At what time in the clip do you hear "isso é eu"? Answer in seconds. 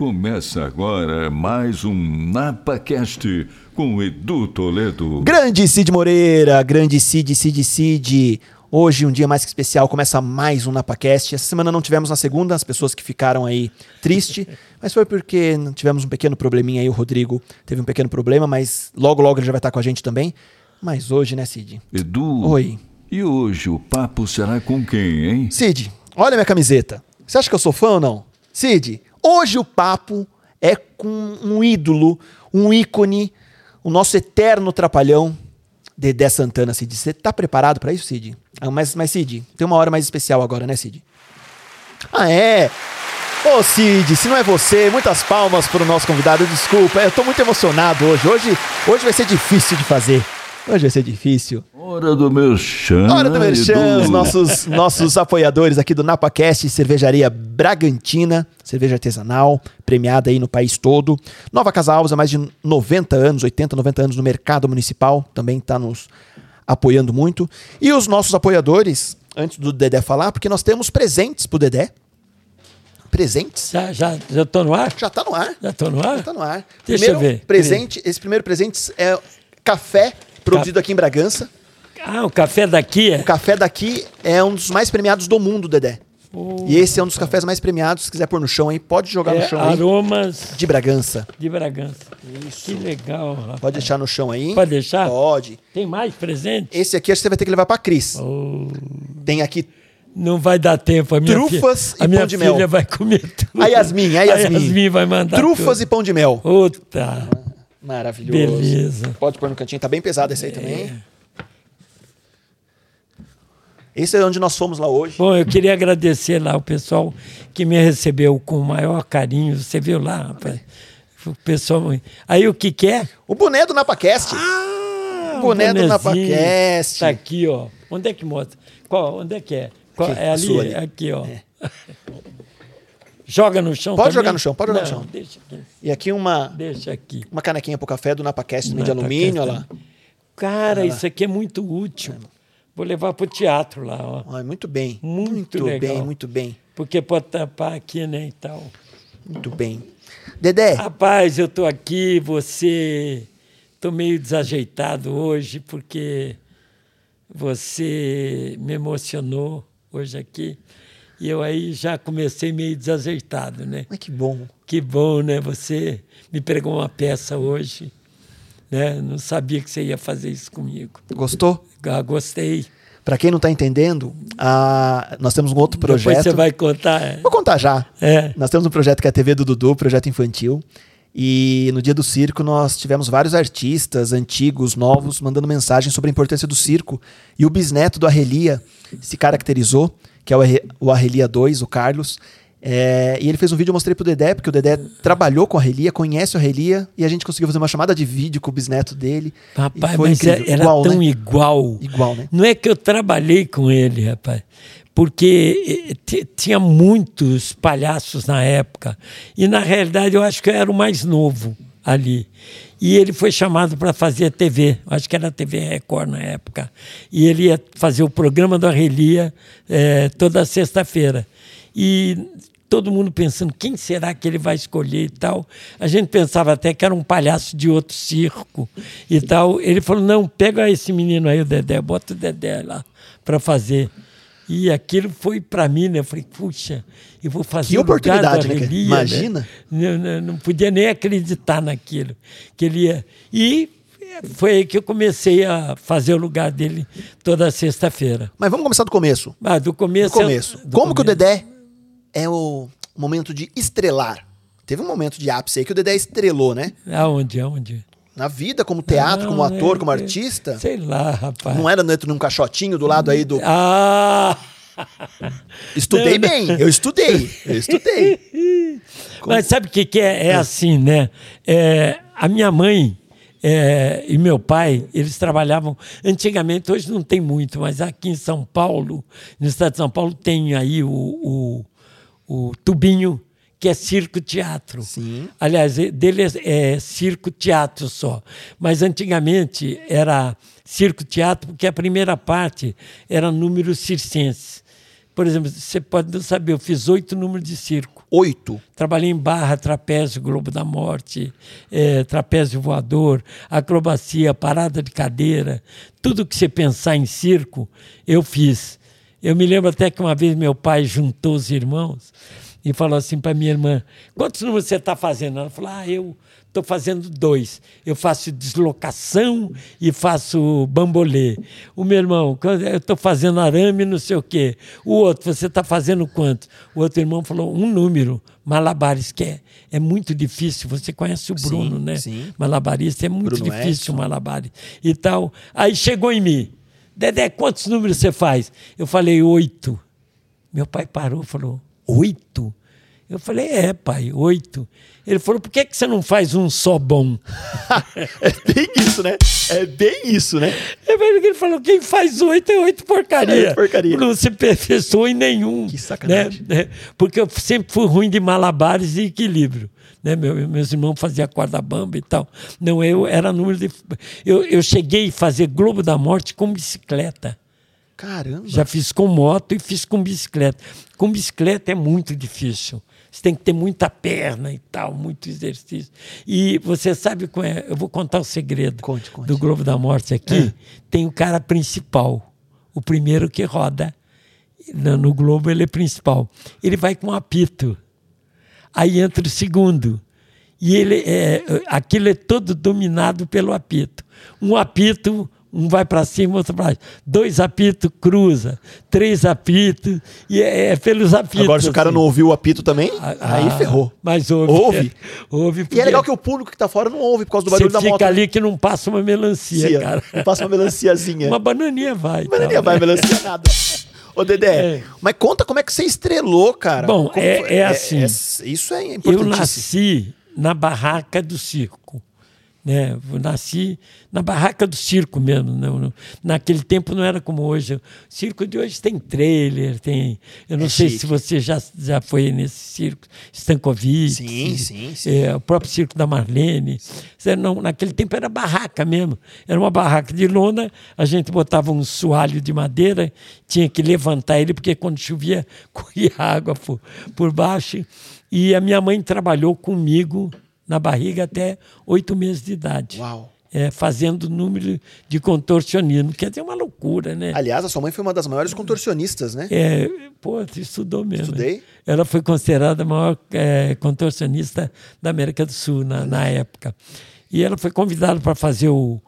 418.02-418.94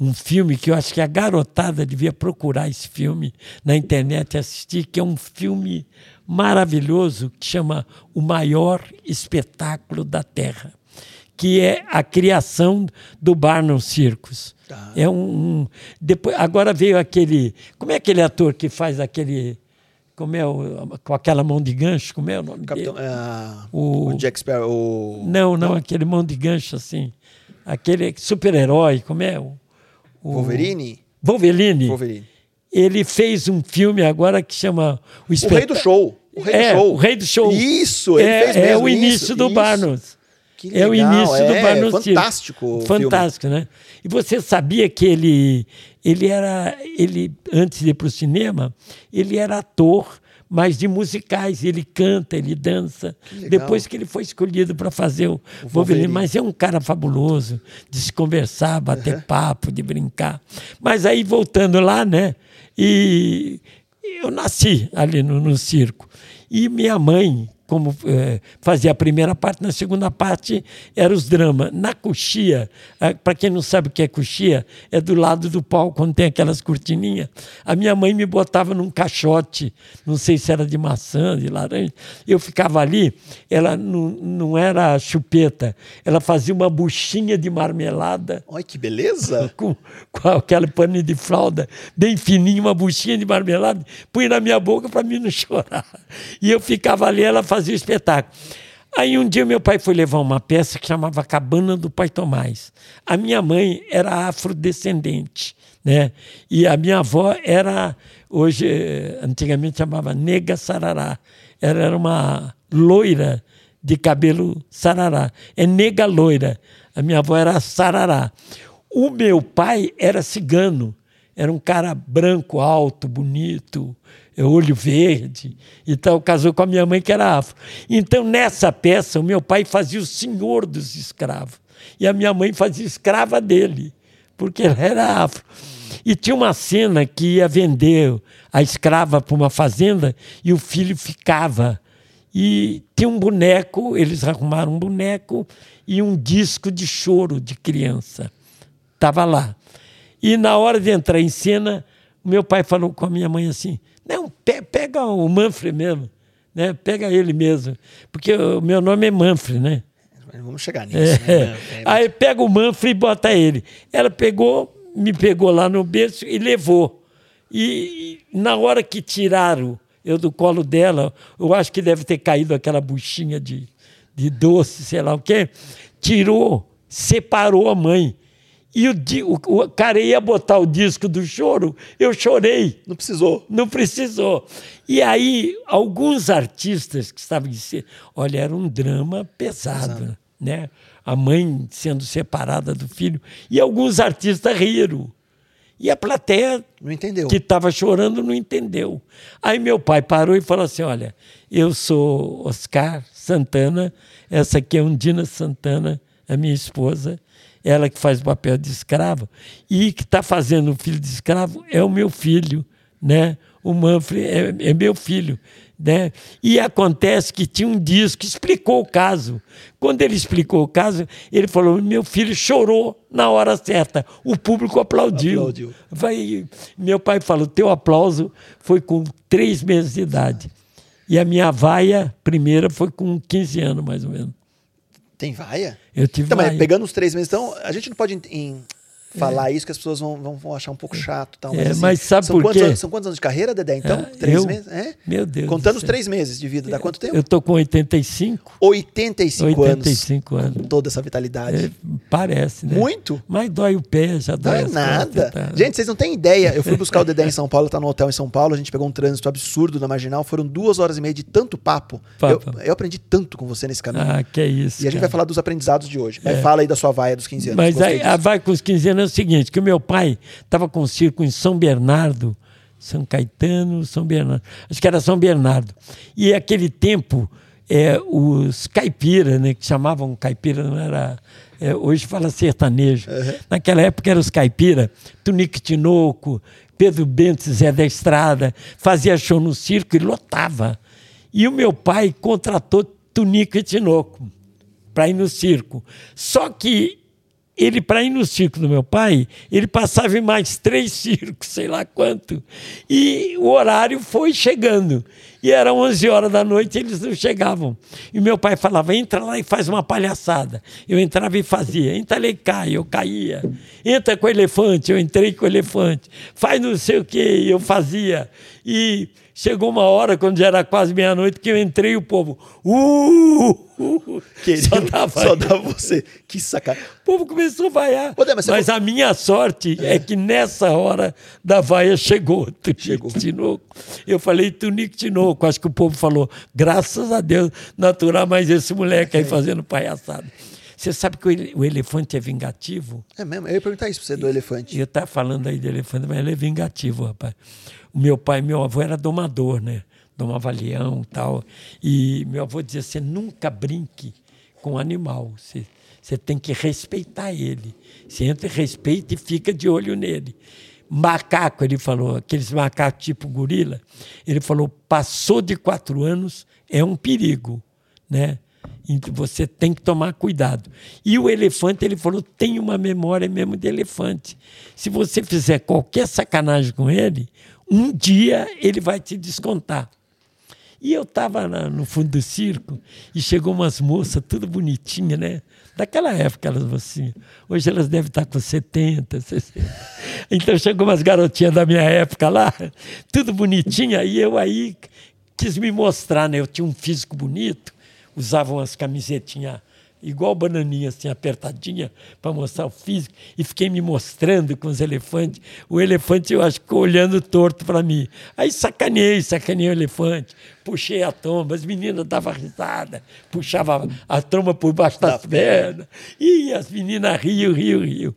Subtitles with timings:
[0.00, 3.34] um filme que eu acho que a garotada devia procurar esse filme
[3.64, 5.84] na internet e assistir, que é um filme
[6.24, 7.84] maravilhoso que chama
[8.14, 10.72] O Maior Espetáculo da Terra,
[11.38, 12.84] que é a criação
[13.22, 14.54] do Barnum Circus.
[14.68, 14.92] Tá.
[14.96, 15.14] É um,
[15.62, 15.66] um-
[16.00, 19.56] depois agora veio aquele como é aquele ator que faz aquele
[20.16, 23.66] como é o, com aquela mão de gancho como é o nome Capitão, dele ah,
[23.72, 24.14] O- o...
[24.18, 25.22] Jack Sparrow.
[25.22, 25.26] O...
[25.26, 27.12] não não aquele mão de gancho assim
[27.64, 29.52] aquele super-herói como é o,
[30.22, 30.98] o Wolverine?
[31.22, 32.26] Wolverine Wolverine.
[32.70, 36.18] ele fez um filme agora que chama o, O Rei do Show.
[36.34, 36.92] O Rei é, do Show.
[36.92, 37.52] o Rei do Show.
[37.52, 39.54] Isso, ele é, fez É mesmo o início isso, do isso.
[39.54, 39.96] Barnum.
[40.58, 43.04] Que É o legal, início do é, Barnum fantástico o filme.
[43.04, 43.68] Fantástico, né?
[44.04, 45.64] E você sabia que ele,
[46.04, 48.74] ele era, ele antes de ir para o cinema,
[49.12, 51.62] ele era ator, mas de musicais.
[51.62, 53.16] Ele canta, ele dança.
[53.30, 53.50] legal.
[53.50, 55.70] Depois que ele foi escolhido para fazer o, Wolverine.
[55.72, 56.08] Wolverine.
[56.08, 60.42] Mas é um cara fabuloso, de se conversar, bater papo, de brincar.
[60.80, 62.34] Mas aí, voltando lá, né?
[62.76, 63.60] E
[64.20, 66.08] eu nasci ali no, no circo.
[66.50, 70.64] E minha mãe, como eh, fazia a primeira parte, na segunda parte
[70.96, 71.70] eram os dramas.
[71.72, 72.68] Na coxia,
[73.22, 76.26] para quem não sabe o que é coxia, é do lado do palco, quando tem
[76.26, 77.28] aquelas cortininhas.
[77.64, 79.72] A minha mãe me botava num caixote,
[80.06, 81.92] não sei se era de maçã, de laranja.
[82.26, 83.12] Eu ficava ali,
[83.50, 88.08] ela não, não era chupeta, ela fazia uma buchinha de marmelada
[88.48, 89.52] Olha que beleza.
[89.56, 89.76] com,
[90.10, 94.88] com aquele paninho de fralda bem fininho, uma buchinha de marmelada, punha na minha boca
[94.88, 95.84] para mim não chorar.
[96.40, 98.32] E eu ficava ali, ela fazia o espetáculo.
[98.96, 102.72] Aí um dia meu pai foi levar uma peça que chamava Cabana do Pai Tomás.
[103.04, 106.12] A minha mãe era afrodescendente, né?
[106.50, 107.96] E a minha avó era,
[108.30, 108.66] hoje,
[109.22, 111.18] antigamente chamava Nega Sarará.
[111.60, 113.42] Ela era uma loira
[113.82, 115.30] de cabelo sarará.
[115.56, 116.60] É nega loira.
[116.94, 118.32] A minha avó era sarará.
[118.90, 120.94] O meu pai era cigano.
[121.36, 123.94] Era um cara branco, alto, bonito,
[124.44, 127.56] olho verde e tal, casou com a minha mãe que era afro.
[127.88, 131.60] Então, nessa peça, o meu pai fazia o senhor dos escravos
[131.98, 133.92] e a minha mãe fazia escrava dele,
[134.36, 135.42] porque ela era afro.
[136.04, 138.20] E tinha uma cena que ia vender
[138.52, 140.14] a escrava para uma fazenda
[140.44, 141.80] e o filho ficava.
[142.34, 145.46] E tinha um boneco, eles arrumaram um boneco
[145.86, 148.30] e um disco de choro de criança.
[148.94, 149.56] Estava lá.
[150.22, 151.84] E na hora de entrar em cena,
[152.24, 156.10] meu pai falou com a minha mãe assim: não, pe pega o Manfred mesmo,
[156.54, 156.72] né?
[156.72, 157.76] pega ele mesmo,
[158.10, 159.82] porque o meu nome é Manfred, né?
[160.42, 160.98] Vamos chegar nisso.
[160.98, 161.18] Né?
[161.28, 161.46] É.
[161.46, 161.56] Né?
[161.84, 163.64] Aí pega o Manfred e bota ele.
[163.92, 167.04] Ela pegou, me pegou lá no berço e levou.
[167.50, 172.18] E, e na hora que tiraram eu do colo dela, eu acho que deve ter
[172.18, 173.68] caído aquela buchinha de,
[174.14, 175.50] de doce, sei lá o quê,
[176.00, 178.16] tirou, separou a mãe.
[178.74, 178.94] E o,
[179.24, 182.82] o, o, cara ia botar o disco do choro, eu chorei.
[182.86, 183.46] Não precisou.
[183.48, 184.46] Não precisou.
[184.86, 187.84] E aí, alguns artistas que estavam dizendo,
[188.14, 190.18] olha, era um drama pesado, pesado.
[190.38, 190.68] né?
[191.04, 193.20] A mãe sendo separada do filho.
[193.50, 195.10] E alguns artistas riram.
[195.80, 197.28] E a plateia não entendeu.
[197.28, 199.00] que estava chorando não entendeu.
[199.40, 201.14] Aí meu pai parou e falou assim: Olha,
[201.50, 203.92] eu sou Oscar Santana,
[204.28, 207.18] essa aqui é Undina Santana, a minha esposa,
[207.64, 209.28] ela que faz o papel de escravo,
[209.68, 212.64] e que está fazendo o filho de escravo é o meu filho,
[213.00, 213.36] né?
[213.62, 215.38] O Manfred é, é meu filho.
[215.78, 216.10] Né?
[216.42, 219.40] E acontece que tinha um disco que explicou o caso.
[219.78, 224.04] Quando ele explicou o caso, ele falou: meu filho chorou na hora certa.
[224.24, 225.40] O público aplaudiu.
[225.40, 225.74] aplaudiu.
[225.88, 226.46] Vai,
[226.76, 230.50] meu pai falou: teu aplauso foi com três meses de idade.
[231.08, 234.37] E a minha vaia primeira foi com 15 anos, mais ou menos.
[235.18, 235.76] Tem vaia?
[235.94, 236.56] Eu tive então, vaia.
[236.56, 238.18] pegando os três meses, então, a gente não pode.
[238.30, 238.64] Em
[239.16, 239.54] falar é.
[239.54, 240.98] isso que as pessoas vão, vão, achar um pouco é.
[240.98, 241.38] chato.
[241.40, 242.60] Tal, mas, é, assim, mas sabe são por quê?
[242.60, 243.76] Anos, são quantos anos de carreira, Dedé?
[243.76, 244.68] Então, é, três eu, meses?
[244.68, 244.94] É?
[245.06, 245.48] Meu Deus.
[245.48, 247.16] Contando os três meses de vida, dá quanto tempo?
[247.16, 248.56] Eu tô com 85.
[248.60, 250.46] 85, 85 anos.
[250.46, 250.62] anos.
[250.62, 251.66] Com toda essa vitalidade.
[251.66, 251.70] É,
[252.10, 252.74] parece, né?
[252.74, 253.22] Muito.
[253.26, 254.62] Mas dói o pé, já dói.
[254.62, 255.30] Não é nada.
[255.30, 255.52] Tá...
[255.54, 256.52] Gente, vocês não têm ideia.
[256.54, 258.56] Eu fui buscar o Dedé em São Paulo, tá no hotel em São Paulo, a
[258.56, 262.00] gente pegou um trânsito absurdo na marginal, foram duas horas e meia de tanto papo.
[262.20, 264.04] Eu, eu, aprendi tanto com você nesse caminho.
[264.06, 264.82] Ah, que é isso.
[264.82, 266.20] E a gente vai falar dos aprendizados de hoje.
[266.22, 266.42] Mas é.
[266.42, 267.56] fala aí da sua vaia dos 15 anos.
[267.56, 270.18] Mas a, a vaia com os 15 anos é o seguinte: que o meu pai
[270.40, 272.36] estava com um circo em São Bernardo,
[272.78, 275.74] São Caetano, São Bernardo, acho que era São Bernardo.
[276.16, 277.30] E aquele tempo,
[277.68, 281.18] é, os caipiras, né, que chamavam caipira, não era.
[281.60, 283.10] É, hoje fala sertanejo.
[283.10, 283.34] Uhum.
[283.50, 284.90] Naquela época eram os caipira,
[285.24, 286.40] Tunique Tinoco,
[286.76, 290.78] Pedro Bento Zé da Estrada, fazia show no circo e lotava.
[291.34, 294.30] E o meu pai contratou Tunico e Tinoco
[294.94, 295.84] para ir no circo.
[296.14, 296.97] Só que
[297.58, 301.66] ele, para ir no circo do meu pai, ele passava em mais três circos, sei
[301.66, 302.40] lá quanto.
[302.88, 305.04] E o horário foi chegando.
[305.42, 307.76] E eram 11 horas da noite eles não chegavam.
[308.14, 310.62] E meu pai falava: entra lá e faz uma palhaçada.
[310.88, 311.96] Eu entrava e fazia.
[311.96, 313.42] Entra lá e cai, eu caía.
[313.84, 316.08] Entra com o elefante, eu entrei com o elefante.
[316.34, 318.30] Faz não sei o que, eu fazia.
[318.64, 319.08] E
[319.40, 322.36] Chegou uma hora, quando já era quase meia-noite, que eu entrei e o povo.
[322.64, 323.50] Uh!
[323.78, 326.02] uh Querido, só dava, só dava você.
[326.26, 326.84] Que sacanagem.
[327.02, 328.14] O povo começou a vaiar.
[328.16, 329.94] Ô, mas, mas a minha sorte é.
[329.94, 329.98] é.
[330.00, 331.14] que nessa hora
[331.44, 332.48] da vaia chegou.
[332.76, 333.12] Chegou.
[333.12, 333.64] Tinoco.
[334.04, 335.46] Eu falei Tunico Tinoco.
[335.46, 339.24] Acho que o povo falou, graças a Deus, natural, mas esse moleque aí é.
[339.24, 340.24] fazendo palhaçada.
[340.78, 343.04] Você sabe que o elefante é vingativo?
[343.18, 343.48] É mesmo?
[343.48, 344.78] Eu ia perguntar isso para você do elefante.
[344.78, 347.34] Eu estava falando aí do elefante, mas ele é vingativo, rapaz
[347.92, 349.82] o meu pai, meu avô era domador, né?
[350.16, 351.42] Domava leão e tal.
[351.82, 354.14] E meu avô dizia assim: nunca brinque
[354.62, 355.32] com animal.
[355.36, 355.66] Você,
[356.00, 357.74] você tem que respeitar ele.
[358.08, 360.36] Você entra e respeita e fica de olho nele.
[360.90, 363.80] Macaco, ele falou, aqueles macacos tipo gorila,
[364.26, 367.62] ele falou: passou de quatro anos, é um perigo,
[368.08, 368.38] né?
[369.12, 370.70] Você tem que tomar cuidado.
[371.04, 374.36] E o elefante, ele falou, tem uma memória mesmo de elefante.
[374.74, 377.28] Se você fizer qualquer sacanagem com ele,
[377.70, 379.90] um dia ele vai te descontar.
[380.80, 382.78] E eu estava no fundo do circo
[383.12, 385.42] e chegou umas moças, tudo bonitinha, né?
[385.76, 387.12] Daquela época elas assim.
[387.48, 389.88] Hoje elas devem estar com 70, 60.
[390.30, 392.52] Então chegou umas garotinhas da minha época lá,
[393.10, 394.76] tudo bonitinha, e eu aí
[395.36, 396.38] quis me mostrar, né?
[396.38, 397.72] Eu tinha um físico bonito,
[398.18, 399.60] usava umas camisetinhas
[400.02, 401.90] igual bananinha, assim, apertadinha,
[402.22, 405.40] para mostrar o físico, e fiquei me mostrando com os elefantes.
[405.68, 408.06] O elefante, eu acho que olhando torto para mim.
[408.36, 410.34] Aí sacaneei, sacaneei o elefante,
[410.64, 415.86] puxei a tromba, as meninas davam risada, puxava a tromba por baixo das pernas,
[416.18, 418.14] e as meninas riam, riam, riam.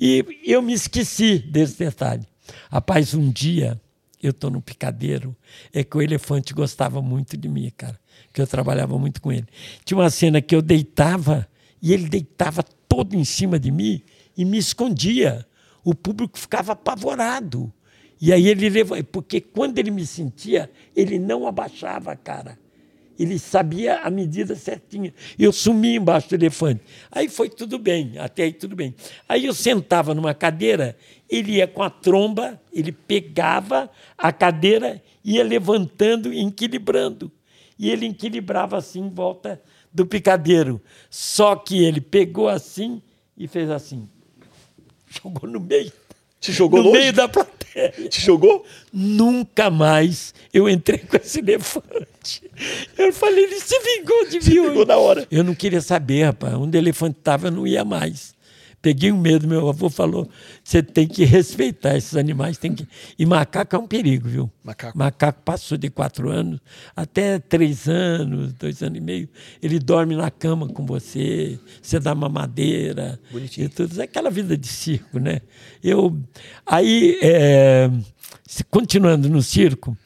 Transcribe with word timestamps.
E 0.00 0.24
eu 0.44 0.60
me 0.60 0.72
esqueci 0.72 1.38
desse 1.38 1.78
detalhe. 1.78 2.26
Rapaz, 2.70 3.14
um 3.14 3.30
dia 3.30 3.80
eu 4.22 4.30
estou 4.30 4.50
no 4.50 4.60
picadeiro, 4.60 5.36
é 5.72 5.84
que 5.84 5.96
o 5.96 6.02
elefante 6.02 6.54
gostava 6.54 7.02
muito 7.02 7.36
de 7.36 7.46
mim, 7.46 7.70
cara, 7.76 7.98
que 8.34 8.42
eu 8.42 8.46
trabalhava 8.48 8.98
muito 8.98 9.22
com 9.22 9.32
ele. 9.32 9.46
Tinha 9.84 9.96
uma 9.96 10.10
cena 10.10 10.42
que 10.42 10.54
eu 10.54 10.60
deitava 10.60 11.48
e 11.80 11.92
ele 11.92 12.08
deitava 12.08 12.64
todo 12.88 13.14
em 13.14 13.24
cima 13.24 13.60
de 13.60 13.70
mim 13.70 14.02
e 14.36 14.44
me 14.44 14.58
escondia. 14.58 15.46
O 15.84 15.94
público 15.94 16.36
ficava 16.36 16.72
apavorado. 16.72 17.72
E 18.20 18.32
aí 18.32 18.48
ele 18.48 18.68
levou, 18.68 19.02
porque 19.04 19.40
quando 19.40 19.78
ele 19.78 19.90
me 19.90 20.04
sentia, 20.04 20.68
ele 20.96 21.18
não 21.18 21.46
abaixava 21.46 22.10
a 22.10 22.16
cara. 22.16 22.58
Ele 23.16 23.38
sabia 23.38 24.00
a 24.00 24.10
medida 24.10 24.56
certinha. 24.56 25.14
Eu 25.38 25.52
sumi 25.52 25.94
embaixo 25.94 26.30
do 26.30 26.34
elefante. 26.34 26.80
Aí 27.12 27.28
foi 27.28 27.48
tudo 27.48 27.78
bem, 27.78 28.18
até 28.18 28.42
aí 28.42 28.52
tudo 28.52 28.74
bem. 28.74 28.92
Aí 29.28 29.46
eu 29.46 29.54
sentava 29.54 30.12
numa 30.12 30.34
cadeira, 30.34 30.96
ele 31.30 31.52
ia 31.52 31.68
com 31.68 31.84
a 31.84 31.90
tromba, 31.90 32.60
ele 32.72 32.90
pegava 32.90 33.88
a 34.18 34.32
cadeira, 34.32 35.00
ia 35.24 35.44
levantando 35.44 36.32
e 36.32 36.44
equilibrando. 36.44 37.30
E 37.78 37.90
ele 37.90 38.06
equilibrava 38.06 38.76
assim 38.76 39.00
em 39.00 39.10
volta 39.10 39.60
do 39.92 40.06
picadeiro. 40.06 40.80
Só 41.10 41.56
que 41.56 41.84
ele 41.84 42.00
pegou 42.00 42.48
assim 42.48 43.02
e 43.36 43.46
fez 43.46 43.70
assim. 43.70 44.08
Jogou 45.08 45.48
no 45.48 45.60
meio. 45.60 45.92
Te 46.40 46.52
jogou 46.52 46.82
no 46.82 46.88
longe? 46.88 47.00
meio 47.00 47.12
da 47.12 47.28
plateia. 47.28 47.54
Te 48.08 48.20
jogou? 48.20 48.64
Nunca 48.92 49.70
mais 49.70 50.34
eu 50.52 50.68
entrei 50.68 50.98
com 50.98 51.16
esse 51.16 51.40
elefante. 51.40 52.42
Eu 52.98 53.12
falei, 53.12 53.44
ele 53.44 53.60
se 53.60 53.78
vingou 53.78 54.28
de 54.28 54.38
mim. 54.38 54.68
vingou 54.68 54.86
na 54.86 54.96
hora. 54.96 55.26
Eu 55.30 55.42
não 55.42 55.54
queria 55.54 55.80
saber, 55.80 56.24
rapaz. 56.24 56.54
Onde 56.54 56.76
o 56.76 56.80
elefante 56.80 57.18
estava, 57.18 57.48
eu 57.48 57.50
não 57.50 57.66
ia 57.66 57.84
mais. 57.84 58.33
Peguei 58.84 59.10
um 59.10 59.18
medo, 59.18 59.48
meu 59.48 59.66
avô 59.66 59.88
falou: 59.88 60.28
você 60.62 60.82
tem 60.82 61.08
que 61.08 61.24
respeitar 61.24 61.96
esses 61.96 62.14
animais, 62.16 62.58
tem 62.58 62.74
que. 62.74 62.86
E 63.18 63.24
macaco 63.24 63.74
é 63.74 63.78
um 63.78 63.86
perigo, 63.86 64.28
viu? 64.28 64.50
Macaco. 64.62 64.98
Macaco 64.98 65.40
passou 65.42 65.78
de 65.78 65.88
quatro 65.88 66.28
anos 66.28 66.60
até 66.94 67.38
três 67.38 67.88
anos, 67.88 68.52
dois 68.52 68.82
anos 68.82 68.98
e 68.98 69.00
meio. 69.00 69.26
Ele 69.62 69.78
dorme 69.78 70.14
na 70.14 70.30
cama 70.30 70.68
com 70.68 70.84
você, 70.84 71.58
você 71.80 71.98
dá 71.98 72.14
mamadeira. 72.14 73.18
Bonitinho. 73.32 73.64
E 73.64 73.68
tudo. 73.70 73.98
É 73.98 74.04
aquela 74.04 74.28
vida 74.28 74.54
de 74.54 74.68
circo, 74.68 75.18
né? 75.18 75.40
Eu. 75.82 76.20
Aí, 76.66 77.18
é, 77.22 77.90
continuando 78.70 79.30
no 79.30 79.42
circo, 79.42 79.96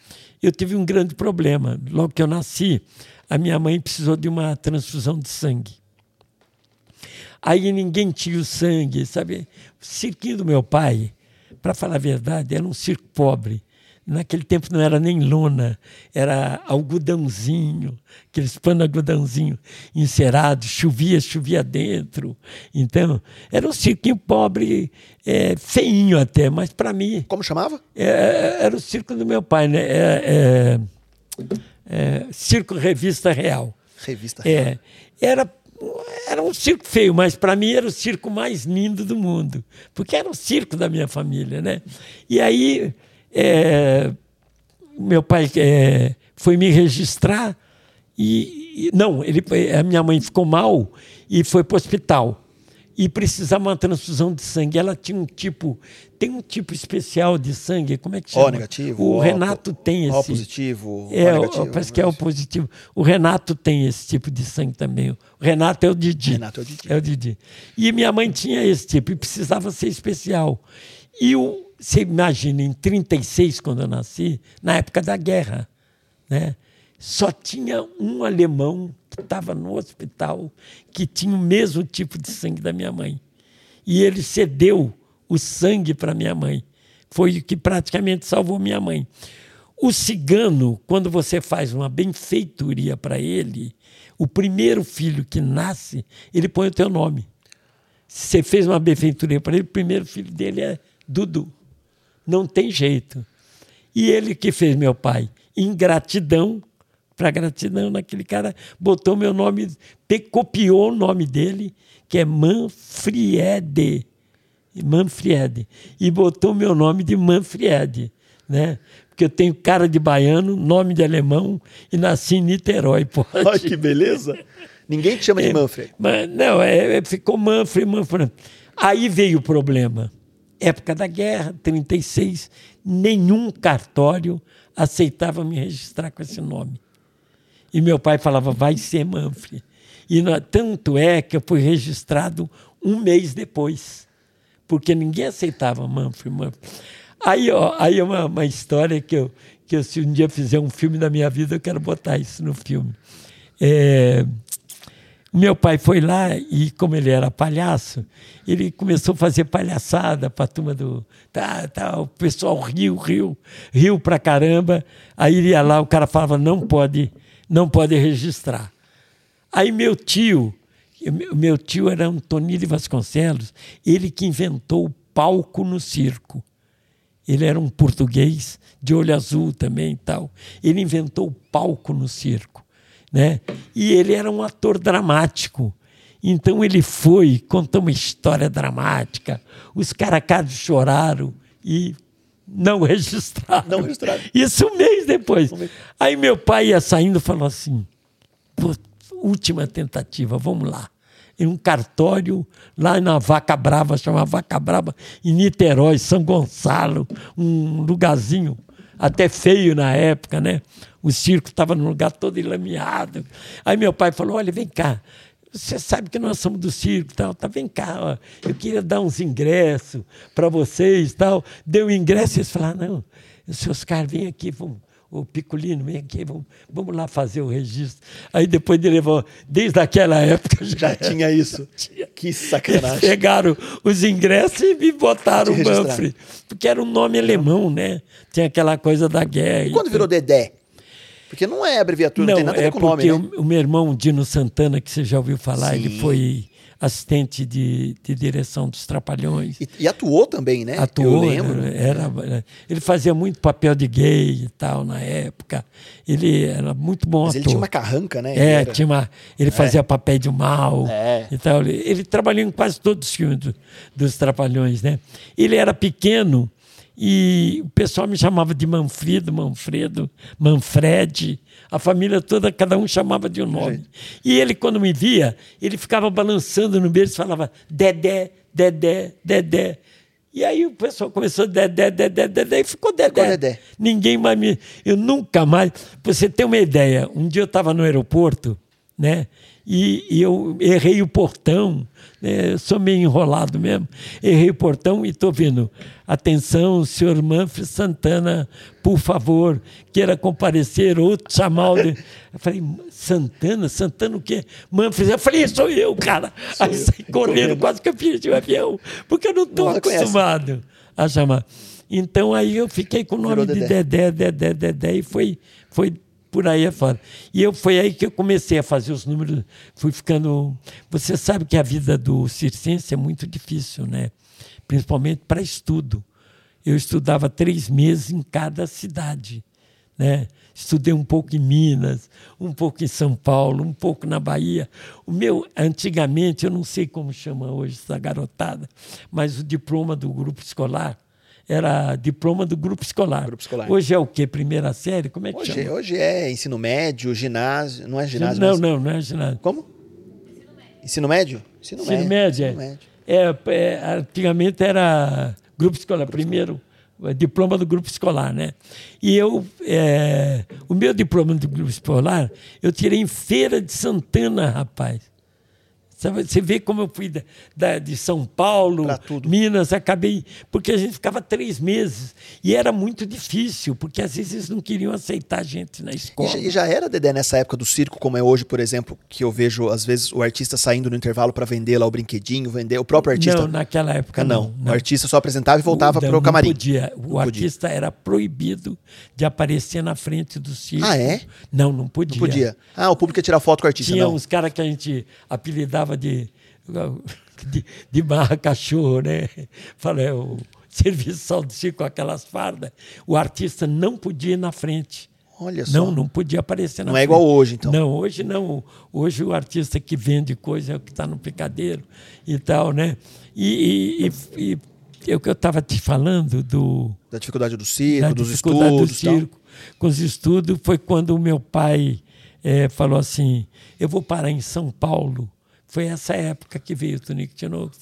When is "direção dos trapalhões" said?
248.14-249.60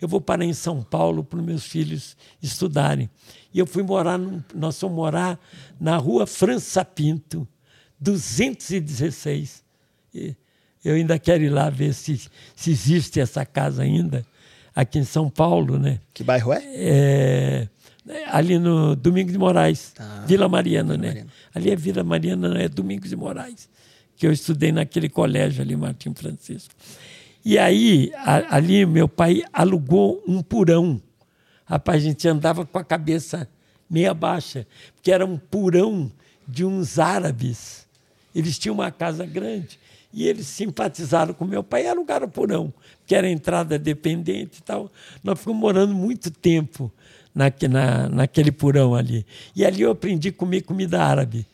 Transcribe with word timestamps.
Eu 0.00 0.06
vou 0.08 0.20
parar 0.20 0.44
em 0.44 0.52
São 0.54 0.82
Paulo 0.82 1.24
para 1.24 1.38
os 1.40 1.44
meus 1.44 1.64
filhos 1.64 2.16
estudarem. 2.40 3.10
E 3.52 3.58
eu 3.58 3.66
fui 3.66 3.82
morar, 3.82 4.16
num- 4.16 4.42
nós 4.54 4.78
fomos 4.78 4.94
morar 4.96 5.38
na 5.80 5.96
rua 5.96 6.26
França 6.28 6.84
Pinto, 6.84 7.46
216. 8.00 9.62
E 10.14 10.34
eu 10.84 10.94
ainda 10.94 11.18
quero 11.18 11.42
ir 11.44 11.50
lá 11.50 11.68
ver 11.70 11.92
se, 11.92 12.20
se 12.54 12.70
existe 12.70 13.20
essa 13.20 13.44
casa 13.44 13.82
ainda, 13.82 14.24
aqui 14.74 14.98
em 14.98 15.04
São 15.04 15.28
Paulo, 15.28 15.78
né? 15.78 16.00
Que 16.14 16.22
bairro 16.22 16.52
é? 16.52 16.62
É, 16.64 17.68
ali 18.30 18.58
no 18.58 18.94
Domingos 18.94 19.32
de 19.32 19.38
Moraes, 19.38 19.92
Tá. 19.92 20.24
Vila 20.26 20.48
Mariana, 20.48 20.96
né? 20.96 21.08
Mariana. 21.08 21.30
Ali 21.54 21.70
é 21.70 21.76
Vila 21.76 22.04
Mariana, 22.04 22.62
é 22.62 22.68
Domingos 22.68 23.10
de 23.10 23.16
Moraes, 23.16 23.68
que 24.16 24.26
eu 24.26 24.32
estudei 24.32 24.72
naquele 24.72 25.08
colégio 25.08 25.62
ali, 25.62 25.76
Martim 25.76 26.14
Francisco. 26.14 26.74
E 27.44 27.58
aí, 27.58 28.12
a- 28.16 28.56
ali, 28.56 28.84
meu 28.84 29.08
pai 29.08 29.42
alugou 29.52 30.22
um 30.26 30.42
porão. 30.42 31.00
Rapaz, 31.64 32.02
a 32.02 32.06
gente 32.06 32.26
andava 32.28 32.64
com 32.64 32.78
a 32.78 32.84
cabeça 32.84 33.48
meia 33.88 34.12
baixa, 34.12 34.66
porque 34.94 35.10
era 35.12 35.24
um 35.24 35.36
porão 35.38 36.10
de 36.46 36.64
uns 36.64 36.98
árabes. 36.98 37.86
Eles 38.34 38.58
tinham 38.58 38.74
uma 38.74 38.90
casa 38.90 39.24
grande 39.24 39.78
e 40.12 40.26
eles 40.26 40.46
simpatizaram 40.46 41.34
com 41.34 41.44
meu 41.44 41.62
pai 41.62 41.84
e 41.84 41.88
alugaram 41.88 42.26
o 42.26 42.30
porão, 42.30 42.72
que 43.06 43.14
era 43.14 43.28
entrada 43.28 43.78
dependente 43.78 44.58
e 44.58 44.62
tal. 44.62 44.90
Nós 45.22 45.38
ficamos 45.38 45.60
morando 45.60 45.94
muito 45.94 46.30
tempo 46.30 46.90
naque- 47.34 47.68
na, 47.68 48.08
naquele 48.08 48.52
porão 48.52 48.94
ali. 48.94 49.24
E 49.54 49.64
ali 49.64 49.82
eu 49.82 49.90
aprendi 49.90 50.28
a 50.28 50.32
comer 50.32 50.62
comida 50.62 51.02
árabe 51.02 51.46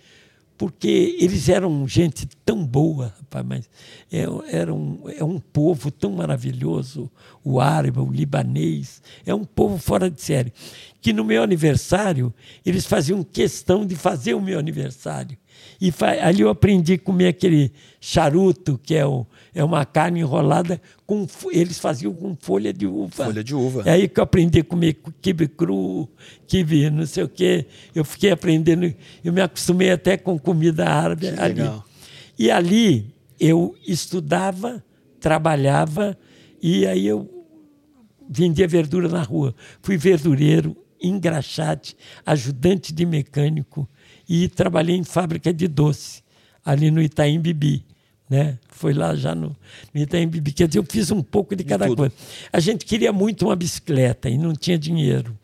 porque 0.57 1.17
eles 1.19 1.49
eram 1.49 1.87
gente 1.87 2.29
tão 2.45 2.65
boa, 2.65 3.13
rapaz, 3.19 3.45
mas 3.47 3.71
é, 4.13 4.25
era 4.57 4.73
um, 4.73 5.01
é 5.09 5.25
um 5.25 5.41
povo 5.41 5.91
tão 5.91 6.13
maravilhoso, 6.13 7.11
o 7.43 7.61
árabe, 7.61 7.99
o 7.99 8.11
libanês, 8.11 9.03
é 9.27 9.35
um 9.35 9.45
povo 9.45 9.79
fora 9.79 10.11
de 10.11 10.21
série. 10.21 10.53
Que 11.01 11.13
no 11.13 11.25
meu 11.25 11.43
aniversário, 11.43 12.33
eles 12.65 12.87
faziam 12.87 13.23
questão 13.23 13.85
de 13.85 13.97
fazer 13.97 14.35
o 14.35 14.41
meu 14.41 14.59
aniversário. 14.59 15.37
E 15.81 15.93
ali 16.23 16.41
eu 16.41 16.49
aprendi 16.49 16.95
a 16.95 16.99
comer 16.99 17.29
aquele 17.29 17.73
charuto, 18.01 18.79
que 18.83 18.95
é, 18.95 19.05
o, 19.05 19.27
é 19.55 19.63
uma 19.63 19.85
carne 19.85 20.21
enrolada, 20.21 20.81
com, 21.07 21.27
eles 21.53 21.79
faziam 21.79 22.13
com 22.13 22.37
folha 22.41 22.73
de 22.73 22.87
uva. 22.87 23.27
Folha 23.27 23.45
de 23.45 23.55
uva. 23.55 23.83
É 23.87 23.93
aí 23.93 24.09
que 24.09 24.19
eu 24.19 24.25
aprendi 24.25 24.61
a 24.61 24.65
comer 24.65 24.99
quibe 25.23 25.47
cru, 25.47 26.09
quibe 26.47 26.91
não 26.91 27.07
sei 27.07 27.25
o 27.25 27.29
quê. 27.29 27.67
Eu 27.95 28.05
fiquei 28.05 28.31
aprendendo, 28.33 28.93
eu 29.23 29.33
me 29.33 29.41
acostumei 29.41 29.91
até 29.91 30.17
com 30.17 30.39
comida 30.39 30.87
árabe 30.89 31.31
Que 31.31 31.41
ali. 31.41 31.55
legal. 31.55 31.85
E 32.39 32.51
ali 32.51 33.15
eu 33.39 33.77
estudava, 33.87 34.83
trabalhava 35.21 36.19
e 36.61 36.87
aí 36.87 37.07
eu 37.07 37.31
vendia 38.29 38.67
verdura 38.67 39.09
na 39.09 39.23
rua. 39.23 39.55
Fui 39.83 39.97
verdureiro 39.97 40.77
engraxate, 41.01 41.97
ajudante 42.25 42.93
de 42.93 43.05
mecânico 43.05 43.89
e 44.29 44.49
trabalhei 44.49 44.97
em 44.97 45.05
fábrica 45.05 45.53
de 45.53 45.69
doce, 45.69 46.23
ali 46.65 46.91
no 46.91 47.01
Itaim 47.03 47.41
Bibi. 47.41 47.85
Né? 48.35 48.59
Foi 48.69 48.93
lá 48.93 49.15
já 49.15 49.33
no, 49.33 49.55
no 49.95 50.01
Itaim 50.01 50.27
Bibi. 50.27 50.51
Quer 50.51 50.67
dizer, 50.67 50.81
eu 50.81 50.87
fiz 50.91 51.13
um 51.13 51.23
pouco 51.23 51.55
de 51.55 51.63
cada 51.63 51.87
tudo. 51.87 51.99
coisa. 51.99 52.13
A 52.53 52.59
gente 52.59 52.85
queria 52.85 53.13
muito 53.13 53.47
uma 53.47 53.55
bicicleta 53.55 54.29
e 54.29 54.37
não 54.37 54.55
tinha 54.55 54.77
dinheiro. 54.77 55.39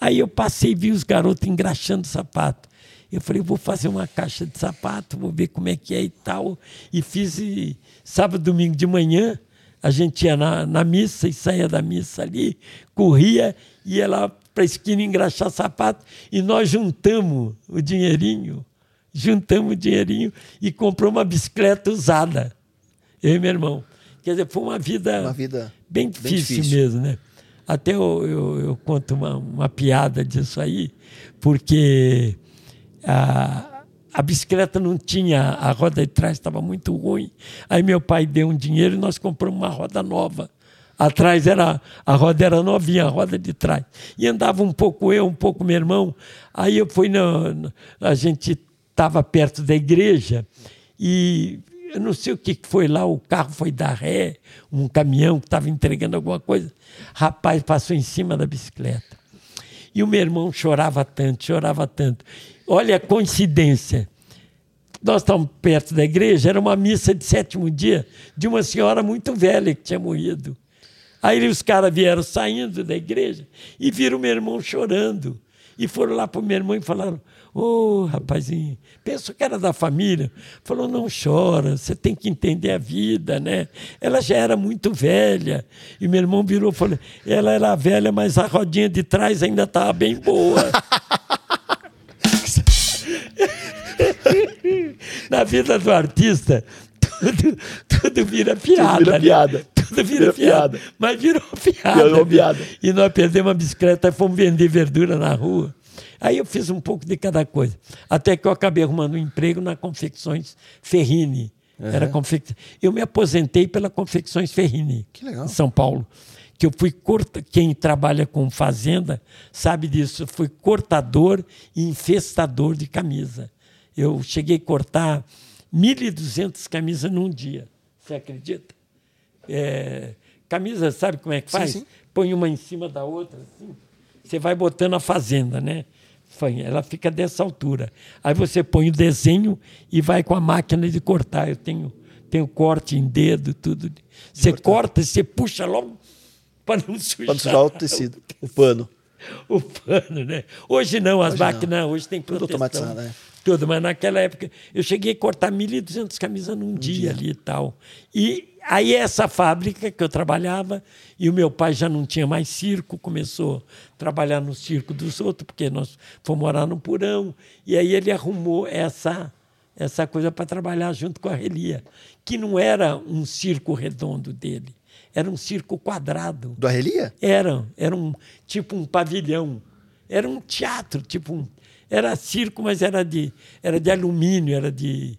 Aí 0.00 0.20
eu 0.20 0.28
passei 0.28 0.70
e 0.70 0.74
vi 0.76 0.92
os 0.92 1.02
garotos 1.02 1.48
engraxando 1.48 2.06
sapato. 2.06 2.68
Eu 3.10 3.20
falei, 3.20 3.42
vou 3.42 3.56
fazer 3.56 3.88
uma 3.88 4.06
caixa 4.06 4.46
de 4.46 4.56
sapato, 4.56 5.18
vou 5.18 5.32
ver 5.32 5.48
como 5.48 5.68
é 5.68 5.74
que 5.74 5.96
é 5.96 6.02
e 6.02 6.10
tal. 6.10 6.56
E 6.92 7.02
fiz 7.02 7.38
e, 7.38 7.76
sábado, 8.04 8.40
domingo 8.40 8.76
de 8.76 8.86
manhã, 8.86 9.36
a 9.82 9.90
gente 9.90 10.24
ia 10.24 10.36
na, 10.36 10.64
na 10.64 10.84
missa 10.84 11.26
e 11.26 11.32
saía 11.32 11.66
da 11.66 11.82
missa 11.82 12.22
ali, 12.22 12.56
corria, 12.94 13.56
ia 13.84 14.06
lá 14.06 14.28
para 14.28 14.62
a 14.62 14.64
esquina 14.64 15.02
engraxar 15.02 15.50
sapato 15.50 16.04
e 16.30 16.40
nós 16.40 16.68
juntamos 16.68 17.54
o 17.68 17.82
dinheirinho, 17.82 18.64
juntamos 19.12 19.72
o 19.72 19.76
dinheirinho 19.76 20.32
e 20.60 20.72
comprou 20.72 21.10
uma 21.10 21.24
bicicleta 21.24 21.90
usada, 21.90 22.52
eu 23.22 23.34
e 23.34 23.38
meu 23.38 23.50
irmão. 23.50 23.84
Quer 24.22 24.30
dizer, 24.32 24.48
foi 24.48 24.62
uma 24.62 24.78
vida, 24.78 25.20
Uma 25.22 25.32
vida 25.32 25.72
bem 25.90 26.04
bem 26.08 26.10
difícil, 26.10 26.56
difícil. 26.62 26.78
mesmo, 26.78 27.00
né? 27.00 27.18
Até 27.66 27.92
eu, 27.94 28.26
eu, 28.26 28.60
eu 28.60 28.76
conto 28.76 29.14
uma, 29.14 29.36
uma 29.36 29.68
piada 29.68 30.24
disso 30.24 30.60
aí, 30.60 30.90
porque 31.40 32.36
a, 33.04 33.82
a 34.12 34.22
bicicleta 34.22 34.78
não 34.78 34.96
tinha, 34.98 35.40
a 35.42 35.70
roda 35.72 36.00
de 36.02 36.06
trás 36.12 36.32
estava 36.38 36.60
muito 36.60 36.94
ruim. 36.94 37.30
Aí 37.68 37.82
meu 37.82 38.00
pai 38.00 38.26
deu 38.26 38.48
um 38.48 38.56
dinheiro 38.56 38.94
e 38.94 38.98
nós 38.98 39.18
compramos 39.18 39.58
uma 39.58 39.68
roda 39.68 40.02
nova. 40.02 40.50
Atrás 40.98 41.46
era 41.46 41.80
a 42.06 42.14
roda 42.14 42.44
era 42.44 42.62
novinha, 42.62 43.04
a 43.06 43.08
roda 43.08 43.38
de 43.38 43.52
trás. 43.52 43.84
E 44.16 44.26
andava 44.26 44.62
um 44.62 44.72
pouco 44.72 45.12
eu, 45.12 45.26
um 45.26 45.34
pouco 45.34 45.64
meu 45.64 45.74
irmão. 45.76 46.14
Aí 46.54 46.78
eu 46.78 46.86
fui 46.88 47.08
na, 47.08 47.52
na- 47.54 47.72
a 48.00 48.14
gente 48.14 48.56
estava 48.92 49.22
perto 49.22 49.62
da 49.62 49.74
igreja 49.74 50.46
e 50.98 51.58
eu 51.92 52.00
não 52.00 52.14
sei 52.14 52.32
o 52.32 52.38
que 52.38 52.58
foi 52.62 52.88
lá, 52.88 53.04
o 53.04 53.18
carro 53.18 53.50
foi 53.50 53.70
dar 53.70 53.94
ré, 53.94 54.36
um 54.70 54.88
caminhão 54.88 55.38
que 55.38 55.46
estava 55.46 55.68
entregando 55.68 56.16
alguma 56.16 56.40
coisa. 56.40 56.72
Rapaz 57.12 57.62
passou 57.62 57.94
em 57.94 58.00
cima 58.00 58.36
da 58.36 58.46
bicicleta. 58.46 59.18
E 59.94 60.02
o 60.02 60.06
meu 60.06 60.20
irmão 60.20 60.50
chorava 60.50 61.04
tanto, 61.04 61.44
chorava 61.44 61.86
tanto. 61.86 62.24
Olha 62.66 62.96
a 62.96 63.00
coincidência. 63.00 64.08
Nós 65.02 65.20
estávamos 65.22 65.50
perto 65.60 65.92
da 65.94 66.04
igreja, 66.04 66.48
era 66.48 66.60
uma 66.60 66.76
missa 66.76 67.14
de 67.14 67.24
sétimo 67.24 67.68
dia 67.70 68.06
de 68.36 68.46
uma 68.46 68.62
senhora 68.62 69.02
muito 69.02 69.34
velha 69.34 69.74
que 69.74 69.82
tinha 69.82 69.98
morrido. 69.98 70.56
Aí 71.20 71.46
os 71.46 71.60
caras 71.60 71.92
vieram 71.92 72.22
saindo 72.22 72.82
da 72.82 72.96
igreja 72.96 73.46
e 73.78 73.90
viram 73.90 74.18
meu 74.18 74.30
irmão 74.30 74.60
chorando. 74.60 75.38
E 75.78 75.88
foram 75.88 76.14
lá 76.14 76.28
para 76.28 76.40
o 76.40 76.44
meu 76.44 76.56
irmão 76.56 76.76
e 76.76 76.80
falaram: 76.80 77.20
Ô 77.54 78.06
rapazinho, 78.06 78.78
pensou 79.04 79.34
que 79.34 79.44
era 79.44 79.58
da 79.58 79.72
família. 79.74 80.32
Falou: 80.64 80.88
não 80.88 81.06
chora, 81.06 81.76
você 81.76 81.94
tem 81.94 82.14
que 82.14 82.28
entender 82.28 82.70
a 82.70 82.78
vida, 82.78 83.38
né? 83.38 83.68
Ela 84.00 84.22
já 84.22 84.36
era 84.36 84.56
muito 84.56 84.92
velha. 84.92 85.64
E 86.00 86.08
meu 86.08 86.20
irmão 86.20 86.42
virou 86.42 86.70
e 86.70 86.74
falou: 86.74 86.98
ela 87.26 87.52
era 87.52 87.76
velha, 87.76 88.10
mas 88.10 88.38
a 88.38 88.46
rodinha 88.46 88.88
de 88.88 89.02
trás 89.02 89.42
ainda 89.42 89.64
estava 89.64 89.92
bem 89.92 90.16
boa. 90.16 90.72
Na 95.28 95.44
vida 95.44 95.78
do 95.78 95.92
artista, 95.92 96.64
tudo, 97.00 97.58
tudo 97.88 98.24
vira 98.24 98.56
piada. 98.56 98.98
vira 98.98 99.12
né? 99.12 99.20
piada. 99.20 99.71
Tudo 99.94 100.04
vira, 100.04 100.32
piada. 100.32 100.80
Mas 100.98 101.20
virou 101.20 101.42
piada. 101.62 102.04
Virou 102.04 102.26
piada. 102.26 102.58
E 102.82 102.92
nós 102.92 103.12
perdemos 103.12 103.50
a 103.50 103.54
bicicleta 103.54 104.08
e 104.08 104.12
fomos 104.12 104.36
vender 104.36 104.68
verdura 104.68 105.16
na 105.16 105.34
rua. 105.34 105.74
Aí 106.20 106.38
eu 106.38 106.44
fiz 106.44 106.70
um 106.70 106.80
pouco 106.80 107.04
de 107.04 107.16
cada 107.16 107.44
coisa. 107.44 107.76
Até 108.08 108.36
que 108.36 108.46
eu 108.46 108.52
acabei 108.52 108.84
arrumando 108.84 109.14
um 109.14 109.18
emprego 109.18 109.60
na 109.60 109.74
Confecções 109.76 110.56
Ferrini. 110.80 111.52
Era 111.80 112.06
confec... 112.08 112.54
Eu 112.80 112.92
me 112.92 113.00
aposentei 113.00 113.66
pela 113.66 113.90
Confecções 113.90 114.52
Ferrini, 114.52 115.04
Que 115.12 115.24
legal. 115.24 115.46
em 115.46 115.48
São 115.48 115.68
Paulo. 115.68 116.06
Que 116.56 116.66
eu 116.66 116.70
fui 116.76 116.92
corta... 116.92 117.42
Quem 117.42 117.74
trabalha 117.74 118.24
com 118.24 118.48
fazenda 118.48 119.20
sabe 119.50 119.88
disso. 119.88 120.22
Eu 120.22 120.26
fui 120.28 120.48
cortador 120.48 121.44
e 121.74 121.82
infestador 121.82 122.76
de 122.76 122.86
camisa. 122.86 123.50
Eu 123.96 124.22
cheguei 124.22 124.56
a 124.56 124.60
cortar 124.60 125.24
1.200 125.74 126.68
camisas 126.68 127.10
num 127.10 127.28
dia. 127.28 127.66
Você 127.98 128.14
acredita? 128.14 128.74
É, 129.48 130.14
camisa, 130.48 130.90
sabe 130.90 131.18
como 131.18 131.32
é 131.32 131.40
que 131.40 131.50
Sim, 131.50 131.58
faz? 131.58 131.70
sim. 131.72 131.86
Põe 132.14 132.32
uma 132.34 132.48
em 132.48 132.56
cima 132.56 132.88
da 132.88 133.04
outra, 133.04 133.38
assim. 133.40 133.74
Você 134.24 134.38
vai 134.38 134.54
botando 134.54 134.94
a 134.94 135.00
fazenda, 135.00 135.60
né? 135.60 135.84
Ela 136.64 136.82
fica 136.82 137.10
dessa 137.10 137.42
altura. 137.42 137.92
Aí 138.24 138.34
você 138.34 138.62
põe 138.62 138.88
o 138.88 138.92
desenho 138.92 139.58
e 139.90 140.00
vai 140.00 140.22
com 140.24 140.34
a 140.34 140.40
máquina 140.40 140.88
de 140.88 141.00
cortar. 141.00 141.48
Eu 141.48 141.56
tenho, 141.56 141.92
tenho 142.30 142.48
corte 142.48 142.96
em 142.96 143.06
dedo, 143.06 143.52
tudo. 143.54 143.90
Você 144.32 144.52
corta 144.52 145.00
e 145.00 145.04
você 145.04 145.22
puxa 145.22 145.66
logo 145.66 145.98
para 146.64 146.82
não 146.88 146.98
sujar. 146.98 147.26
Para 147.26 147.34
não 147.34 147.38
sujar 147.38 147.64
o 147.64 147.70
tecido, 147.70 148.22
o 148.40 148.48
pano. 148.48 148.88
o 149.48 149.60
pano, 149.60 150.24
né? 150.24 150.44
Hoje 150.68 150.98
não, 151.00 151.20
as 151.22 151.34
Hoje 151.34 151.40
não. 151.40 151.46
máquinas 151.46 151.86
hoje 151.86 152.08
tem 152.08 152.20
Tudo 152.22 152.38
proteção. 152.46 152.62
automatizado, 152.64 153.00
né? 153.08 153.14
Tudo, 153.44 153.66
mas 153.68 153.82
naquela 153.82 154.20
época 154.20 154.50
eu 154.74 154.82
cheguei 154.82 155.12
a 155.12 155.16
cortar 155.16 155.52
1.200 155.52 156.16
camisas 156.18 156.56
num 156.56 156.74
dia, 156.74 157.10
ali 157.10 157.30
e 157.30 157.34
tal. 157.34 157.76
E 158.14 158.51
aí 158.64 158.94
essa 158.94 159.28
fábrica 159.28 159.90
que 159.90 160.02
eu 160.02 160.08
trabalhava, 160.08 160.82
e 161.18 161.28
o 161.28 161.32
meu 161.32 161.50
pai 161.50 161.72
já 161.72 161.88
não 161.88 162.06
tinha 162.06 162.26
mais 162.26 162.48
circo, 162.48 162.98
começou 162.98 163.64
a 163.94 163.96
trabalhar 163.96 164.40
no 164.40 164.54
circo 164.54 164.94
dos 164.94 165.20
outros, 165.20 165.46
porque 165.46 165.70
nós 165.70 165.98
fomos 166.22 166.42
morar 166.42 166.66
no 166.66 166.78
Purão, 166.78 167.34
e 167.66 167.76
aí 167.76 167.94
ele 167.94 168.10
arrumou 168.10 168.66
essa 168.66 169.32
essa 169.74 170.06
coisa 170.06 170.30
para 170.30 170.44
trabalhar 170.44 170.92
junto 170.92 171.18
com 171.18 171.30
a 171.30 171.34
Relia, 171.34 171.82
que 172.26 172.36
não 172.36 172.58
era 172.58 172.94
um 172.94 173.24
circo 173.24 173.72
redondo 173.72 174.30
dele, 174.30 174.74
era 175.14 175.30
um 175.30 175.36
circo 175.36 175.78
quadrado. 175.78 176.54
Do 176.58 176.66
Arrelia? 176.66 177.14
Era, 177.20 177.66
era 177.76 177.96
um 177.96 178.12
tipo 178.46 178.76
um 178.76 178.84
pavilhão. 178.84 179.62
Era 180.08 180.28
um 180.28 180.42
teatro, 180.42 181.00
tipo 181.00 181.32
um, 181.32 181.48
era 181.88 182.14
circo, 182.16 182.62
mas 182.62 182.82
era 182.82 183.02
de 183.02 183.32
era 183.62 183.80
de 183.80 183.90
alumínio, 183.90 184.54
era 184.54 184.70
de 184.70 185.18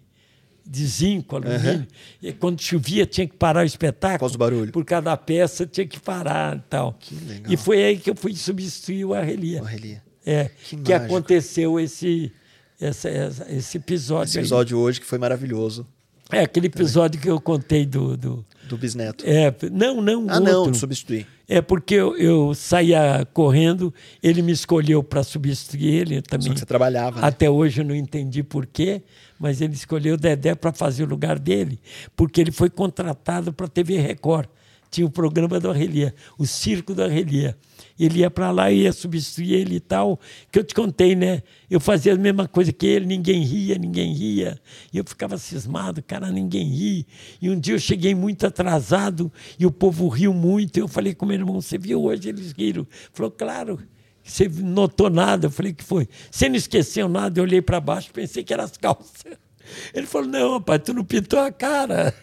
de 0.66 0.86
zinco, 0.86 1.36
alumínio. 1.36 1.86
E 2.22 2.32
quando 2.32 2.60
chovia 2.60 3.04
tinha 3.06 3.26
que 3.26 3.36
parar 3.36 3.62
o 3.62 3.66
espetáculo. 3.66 4.18
Por 4.18 4.20
causa 4.20 4.34
do 4.34 4.38
barulho. 4.38 4.72
Por 4.72 4.84
cada 4.84 5.16
peça 5.16 5.66
tinha 5.66 5.86
que 5.86 6.00
parar 6.00 6.56
e 6.56 6.60
tal. 6.70 6.94
Que 6.98 7.14
legal. 7.14 7.52
E 7.52 7.56
foi 7.56 7.82
aí 7.84 7.98
que 7.98 8.10
eu 8.10 8.14
fui 8.16 8.34
substituir 8.34 9.04
o 9.04 9.12
Arrelia. 9.14 9.62
O 9.62 9.66
Arrelia. 9.66 10.02
É, 10.26 10.50
Que 10.64 10.76
que, 10.78 10.92
aconteceu 10.92 11.78
esse 11.78 12.32
essa, 12.80 13.08
essa- 13.08 13.52
esse 13.52 13.76
episódio. 13.76 14.24
Esse 14.30 14.38
aí. 14.38 14.42
episódio 14.42 14.78
hoje 14.78 15.00
que 15.00 15.06
foi 15.06 15.18
maravilhoso 15.18 15.86
É 16.32 16.40
aquele 16.40 16.66
episódio 16.68 17.20
que 17.20 17.28
eu 17.28 17.38
contei 17.40 17.84
do, 17.84 18.16
do 18.16 18.46
do 18.68 18.78
bisneto. 18.78 19.22
é, 19.26 19.54
não, 19.70 20.00
não, 20.00 20.26
ah, 20.30 20.38
outro. 20.38 20.52
não, 20.52 20.74
substituir. 20.74 21.26
É 21.46 21.60
porque 21.60 21.94
eu, 21.94 22.16
eu 22.16 22.54
saía 22.54 23.28
correndo, 23.34 23.92
ele 24.22 24.40
me 24.40 24.50
escolheu 24.50 25.02
para 25.02 25.22
substituir 25.22 25.92
ele 25.94 26.22
também. 26.22 26.46
Só 26.48 26.54
que 26.54 26.60
você 26.60 26.64
trabalhava, 26.66 27.20
né? 27.20 27.26
Até 27.26 27.50
hoje 27.50 27.82
eu 27.82 27.84
não 27.84 27.94
entendi 27.94 28.42
por 28.42 28.64
quê, 28.64 29.02
mas 29.44 29.60
ele 29.60 29.74
escolheu 29.74 30.14
o 30.14 30.16
Dedé 30.16 30.54
para 30.54 30.72
fazer 30.72 31.04
o 31.04 31.06
lugar 31.06 31.38
dele, 31.38 31.78
porque 32.16 32.40
ele 32.40 32.50
foi 32.50 32.70
contratado 32.70 33.52
para 33.52 33.66
a 33.66 33.68
TV 33.68 33.98
Record. 33.98 34.48
Tinha 34.90 35.06
o 35.06 35.10
programa 35.10 35.60
do 35.60 35.70
Arrelia, 35.70 36.14
o 36.38 36.46
Circo 36.46 36.94
do 36.94 37.02
Arrelia. 37.02 37.54
Ele 38.00 38.20
ia 38.20 38.30
para 38.30 38.50
lá 38.50 38.72
e 38.72 38.84
ia 38.84 38.92
substituir 38.92 39.52
ele 39.52 39.74
e 39.74 39.80
tal, 39.80 40.18
que 40.50 40.58
eu 40.58 40.64
te 40.64 40.74
contei, 40.74 41.14
né? 41.14 41.42
Eu 41.68 41.78
fazia 41.78 42.14
a 42.14 42.16
mesma 42.16 42.48
coisa 42.48 42.72
que 42.72 42.86
ele, 42.86 43.04
ninguém 43.04 43.42
ria, 43.42 43.76
ninguém 43.76 44.14
ria. 44.14 44.58
E 44.90 44.96
eu 44.96 45.04
ficava 45.04 45.36
cismado, 45.36 46.02
cara, 46.02 46.30
ninguém 46.30 46.66
ri. 46.66 47.06
E 47.42 47.50
um 47.50 47.60
dia 47.60 47.74
eu 47.74 47.78
cheguei 47.78 48.14
muito 48.14 48.46
atrasado 48.46 49.30
e 49.58 49.66
o 49.66 49.70
povo 49.70 50.08
riu 50.08 50.32
muito. 50.32 50.78
Eu 50.78 50.88
falei 50.88 51.12
com 51.14 51.26
meu 51.26 51.36
irmão, 51.36 51.60
você 51.60 51.76
viu 51.76 52.02
hoje? 52.02 52.30
Eles 52.30 52.52
riram. 52.52 52.86
Falou, 53.12 53.30
claro. 53.30 53.78
Você 54.24 54.48
notou 54.48 55.10
nada? 55.10 55.46
Eu 55.46 55.50
falei, 55.50 55.74
que 55.74 55.84
foi? 55.84 56.08
Você 56.30 56.48
não 56.48 56.56
esqueceu 56.56 57.08
nada? 57.08 57.38
Eu 57.38 57.44
olhei 57.44 57.60
para 57.60 57.78
baixo, 57.78 58.10
pensei 58.12 58.42
que 58.42 58.52
eram 58.52 58.64
as 58.64 58.76
calças. 58.76 59.36
Ele 59.92 60.06
falou, 60.06 60.28
não, 60.28 60.52
rapaz, 60.54 60.80
tu 60.84 60.94
não 60.94 61.04
pintou 61.04 61.38
a 61.38 61.52
cara. 61.52 62.14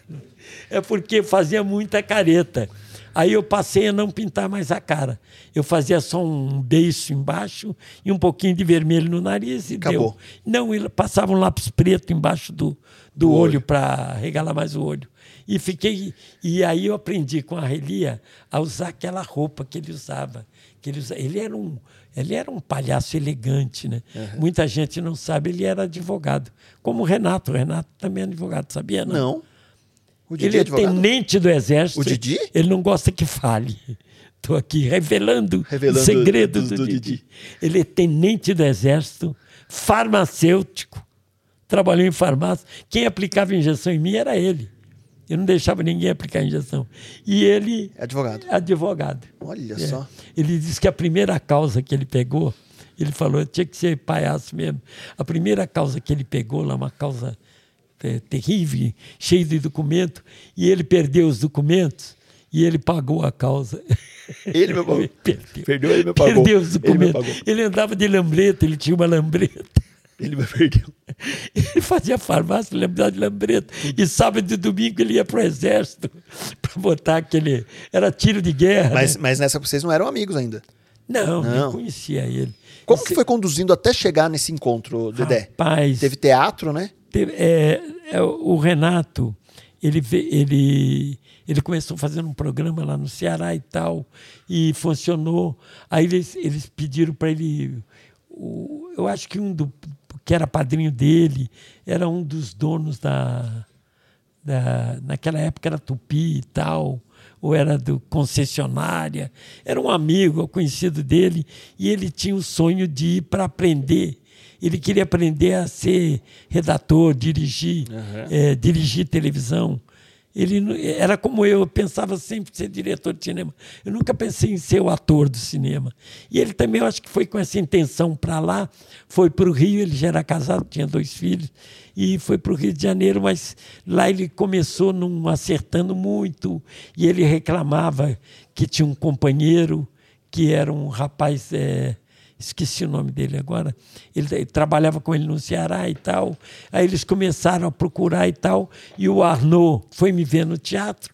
É 0.68 0.80
porque 0.80 1.22
fazia 1.22 1.62
muita 1.62 2.02
careta. 2.02 2.68
Aí 3.14 3.32
eu 3.32 3.42
passei 3.42 3.88
a 3.88 3.92
não 3.92 4.10
pintar 4.10 4.48
mais 4.48 4.70
a 4.72 4.80
cara. 4.80 5.20
Eu 5.54 5.62
fazia 5.62 6.00
só 6.00 6.24
um 6.24 6.60
beiço 6.60 7.12
embaixo 7.12 7.76
e 8.04 8.10
um 8.10 8.18
pouquinho 8.18 8.54
de 8.54 8.64
vermelho 8.64 9.10
no 9.10 9.20
nariz 9.20 9.70
e 9.70 9.74
Acabou. 9.74 10.16
deu. 10.44 10.52
Não, 10.52 10.74
ele 10.74 10.88
passava 10.88 11.32
um 11.32 11.38
lápis 11.38 11.68
preto 11.68 12.12
embaixo 12.12 12.52
do, 12.52 12.76
do, 13.14 13.30
olho. 13.30 13.40
olho 13.40 13.60
para 13.60 14.14
regalar 14.14 14.54
mais 14.54 14.74
o 14.74 14.82
olho. 14.82 15.08
E 15.46 15.58
fiquei 15.58 16.14
e 16.42 16.64
aí 16.64 16.86
eu 16.86 16.94
aprendi 16.94 17.42
com 17.42 17.56
a 17.56 17.66
Relia 17.66 18.22
a 18.50 18.60
usar 18.60 18.88
aquela 18.88 19.22
roupa 19.22 19.64
que 19.64 19.78
ele 19.78 19.92
usava. 19.92 20.46
Que 20.82 20.90
ele, 20.90 21.00
ele 21.14 21.38
era 21.38 21.56
um 21.56 21.78
ele 22.14 22.34
era 22.34 22.50
um 22.50 22.60
palhaço 22.60 23.16
elegante, 23.16 23.88
né? 23.88 24.02
Muita 24.36 24.66
gente 24.68 25.00
não 25.00 25.14
sabe, 25.14 25.48
ele 25.50 25.64
era 25.64 25.84
advogado. 25.84 26.50
Como 26.82 27.02
o 27.02 27.06
Renato, 27.06 27.52
o 27.52 27.54
Renato 27.54 27.88
também 27.96 28.22
é 28.22 28.26
advogado, 28.26 28.70
sabia? 28.70 29.04
Não. 29.06 29.42
O 30.28 30.36
Didi 30.36 30.48
Ele 30.48 30.56
é 30.58 30.60
advogado? 30.60 30.94
tenente 30.94 31.38
do 31.38 31.48
exército. 31.48 32.00
O 32.00 32.04
Didi? 32.04 32.38
Ele 32.52 32.68
não 32.68 32.82
gosta 32.82 33.10
que 33.12 33.24
fale. 33.24 33.78
Estou 34.36 34.56
aqui 34.56 34.80
revelando, 34.88 35.64
Revelando 35.68 36.00
o 36.00 36.04
segredo 36.04 36.60
do- 36.62 36.68
do, 36.68 36.76
do 36.78 36.86
Didi. 36.86 37.00
Didi. 37.00 37.24
Ele 37.62 37.80
é 37.80 37.84
tenente 37.84 38.52
do 38.52 38.64
Exército, 38.64 39.36
farmacêutico, 39.68 41.06
trabalhou 41.68 42.04
em 42.06 42.10
farmácia. 42.12 42.66
Quem 42.90 43.06
aplicava 43.06 43.54
injeção 43.54 43.92
em 43.92 43.98
mim 43.98 44.16
era 44.16 44.36
ele. 44.36 44.68
Eu 45.28 45.38
não 45.38 45.44
deixava 45.44 45.82
ninguém 45.82 46.10
aplicar 46.10 46.42
injeção. 46.42 46.86
E 47.26 47.44
ele. 47.44 47.90
Advogado. 47.98 48.46
Advogado. 48.50 49.26
Olha 49.40 49.74
É. 49.74 49.78
só. 49.78 50.06
Ele 50.36 50.58
disse 50.58 50.80
que 50.80 50.88
a 50.88 50.92
primeira 50.92 51.38
causa 51.40 51.80
que 51.80 51.94
ele 51.94 52.04
pegou, 52.04 52.52
ele 52.98 53.12
falou, 53.12 53.44
tinha 53.46 53.64
que 53.64 53.76
ser 53.76 53.96
palhaço 53.98 54.54
mesmo. 54.54 54.80
A 55.16 55.24
primeira 55.24 55.66
causa 55.66 56.00
que 56.00 56.12
ele 56.12 56.24
pegou 56.24 56.62
lá, 56.62 56.74
uma 56.74 56.90
causa 56.90 57.36
é, 58.02 58.18
terrível, 58.20 58.92
cheia 59.18 59.44
de 59.44 59.58
documento, 59.60 60.22
e 60.56 60.68
ele 60.68 60.82
perdeu 60.84 61.28
os 61.28 61.38
documentos 61.38 62.16
e 62.52 62.64
ele 62.64 62.78
pagou 62.78 63.24
a 63.24 63.30
causa. 63.32 63.82
Ele 64.44 64.74
me 64.74 64.80
pagou. 64.84 65.08
Perdeu. 65.22 65.64
Perdeu, 65.64 65.90
ele 65.92 66.04
me 66.04 66.12
pagou. 66.12 66.34
Perdeu 66.34 66.58
os 66.60 66.74
Ele 66.74 66.78
me 66.78 66.88
documentos. 66.88 67.12
pagou. 67.26 67.42
Ele, 67.46 67.62
andava 67.62 67.96
de 67.96 68.08
lambreta, 68.08 68.64
ele 68.66 68.76
tinha 68.76 68.94
uma 68.94 69.06
lambreta. 69.06 69.64
Ele 70.22 70.36
me 70.36 70.46
perdeu. 70.46 70.86
Ele 71.54 71.80
fazia 71.80 72.16
farmácia, 72.18 72.76
lembrava 72.76 73.12
de 73.12 73.18
lambreta. 73.18 73.72
E 73.96 74.06
sábado 74.06 74.52
e 74.52 74.56
domingo 74.56 75.00
ele 75.02 75.14
ia 75.14 75.24
para 75.24 75.40
o 75.40 75.42
exército 75.42 76.10
para 76.60 76.80
botar 76.80 77.16
aquele. 77.18 77.66
Era 77.92 78.10
tiro 78.10 78.40
de 78.40 78.52
guerra. 78.52 78.94
Mas, 78.94 79.14
né? 79.16 79.22
mas 79.22 79.38
nessa 79.38 79.58
vocês 79.58 79.82
não 79.82 79.92
eram 79.92 80.06
amigos 80.06 80.36
ainda. 80.36 80.62
Não, 81.08 81.42
Não. 81.42 81.54
não 81.66 81.72
conhecia 81.72 82.22
ele. 82.24 82.54
Como 82.86 83.04
que 83.04 83.14
foi 83.14 83.24
conduzindo 83.24 83.72
até 83.72 83.92
chegar 83.92 84.28
nesse 84.30 84.50
encontro, 84.52 85.12
Dedé? 85.12 85.40
Rapaz, 85.58 86.00
Teve 86.00 86.16
teatro, 86.16 86.72
né? 86.72 86.90
Teve- 87.10 87.32
é, 87.36 87.80
é, 88.10 88.22
o 88.22 88.56
Renato, 88.56 89.36
ele, 89.82 90.02
ele, 90.12 91.18
ele 91.46 91.60
começou 91.60 91.96
fazendo 91.96 92.28
um 92.28 92.32
programa 92.34 92.84
lá 92.84 92.96
no 92.96 93.08
Ceará 93.08 93.54
e 93.54 93.60
tal, 93.60 94.06
e 94.48 94.72
funcionou. 94.74 95.58
Aí 95.90 96.04
eles, 96.06 96.34
eles 96.36 96.66
pediram 96.66 97.12
para 97.14 97.30
ele. 97.30 97.82
o- 98.30 98.90
eu 98.96 99.06
acho 99.06 99.28
que 99.28 99.38
um 99.38 99.52
do, 99.52 99.72
que 100.24 100.34
era 100.34 100.46
padrinho 100.46 100.90
dele 100.90 101.50
era 101.86 102.08
um 102.08 102.22
dos 102.22 102.54
donos 102.54 102.98
da, 102.98 103.66
da. 104.42 104.98
Naquela 105.02 105.38
época 105.38 105.68
era 105.68 105.78
Tupi 105.78 106.38
e 106.38 106.42
tal, 106.42 107.00
ou 107.40 107.54
era 107.54 107.76
do 107.76 108.00
concessionária. 108.00 109.32
Era 109.64 109.80
um 109.80 109.90
amigo, 109.90 110.46
conhecido 110.48 111.02
dele, 111.02 111.44
e 111.78 111.88
ele 111.88 112.10
tinha 112.10 112.34
o 112.34 112.42
sonho 112.42 112.86
de 112.86 113.16
ir 113.16 113.22
para 113.22 113.44
aprender. 113.44 114.18
Ele 114.60 114.78
queria 114.78 115.02
aprender 115.02 115.54
a 115.54 115.66
ser 115.66 116.22
redator, 116.48 117.12
dirigir, 117.14 117.84
eh, 118.30 118.54
dirigir 118.54 119.08
televisão. 119.08 119.80
Ele 120.34 120.86
era 120.86 121.16
como 121.18 121.44
eu, 121.44 121.60
eu 121.60 121.66
pensava 121.66 122.16
sempre 122.16 122.50
em 122.52 122.56
ser 122.56 122.68
diretor 122.68 123.12
de 123.12 123.24
cinema. 123.24 123.54
Eu 123.84 123.92
nunca 123.92 124.14
pensei 124.14 124.52
em 124.52 124.58
ser 124.58 124.80
o 124.80 124.88
ator 124.88 125.28
do 125.28 125.36
cinema. 125.36 125.92
E 126.30 126.40
ele 126.40 126.52
também, 126.52 126.80
eu 126.80 126.86
acho 126.86 127.02
que 127.02 127.08
foi 127.08 127.26
com 127.26 127.38
essa 127.38 127.58
intenção 127.58 128.16
para 128.16 128.40
lá. 128.40 128.68
Foi 129.08 129.28
para 129.28 129.48
o 129.48 129.52
Rio, 129.52 129.80
ele 129.80 129.94
já 129.94 130.08
era 130.08 130.24
casado, 130.24 130.66
tinha 130.68 130.86
dois 130.86 131.12
filhos, 131.12 131.52
e 131.94 132.18
foi 132.18 132.38
para 132.38 132.52
o 132.52 132.56
Rio 132.56 132.72
de 132.72 132.82
Janeiro, 132.82 133.20
mas 133.20 133.56
lá 133.86 134.08
ele 134.08 134.28
começou 134.28 134.92
não 134.92 135.28
acertando 135.28 135.94
muito, 135.94 136.62
e 136.96 137.06
ele 137.06 137.22
reclamava 137.22 138.18
que 138.54 138.66
tinha 138.66 138.86
um 138.86 138.94
companheiro 138.94 139.86
que 140.30 140.52
era 140.52 140.72
um 140.72 140.88
rapaz. 140.88 141.52
eh, 141.52 141.96
esqueci 142.46 142.84
o 142.84 142.88
nome 142.88 143.10
dele 143.10 143.36
agora. 143.36 143.74
Ele, 144.14 144.26
ele 144.32 144.46
trabalhava 144.46 145.00
com 145.00 145.14
ele 145.14 145.24
no 145.24 145.38
Ceará 145.38 145.88
e 145.88 145.94
tal. 145.94 146.36
Aí 146.70 146.84
eles 146.84 147.04
começaram 147.04 147.68
a 147.68 147.72
procurar 147.72 148.28
e 148.28 148.32
tal. 148.32 148.70
E 148.98 149.08
o 149.08 149.22
Arnaud 149.22 149.84
foi 149.90 150.12
me 150.12 150.24
ver 150.24 150.44
no 150.44 150.58
teatro. 150.58 151.12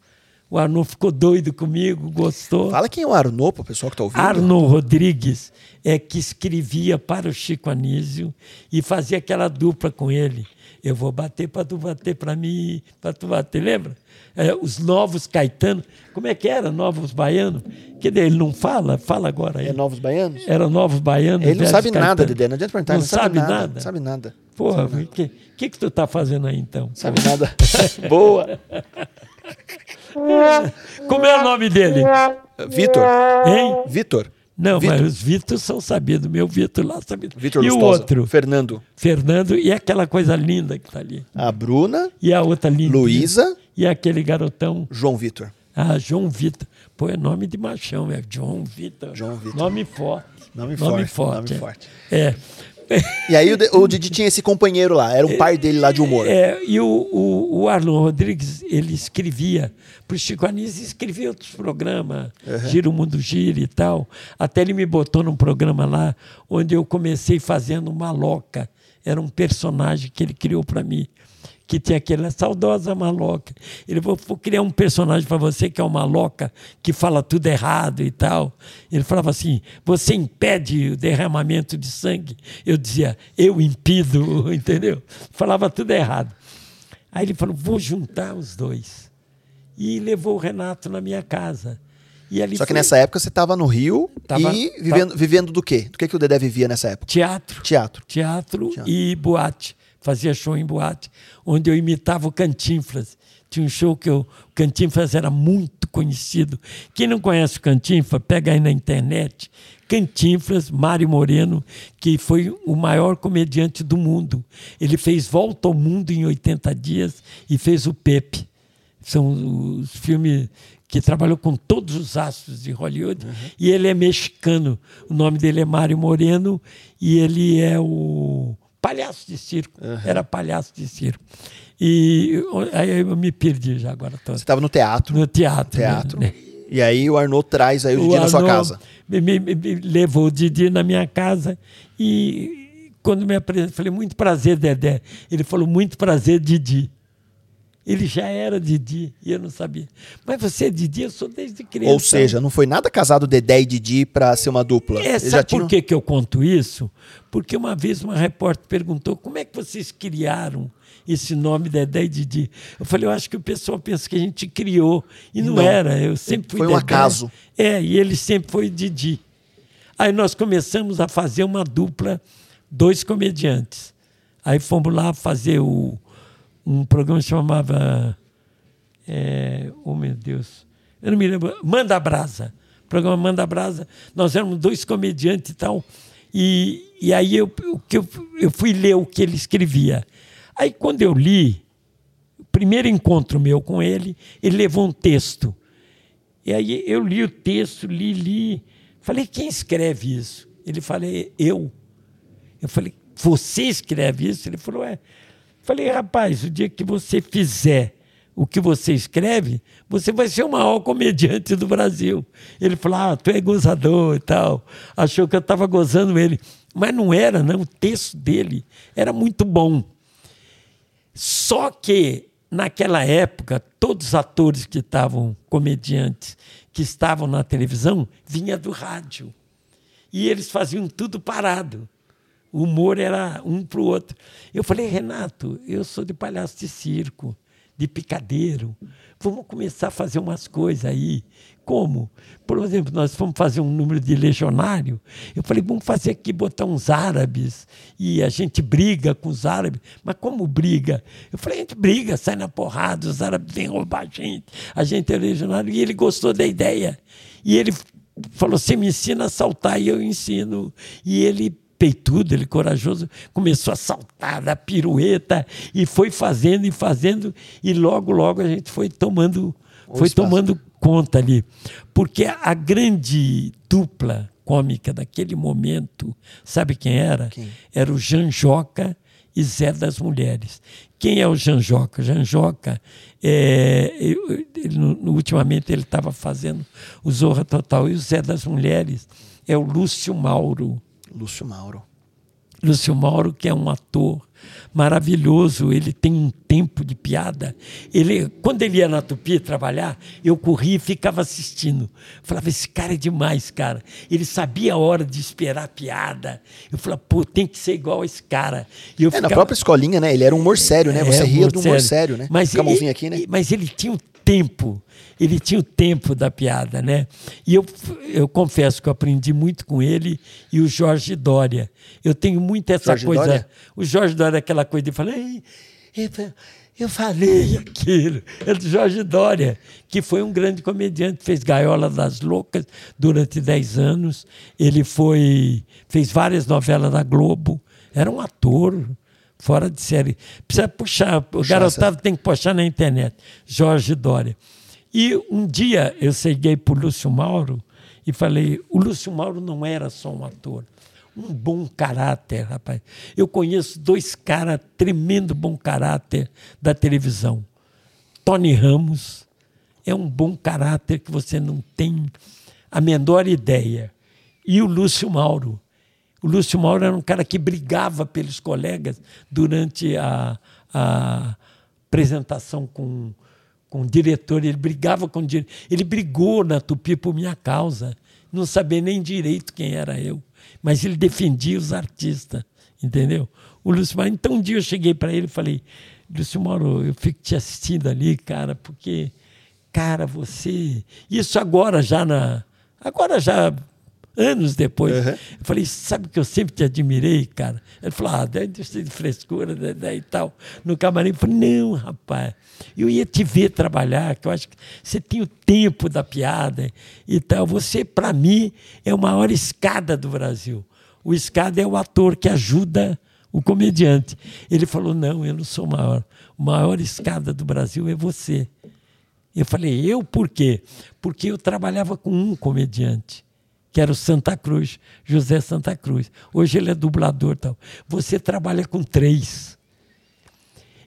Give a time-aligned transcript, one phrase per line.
[0.50, 2.70] O Arnaud ficou doido comigo, gostou.
[2.70, 4.18] Fala quem é o Arnô, pro pessoal que tá ouvindo.
[4.18, 5.52] Arnaud Rodrigues
[5.84, 8.34] é que escrevia para o Chico Anísio
[8.72, 10.46] e fazia aquela dupla com ele.
[10.82, 13.96] Eu vou bater para tu bater para mim, para tu bater, lembra?
[14.36, 15.82] É, os novos Caetano,
[16.14, 17.62] como é que era, novos baianos?
[18.00, 18.96] Que ele não fala?
[18.96, 19.68] Fala agora aí.
[19.68, 20.44] É Novos Baianos?
[20.46, 21.44] Era novos baianos.
[21.44, 22.28] Ele não sabe nada, Caetano.
[22.28, 22.48] Dedé.
[22.48, 22.92] Não adianta perguntar.
[22.94, 23.54] Não Não, sabe, sabe nada.
[23.54, 23.72] nada?
[23.74, 24.34] Não sabe nada.
[24.54, 26.90] Porra, o que, que que tu tá fazendo aí então?
[26.94, 27.52] Sabe nada.
[28.08, 28.60] Boa.
[31.08, 32.02] Como é o nome dele?
[32.68, 33.04] Vitor.
[33.46, 33.82] Hein?
[33.88, 34.30] Vitor.
[34.58, 34.96] Não, Vitor.
[34.98, 36.26] mas os Vitor são sabidos.
[36.28, 37.36] Meu Vitor lá sabido.
[37.38, 38.00] Vitor E o Lustosa.
[38.00, 38.26] outro?
[38.26, 38.82] Fernando.
[38.96, 41.24] Fernando e aquela coisa linda que tá ali.
[41.32, 42.10] A Bruna.
[42.20, 42.96] E a outra linda.
[42.98, 43.56] Luísa.
[43.76, 44.88] E aquele garotão.
[44.90, 45.52] João Vitor.
[45.76, 46.66] Ah, João Vitor.
[46.96, 49.14] Pô, é nome de machão, é João Vitor.
[49.14, 49.54] João Vitor.
[49.56, 50.26] Nome forte.
[50.52, 51.54] Nome forte, nome é.
[51.58, 51.88] forte.
[52.10, 52.34] É.
[53.28, 55.14] E aí o, o Didi tinha esse companheiro lá.
[55.14, 56.26] Era o pai dele lá de humor.
[56.26, 59.72] É, e o, o, o Arnold Rodrigues, ele escrevia,
[60.06, 62.30] para o Chico Anísio, escrevia outros programas,
[62.68, 64.08] Gira o Mundo Gira e tal.
[64.38, 66.16] Até ele me botou num programa lá,
[66.48, 68.68] onde eu comecei fazendo Maloca.
[69.04, 71.06] Era um personagem que ele criou para mim,
[71.68, 73.52] que tinha aquela saudosa Maloca.
[73.86, 76.50] Ele falou, vou criar um personagem para você que é uma Maloca,
[76.82, 78.56] que fala tudo errado e tal.
[78.90, 82.38] Ele falava assim, você impede o derramamento de sangue.
[82.64, 85.02] Eu dizia, eu impido, entendeu?
[85.30, 86.34] Falava tudo errado.
[87.12, 89.10] Aí ele falou, vou juntar os dois.
[89.76, 91.78] E levou o Renato na minha casa.
[92.30, 95.62] E Só que foi nessa época você tava no Rio Tava- e vivendo, vivendo do
[95.62, 95.88] quê?
[95.90, 97.06] Do que, que o Dedé vivia nessa época?
[97.06, 97.62] teatro.
[97.62, 98.04] Teatro.
[98.06, 99.76] teatro e boate.
[100.08, 101.10] Fazia show em boate,
[101.44, 103.18] onde eu imitava o Cantinflas.
[103.50, 106.58] Tinha um show que eu, o Cantinflas era muito conhecido.
[106.94, 109.50] Quem não conhece o Cantinflas, pega aí na internet.
[109.86, 111.62] Cantinflas, Mário Moreno,
[112.00, 114.42] que foi o maior comediante do mundo.
[114.80, 118.48] Ele fez Volta ao Mundo em 80 dias e fez o Pepe.
[119.02, 120.48] São os filmes
[120.88, 123.26] que trabalhou com todos os astros de Hollywood.
[123.58, 124.78] E ele é mexicano.
[125.06, 126.58] O nome dele é Mário Moreno
[126.98, 129.80] e ele é o palhaço de circo.
[130.04, 131.22] Era palhaço de circo.
[131.80, 134.14] E aí eu me perdi já agora.
[134.24, 135.16] Tô Você tava no teatro.
[135.16, 135.78] no teatro.
[135.80, 136.20] Teatro.
[136.20, 136.32] né?
[136.70, 138.80] E aí o Arnaud traz aí o Didi na sua Arnaud casa.
[139.08, 141.58] Me- me- me levou o Didi na minha casa
[141.98, 145.00] e quando me apresentou, falei, muito prazer, Dedé.
[145.30, 146.90] Ele falou, muito prazer, Didi.
[147.88, 149.88] Ele já era Didi e eu não sabia.
[150.26, 151.02] Mas você é Didi?
[151.02, 151.92] Eu sou desde criança.
[151.94, 155.00] Ou seja, não foi nada casado Dedé e Didi pra ser uma dupla.
[155.00, 156.90] É, sabe já por tinham- que, que eu conto isso?
[157.30, 160.70] Porque uma vez uma repórter perguntou como é que vocês criaram
[161.08, 162.50] esse nome Dedé e Didi.
[162.78, 165.02] Eu falei, eu acho que o pessoal pensa que a gente criou.
[165.34, 165.62] E não, Não.
[165.62, 165.98] era.
[165.98, 166.82] Eu sempre fui Foi um Dedé.
[166.82, 167.32] acaso.
[167.56, 169.18] É, e ele sempre foi Didi.
[169.98, 172.20] Aí nós começamos a fazer uma dupla,
[172.70, 173.94] dois comediantes.
[174.44, 175.98] Aí fomos lá fazer o,
[176.68, 178.16] um programa que chamava.
[179.06, 180.66] É, oh, meu Deus.
[181.00, 181.58] Eu não me lembro.
[181.64, 182.52] Manda Brasa.
[182.86, 183.88] programa Manda Brasa.
[184.14, 185.82] Nós éramos dois comediantes e tal.
[186.32, 187.50] E, e aí eu,
[187.90, 188.06] eu,
[188.38, 190.06] eu fui ler o que ele escrevia.
[190.54, 191.64] Aí quando eu li,
[192.38, 195.56] o primeiro encontro meu com ele, ele levou um texto.
[196.44, 198.62] E aí eu li o texto, li, li.
[199.00, 200.46] Falei, quem escreve isso?
[200.66, 201.08] Ele falou,
[201.38, 201.72] eu.
[202.60, 204.46] Eu falei, você escreve isso?
[204.46, 204.98] Ele falou, é.
[205.68, 207.94] Falei, rapaz, o dia que você fizer
[208.34, 212.24] o que você escreve, você vai ser o maior comediante do Brasil.
[212.58, 214.64] Ele falou, ah, tu é gozador e tal.
[214.96, 216.40] Achou que eu estava gozando ele.
[216.74, 217.60] Mas não era, não.
[217.60, 218.64] O texto dele
[218.96, 219.84] era muito bom.
[221.12, 226.34] Só que, naquela época, todos os atores que estavam, comediantes,
[226.72, 229.34] que estavam na televisão, vinha do rádio.
[230.10, 231.86] E eles faziam tudo parado.
[232.52, 234.16] O humor era um para o outro.
[234.52, 237.36] Eu falei, Renato, eu sou de palhaço de circo
[237.78, 238.76] de picadeiro.
[239.20, 241.22] Vamos começar a fazer umas coisas aí.
[241.64, 242.10] Como?
[242.44, 245.00] Por exemplo, nós fomos fazer um número de legionário.
[245.34, 247.68] Eu falei, vamos fazer aqui, botar uns árabes.
[247.96, 249.80] E a gente briga com os árabes.
[250.02, 251.04] Mas como briga?
[251.30, 254.46] Eu falei, a gente briga, sai na porrada, os árabes vêm roubar a gente.
[254.74, 255.72] A gente é legionário.
[255.72, 256.98] E ele gostou da ideia.
[257.44, 257.72] E ele
[258.32, 260.72] falou, você me ensina a saltar e eu ensino.
[261.04, 267.34] E ele peitudo, ele corajoso, começou a saltar, dar pirueta e foi fazendo e fazendo
[267.62, 269.54] e logo logo a gente foi tomando
[269.94, 271.42] foi tomando conta ali,
[271.94, 276.14] porque a grande dupla cômica daquele momento,
[276.44, 277.28] sabe quem era?
[277.28, 277.48] Quem?
[277.74, 278.96] Era o Janjoca
[279.36, 280.60] e Zé das Mulheres.
[280.98, 282.02] Quem é o Janjoca?
[282.02, 282.80] Janjoca,
[283.22, 284.18] é, ele,
[285.04, 286.64] ultimamente ele estava fazendo
[287.04, 289.06] o Zorra Total e o Zé das Mulheres
[289.46, 290.80] é o Lúcio Mauro.
[291.14, 291.82] Lúcio Mauro.
[292.62, 294.26] Lúcio Mauro, que é um ator
[294.72, 297.54] maravilhoso, ele tem um tempo de piada.
[297.92, 301.90] Ele, quando ele ia na Tupi trabalhar, eu corria e ficava assistindo.
[302.22, 303.82] falava, esse cara é demais, cara.
[304.10, 306.40] Ele sabia a hora de esperar a piada.
[306.70, 308.66] Eu falava, pô, tem que ser igual a esse cara.
[308.98, 309.28] E eu é, ficava...
[309.28, 310.12] na própria escolinha, né?
[310.12, 311.02] Ele era um humor sério, né?
[311.04, 312.28] Você é, ria do humor sério, né?
[312.30, 313.24] Mas ele, aqui, né?
[313.28, 314.82] Mas ele tinha um tempo
[315.20, 317.06] ele tinha o tempo da piada, né?
[317.46, 317.64] E eu,
[318.12, 320.20] eu confesso que eu aprendi muito com ele
[320.52, 321.70] e o Jorge Dória.
[322.04, 323.24] Eu tenho muito essa Jorge coisa.
[323.24, 323.48] Dória?
[323.76, 325.14] O Jorge Dória, é aquela coisa de falar.
[326.78, 328.22] Eu falei aquilo.
[328.46, 329.58] É do Jorge Dória,
[329.88, 332.64] que foi um grande comediante, fez Gaiola das Loucas
[332.98, 334.26] durante 10 anos.
[334.58, 337.60] Ele foi fez várias novelas da Globo.
[337.92, 338.88] Era um ator
[339.38, 340.16] fora de série.
[340.46, 343.16] Precisa puxar, o garotado tem que puxar na internet.
[343.44, 344.36] Jorge Dória.
[345.00, 347.62] E um dia eu cheguei para o Lúcio Mauro
[348.04, 350.64] e falei: o Lúcio Mauro não era só um ator,
[351.16, 352.80] um bom caráter, rapaz.
[353.16, 356.28] Eu conheço dois caras tremendo bom caráter
[356.60, 357.44] da televisão.
[358.24, 359.24] Tony Ramos
[359.86, 362.10] é um bom caráter que você não tem
[362.68, 363.92] a menor ideia.
[364.44, 365.60] E o Lúcio Mauro.
[366.20, 370.36] O Lúcio Mauro era um cara que brigava pelos colegas durante a,
[370.74, 371.36] a
[371.86, 373.12] apresentação com
[373.68, 375.52] com o diretor, ele brigava com o diretor.
[375.70, 377.94] Ele brigou na Tupi por minha causa.
[378.32, 380.22] Não sabia nem direito quem era eu.
[380.62, 382.42] Mas ele defendia os artistas,
[382.82, 383.28] entendeu?
[383.62, 384.12] O Lúcio Mauro.
[384.12, 385.62] Então um dia eu cheguei para ele e falei:
[386.14, 389.12] Lúcio Mauro, eu fico te assistindo ali, cara, porque,
[389.72, 390.82] cara, você.
[391.10, 392.44] Isso agora já na.
[392.80, 393.54] Agora já
[394.18, 395.06] anos depois.
[395.06, 395.12] Uhum.
[395.12, 397.62] Eu falei, sabe que eu sempre te admirei, cara?
[397.80, 398.28] Ele falou, ah,
[398.64, 400.36] ser de frescura né, e tal.
[400.64, 402.34] No camarim, eu falei, não, rapaz,
[402.76, 406.68] eu ia te ver trabalhar, que eu acho que você tem o tempo da piada
[407.06, 407.46] e tal.
[407.46, 408.52] Você, para mim,
[408.84, 410.64] é a maior escada do Brasil.
[411.04, 412.98] O escada é o ator que ajuda
[413.32, 414.18] o comediante.
[414.50, 416.04] Ele falou, não, eu não sou maior.
[416.38, 418.48] A maior escada do Brasil é você.
[419.34, 420.62] Eu falei, eu por quê?
[421.00, 423.27] Porque eu trabalhava com um comediante
[423.72, 426.10] que era o Santa Cruz, José Santa Cruz.
[426.32, 427.56] Hoje ele é dublador tal.
[427.86, 429.58] Você trabalha com três.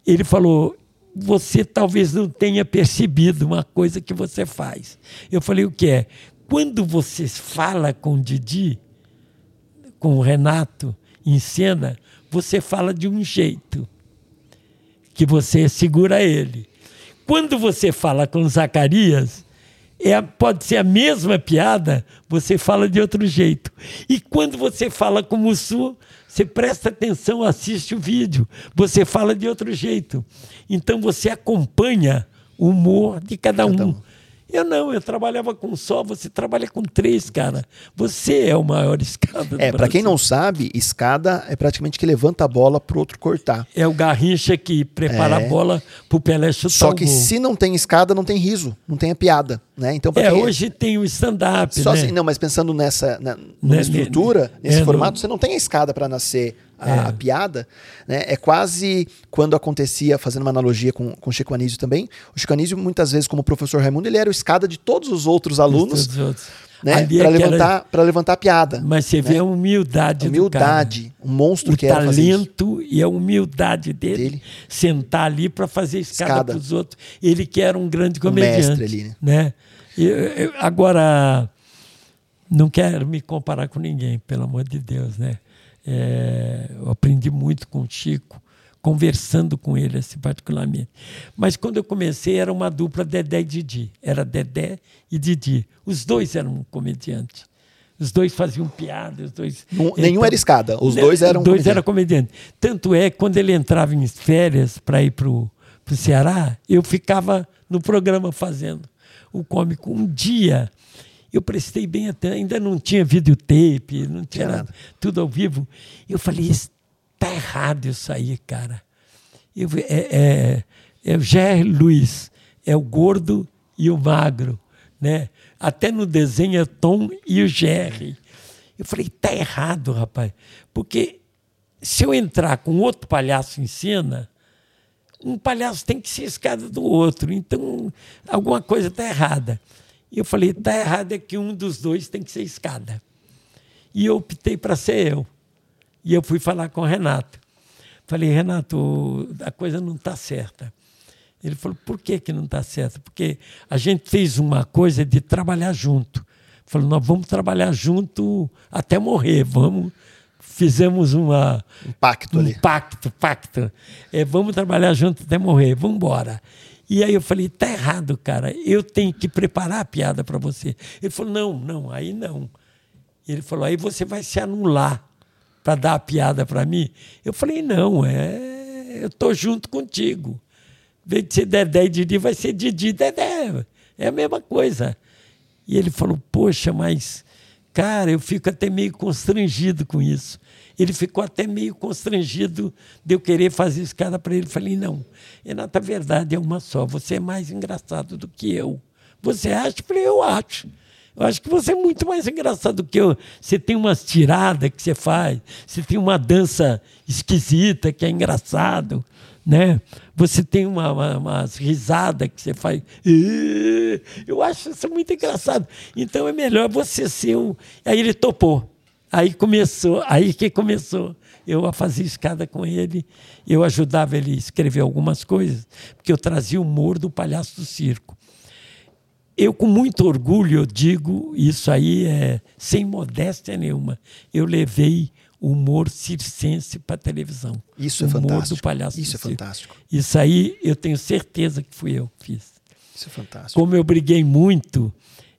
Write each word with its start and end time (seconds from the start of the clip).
Ele 0.06 0.24
falou: 0.24 0.76
você 1.16 1.64
talvez 1.64 2.14
não 2.14 2.28
tenha 2.28 2.66
percebido 2.66 3.46
uma 3.46 3.64
coisa 3.64 4.02
que 4.02 4.14
você 4.14 4.46
faz. 4.46 4.98
Eu 5.32 5.42
falei: 5.42 5.66
o 5.66 5.72
que 5.72 5.88
é? 5.88 6.08
Quando 6.48 6.84
você 6.86 7.28
fala 7.28 7.94
com 7.94 8.16
o 8.16 8.22
Didi, 8.22 8.80
com 10.00 10.18
o 10.18 10.22
Renato, 10.22 10.96
em 11.26 11.40
cena, 11.40 11.98
você 12.30 12.60
fala 12.60 12.94
de 12.94 13.08
um 13.08 13.24
jeito 13.24 13.88
que 15.14 15.26
você 15.26 15.70
segura 15.70 16.22
ele. 16.22 16.68
Quando 17.26 17.60
você 17.60 17.92
fala 17.92 18.26
com 18.26 18.48
Zacarias, 18.50 19.46
é, 20.04 20.22
pode 20.22 20.64
ser 20.64 20.78
a 20.78 20.84
mesma 20.84 21.38
piada, 21.38 22.06
você 22.28 22.58
fala 22.58 22.90
de 22.90 23.00
outro 23.00 23.26
jeito. 23.26 23.72
E 24.10 24.20
quando 24.20 24.58
você 24.58 24.90
fala 24.90 25.22
com 25.22 25.36
o 25.36 25.40
Mussu, 25.40 25.98
você 26.28 26.46
presta 26.46 26.90
atenção, 26.90 27.44
assiste 27.44 27.94
o 27.94 28.00
vídeo, 28.00 28.48
você 28.74 29.06
fala 29.06 29.36
de 29.36 29.48
outro 29.48 29.72
jeito. 29.74 30.26
Então 30.70 31.02
você 31.02 31.30
acompanha 31.30 32.26
o 32.58 32.70
humor 32.70 33.20
de 33.20 33.38
cada, 33.38 33.66
cada 33.68 33.86
um. 33.86 34.02
Eu 34.52 34.64
não, 34.66 34.94
eu 34.94 35.02
trabalhava 35.02 35.54
com 35.56 35.68
um 35.68 35.76
só, 35.76 36.04
você 36.04 36.30
trabalha 36.30 36.68
com 36.68 36.82
três, 36.84 37.30
cara. 37.30 37.64
Você 37.96 38.48
é 38.48 38.56
o 38.56 38.64
maior 38.64 39.00
escada 39.02 39.46
do 39.46 39.62
É, 39.62 39.72
pra 39.72 39.88
quem 39.88 40.02
não 40.04 40.18
sabe, 40.18 40.70
escada 40.74 41.44
é 41.48 41.56
praticamente 41.56 41.98
que 41.98 42.06
levanta 42.06 42.44
a 42.44 42.48
bola 42.48 42.80
pro 42.80 43.00
outro 43.00 43.18
cortar. 43.18 43.66
É 43.76 43.88
o 43.88 43.94
Garrincha 43.94 44.58
que 44.58 44.84
prepara 44.84 45.40
É. 45.40 45.46
a 45.46 45.50
bola 45.50 45.82
pro 46.10 46.20
Pelé 46.20 46.52
chutar 46.52 46.70
Só 46.70 46.94
que 46.94 47.08
se 47.08 47.40
não 47.40 47.56
tem 47.56 47.74
escada, 47.76 48.14
não 48.14 48.24
tem 48.24 48.38
riso, 48.38 48.76
não 48.88 48.98
tem 48.98 49.12
a 49.12 49.16
piada, 49.16 49.62
né? 49.78 49.94
Então, 49.96 50.12
É, 50.16 50.32
hoje 50.34 50.70
tem 50.70 50.98
o 50.98 51.04
stand-up, 51.06 51.74
Só 51.80 51.94
né? 51.94 52.00
assim, 52.00 52.12
não, 52.12 52.24
mas 52.24 52.38
pensando 52.38 52.74
nessa 52.74 53.18
na, 53.22 53.38
numa 53.62 53.76
Né, 53.76 53.82
estrutura, 53.82 54.42
né, 54.44 54.50
nesse 54.64 54.82
é, 54.82 54.86
formato, 54.86 55.14
no- 55.14 55.18
você 55.20 55.28
não 55.28 55.38
tem 55.38 55.54
a 55.54 55.58
escada 55.58 55.94
para 55.94 56.08
nascer 56.10 56.56
a, 56.82 56.90
É. 56.90 57.00
a 57.10 57.14
piada, 57.14 57.68
né? 58.08 58.24
É 58.28 58.36
quase 58.36 59.08
quando 59.30 59.56
acontecia, 59.56 60.18
fazendo 60.18 60.42
uma 60.42 60.50
analogia 60.50 60.92
com, 60.92 61.12
com 61.12 61.30
o 61.30 61.34
Chico 61.34 61.54
Anísio 61.54 61.78
também, 61.78 62.10
o 62.36 62.40
Chico 62.40 62.52
Anísio, 62.52 62.78
muitas 62.78 63.12
vezes, 63.12 63.28
como 63.28 63.44
professor 63.44 63.80
Raimundo, 63.82 64.08
ele 64.08 64.18
era 64.18 64.28
o 64.28 64.32
escada 64.32 64.68
de 64.68 64.78
todos 64.80 65.10
os 65.10 65.28
outros 65.28 65.60
alunos, 65.60 66.08
Todos 66.08 66.18
os 66.18 66.18
outros. 66.18 66.48
né? 66.84 66.92
É 66.94 66.96
Para 66.96 67.06
que 67.08 67.20
era- 67.20 67.30
levantar, 67.30 67.84
pra 67.92 68.02
levantar 68.04 68.34
a 68.34 68.38
piada. 68.38 68.82
Mas 68.84 69.06
você 69.06 69.22
vê 69.22 69.38
a 69.38 69.44
humildade, 69.44 70.26
A 70.26 70.30
humildade, 70.30 71.14
um 71.24 71.30
monstro 71.32 71.74
o 71.74 71.78
que 71.78 71.86
era 71.86 72.04
talento 72.04 72.82
e 72.82 73.04
a 73.04 73.08
humildade 73.08 73.94
dele, 73.94 74.18
Dele. 74.18 74.42
sentar 74.68 75.26
ali 75.28 75.48
para 75.48 75.68
fazer 75.68 76.00
escada, 76.00 76.46
para 76.46 76.58
os 76.58 76.72
outros. 76.72 76.98
Ele 77.22 77.46
que 77.46 77.62
era 77.62 77.78
um 77.78 77.88
grande 77.88 78.20
comediante, 78.20 78.68
mestre 78.68 78.84
ali, 78.86 79.04
né? 79.04 79.16
né? 79.22 79.54
E, 79.96 80.06
eu- 80.08 80.54
agora 80.58 81.48
não 82.50 82.70
quero 82.70 83.06
me 83.06 83.22
comparar 83.22 83.68
com 83.68 83.80
ninguém, 83.80 84.20
pelo 84.20 84.44
amor 84.44 84.64
de 84.68 84.80
Deus, 84.80 85.18
né? 85.18 85.38
É, 85.86 86.70
eu 86.80 86.90
aprendi 86.92 87.30
muito 87.32 87.68
com 87.68 87.82
o 87.82 87.88
Chico, 87.90 88.42
conversando 88.82 89.58
com 89.58 89.78
ele, 89.78 89.98
assim, 89.98 90.18
particularmente. 90.20 90.90
Mas 91.36 91.56
quando 91.56 91.78
eu 91.78 91.84
comecei, 91.84 92.38
era 92.38 92.52
uma 92.52 92.70
dupla 92.70 93.04
Dedé 93.04 93.42
e 93.42 93.44
Didi. 93.44 93.92
Era 94.02 94.24
Dedé 94.26 94.80
e 95.12 95.18
Didi. 95.20 95.68
Os 95.86 96.06
dois 96.06 96.36
eram 96.36 96.66
comediantes. 96.72 97.46
Os 98.00 98.12
dois 98.12 98.34
faziam 98.34 98.68
piada, 98.68 99.24
os 99.26 99.32
dois. 99.32 99.68
Não- 99.72 99.94
nenhum 99.96 100.26
era 100.26 100.34
escada, 100.34 100.76
os 100.84 100.96
dois 100.96 101.22
eram 101.22 101.42
Os 101.42 101.46
dois 101.46 101.58
comediante. 101.58 101.70
eram 101.70 101.84
comediantes. 101.84 102.36
Tanto 102.60 102.96
é 102.96 103.10
que 103.12 103.18
quando 103.18 103.38
ele 103.38 103.54
entrava 103.54 103.94
em 103.94 104.08
férias 104.08 104.80
para 104.80 105.04
ir 105.04 105.12
para 105.12 105.30
o 105.30 105.50
Ceará, 105.94 106.58
eu 106.68 106.82
ficava 106.82 107.48
no 107.70 107.80
programa 107.80 108.32
fazendo 108.32 108.90
o 109.32 109.44
cômico. 109.44 109.92
Um 109.92 110.08
dia 110.08 110.72
eu 111.32 111.42
prestei 111.42 111.88
bem 111.88 112.10
até, 112.10 112.34
ainda 112.34 112.60
não 112.60 112.78
tinha 112.78 113.06
videotape, 113.06 114.08
não 114.08 114.26
tinha 114.26 114.48
nada, 114.48 114.74
tudo 115.00 115.22
ao 115.22 115.28
vivo. 115.28 115.68
Eu 116.10 116.20
falei, 116.20 116.50
está 116.50 117.34
errado 117.34 117.86
isso 117.86 118.12
aí, 118.12 118.38
cara. 118.40 118.82
Eu, 119.56 119.70
é, 119.88 120.08
é, 120.12 120.64
é 121.06 121.18
o 121.18 121.22
Jerry 121.22 121.64
Luiz, 121.64 122.32
é 122.66 122.76
o 122.76 122.82
gordo 122.82 123.48
e 123.78 123.90
o 123.90 123.98
magro, 123.98 124.60
né? 125.00 125.30
Até 125.60 125.92
no 125.92 126.06
desenho 126.06 126.62
é 126.62 126.66
Tom 126.66 127.10
e 127.26 127.42
o 127.42 127.48
Jerry. 127.48 128.18
Eu 128.78 128.86
falei, 128.86 129.10
tá 129.10 129.34
errado, 129.34 129.92
rapaz. 129.92 130.34
Porque 130.74 131.20
se 131.82 132.04
eu 132.04 132.14
entrar 132.14 132.58
com 132.58 132.80
outro 132.80 133.08
palhaço 133.08 133.62
em 133.62 133.68
cena, 133.68 134.30
um 135.24 135.38
palhaço 135.38 135.86
tem 135.86 136.02
que 136.02 136.10
ser 136.10 136.24
escada 136.24 136.68
do 136.70 136.84
outro. 136.84 137.32
Então, 137.32 137.92
alguma 138.28 138.62
coisa 138.62 138.88
está 138.88 139.08
errada. 139.08 139.62
E 140.12 140.20
eu 140.20 140.26
falei, 140.26 140.50
está 140.50 140.76
errado 140.78 141.14
é 141.14 141.18
que 141.18 141.38
um 141.38 141.54
dos 141.54 141.80
dois 141.80 142.10
tem 142.10 142.22
que 142.22 142.32
ser 142.32 142.42
escada. 142.42 143.02
E 143.94 144.06
eu 144.06 144.18
optei 144.18 144.58
para 144.58 144.76
ser 144.76 145.14
eu. 145.14 145.26
E 146.04 146.14
eu 146.14 146.22
fui 146.22 146.40
falar 146.40 146.70
com 146.70 146.82
o 146.82 146.86
Renato. 146.86 147.40
Falei, 148.06 148.30
Renato, 148.30 149.30
a 149.42 149.52
coisa 149.52 149.80
não 149.80 149.96
está 149.96 150.16
certa. 150.16 150.74
Ele 151.44 151.56
falou, 151.56 151.78
por 151.86 152.00
que, 152.00 152.20
que 152.20 152.34
não 152.34 152.46
está 152.46 152.62
certa? 152.62 153.00
Porque 153.00 153.38
a 153.70 153.78
gente 153.78 154.10
fez 154.10 154.38
uma 154.38 154.66
coisa 154.66 155.06
de 155.06 155.22
trabalhar 155.22 155.74
junto. 155.74 156.26
Falou, 156.66 156.88
nós 156.88 157.06
vamos 157.06 157.28
trabalhar 157.28 157.72
junto 157.72 158.50
até 158.70 159.00
morrer. 159.00 159.44
Vamos. 159.44 159.92
Fizemos 160.40 161.14
uma, 161.14 161.64
Um 161.88 161.92
pacto 161.94 162.38
um 162.38 162.42
ali. 162.42 162.56
pacto, 162.60 163.10
pacto. 163.12 163.72
É, 164.12 164.26
vamos 164.26 164.54
trabalhar 164.54 164.94
junto 164.94 165.24
até 165.24 165.38
morrer, 165.38 165.76
vamos 165.76 165.96
embora. 165.96 166.42
E 166.94 167.06
aí 167.06 167.14
eu 167.14 167.22
falei, 167.22 167.48
tá 167.48 167.72
errado, 167.72 168.18
cara. 168.18 168.54
Eu 168.66 168.84
tenho 168.84 169.14
que 169.14 169.30
preparar 169.30 169.80
a 169.80 169.86
piada 169.86 170.26
para 170.26 170.38
você. 170.38 170.76
Ele 171.02 171.10
falou, 171.10 171.32
não, 171.32 171.58
não, 171.58 171.90
aí 171.90 172.12
não. 172.12 172.50
Ele 173.26 173.42
falou, 173.42 173.64
aí 173.64 173.78
você 173.78 174.04
vai 174.04 174.22
se 174.24 174.42
anular 174.42 175.02
para 175.64 175.76
dar 175.76 175.94
a 175.94 176.00
piada 176.00 176.46
para 176.46 176.66
mim. 176.66 176.90
Eu 177.24 177.32
falei, 177.32 177.62
não, 177.62 178.06
é, 178.06 179.00
eu 179.02 179.10
tô 179.10 179.34
junto 179.34 179.70
contigo. 179.70 180.38
Em 181.08 181.10
vez 181.10 181.24
de 181.30 181.34
ser 181.34 181.46
Dedé 181.46 181.86
e 181.86 181.90
Didi, 181.90 182.18
vai 182.18 182.34
ser 182.34 182.52
Didi 182.52 182.90
e 182.90 182.94
Dedé. 182.94 183.66
É 183.98 184.08
a 184.08 184.12
mesma 184.12 184.42
coisa. 184.42 184.98
E 185.66 185.78
ele 185.78 185.90
falou, 185.90 186.22
poxa, 186.30 186.74
mas, 186.74 187.24
cara, 187.72 188.12
eu 188.12 188.20
fico 188.20 188.50
até 188.50 188.70
meio 188.70 188.92
constrangido 188.92 189.86
com 189.86 190.02
isso. 190.02 190.38
Ele 190.82 190.94
ficou 190.94 191.24
até 191.24 191.46
meio 191.46 191.76
constrangido 191.76 192.74
de 193.06 193.14
eu 193.14 193.20
querer 193.20 193.52
fazer 193.52 193.84
escada 193.84 194.18
para 194.18 194.34
ele. 194.34 194.48
Falei, 194.48 194.76
não, 194.76 195.06
Renata, 195.46 195.78
a 195.78 195.82
verdade 195.82 196.36
é 196.36 196.40
uma 196.40 196.60
só. 196.60 196.88
Você 196.88 197.16
é 197.16 197.20
mais 197.20 197.52
engraçado 197.52 198.18
do 198.18 198.28
que 198.28 198.52
eu. 198.52 198.82
Você 199.22 199.50
acha? 199.50 199.76
Eu 199.78 199.84
falei, 199.86 200.08
eu 200.08 200.24
acho. 200.24 200.68
Eu 201.16 201.28
acho 201.28 201.40
que 201.40 201.50
você 201.50 201.74
é 201.74 201.76
muito 201.76 202.08
mais 202.08 202.28
engraçado 202.28 202.78
do 202.78 202.84
que 202.84 203.00
eu. 203.00 203.16
Você 203.40 203.60
tem 203.60 203.76
umas 203.76 204.04
tiradas 204.04 204.72
que 204.72 204.82
você 204.82 204.96
faz, 204.96 205.40
você 205.68 205.84
tem 205.84 206.00
uma 206.00 206.18
dança 206.18 206.82
esquisita 207.08 207.94
que 207.94 208.04
é 208.04 208.10
engraçado, 208.10 209.06
né? 209.46 209.80
Você 210.16 210.44
tem 210.44 210.66
uma, 210.66 210.92
uma, 210.92 211.18
umas 211.20 211.58
risadas 211.58 212.28
que 212.28 212.42
você 212.42 212.56
faz. 212.56 212.82
Eu 214.26 214.42
acho 214.42 214.72
isso 214.72 214.90
muito 214.90 215.14
engraçado. 215.14 215.68
Então 215.96 216.28
é 216.28 216.34
melhor 216.34 216.68
você 216.68 217.08
ser 217.08 217.38
um. 217.38 217.56
Aí 217.86 218.00
ele 218.00 218.16
topou. 218.16 218.68
Aí 219.12 219.34
começou, 219.34 220.04
aí 220.08 220.34
que 220.34 220.50
começou. 220.50 221.16
Eu 221.46 221.66
a 221.66 221.74
fazer 221.74 222.04
escada 222.04 222.48
com 222.48 222.66
ele, 222.66 223.06
eu 223.48 223.64
ajudava 223.64 224.16
ele 224.16 224.32
a 224.34 224.38
escrever 224.38 224.80
algumas 224.80 225.24
coisas, 225.24 225.68
porque 225.98 226.12
eu 226.12 226.18
trazia 226.18 226.60
o 226.60 226.64
humor 226.64 226.98
do 226.98 227.10
palhaço 227.10 227.60
do 227.60 227.66
circo. 227.66 228.16
Eu, 229.36 229.54
com 229.54 229.66
muito 229.66 230.06
orgulho, 230.06 230.60
eu 230.60 230.66
digo, 230.66 231.34
isso 231.36 231.72
aí 231.72 232.06
é 232.06 232.42
sem 232.58 232.86
modéstia 232.86 233.58
nenhuma, 233.58 234.00
eu 234.34 234.46
levei 234.46 235.12
o 235.40 235.52
humor 235.52 235.90
circense 235.90 236.78
para 236.78 236.96
a 236.96 237.00
televisão. 237.00 237.62
Isso 237.78 238.04
é 238.04 238.08
humor 238.08 238.22
fantástico. 238.22 238.56
do 238.56 238.62
palhaço 238.62 239.00
Isso 239.00 239.12
do 239.14 239.16
é 239.16 239.20
circo. 239.20 239.30
fantástico. 239.30 239.76
Isso 239.92 240.20
aí 240.20 240.58
eu 240.64 240.76
tenho 240.76 240.98
certeza 240.98 241.64
que 241.64 241.76
fui 241.76 241.94
eu 241.94 242.10
que 242.20 242.26
fiz. 242.28 242.54
Isso 242.96 243.08
é 243.08 243.12
fantástico. 243.12 243.60
Como 243.60 243.76
eu 243.76 243.84
briguei 243.84 244.24
muito, 244.24 244.94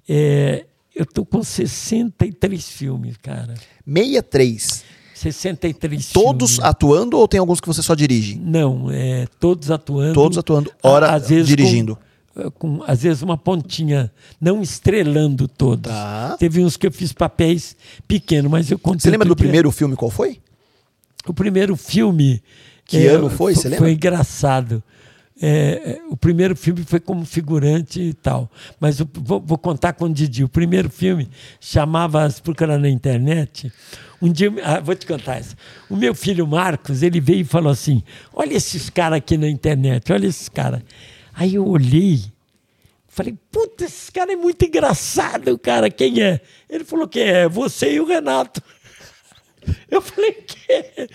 é, 0.08 0.66
eu 0.94 1.06
tô 1.06 1.24
com 1.24 1.42
63 1.42 2.68
filmes, 2.68 3.16
cara. 3.16 3.54
63. 3.86 4.84
63 5.14 6.10
Todos 6.12 6.52
filmes. 6.56 6.68
atuando 6.68 7.16
ou 7.16 7.28
tem 7.28 7.38
alguns 7.38 7.60
que 7.60 7.66
você 7.68 7.80
só 7.82 7.94
dirige? 7.94 8.36
Não, 8.36 8.90
é, 8.90 9.26
todos 9.38 9.70
atuando. 9.70 10.14
Todos 10.14 10.36
atuando, 10.38 10.72
hora 10.82 11.10
às 11.12 11.28
vezes 11.28 11.46
dirigindo. 11.46 11.96
Com, 12.34 12.50
com, 12.50 12.84
às 12.86 13.02
vezes 13.02 13.22
uma 13.22 13.36
pontinha, 13.36 14.10
não 14.40 14.62
estrelando 14.62 15.46
todos. 15.46 15.92
Tá. 15.92 16.34
Teve 16.38 16.64
uns 16.64 16.76
que 16.76 16.86
eu 16.86 16.90
fiz 16.92 17.12
papéis 17.12 17.76
pequenos, 18.08 18.50
mas 18.50 18.70
eu 18.70 18.78
contei. 18.78 19.00
Você 19.00 19.10
lembra 19.10 19.28
do 19.28 19.34
dia- 19.36 19.44
primeiro 19.44 19.70
filme 19.70 19.94
qual 19.94 20.10
foi? 20.10 20.40
O 21.26 21.32
primeiro 21.34 21.76
filme. 21.76 22.42
Que 22.84 23.06
ano 23.06 23.30
foi, 23.30 23.54
você 23.54 23.68
lembra? 23.68 23.84
Foi 23.84 23.92
engraçado. 23.92 24.82
É, 25.44 25.48
é, 25.48 26.02
o 26.08 26.16
primeiro 26.16 26.54
filme 26.54 26.84
foi 26.84 27.00
como 27.00 27.26
figurante 27.26 28.00
e 28.00 28.14
tal. 28.14 28.48
Mas 28.78 29.00
eu 29.00 29.08
vou, 29.12 29.40
vou 29.40 29.58
contar 29.58 29.92
com 29.92 30.04
o 30.04 30.12
Didi. 30.12 30.44
O 30.44 30.48
primeiro 30.48 30.88
filme 30.88 31.28
chamava, 31.60 32.30
se 32.30 32.40
procurar 32.40 32.78
na 32.78 32.88
internet, 32.88 33.72
um 34.20 34.30
dia. 34.30 34.52
ah, 34.62 34.78
vou 34.78 34.94
te 34.94 35.04
contar 35.04 35.40
isso. 35.40 35.56
O 35.90 35.96
meu 35.96 36.14
filho 36.14 36.46
Marcos, 36.46 37.02
ele 37.02 37.20
veio 37.20 37.40
e 37.40 37.44
falou 37.44 37.72
assim: 37.72 38.04
Olha 38.32 38.54
esses 38.54 38.88
caras 38.88 39.18
aqui 39.18 39.36
na 39.36 39.48
internet, 39.48 40.12
olha 40.12 40.28
esses 40.28 40.48
caras. 40.48 40.80
Aí 41.34 41.56
eu 41.56 41.66
olhei, 41.66 42.20
falei: 43.08 43.36
Puta, 43.50 43.84
esse 43.84 44.12
cara 44.12 44.32
é 44.32 44.36
muito 44.36 44.64
engraçado, 44.64 45.58
cara. 45.58 45.90
Quem 45.90 46.22
é? 46.22 46.40
Ele 46.70 46.84
falou: 46.84 47.08
Quem 47.08 47.24
é? 47.24 47.48
Você 47.48 47.94
e 47.94 48.00
o 48.00 48.06
Renato. 48.06 48.62
Eu 49.90 50.02
falei, 50.02 50.32
que? 50.32 51.08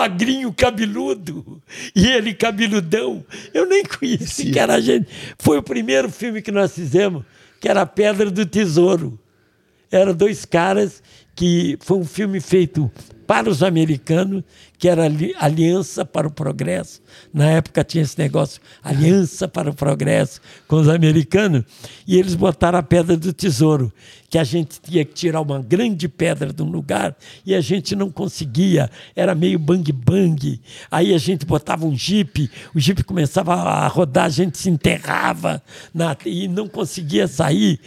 Magrinho, 0.00 0.50
cabeludo, 0.50 1.62
e 1.94 2.06
ele 2.06 2.32
cabeludão. 2.32 3.22
Eu 3.52 3.66
nem 3.66 3.84
conheci 3.84 4.50
que 4.50 4.58
era 4.58 4.76
a 4.76 4.80
gente. 4.80 5.08
Foi 5.38 5.58
o 5.58 5.62
primeiro 5.62 6.10
filme 6.10 6.40
que 6.40 6.50
nós 6.50 6.72
fizemos, 6.72 7.22
que 7.60 7.68
era 7.68 7.84
Pedra 7.84 8.30
do 8.30 8.46
Tesouro. 8.46 9.18
Eram 9.92 10.14
dois 10.14 10.46
caras 10.46 11.02
que 11.34 11.76
foi 11.80 11.98
um 11.98 12.04
filme 12.06 12.40
feito 12.40 12.90
para 13.26 13.48
os 13.48 13.62
americanos, 13.62 14.42
que 14.78 14.88
era 14.88 15.04
ali, 15.04 15.34
Aliança 15.38 16.04
para 16.04 16.26
o 16.26 16.30
Progresso. 16.30 17.02
Na 17.32 17.50
época 17.50 17.84
tinha 17.84 18.02
esse 18.02 18.18
negócio, 18.18 18.60
Aliança 18.82 19.46
para 19.46 19.70
o 19.70 19.74
Progresso, 19.74 20.40
com 20.66 20.76
os 20.76 20.88
americanos. 20.88 21.62
E 22.06 22.18
eles 22.18 22.34
botaram 22.34 22.78
a 22.78 22.82
pedra 22.82 23.16
do 23.16 23.32
tesouro, 23.32 23.92
que 24.30 24.38
a 24.38 24.44
gente 24.44 24.80
tinha 24.80 25.04
que 25.04 25.12
tirar 25.12 25.40
uma 25.40 25.60
grande 25.60 26.08
pedra 26.08 26.52
de 26.52 26.62
um 26.62 26.70
lugar 26.70 27.16
e 27.44 27.52
a 27.52 27.60
gente 27.60 27.96
não 27.96 28.08
conseguia. 28.10 28.88
Era 29.16 29.34
meio 29.34 29.58
bang-bang. 29.58 30.60
Aí 30.88 31.12
a 31.12 31.18
gente 31.18 31.44
botava 31.44 31.84
um 31.84 31.96
jipe, 31.96 32.48
o 32.72 32.78
jipe 32.78 33.02
começava 33.02 33.54
a 33.54 33.88
rodar, 33.88 34.26
a 34.26 34.28
gente 34.28 34.56
se 34.56 34.70
enterrava 34.70 35.60
na, 35.92 36.16
e 36.24 36.46
não 36.46 36.68
conseguia 36.68 37.26
sair. 37.26 37.80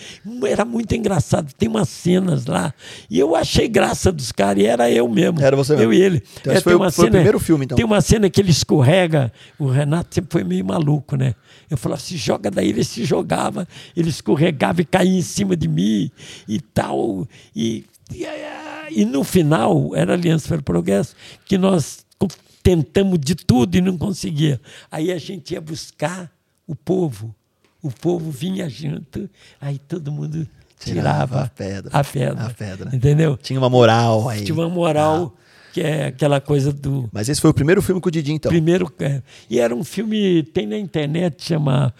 Era 0.45 0.65
muito 0.65 0.93
engraçado. 0.93 1.53
Tem 1.57 1.69
umas 1.69 1.87
cenas 1.87 2.45
lá. 2.45 2.73
E 3.09 3.17
eu 3.17 3.35
achei 3.35 3.67
graça 3.69 4.11
dos 4.11 4.31
caras, 4.33 4.61
e 4.61 4.65
era 4.65 4.91
eu 4.91 5.07
mesmo. 5.07 5.39
Era 5.41 5.55
você 5.55 5.73
mesmo. 5.77 5.85
Eu 5.85 5.93
e 5.93 6.01
ele. 6.01 6.23
Então, 6.41 6.53
É, 6.53 6.59
foi 6.59 6.73
o- 6.73 6.77
uma 6.77 6.91
foi 6.91 7.05
o 7.05 7.07
cena- 7.07 7.17
primeiro 7.19 7.39
filme, 7.39 7.65
então. 7.65 7.75
Tem 7.77 7.85
uma 7.85 8.01
cena 8.01 8.29
que 8.29 8.41
ele 8.41 8.51
escorrega. 8.51 9.31
O 9.57 9.67
Renato 9.67 10.13
sempre 10.13 10.31
foi 10.31 10.43
meio 10.43 10.65
maluco, 10.65 11.15
né? 11.15 11.35
Eu 11.69 11.77
falava, 11.77 12.01
se 12.01 12.17
joga 12.17 12.51
daí, 12.51 12.69
ele 12.69 12.83
se 12.83 13.03
jogava, 13.05 13.65
ele 13.95 14.09
escorregava 14.09 14.81
e 14.81 14.85
caía 14.85 15.17
em 15.17 15.21
cima 15.21 15.55
de 15.55 15.67
mim 15.67 16.11
e 16.47 16.59
tal. 16.59 17.27
E, 17.55 17.85
e, 18.11 18.25
e 18.91 19.05
no 19.05 19.23
final, 19.23 19.95
era 19.95 20.13
Aliança 20.13 20.47
pelo 20.47 20.63
Progresso, 20.63 21.15
que 21.45 21.57
nós 21.57 22.05
tentamos 22.61 23.19
de 23.19 23.35
tudo 23.35 23.75
e 23.75 23.81
não 23.81 23.97
conseguia. 23.97 24.59
Aí 24.89 25.11
a 25.11 25.17
gente 25.17 25.53
ia 25.53 25.61
buscar 25.61 26.31
o 26.65 26.75
povo. 26.75 27.35
O 27.81 27.91
povo 27.91 28.31
vinha 28.31 28.69
junto, 28.69 29.29
aí 29.59 29.77
todo 29.77 30.09
mundo 30.09 30.47
Tirava 30.79 31.01
tirava, 31.01 31.41
a 31.43 31.49
pedra. 31.49 31.91
A 31.93 32.03
pedra. 32.03 32.45
A 32.45 32.49
pedra. 32.49 32.95
Entendeu? 32.95 33.37
Tinha 33.37 33.59
uma 33.59 33.69
moral 33.69 34.29
aí. 34.29 34.43
Tinha 34.43 34.55
uma 34.55 34.69
moral 34.69 35.33
que 35.73 35.81
é 35.81 36.07
aquela 36.07 36.39
coisa 36.39 36.71
do 36.71 37.09
Mas 37.11 37.29
esse 37.29 37.41
foi 37.41 37.49
o 37.49 37.53
primeiro 37.53 37.81
filme 37.81 37.99
com 37.99 38.07
o 38.07 38.11
Didi, 38.11 38.31
então. 38.31 38.49
primeiro. 38.51 38.91
é, 38.99 39.21
e 39.49 39.59
era 39.59 39.73
um 39.73 39.83
filme, 39.83 40.43
tem 40.43 40.67
na 40.67 40.77
internet, 40.77 41.43
chama 41.43 41.93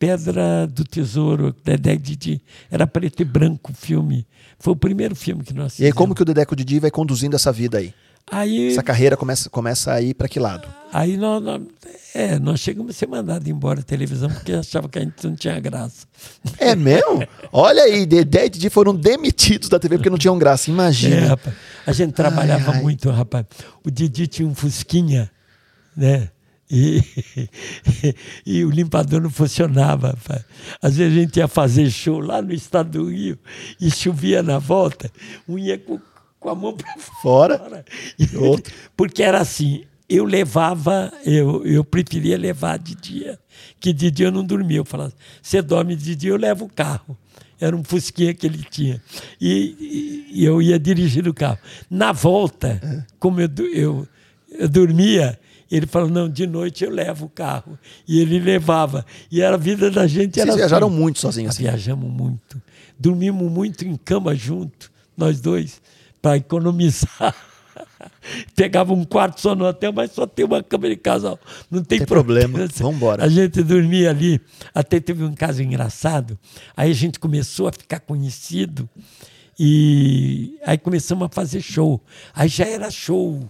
Pedra 0.00 0.66
do 0.66 0.82
Tesouro, 0.82 1.54
Dedé 1.62 1.94
Didi. 1.94 2.40
Era 2.70 2.86
preto 2.86 3.20
e 3.20 3.24
branco 3.24 3.70
o 3.70 3.74
filme. 3.74 4.26
Foi 4.58 4.72
o 4.72 4.76
primeiro 4.76 5.14
filme 5.14 5.44
que 5.44 5.52
nós 5.52 5.74
E 5.78 5.82
aí, 5.84 5.88
fizemos. 5.88 5.96
como 5.98 6.14
que 6.14 6.22
o 6.22 6.24
Dedé 6.24 6.46
com 6.46 6.54
o 6.54 6.56
Didi 6.56 6.80
vai 6.80 6.90
conduzindo 6.90 7.36
essa 7.36 7.52
vida 7.52 7.76
aí? 7.76 7.92
Aí, 8.32 8.68
Essa 8.70 8.82
carreira 8.82 9.14
começa, 9.16 9.50
começa 9.50 9.92
a 9.92 10.00
ir 10.00 10.14
pra 10.14 10.28
que 10.28 10.38
lado? 10.40 10.66
aí 10.92 11.16
nós, 11.16 11.42
nós- 11.42 11.62
é, 12.14 12.38
nós 12.38 12.60
chegamos 12.60 12.94
a 12.94 12.98
ser 12.98 13.08
mandados 13.08 13.46
embora 13.48 13.78
da 13.80 13.82
televisão 13.82 14.28
porque 14.30 14.52
achava 14.52 14.88
que 14.88 14.98
a 14.98 15.02
gente 15.02 15.26
não 15.26 15.34
tinha 15.34 15.58
graça. 15.60 16.06
É 16.58 16.74
mesmo? 16.74 17.22
Olha 17.52 17.82
aí, 17.82 18.06
Dedé 18.06 18.46
e 18.46 18.48
Didi 18.50 18.70
foram 18.70 18.94
demitidos 18.94 19.68
da 19.68 19.78
TV 19.78 19.96
porque 19.98 20.08
não 20.10 20.16
tinham 20.18 20.38
graça. 20.38 20.70
É, 20.70 20.72
Imagina. 20.72 21.26
rapaz. 21.28 21.54
A 21.86 21.92
gente 21.92 22.12
trabalhava 22.12 22.70
Ai, 22.70 22.76
ai. 22.78 22.82
muito, 22.82 23.10
rapaz. 23.10 23.44
O 23.84 23.90
Didi 23.90 24.26
tinha 24.28 24.48
um 24.48 24.54
Fusquinha, 24.54 25.30
né? 25.96 26.30
E, 26.70 27.02
e 28.46 28.64
o 28.64 28.70
limpador 28.70 29.20
não 29.20 29.30
funcionava, 29.30 30.08
rapaz. 30.10 30.44
Às 30.80 30.96
vezes 30.96 31.16
a 31.16 31.20
gente 31.20 31.36
ia 31.36 31.48
fazer 31.48 31.90
show 31.90 32.20
lá 32.20 32.40
no 32.40 32.52
estado 32.52 32.98
do 33.02 33.10
Rio 33.10 33.38
e 33.80 33.90
chovia 33.90 34.42
na 34.42 34.58
volta, 34.58 35.10
um 35.48 35.58
ia 35.58 35.78
com, 35.78 36.00
com 36.38 36.48
a 36.48 36.54
mão 36.54 36.76
para 36.76 36.86
Fora. 37.22 37.58
fora. 37.58 37.84
E 38.18 38.36
outro- 38.36 38.72
Porque 38.96 39.22
era 39.22 39.40
assim, 39.40 39.84
eu 40.08 40.24
levava, 40.24 41.12
eu, 41.24 41.64
eu 41.66 41.84
preferia 41.84 42.36
levar 42.38 42.78
de 42.78 42.94
dia, 42.94 43.38
que 43.78 43.92
de 43.92 44.10
dia 44.10 44.26
eu 44.26 44.32
não 44.32 44.44
dormia. 44.44 44.78
Eu 44.78 44.84
falava, 44.84 45.12
você 45.42 45.60
dorme 45.62 45.96
de 45.96 46.14
dia, 46.14 46.30
eu 46.30 46.36
levo 46.36 46.66
o 46.66 46.68
carro. 46.68 47.16
Era 47.60 47.76
um 47.76 47.84
fusquinha 47.84 48.32
que 48.32 48.46
ele 48.46 48.64
tinha. 48.70 49.02
E, 49.40 50.26
e- 50.32 50.44
eu 50.44 50.62
ia 50.62 50.78
dirigindo 50.78 51.28
o 51.30 51.34
carro. 51.34 51.58
Na 51.90 52.10
volta, 52.12 53.06
como 53.18 53.38
eu, 53.40 53.48
eu, 53.74 54.08
eu 54.58 54.68
dormia, 54.68 55.38
ele 55.70 55.86
falou, 55.86 56.08
não, 56.08 56.28
de 56.28 56.46
noite 56.46 56.84
eu 56.84 56.90
levo 56.90 57.26
o 57.26 57.28
carro. 57.28 57.78
E 58.06 58.20
ele 58.20 58.38
levava. 58.40 59.04
E 59.30 59.40
era 59.40 59.54
a 59.54 59.58
vida 59.58 59.90
da 59.90 60.06
gente. 60.06 60.34
Vocês 60.34 60.46
era 60.48 60.56
viajaram 60.56 60.88
assim. 60.88 60.96
muito 60.96 61.18
sozinhos 61.20 61.54
assim. 61.54 61.62
Viajamos 61.62 62.10
muito. 62.10 62.60
Dormimos 62.98 63.50
muito 63.50 63.86
em 63.86 63.96
cama 63.96 64.34
junto, 64.34 64.90
nós 65.16 65.40
dois, 65.40 65.80
para 66.20 66.36
economizar. 66.36 67.34
Pegava 68.54 68.92
um 68.92 69.04
quarto 69.04 69.40
só 69.40 69.54
no 69.54 69.64
hotel, 69.64 69.92
mas 69.92 70.12
só 70.12 70.26
tem 70.26 70.44
uma 70.44 70.62
cama 70.62 70.88
de 70.88 70.96
casal. 70.96 71.38
Não 71.70 71.82
tem, 71.82 71.98
Tem 71.98 72.06
problema. 72.06 72.48
importância. 72.58 72.84
Vambora. 72.84 73.24
A 73.24 73.28
gente 73.28 73.62
dormia 73.62 74.10
ali. 74.10 74.40
Até 74.74 75.00
teve 75.00 75.24
um 75.24 75.34
caso 75.34 75.62
engraçado. 75.62 76.38
Aí 76.76 76.90
a 76.90 76.94
gente 76.94 77.18
começou 77.18 77.68
a 77.68 77.72
ficar 77.72 78.00
conhecido. 78.00 78.88
E 79.58 80.58
aí 80.64 80.78
começamos 80.78 81.26
a 81.26 81.28
fazer 81.28 81.60
show. 81.60 82.02
Aí 82.34 82.48
já 82.48 82.66
era 82.66 82.90
show. 82.90 83.48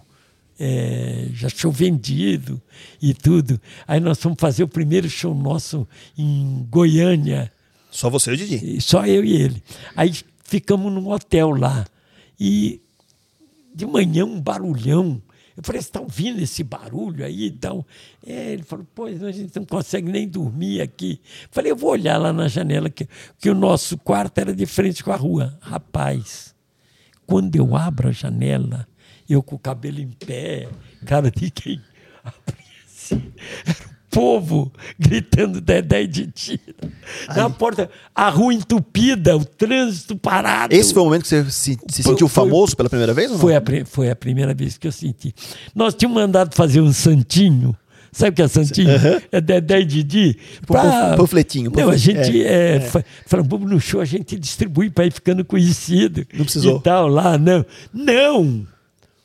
É, 0.59 1.27
já 1.33 1.49
show 1.49 1.71
vendido 1.71 2.61
e 3.01 3.13
tudo. 3.13 3.59
Aí 3.87 3.99
nós 3.99 4.21
fomos 4.21 4.37
fazer 4.39 4.63
o 4.63 4.67
primeiro 4.67 5.09
show 5.09 5.33
nosso 5.33 5.87
em 6.17 6.65
Goiânia. 6.69 7.51
Só 7.89 8.09
você 8.09 8.31
e 8.31 8.33
o 8.33 8.37
Didi. 8.37 8.81
Só 8.81 9.05
eu 9.05 9.23
e 9.23 9.33
ele. 9.35 9.63
Aí 9.95 10.13
ficamos 10.43 10.91
num 10.91 11.09
hotel 11.09 11.51
lá. 11.51 11.85
E 12.39 12.81
de 13.73 13.85
manhã 13.85 14.25
um 14.25 14.39
barulhão. 14.39 15.21
Eu 15.55 15.63
falei, 15.63 15.81
você 15.81 15.89
está 15.89 15.99
ouvindo 15.99 16.41
esse 16.41 16.63
barulho 16.63 17.25
aí 17.25 17.45
e 17.47 17.51
tal? 17.51 17.85
É, 18.25 18.53
ele 18.53 18.63
falou, 18.63 18.87
pois 18.95 19.21
a 19.21 19.31
gente 19.31 19.55
não 19.55 19.65
consegue 19.65 20.11
nem 20.11 20.27
dormir 20.27 20.81
aqui. 20.81 21.19
Falei, 21.51 21.71
eu 21.71 21.75
vou 21.75 21.91
olhar 21.91 22.17
lá 22.17 22.31
na 22.31 22.47
janela, 22.47 22.89
que, 22.89 23.07
que 23.39 23.49
o 23.49 23.55
nosso 23.55 23.97
quarto 23.97 24.37
era 24.39 24.55
de 24.55 24.65
frente 24.65 25.03
com 25.03 25.11
a 25.11 25.15
rua. 25.15 25.57
Rapaz, 25.61 26.55
quando 27.27 27.55
eu 27.55 27.75
abro 27.75 28.09
a 28.09 28.11
janela, 28.11 28.87
eu 29.29 29.41
com 29.43 29.55
o 29.55 29.59
cabelo 29.59 29.99
em 29.99 30.09
pé, 30.09 30.67
cara 31.05 31.29
de 31.31 31.49
quem 31.51 31.81
era 32.23 32.33
o 33.75 34.13
povo 34.13 34.71
gritando 34.99 35.61
Dedé 35.61 36.05
de 36.05 36.27
tira. 36.27 36.61
Na 37.35 37.49
porta, 37.49 37.89
a 38.13 38.29
rua 38.29 38.53
entupida, 38.53 39.35
o 39.37 39.45
trânsito 39.45 40.15
parado. 40.17 40.73
Esse 40.73 40.93
foi 40.93 41.01
o 41.01 41.05
momento 41.05 41.23
que 41.23 41.29
você 41.29 41.43
se, 41.49 41.77
se 41.89 42.03
sentiu 42.03 42.27
foi- 42.27 42.43
famoso 42.45 42.75
pela 42.75 42.89
primeira 42.89 43.13
vez? 43.13 43.31
Foi 43.39 43.55
a, 43.55 43.61
foi 43.85 44.09
a 44.09 44.15
primeira 44.15 44.53
vez 44.53 44.77
que 44.77 44.87
eu 44.87 44.91
senti. 44.91 45.33
Nós 45.73 45.93
tínhamos 45.95 46.21
mandado 46.21 46.53
fazer 46.55 46.81
um 46.81 46.91
santinho. 46.93 47.75
Sabe 48.13 48.31
o 48.31 48.33
que 48.33 48.41
é 48.41 48.47
santinho? 48.49 48.89
É 49.31 49.39
Dedé 49.39 49.79
e 49.79 49.85
Didi. 49.85 50.37
Panf- 50.67 51.15
panfletinho, 51.17 51.71
Não, 51.73 51.89
a 51.89 51.95
gente 51.95 52.43
É, 52.43 52.75
é, 52.75 53.41
vamos 53.47 53.71
no 53.71 53.79
show, 53.79 54.01
a 54.01 54.05
gente 54.05 54.37
distribui 54.37 54.89
para 54.89 55.05
ir 55.05 55.13
ficando 55.13 55.45
conhecido. 55.45 56.27
Não 56.33 56.43
precisou. 56.43 56.77
E 56.77 56.81
tal, 56.81 57.07
lá, 57.07 57.37
não. 57.37 57.65
Não! 57.93 58.67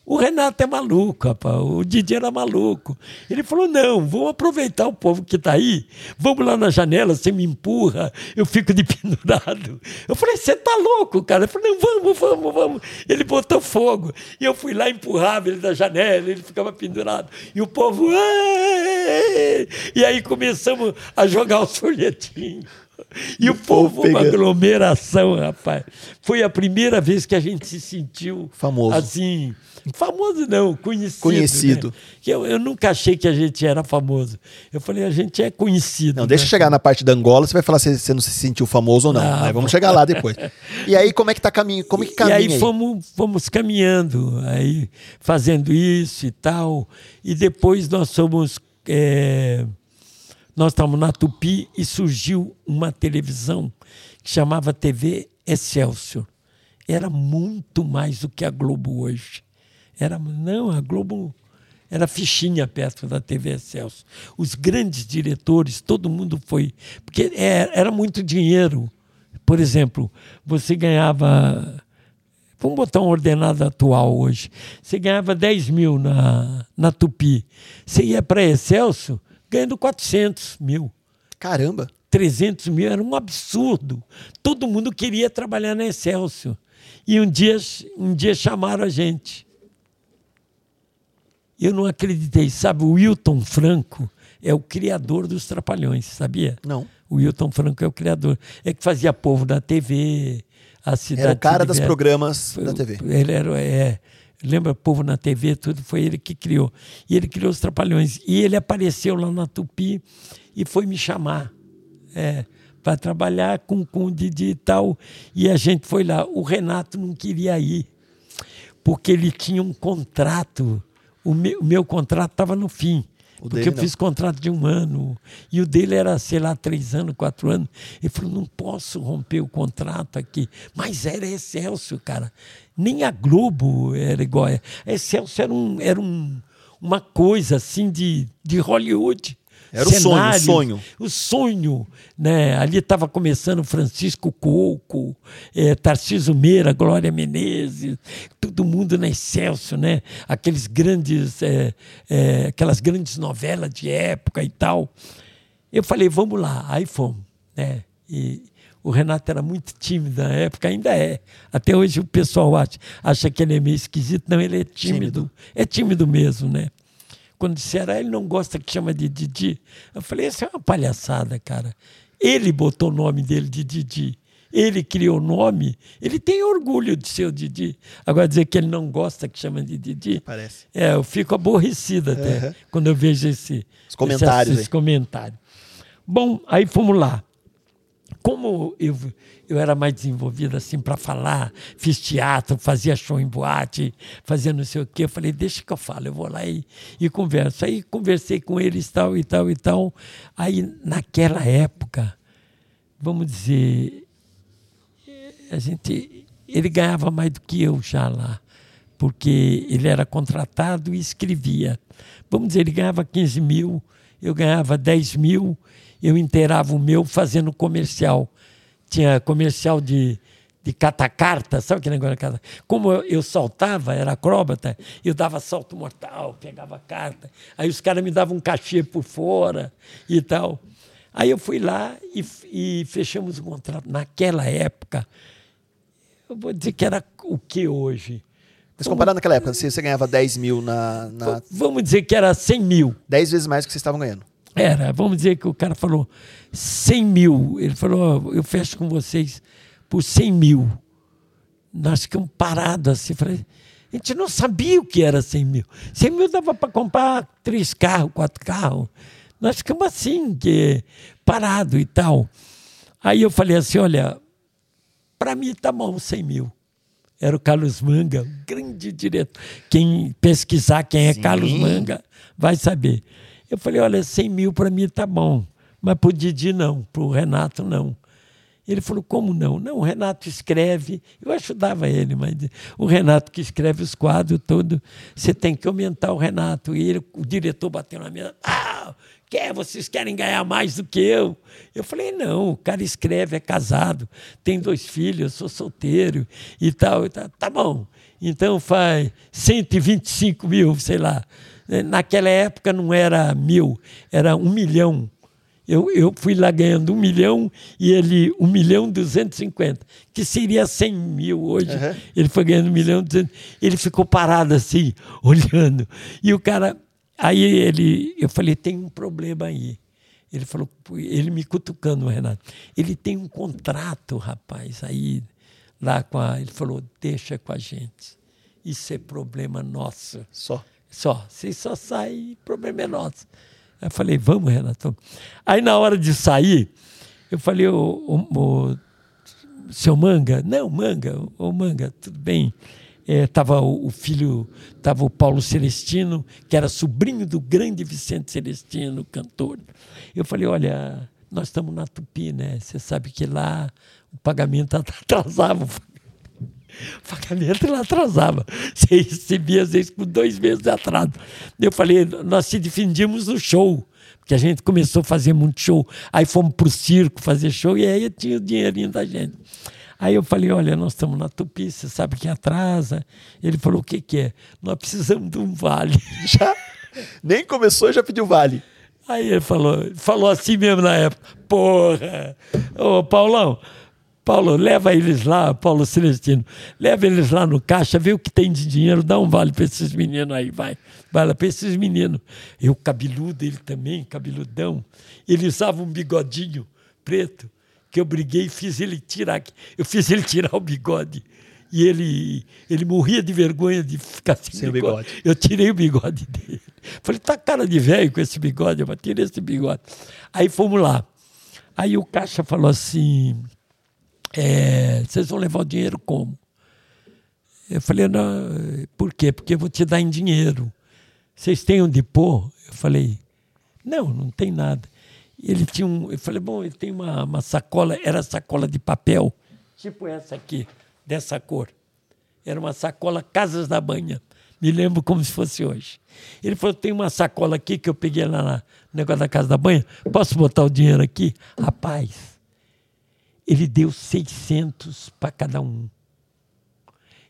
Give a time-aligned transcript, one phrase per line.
[0.06, 1.56] O Renato é maluco, rapaz.
[1.56, 2.96] O Didi era maluco.
[3.28, 5.84] Ele falou: não, vamos aproveitar o povo que está aí.
[6.16, 9.80] Vamos lá na janela, você me empurra, eu fico de pendurado.
[10.06, 11.42] Eu falei: você tá louco, cara?
[11.42, 12.82] Ele falou: não, vamos, vamos, vamos.
[13.08, 14.12] Ele botou fogo.
[14.40, 17.28] E eu fui lá, empurrava ele da janela, ele ficava pendurado.
[17.52, 18.08] E o povo.
[19.94, 22.64] E aí começamos a jogar os folhetinhos.
[23.38, 25.84] E o povo, uma aglomeração, rapaz.
[26.22, 28.96] Foi a primeira vez que a gente se sentiu Famoso.
[28.96, 29.54] assim.
[29.94, 31.20] Famoso não, conhecido.
[31.20, 31.86] Conhecido.
[31.88, 31.92] né?
[32.20, 34.38] Que Eu, eu nunca achei que a gente era famoso.
[34.72, 36.20] Eu falei, a gente é conhecido.
[36.20, 36.50] Não, deixa eu né?
[36.50, 39.14] chegar na parte da Angola, você vai falar se você não se sentiu famoso ou
[39.14, 39.20] não.
[39.20, 40.36] Ah, Aí vamos chegar lá depois.
[40.86, 41.84] E aí, como é que tá caminho?
[41.84, 42.58] Como é que E caminha aí aí?
[42.58, 46.88] fomos, fomos caminhando, aí fazendo isso e tal.
[47.22, 48.58] E depois nós fomos.
[48.88, 49.64] é,
[50.56, 53.70] nós estávamos na Tupi e surgiu uma televisão
[54.22, 56.26] que chamava TV Excelsior.
[56.88, 59.42] Era muito mais do que a Globo hoje.
[59.98, 61.34] Era, não, a Globo
[61.90, 64.04] era fichinha perto da TV Excelsior.
[64.36, 66.74] Os grandes diretores, todo mundo foi.
[67.04, 68.90] Porque é- era muito dinheiro.
[69.44, 70.10] Por exemplo,
[70.44, 71.82] você ganhava.
[72.58, 74.50] Vamos botar um ordenado atual hoje.
[74.82, 77.44] Você ganhava 10 mil na, na Tupi.
[77.84, 80.90] Você ia para Excelso ganhando 400 mil.
[81.38, 81.86] Caramba.
[82.10, 84.02] 300 mil era um absurdo.
[84.42, 86.56] Todo mundo queria trabalhar na Excelsior.
[87.06, 87.56] E um dia,
[87.96, 89.45] um dia chamaram a gente.
[91.60, 92.50] Eu não acreditei.
[92.50, 94.10] Sabe, o Wilton Franco
[94.42, 96.56] é o criador dos Trapalhões, sabia?
[96.64, 96.86] Não.
[97.08, 98.38] O Wilton Franco é o criador.
[98.64, 100.44] É que fazia povo da TV,
[100.84, 101.28] a cidade.
[101.28, 102.98] Era o cara das programas da TV.
[103.02, 103.98] Ele era, é,
[104.42, 106.72] lembra Povo na TV, tudo foi ele que criou.
[107.08, 108.20] E ele criou os Trapalhões.
[108.26, 110.02] E ele apareceu lá na Tupi
[110.54, 111.52] e foi me chamar
[112.14, 112.44] é,
[112.82, 114.96] para trabalhar com, com o Didi e tal.
[115.34, 116.24] E a gente foi lá.
[116.24, 117.86] O Renato não queria ir,
[118.84, 120.82] porque ele tinha um contrato.
[121.26, 123.04] O meu, o meu contrato estava no fim.
[123.40, 123.78] O porque eu não.
[123.78, 125.16] fiz contrato de um ano.
[125.52, 127.68] E o dele era, sei lá, três anos, quatro anos.
[128.02, 130.48] Ele falou: não posso romper o contrato aqui.
[130.74, 132.32] Mas era Excelsior, cara.
[132.76, 134.46] Nem a Globo era igual.
[134.46, 136.40] A Excelsior era, um, era um,
[136.80, 139.36] uma coisa assim de, de Hollywood.
[139.72, 140.80] Era o sonho, o sonho.
[141.00, 141.86] O sonho.
[142.18, 142.56] Né?
[142.56, 145.16] Ali estava começando Francisco Coco,
[145.54, 147.96] eh, Tarcísio Meira, Glória Menezes,
[148.40, 150.02] todo mundo na Excelsior, né?
[150.28, 151.74] Aqueles grandes, eh,
[152.08, 154.92] eh, aquelas grandes novelas de época e tal.
[155.72, 157.22] Eu falei, vamos lá, aí fomos.
[157.56, 157.84] Né?
[158.08, 158.44] E
[158.86, 161.20] o Renato era muito tímido na época, ainda é.
[161.52, 164.24] Até hoje o pessoal acha, acha que ele é meio esquisito.
[164.28, 165.22] Não, ele é tímido.
[165.22, 165.30] Tímido.
[165.54, 166.68] É tímido mesmo, né?
[167.38, 169.60] Quando disseram, ah, ele não gosta que chama de Didi.
[169.94, 171.74] Eu falei, isso é uma palhaçada, cara.
[172.20, 174.18] Ele botou o nome dele de Didi.
[174.52, 175.76] Ele criou o nome.
[176.00, 177.76] Ele tem orgulho de ser o Didi.
[178.06, 180.20] Agora, dizer que ele não gosta que chama de Didi.
[180.20, 180.66] Parece.
[180.72, 182.54] É, eu fico aborrecido até Uhum.
[182.70, 185.38] quando eu vejo esse, Os comentários esse, esse comentário.
[186.06, 187.22] Bom, aí fomos lá.
[188.26, 188.98] Como eu,
[189.48, 194.64] eu era mais desenvolvido assim para falar, fiz teatro, fazia show em boate, fazia não
[194.64, 196.64] sei o quê, eu falei, deixa que eu falo, eu vou lá e,
[196.98, 197.64] e converso.
[197.64, 199.94] Aí conversei com eles tal e tal e tal.
[200.36, 202.18] Aí naquela época,
[203.00, 204.08] vamos dizer,
[205.52, 208.40] a gente, ele ganhava mais do que eu já lá,
[208.98, 211.78] porque ele era contratado e escrevia.
[212.28, 213.80] Vamos dizer, ele ganhava 15 mil,
[214.20, 215.56] eu ganhava 10 mil,
[216.02, 218.28] eu inteirava o meu fazendo comercial.
[218.88, 220.18] Tinha comercial de,
[220.62, 222.40] de catacarta, sabe que negócio de cata?
[222.66, 227.30] Como eu, eu saltava, era acróbata, eu dava salto mortal, pegava carta.
[227.56, 229.72] Aí os caras me davam um cachê por fora
[230.08, 230.60] e tal.
[231.12, 233.90] Aí eu fui lá e, e fechamos o contrato.
[233.90, 235.06] Naquela época,
[236.28, 238.22] eu vou dizer que era o que hoje?
[238.76, 242.34] Mas comparando naquela época, se você ganhava 10 mil na, na Vamos dizer que era
[242.34, 242.94] 100 mil.
[243.08, 244.22] 10 vezes mais do que vocês estavam ganhando.
[244.56, 246.08] Era, vamos dizer que o cara falou
[246.50, 247.56] 100 mil.
[247.60, 249.42] Ele falou, "Ó, eu fecho com vocês
[249.88, 250.70] por 100 mil.
[251.72, 253.14] Nós ficamos parados assim.
[253.14, 253.44] Falei,
[253.92, 255.64] a gente não sabia o que era 100 mil.
[255.92, 258.88] 100 mil dava para comprar três carros, quatro carros.
[259.38, 260.82] Nós ficamos assim, que,
[261.24, 262.28] parado e tal.
[263.02, 264.18] Aí eu falei assim, olha,
[265.18, 266.52] para mim tá bom 100 mil.
[267.20, 269.40] Era o Carlos Manga, um grande diretor.
[269.70, 271.20] Quem pesquisar quem é Sim.
[271.22, 272.02] Carlos Manga
[272.36, 273.02] vai saber.
[273.50, 275.46] Eu falei, olha, 100 mil para mim tá bom,
[275.80, 277.96] mas para o Didi não, para o Renato não.
[278.66, 279.60] Ele falou, como não?
[279.60, 282.34] Não, o Renato escreve, eu ajudava ele, mas
[282.76, 284.80] o Renato que escreve os quadros todos,
[285.14, 286.74] você tem que aumentar o Renato.
[286.74, 288.92] E ele, o diretor bateu na mesa, ah,
[289.30, 291.36] quer, vocês querem ganhar mais do que eu?
[291.72, 294.08] Eu falei, não, o cara escreve, é casado,
[294.42, 296.26] tem dois filhos, eu sou solteiro
[296.60, 297.06] e tal.
[297.06, 297.28] E tal.
[297.38, 297.86] Tá bom,
[298.20, 301.24] então faz 125 mil, sei lá.
[301.84, 303.78] Naquela época não era mil,
[304.10, 305.10] era um milhão.
[305.66, 310.24] Eu, eu fui lá ganhando um milhão e ele um milhão duzentos e cinquenta, que
[310.24, 311.72] seria cem mil hoje.
[311.72, 311.94] Uhum.
[312.14, 313.36] Ele foi ganhando um milhão duzentos.
[313.60, 314.92] Ele ficou parado assim,
[315.22, 315.86] olhando.
[316.22, 316.76] E o cara,
[317.18, 319.76] aí ele, eu falei, tem um problema aí.
[320.32, 322.44] Ele falou, ele me cutucando, Renato.
[322.76, 325.22] Ele tem um contrato, rapaz, aí
[325.80, 326.40] lá com a.
[326.40, 328.16] Ele falou, deixa com a gente.
[328.64, 330.26] Isso é problema nosso.
[330.30, 330.64] Só.
[330.90, 331.24] Só.
[331.28, 333.26] Se só sair, problema é nosso.
[333.80, 334.96] Eu falei, vamos, Renato.
[335.44, 336.72] Aí na hora de sair,
[337.30, 338.76] eu falei, ô, ô, ô,
[339.70, 342.52] seu Manga, não, Manga, ô Manga, tudo bem.
[343.06, 344.48] É, tava o, o filho,
[344.82, 349.60] tava o Paulo Celestino, que era sobrinho do grande Vicente Celestino, cantor.
[350.14, 352.58] Eu falei, olha, nós estamos na Tupi, né?
[352.60, 353.70] Você sabe que lá
[354.12, 355.64] o pagamento atrasava.
[355.64, 355.95] O
[357.08, 358.44] pagamento lá atrasava.
[358.74, 361.12] Você recebia, às vezes, com dois meses de atraso.
[361.60, 365.86] Eu falei, nós se defendíamos no show, porque a gente começou a fazer muito show.
[366.12, 369.36] Aí fomos para o circo fazer show e aí tinha o dinheirinho da gente.
[369.98, 373.04] Aí eu falei, olha, nós estamos na Tupi, você sabe que atrasa.
[373.42, 374.32] Ele falou, o que, que é?
[374.62, 375.96] Nós precisamos de um vale.
[376.26, 376.54] Já?
[377.22, 378.62] Nem começou, já pediu vale.
[379.08, 382.36] Aí ele falou, falou assim mesmo na época, porra,
[382.76, 383.58] ô Paulão,
[384.26, 386.44] Paulo, leva eles lá, Paulo Celestino,
[386.80, 389.62] leva eles lá no caixa, vê o que tem de dinheiro, dá um vale para
[389.62, 390.76] esses meninos aí, vai.
[391.12, 392.20] Vai lá para esses meninos.
[392.60, 394.84] Eu, cabeludo, ele também, cabeludão.
[395.28, 396.66] Ele usava um bigodinho
[397.04, 397.48] preto,
[397.88, 399.40] que eu briguei e fiz ele tirar.
[399.78, 401.22] Eu fiz ele tirar o bigode.
[401.72, 405.06] E ele, ele morria de vergonha de ficar sem, sem bigode.
[405.06, 405.22] bigode.
[405.24, 406.60] Eu tirei o bigode dele.
[407.00, 409.82] Falei, tá cara de velho com esse bigode, eu tirei esse bigode.
[410.32, 411.06] Aí fomos lá.
[411.76, 413.40] Aí o caixa falou assim:
[414.36, 416.38] é, vocês vão levar o dinheiro como?
[417.68, 418.48] Eu falei, não,
[418.96, 419.32] por quê?
[419.32, 420.72] Porque eu vou te dar em dinheiro.
[421.34, 422.50] Vocês têm onde pôr?
[422.68, 423.18] Eu falei,
[423.84, 424.88] não, não tem nada.
[425.42, 426.10] Ele tinha um.
[426.10, 429.32] Eu falei, bom, ele tem uma, uma sacola, era sacola de papel,
[429.76, 430.66] tipo essa aqui,
[431.04, 431.68] dessa cor.
[432.44, 434.22] Era uma sacola Casas da Banha.
[434.60, 436.00] Me lembro como se fosse hoje.
[436.42, 438.62] Ele falou: tem uma sacola aqui que eu peguei lá no
[438.94, 439.84] negócio da Casa da Banha.
[440.10, 441.34] Posso botar o dinheiro aqui?
[441.60, 442.35] Rapaz,
[443.46, 445.88] ele deu 600 para cada um.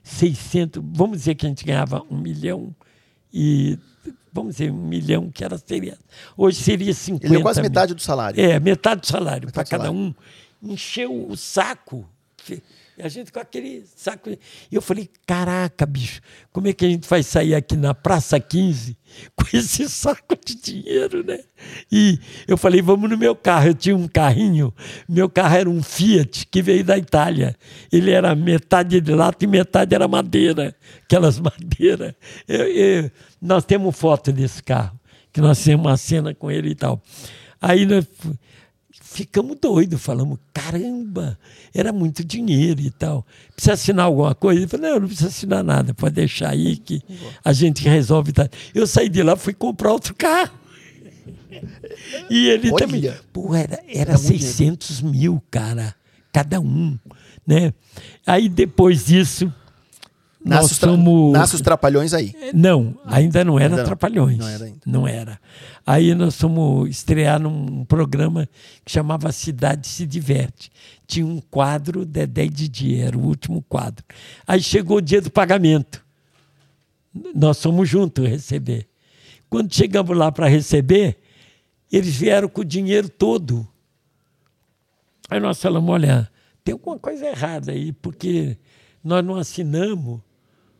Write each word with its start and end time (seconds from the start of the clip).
600, 0.02 0.82
vamos 0.94 1.18
dizer 1.18 1.34
que 1.34 1.46
a 1.46 1.48
gente 1.48 1.64
ganhava 1.64 2.02
um 2.08 2.16
milhão 2.16 2.74
e 3.32 3.78
vamos 4.32 4.56
dizer, 4.56 4.70
um 4.70 4.86
milhão, 4.86 5.30
que 5.30 5.42
era 5.42 5.56
seria. 5.58 5.98
Hoje 6.36 6.58
seria 6.58 6.92
50. 6.92 7.26
Ele 7.26 7.34
deu 7.34 7.42
quase 7.42 7.60
mil. 7.60 7.70
metade 7.70 7.94
do 7.94 8.02
salário. 8.02 8.40
É, 8.40 8.60
metade 8.60 9.00
do 9.00 9.06
salário 9.06 9.50
para 9.50 9.64
cada 9.64 9.90
um. 9.90 10.14
Encheu 10.62 11.28
o 11.28 11.36
saco. 11.36 12.08
E 12.98 13.02
a 13.02 13.08
gente 13.08 13.30
com 13.30 13.38
aquele 13.38 13.84
saco. 13.94 14.30
E 14.30 14.38
eu 14.72 14.80
falei: 14.80 15.10
caraca, 15.26 15.84
bicho, 15.84 16.22
como 16.50 16.66
é 16.66 16.72
que 16.72 16.84
a 16.84 16.88
gente 16.88 17.06
vai 17.06 17.22
sair 17.22 17.54
aqui 17.54 17.76
na 17.76 17.92
Praça 17.92 18.40
15 18.40 18.96
com 19.36 19.44
esse 19.54 19.86
saco 19.88 20.34
de 20.42 20.54
dinheiro, 20.54 21.22
né? 21.22 21.40
E 21.92 22.18
eu 22.48 22.56
falei: 22.56 22.80
vamos 22.80 23.10
no 23.10 23.18
meu 23.18 23.36
carro. 23.36 23.68
Eu 23.68 23.74
tinha 23.74 23.94
um 23.94 24.08
carrinho, 24.08 24.72
meu 25.06 25.28
carro 25.28 25.56
era 25.56 25.68
um 25.68 25.82
Fiat 25.82 26.46
que 26.46 26.62
veio 26.62 26.82
da 26.82 26.96
Itália. 26.96 27.54
Ele 27.92 28.10
era 28.10 28.34
metade 28.34 28.98
de 28.98 29.14
lata 29.14 29.44
e 29.44 29.48
metade 29.48 29.94
era 29.94 30.08
madeira, 30.08 30.74
aquelas 31.02 31.38
madeiras. 31.40 32.14
Eu, 32.48 32.66
eu, 32.66 33.10
nós 33.42 33.64
temos 33.66 33.94
foto 33.94 34.32
desse 34.32 34.62
carro, 34.62 34.98
que 35.30 35.40
nós 35.40 35.58
fizemos 35.58 35.84
uma 35.84 35.98
cena 35.98 36.34
com 36.34 36.50
ele 36.50 36.70
e 36.70 36.74
tal. 36.74 37.02
Aí 37.60 37.84
nós 37.84 38.06
ficamos 39.16 39.56
doidos, 39.58 40.00
falamos, 40.02 40.38
caramba, 40.52 41.38
era 41.74 41.90
muito 41.90 42.22
dinheiro 42.22 42.82
e 42.82 42.90
tal. 42.90 43.26
Precisa 43.54 43.72
assinar 43.72 44.04
alguma 44.04 44.34
coisa? 44.34 44.60
Ele 44.60 44.68
falou, 44.68 44.90
não, 44.90 45.00
não 45.00 45.06
precisa 45.06 45.28
assinar 45.28 45.64
nada, 45.64 45.94
pode 45.94 46.14
deixar 46.14 46.50
aí 46.50 46.76
que 46.76 47.02
a 47.42 47.52
gente 47.54 47.82
resolve. 47.88 48.32
Eu 48.74 48.86
saí 48.86 49.08
de 49.08 49.22
lá, 49.22 49.34
fui 49.34 49.54
comprar 49.54 49.90
outro 49.90 50.14
carro. 50.14 50.52
E 52.28 52.48
ele 52.48 52.70
Olha. 52.70 52.86
também. 52.86 53.14
Pô, 53.32 53.54
era, 53.54 53.82
era, 53.88 54.10
era 54.10 54.18
600 54.18 55.00
mil, 55.00 55.42
cara, 55.50 55.94
cada 56.30 56.60
um. 56.60 56.98
Né? 57.46 57.72
Aí 58.26 58.50
depois 58.50 59.06
disso 59.06 59.50
Nasce, 60.46 60.72
os, 60.74 60.78
tra 60.78 60.90
somos... 60.90 61.32
Nasce 61.32 61.54
os 61.56 61.60
Trapalhões 61.60 62.14
aí. 62.14 62.32
Não, 62.54 62.96
ainda 63.04 63.44
não 63.44 63.58
era 63.58 63.74
ainda 63.74 63.84
Trapalhões. 63.84 64.38
Não. 64.38 64.46
não 64.46 64.54
era 64.54 64.64
ainda. 64.64 64.80
Não 64.86 65.08
era. 65.08 65.40
Aí 65.84 66.14
nós 66.14 66.36
fomos 66.36 66.88
estrear 66.88 67.40
num 67.40 67.84
programa 67.84 68.48
que 68.84 68.92
chamava 68.92 69.32
Cidade 69.32 69.88
Se 69.88 70.06
Diverte. 70.06 70.70
Tinha 71.04 71.26
um 71.26 71.40
quadro, 71.40 72.04
Dedé 72.04 72.44
e 72.44 72.48
Didi, 72.48 73.00
era 73.00 73.18
o 73.18 73.26
último 73.26 73.60
quadro. 73.68 74.04
Aí 74.46 74.62
chegou 74.62 74.98
o 74.98 75.02
dia 75.02 75.20
do 75.20 75.32
pagamento. 75.32 76.04
Nós 77.34 77.60
fomos 77.60 77.88
juntos 77.88 78.24
receber. 78.28 78.86
Quando 79.50 79.74
chegamos 79.74 80.16
lá 80.16 80.30
para 80.30 80.46
receber, 80.46 81.18
eles 81.90 82.14
vieram 82.14 82.48
com 82.48 82.60
o 82.60 82.64
dinheiro 82.64 83.08
todo. 83.08 83.66
Aí 85.28 85.40
nós 85.40 85.60
falamos: 85.60 85.90
olha, 85.90 86.30
tem 86.62 86.72
alguma 86.72 86.98
coisa 86.98 87.26
errada 87.26 87.72
aí, 87.72 87.92
porque 87.92 88.56
nós 89.02 89.24
não 89.24 89.36
assinamos 89.36 90.20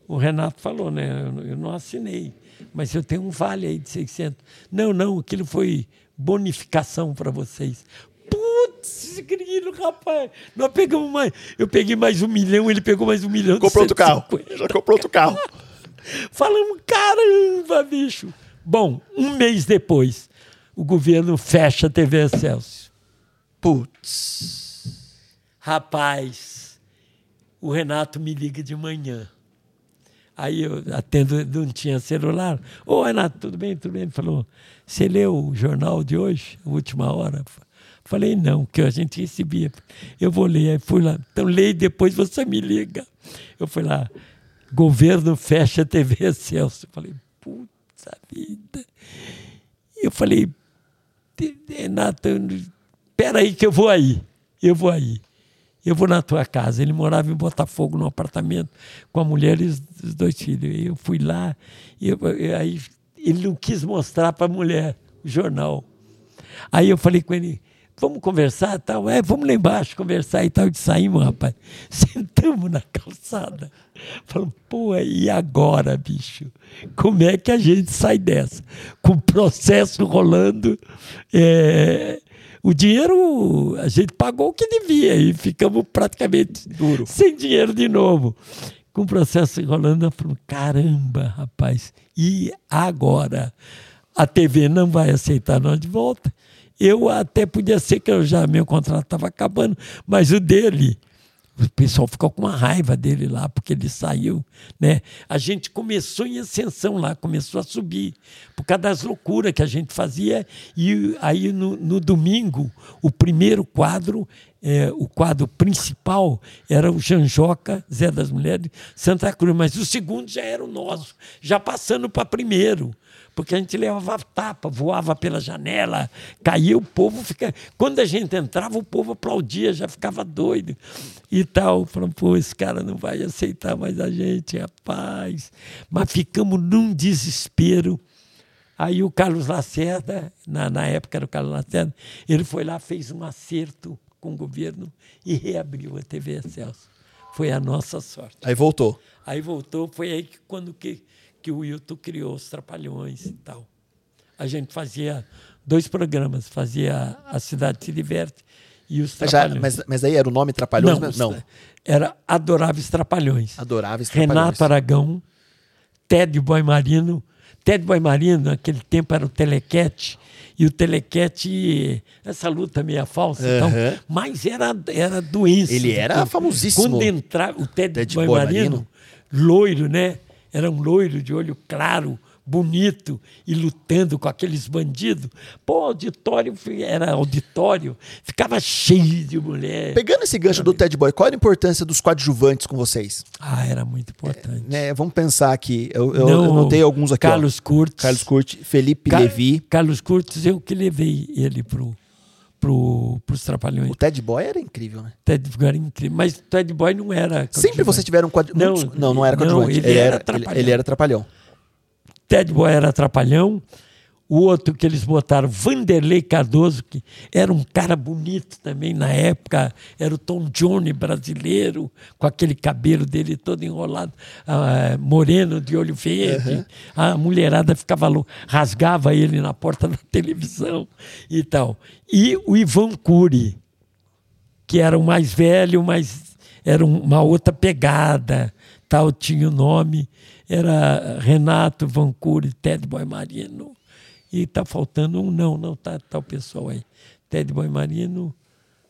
o 0.09 0.17
Renato 0.17 0.61
falou, 0.61 0.91
né? 0.91 1.09
Eu 1.45 1.57
não 1.57 1.73
assinei, 1.73 2.33
mas 2.73 2.95
eu 2.95 3.03
tenho 3.03 3.23
um 3.23 3.31
vale 3.31 3.67
aí 3.67 3.79
de 3.79 3.89
600. 3.89 4.45
Não, 4.71 4.93
não, 4.93 5.19
aquilo 5.19 5.45
foi 5.45 5.87
bonificação 6.17 7.13
para 7.15 7.31
vocês. 7.31 7.85
Putz, 8.31 9.21
grilo, 9.21 9.73
rapaz. 9.73 10.31
Nós 10.55 10.71
pegamos 10.73 11.11
mais. 11.11 11.33
Eu 11.59 11.69
peguei 11.69 11.97
mais 11.97 12.23
um 12.23 12.29
milhão, 12.29 12.71
ele 12.71 12.81
pegou 12.81 13.07
mais 13.07 13.25
um 13.25 13.29
milhão. 13.29 13.59
Comprou 13.59 13.83
outro 13.83 13.97
carro. 13.97 14.25
Já 14.57 14.69
comprou 14.69 14.97
outro 14.97 15.09
carro. 15.09 15.39
Falamos, 16.31 16.81
caramba, 16.87 17.83
bicho. 17.83 18.33
Bom, 18.65 19.01
um 19.17 19.37
mês 19.37 19.65
depois, 19.65 20.29
o 20.75 20.85
governo 20.85 21.37
fecha 21.37 21.89
a 21.89 21.91
TV 21.91 22.25
Excelsior. 22.25 22.91
Putz. 23.61 25.17
Rapaz, 25.59 26.79
o 27.61 27.73
Renato 27.73 28.21
me 28.21 28.35
liga 28.35 28.63
de 28.63 28.77
manhã. 28.77 29.29
Aí 30.37 30.65
eu 30.65 30.85
atendo, 30.93 31.45
não 31.47 31.67
tinha 31.67 31.99
celular. 31.99 32.61
Ô, 32.85 33.03
Renato, 33.03 33.39
tudo 33.39 33.57
bem? 33.57 33.75
Tudo 33.75 33.93
bem? 33.93 34.03
Ele 34.03 34.11
falou, 34.11 34.47
você 34.85 35.09
leu 35.09 35.35
o 35.35 35.55
jornal 35.55 36.05
de 36.05 36.17
hoje, 36.19 36.59
última 36.65 37.11
hora? 37.11 37.43
Falei, 38.05 38.37
não, 38.37 38.67
que 38.67 38.83
a 38.83 38.91
gente 38.91 39.21
recebia. 39.21 39.73
Eu 40.21 40.31
vou 40.31 40.45
ler. 40.45 40.73
Aí 40.73 40.79
fui 40.79 41.01
lá. 41.01 41.19
Então, 41.33 41.47
leia 41.47 41.71
e 41.71 41.75
depois 41.75 42.15
você 42.15 42.45
me 42.45 42.61
liga. 42.61 43.07
Eu 43.59 43.67
fui 43.67 43.83
lá, 43.83 44.09
governo 44.73 45.35
fecha 45.37 45.83
a 45.83 45.87
TV 45.87 46.33
Celso. 46.35 46.87
Falei, 46.93 47.15
puta 47.41 48.19
vida. 48.31 48.85
Eu 49.97 50.11
falei, 50.11 50.49
Renato, 51.67 52.29
espera 52.29 53.39
aí 53.39 53.55
que 53.55 53.65
eu 53.65 53.73
vou 53.73 53.89
aí. 53.89 54.23
Eu 54.63 54.75
vou 54.75 54.91
aí 54.91 55.21
eu 55.87 55.95
vou 55.95 56.09
na 56.09 56.21
tua 56.21 56.45
casa. 56.45 56.83
Ele 56.83 56.93
morava 56.93 57.31
em 57.31 57.35
Botafogo, 57.35 57.97
num 57.97 58.07
apartamento, 58.07 58.71
com 59.13 59.21
a 59.21 59.25
mulher 59.25 59.61
e 59.61 59.67
os 59.67 59.81
dois 60.15 60.37
filhos. 60.37 60.85
Eu 60.85 60.97
fui 60.97 61.19
lá, 61.19 61.57
e 62.01 62.09
eu, 62.09 62.19
aí 62.59 62.81
ele 63.17 63.47
não 63.47 63.55
quis 63.55 63.85
mostrar 63.85 64.33
para 64.33 64.47
a 64.47 64.49
mulher 64.49 64.97
o 65.25 65.29
jornal. 65.29 65.85
Aí 66.73 66.91
eu 66.91 66.99
falei 66.99 67.23
com 67.23 67.33
ele, 67.33 67.63
vamos 67.99 68.19
conversar 68.21 68.79
tal? 68.81 69.09
É, 69.09 69.23
vamos 69.23 69.47
lá 69.47 69.55
embaixo 69.55 69.97
conversar 69.97 70.45
e 70.45 70.51
tal. 70.51 70.67
E 70.67 70.75
saímos, 70.75 71.25
rapaz. 71.25 71.55
Sentamos 71.89 72.71
na 72.71 72.81
calçada. 72.81 73.71
Falamos, 74.25 74.55
pô, 74.69 74.97
e 74.97 75.31
agora, 75.31 75.97
bicho? 75.97 76.51
Como 76.97 77.23
é 77.23 77.37
que 77.37 77.53
a 77.53 77.59
gente 77.59 77.93
sai 77.93 78.19
dessa? 78.19 78.63
Com 79.01 79.13
o 79.13 79.21
processo 79.21 80.05
rolando, 80.05 80.79
é, 81.33 82.21
o 82.67 82.75
dinheiro, 82.75 83.77
a 83.79 83.87
gente 83.87 84.13
pagou 84.13 84.49
o 84.49 84.53
que 84.53 84.67
devia 84.67 85.15
e 85.15 85.33
ficamos 85.33 85.85
praticamente 85.93 86.69
Duro. 86.69 87.05
sem 87.07 87.37
dinheiro 87.37 87.73
de 87.73 87.89
novo. 87.89 88.35
Com 88.93 89.03
o 89.03 89.07
processo 89.07 89.61
enrolando, 89.61 90.05
eu 90.05 90.11
falo, 90.11 90.37
caramba, 90.49 91.33
rapaz, 91.37 91.95
e 92.17 92.53
agora? 92.69 93.53
A 94.17 94.27
TV 94.27 94.69
não 94.69 94.89
vai 94.89 95.11
aceitar 95.11 95.61
nós 95.61 95.79
de 95.79 95.87
volta. 95.87 96.35
Eu 96.81 97.09
até 97.09 97.47
podia 97.47 97.79
ser 97.79 98.01
que 98.01 98.11
eu 98.11 98.27
já 98.27 98.49
meu 98.49 98.67
contrato 98.67 99.05
estava 99.05 99.29
acabando, 99.29 99.79
mas 100.05 100.33
o 100.33 100.41
dele 100.41 100.99
o 101.59 101.71
pessoal 101.71 102.07
ficou 102.07 102.31
com 102.31 102.43
uma 102.43 102.55
raiva 102.55 102.97
dele 102.97 103.27
lá, 103.27 103.49
porque 103.49 103.73
ele 103.73 103.89
saiu. 103.89 104.45
Né? 104.79 105.01
A 105.29 105.39
gente 105.39 105.71
começou 105.71 106.27
em 106.27 106.39
ascensão 106.39 106.99
lá, 106.99 107.15
começou 107.15 107.59
a 107.59 107.65
subir, 107.65 108.15
por 108.55 108.65
causa 108.65 108.83
das 108.83 109.03
loucuras 109.03 109.53
que 109.53 109.63
a 109.63 109.67
gente 109.67 109.93
fazia. 109.93 110.47
E 110.77 111.17
aí, 111.21 111.53
no, 111.53 111.77
no 111.77 111.99
domingo, 111.99 112.71
o 113.01 113.11
primeiro 113.11 113.65
quadro, 113.65 114.29
é, 114.63 114.91
o 114.93 115.09
quadro 115.09 115.49
principal, 115.49 116.41
era 116.69 116.93
o 116.93 116.99
Janjoca, 116.99 117.83
Zé 117.93 118.11
das 118.11 118.31
Mulheres, 118.31 118.71
Santa 118.95 119.33
Cruz. 119.33 119.57
Mas 119.57 119.77
o 119.77 119.87
segundo 119.87 120.29
já 120.29 120.43
era 120.43 120.63
o 120.63 120.69
nosso, 120.69 121.15
já 121.41 121.59
passando 121.59 122.09
para 122.11 122.25
primeiro 122.27 122.95
porque 123.37 123.55
a 123.55 123.59
gente 123.59 123.77
levava 123.77 124.19
tapa, 124.19 124.71
voava 124.71 125.15
pela 125.15 125.39
janela, 125.39 126.11
caía, 126.43 126.77
o 126.77 126.81
povo 126.81 127.23
fica. 127.23 127.55
Quando 127.77 127.99
a 127.99 128.07
gente 128.07 128.35
entrava, 128.35 128.79
o 128.79 128.83
povo 128.83 129.13
aplaudia, 129.13 129.75
já 129.75 129.87
ficava 129.87 130.25
doido 130.25 130.75
e 131.31 131.45
tal. 131.45 131.85
Falando, 131.85 132.15
pô, 132.15 132.35
esse 132.35 132.55
cara 132.55 132.83
não 132.83 132.97
vai 132.97 133.23
aceitar 133.23 133.77
mais 133.77 134.01
a 134.01 134.11
gente, 134.11 134.57
rapaz. 134.57 135.53
Mas 135.91 136.11
ficamos 136.11 136.59
num 136.59 136.95
desespero. 136.95 138.01
Aí 138.79 139.03
o 139.03 139.11
Carlos 139.11 139.49
Lacerda, 139.49 140.33
na, 140.49 140.71
na 140.71 140.87
época 140.87 141.19
era 141.19 141.27
o 141.27 141.29
Carlos 141.29 141.53
Lacerda, 141.53 141.95
ele 142.27 142.43
foi 142.43 142.65
lá, 142.65 142.79
fez 142.79 143.11
um 143.11 143.23
acerto 143.23 143.99
com 144.19 144.33
o 144.33 144.37
governo 144.37 144.91
e 145.27 145.35
reabriu 145.35 145.99
a 145.99 146.03
TV 146.03 146.39
Excelso. 146.39 146.89
Foi 147.35 147.53
a 147.53 147.61
nossa 147.61 148.01
sorte. 148.01 148.39
Aí 148.43 148.55
voltou. 148.55 148.99
Aí 149.27 149.43
voltou, 149.43 149.91
foi 149.93 150.11
aí 150.11 150.23
que 150.23 150.39
quando 150.49 150.73
que, 150.73 151.05
que 151.47 151.53
o 151.53 151.59
Wilton 151.59 151.95
criou 151.95 152.35
os 152.35 152.51
Trapalhões 152.51 153.25
e 153.27 153.33
tal. 153.35 153.69
A 154.37 154.49
gente 154.49 154.75
fazia 154.75 155.25
dois 155.65 155.87
programas, 155.87 156.49
fazia 156.49 157.17
A 157.25 157.39
Cidade 157.39 157.85
Se 157.85 157.93
Diverte 157.93 158.45
e 158.91 159.01
os 159.01 159.15
Mas, 159.21 159.31
já, 159.31 159.43
Trapalhões. 159.43 159.77
mas, 159.77 159.85
mas 159.87 160.03
aí 160.03 160.17
era 160.17 160.29
o 160.29 160.33
nome 160.33 160.53
Trapalhões? 160.53 160.99
não, 160.99 161.07
mas- 161.07 161.17
não. 161.17 161.37
era 161.85 162.17
Adoráveis 162.27 162.89
Trapalhões. 162.91 163.57
Adoráveis 163.61 164.09
Trapalhões. 164.09 164.37
Renato 164.37 164.65
Aragão, 164.65 165.23
Ted 166.09 166.41
Boy 166.41 166.65
Marino. 166.65 167.23
Ted 167.65 167.85
Boy 167.85 168.01
Marino, 168.01 168.51
naquele 168.51 168.81
tempo, 168.81 169.15
era 169.15 169.25
o 169.25 169.29
Telequete. 169.29 170.19
E 170.59 170.67
o 170.67 170.71
Telequete, 170.73 172.03
essa 172.25 172.49
luta 172.49 172.83
meia 172.83 173.07
falsa, 173.07 173.43
então, 173.47 173.69
Aham. 173.69 173.99
mas 174.09 174.45
era, 174.47 174.75
era 174.89 175.23
doença. 175.23 175.73
Ele 175.73 175.93
era 175.93 176.15
Então, 176.15 176.27
famosíssimo. 176.27 176.89
Quando 176.91 177.03
entrava 177.03 177.63
o 177.63 177.67
Ted, 177.69 177.95
Ted 177.95 178.15
Boy, 178.17 178.27
Boy 178.27 178.39
Marino, 178.45 178.87
loiro, 179.33 179.89
né? 179.89 180.19
Era 180.57 180.71
um 180.71 180.81
loiro 180.81 181.21
de 181.23 181.35
olho 181.35 181.57
claro, 181.69 182.19
bonito, 182.47 183.21
e 183.47 183.55
lutando 183.55 184.19
com 184.19 184.29
aqueles 184.29 184.67
bandidos. 184.69 185.29
Pô, 185.67 185.85
auditório 185.85 186.55
era 186.81 187.11
auditório, 187.13 187.97
ficava 188.23 188.59
cheio 188.61 189.25
de 189.27 189.39
mulher. 189.39 189.93
Pegando 189.95 190.23
esse 190.23 190.39
gancho 190.39 190.63
do 190.63 190.73
Ted 190.73 190.97
Boy, 190.97 191.13
qual 191.13 191.29
a 191.31 191.35
importância 191.35 191.85
dos 191.85 192.01
coadjuvantes 192.01 192.67
com 192.67 192.77
vocês? 192.77 193.25
Ah, 193.41 193.67
era 193.67 193.85
muito 193.85 194.11
importante. 194.11 194.65
Né, 194.69 194.95
vamos 194.95 195.13
pensar 195.13 195.53
aqui. 195.53 195.91
Eu, 195.93 196.15
eu, 196.15 196.27
Não, 196.29 196.45
eu 196.47 196.55
notei 196.55 196.81
alguns 196.83 197.11
aqui. 197.13 197.27
ó. 197.27 197.31
Carlos 197.31 197.59
Curtis. 197.61 198.01
Carlos 198.03 198.23
Curti, 198.23 198.57
Felipe 198.59 199.11
Ca- 199.11 199.19
Levi. 199.19 199.61
Carlos 199.69 200.01
Curtis, 200.01 200.47
eu 200.47 200.61
que 200.61 200.75
levei 200.75 201.29
ele 201.37 201.63
pro, 201.63 201.95
pro, 202.67 203.21
pros 203.25 203.45
Trapalhões. 203.45 203.91
O 203.91 203.95
Ted 203.95 204.21
Boy 204.21 204.45
era 204.45 204.59
incrível, 204.59 205.03
né? 205.03 205.13
Ted 205.25 205.49
Boy 205.57 205.69
era 205.69 205.77
incrível. 205.77 206.17
Mas 206.17 206.43
Ted 206.51 206.73
Boy 206.75 206.95
não 206.95 207.13
era. 207.13 207.49
Sempre 207.53 207.85
vocês 207.85 208.05
tiveram 208.05 208.29
coadjuvante. 208.29 208.87
Não, 208.87 208.93
não, 208.95 209.15
não 209.15 209.25
era 209.25 209.37
coadjuvante. 209.37 209.79
ele 209.79 209.99
era 209.99 210.23
ele, 210.29 210.61
ele 210.61 210.71
era 210.73 210.83
trapalhão. 210.83 211.25
Ted 212.27 212.53
Boy 212.53 212.73
era 212.73 212.93
trapalhão. 212.93 213.63
O 214.29 214.41
outro 214.41 214.75
que 214.75 214.85
eles 214.85 215.05
botaram, 215.05 215.49
Vanderlei 215.49 216.21
Cardoso, 216.21 216.83
que 216.83 217.01
era 217.33 217.53
um 217.53 217.63
cara 217.63 217.95
bonito 217.95 218.59
também 218.61 218.93
na 218.93 219.09
época, 219.09 219.73
era 219.99 220.13
o 220.13 220.19
Tom 220.19 220.49
Johnny 220.51 220.93
brasileiro, 220.93 221.89
com 222.19 222.27
aquele 222.27 222.55
cabelo 222.57 223.07
dele 223.07 223.37
todo 223.37 223.63
enrolado, 223.63 224.13
ah, 224.45 224.97
moreno 224.99 225.61
de 225.61 225.77
olho 225.77 225.95
verde. 225.95 226.67
A 226.97 227.17
mulherada 227.17 227.77
ficava 227.77 228.09
louca, 228.09 228.33
rasgava 228.49 229.15
ele 229.15 229.41
na 229.41 229.55
porta 229.55 229.87
da 229.89 229.99
televisão 230.11 230.89
e 231.31 231.45
tal. 231.45 231.79
E 232.13 232.37
o 232.47 232.57
Ivan 232.57 232.97
Cury, 232.97 233.57
que 234.67 234.81
era 234.81 234.99
o 234.99 235.05
mais 235.05 235.33
velho, 235.33 235.85
mas 235.85 236.37
era 236.65 236.85
um- 236.85 236.99
uma 237.01 237.23
outra 237.23 237.53
pegada, 237.55 238.53
tal, 238.89 239.13
tinha 239.13 239.47
o 239.49 239.53
nome, 239.53 240.09
era 240.49 241.19
Renato 241.21 241.87
Vancuri, 241.87 242.53
Ted 242.55 242.89
Boy 242.89 243.05
Marino, 243.05 243.76
e 244.33 244.47
tá 244.47 244.65
faltando 244.65 245.21
um, 245.21 245.31
não, 245.31 245.57
não, 245.57 245.77
tá, 245.77 245.99
tá 245.99 246.19
o 246.19 246.23
pessoal 246.23 246.69
aí. 246.69 246.83
Ted 247.29 247.53
Boy 247.53 247.69
Marino, 247.69 248.35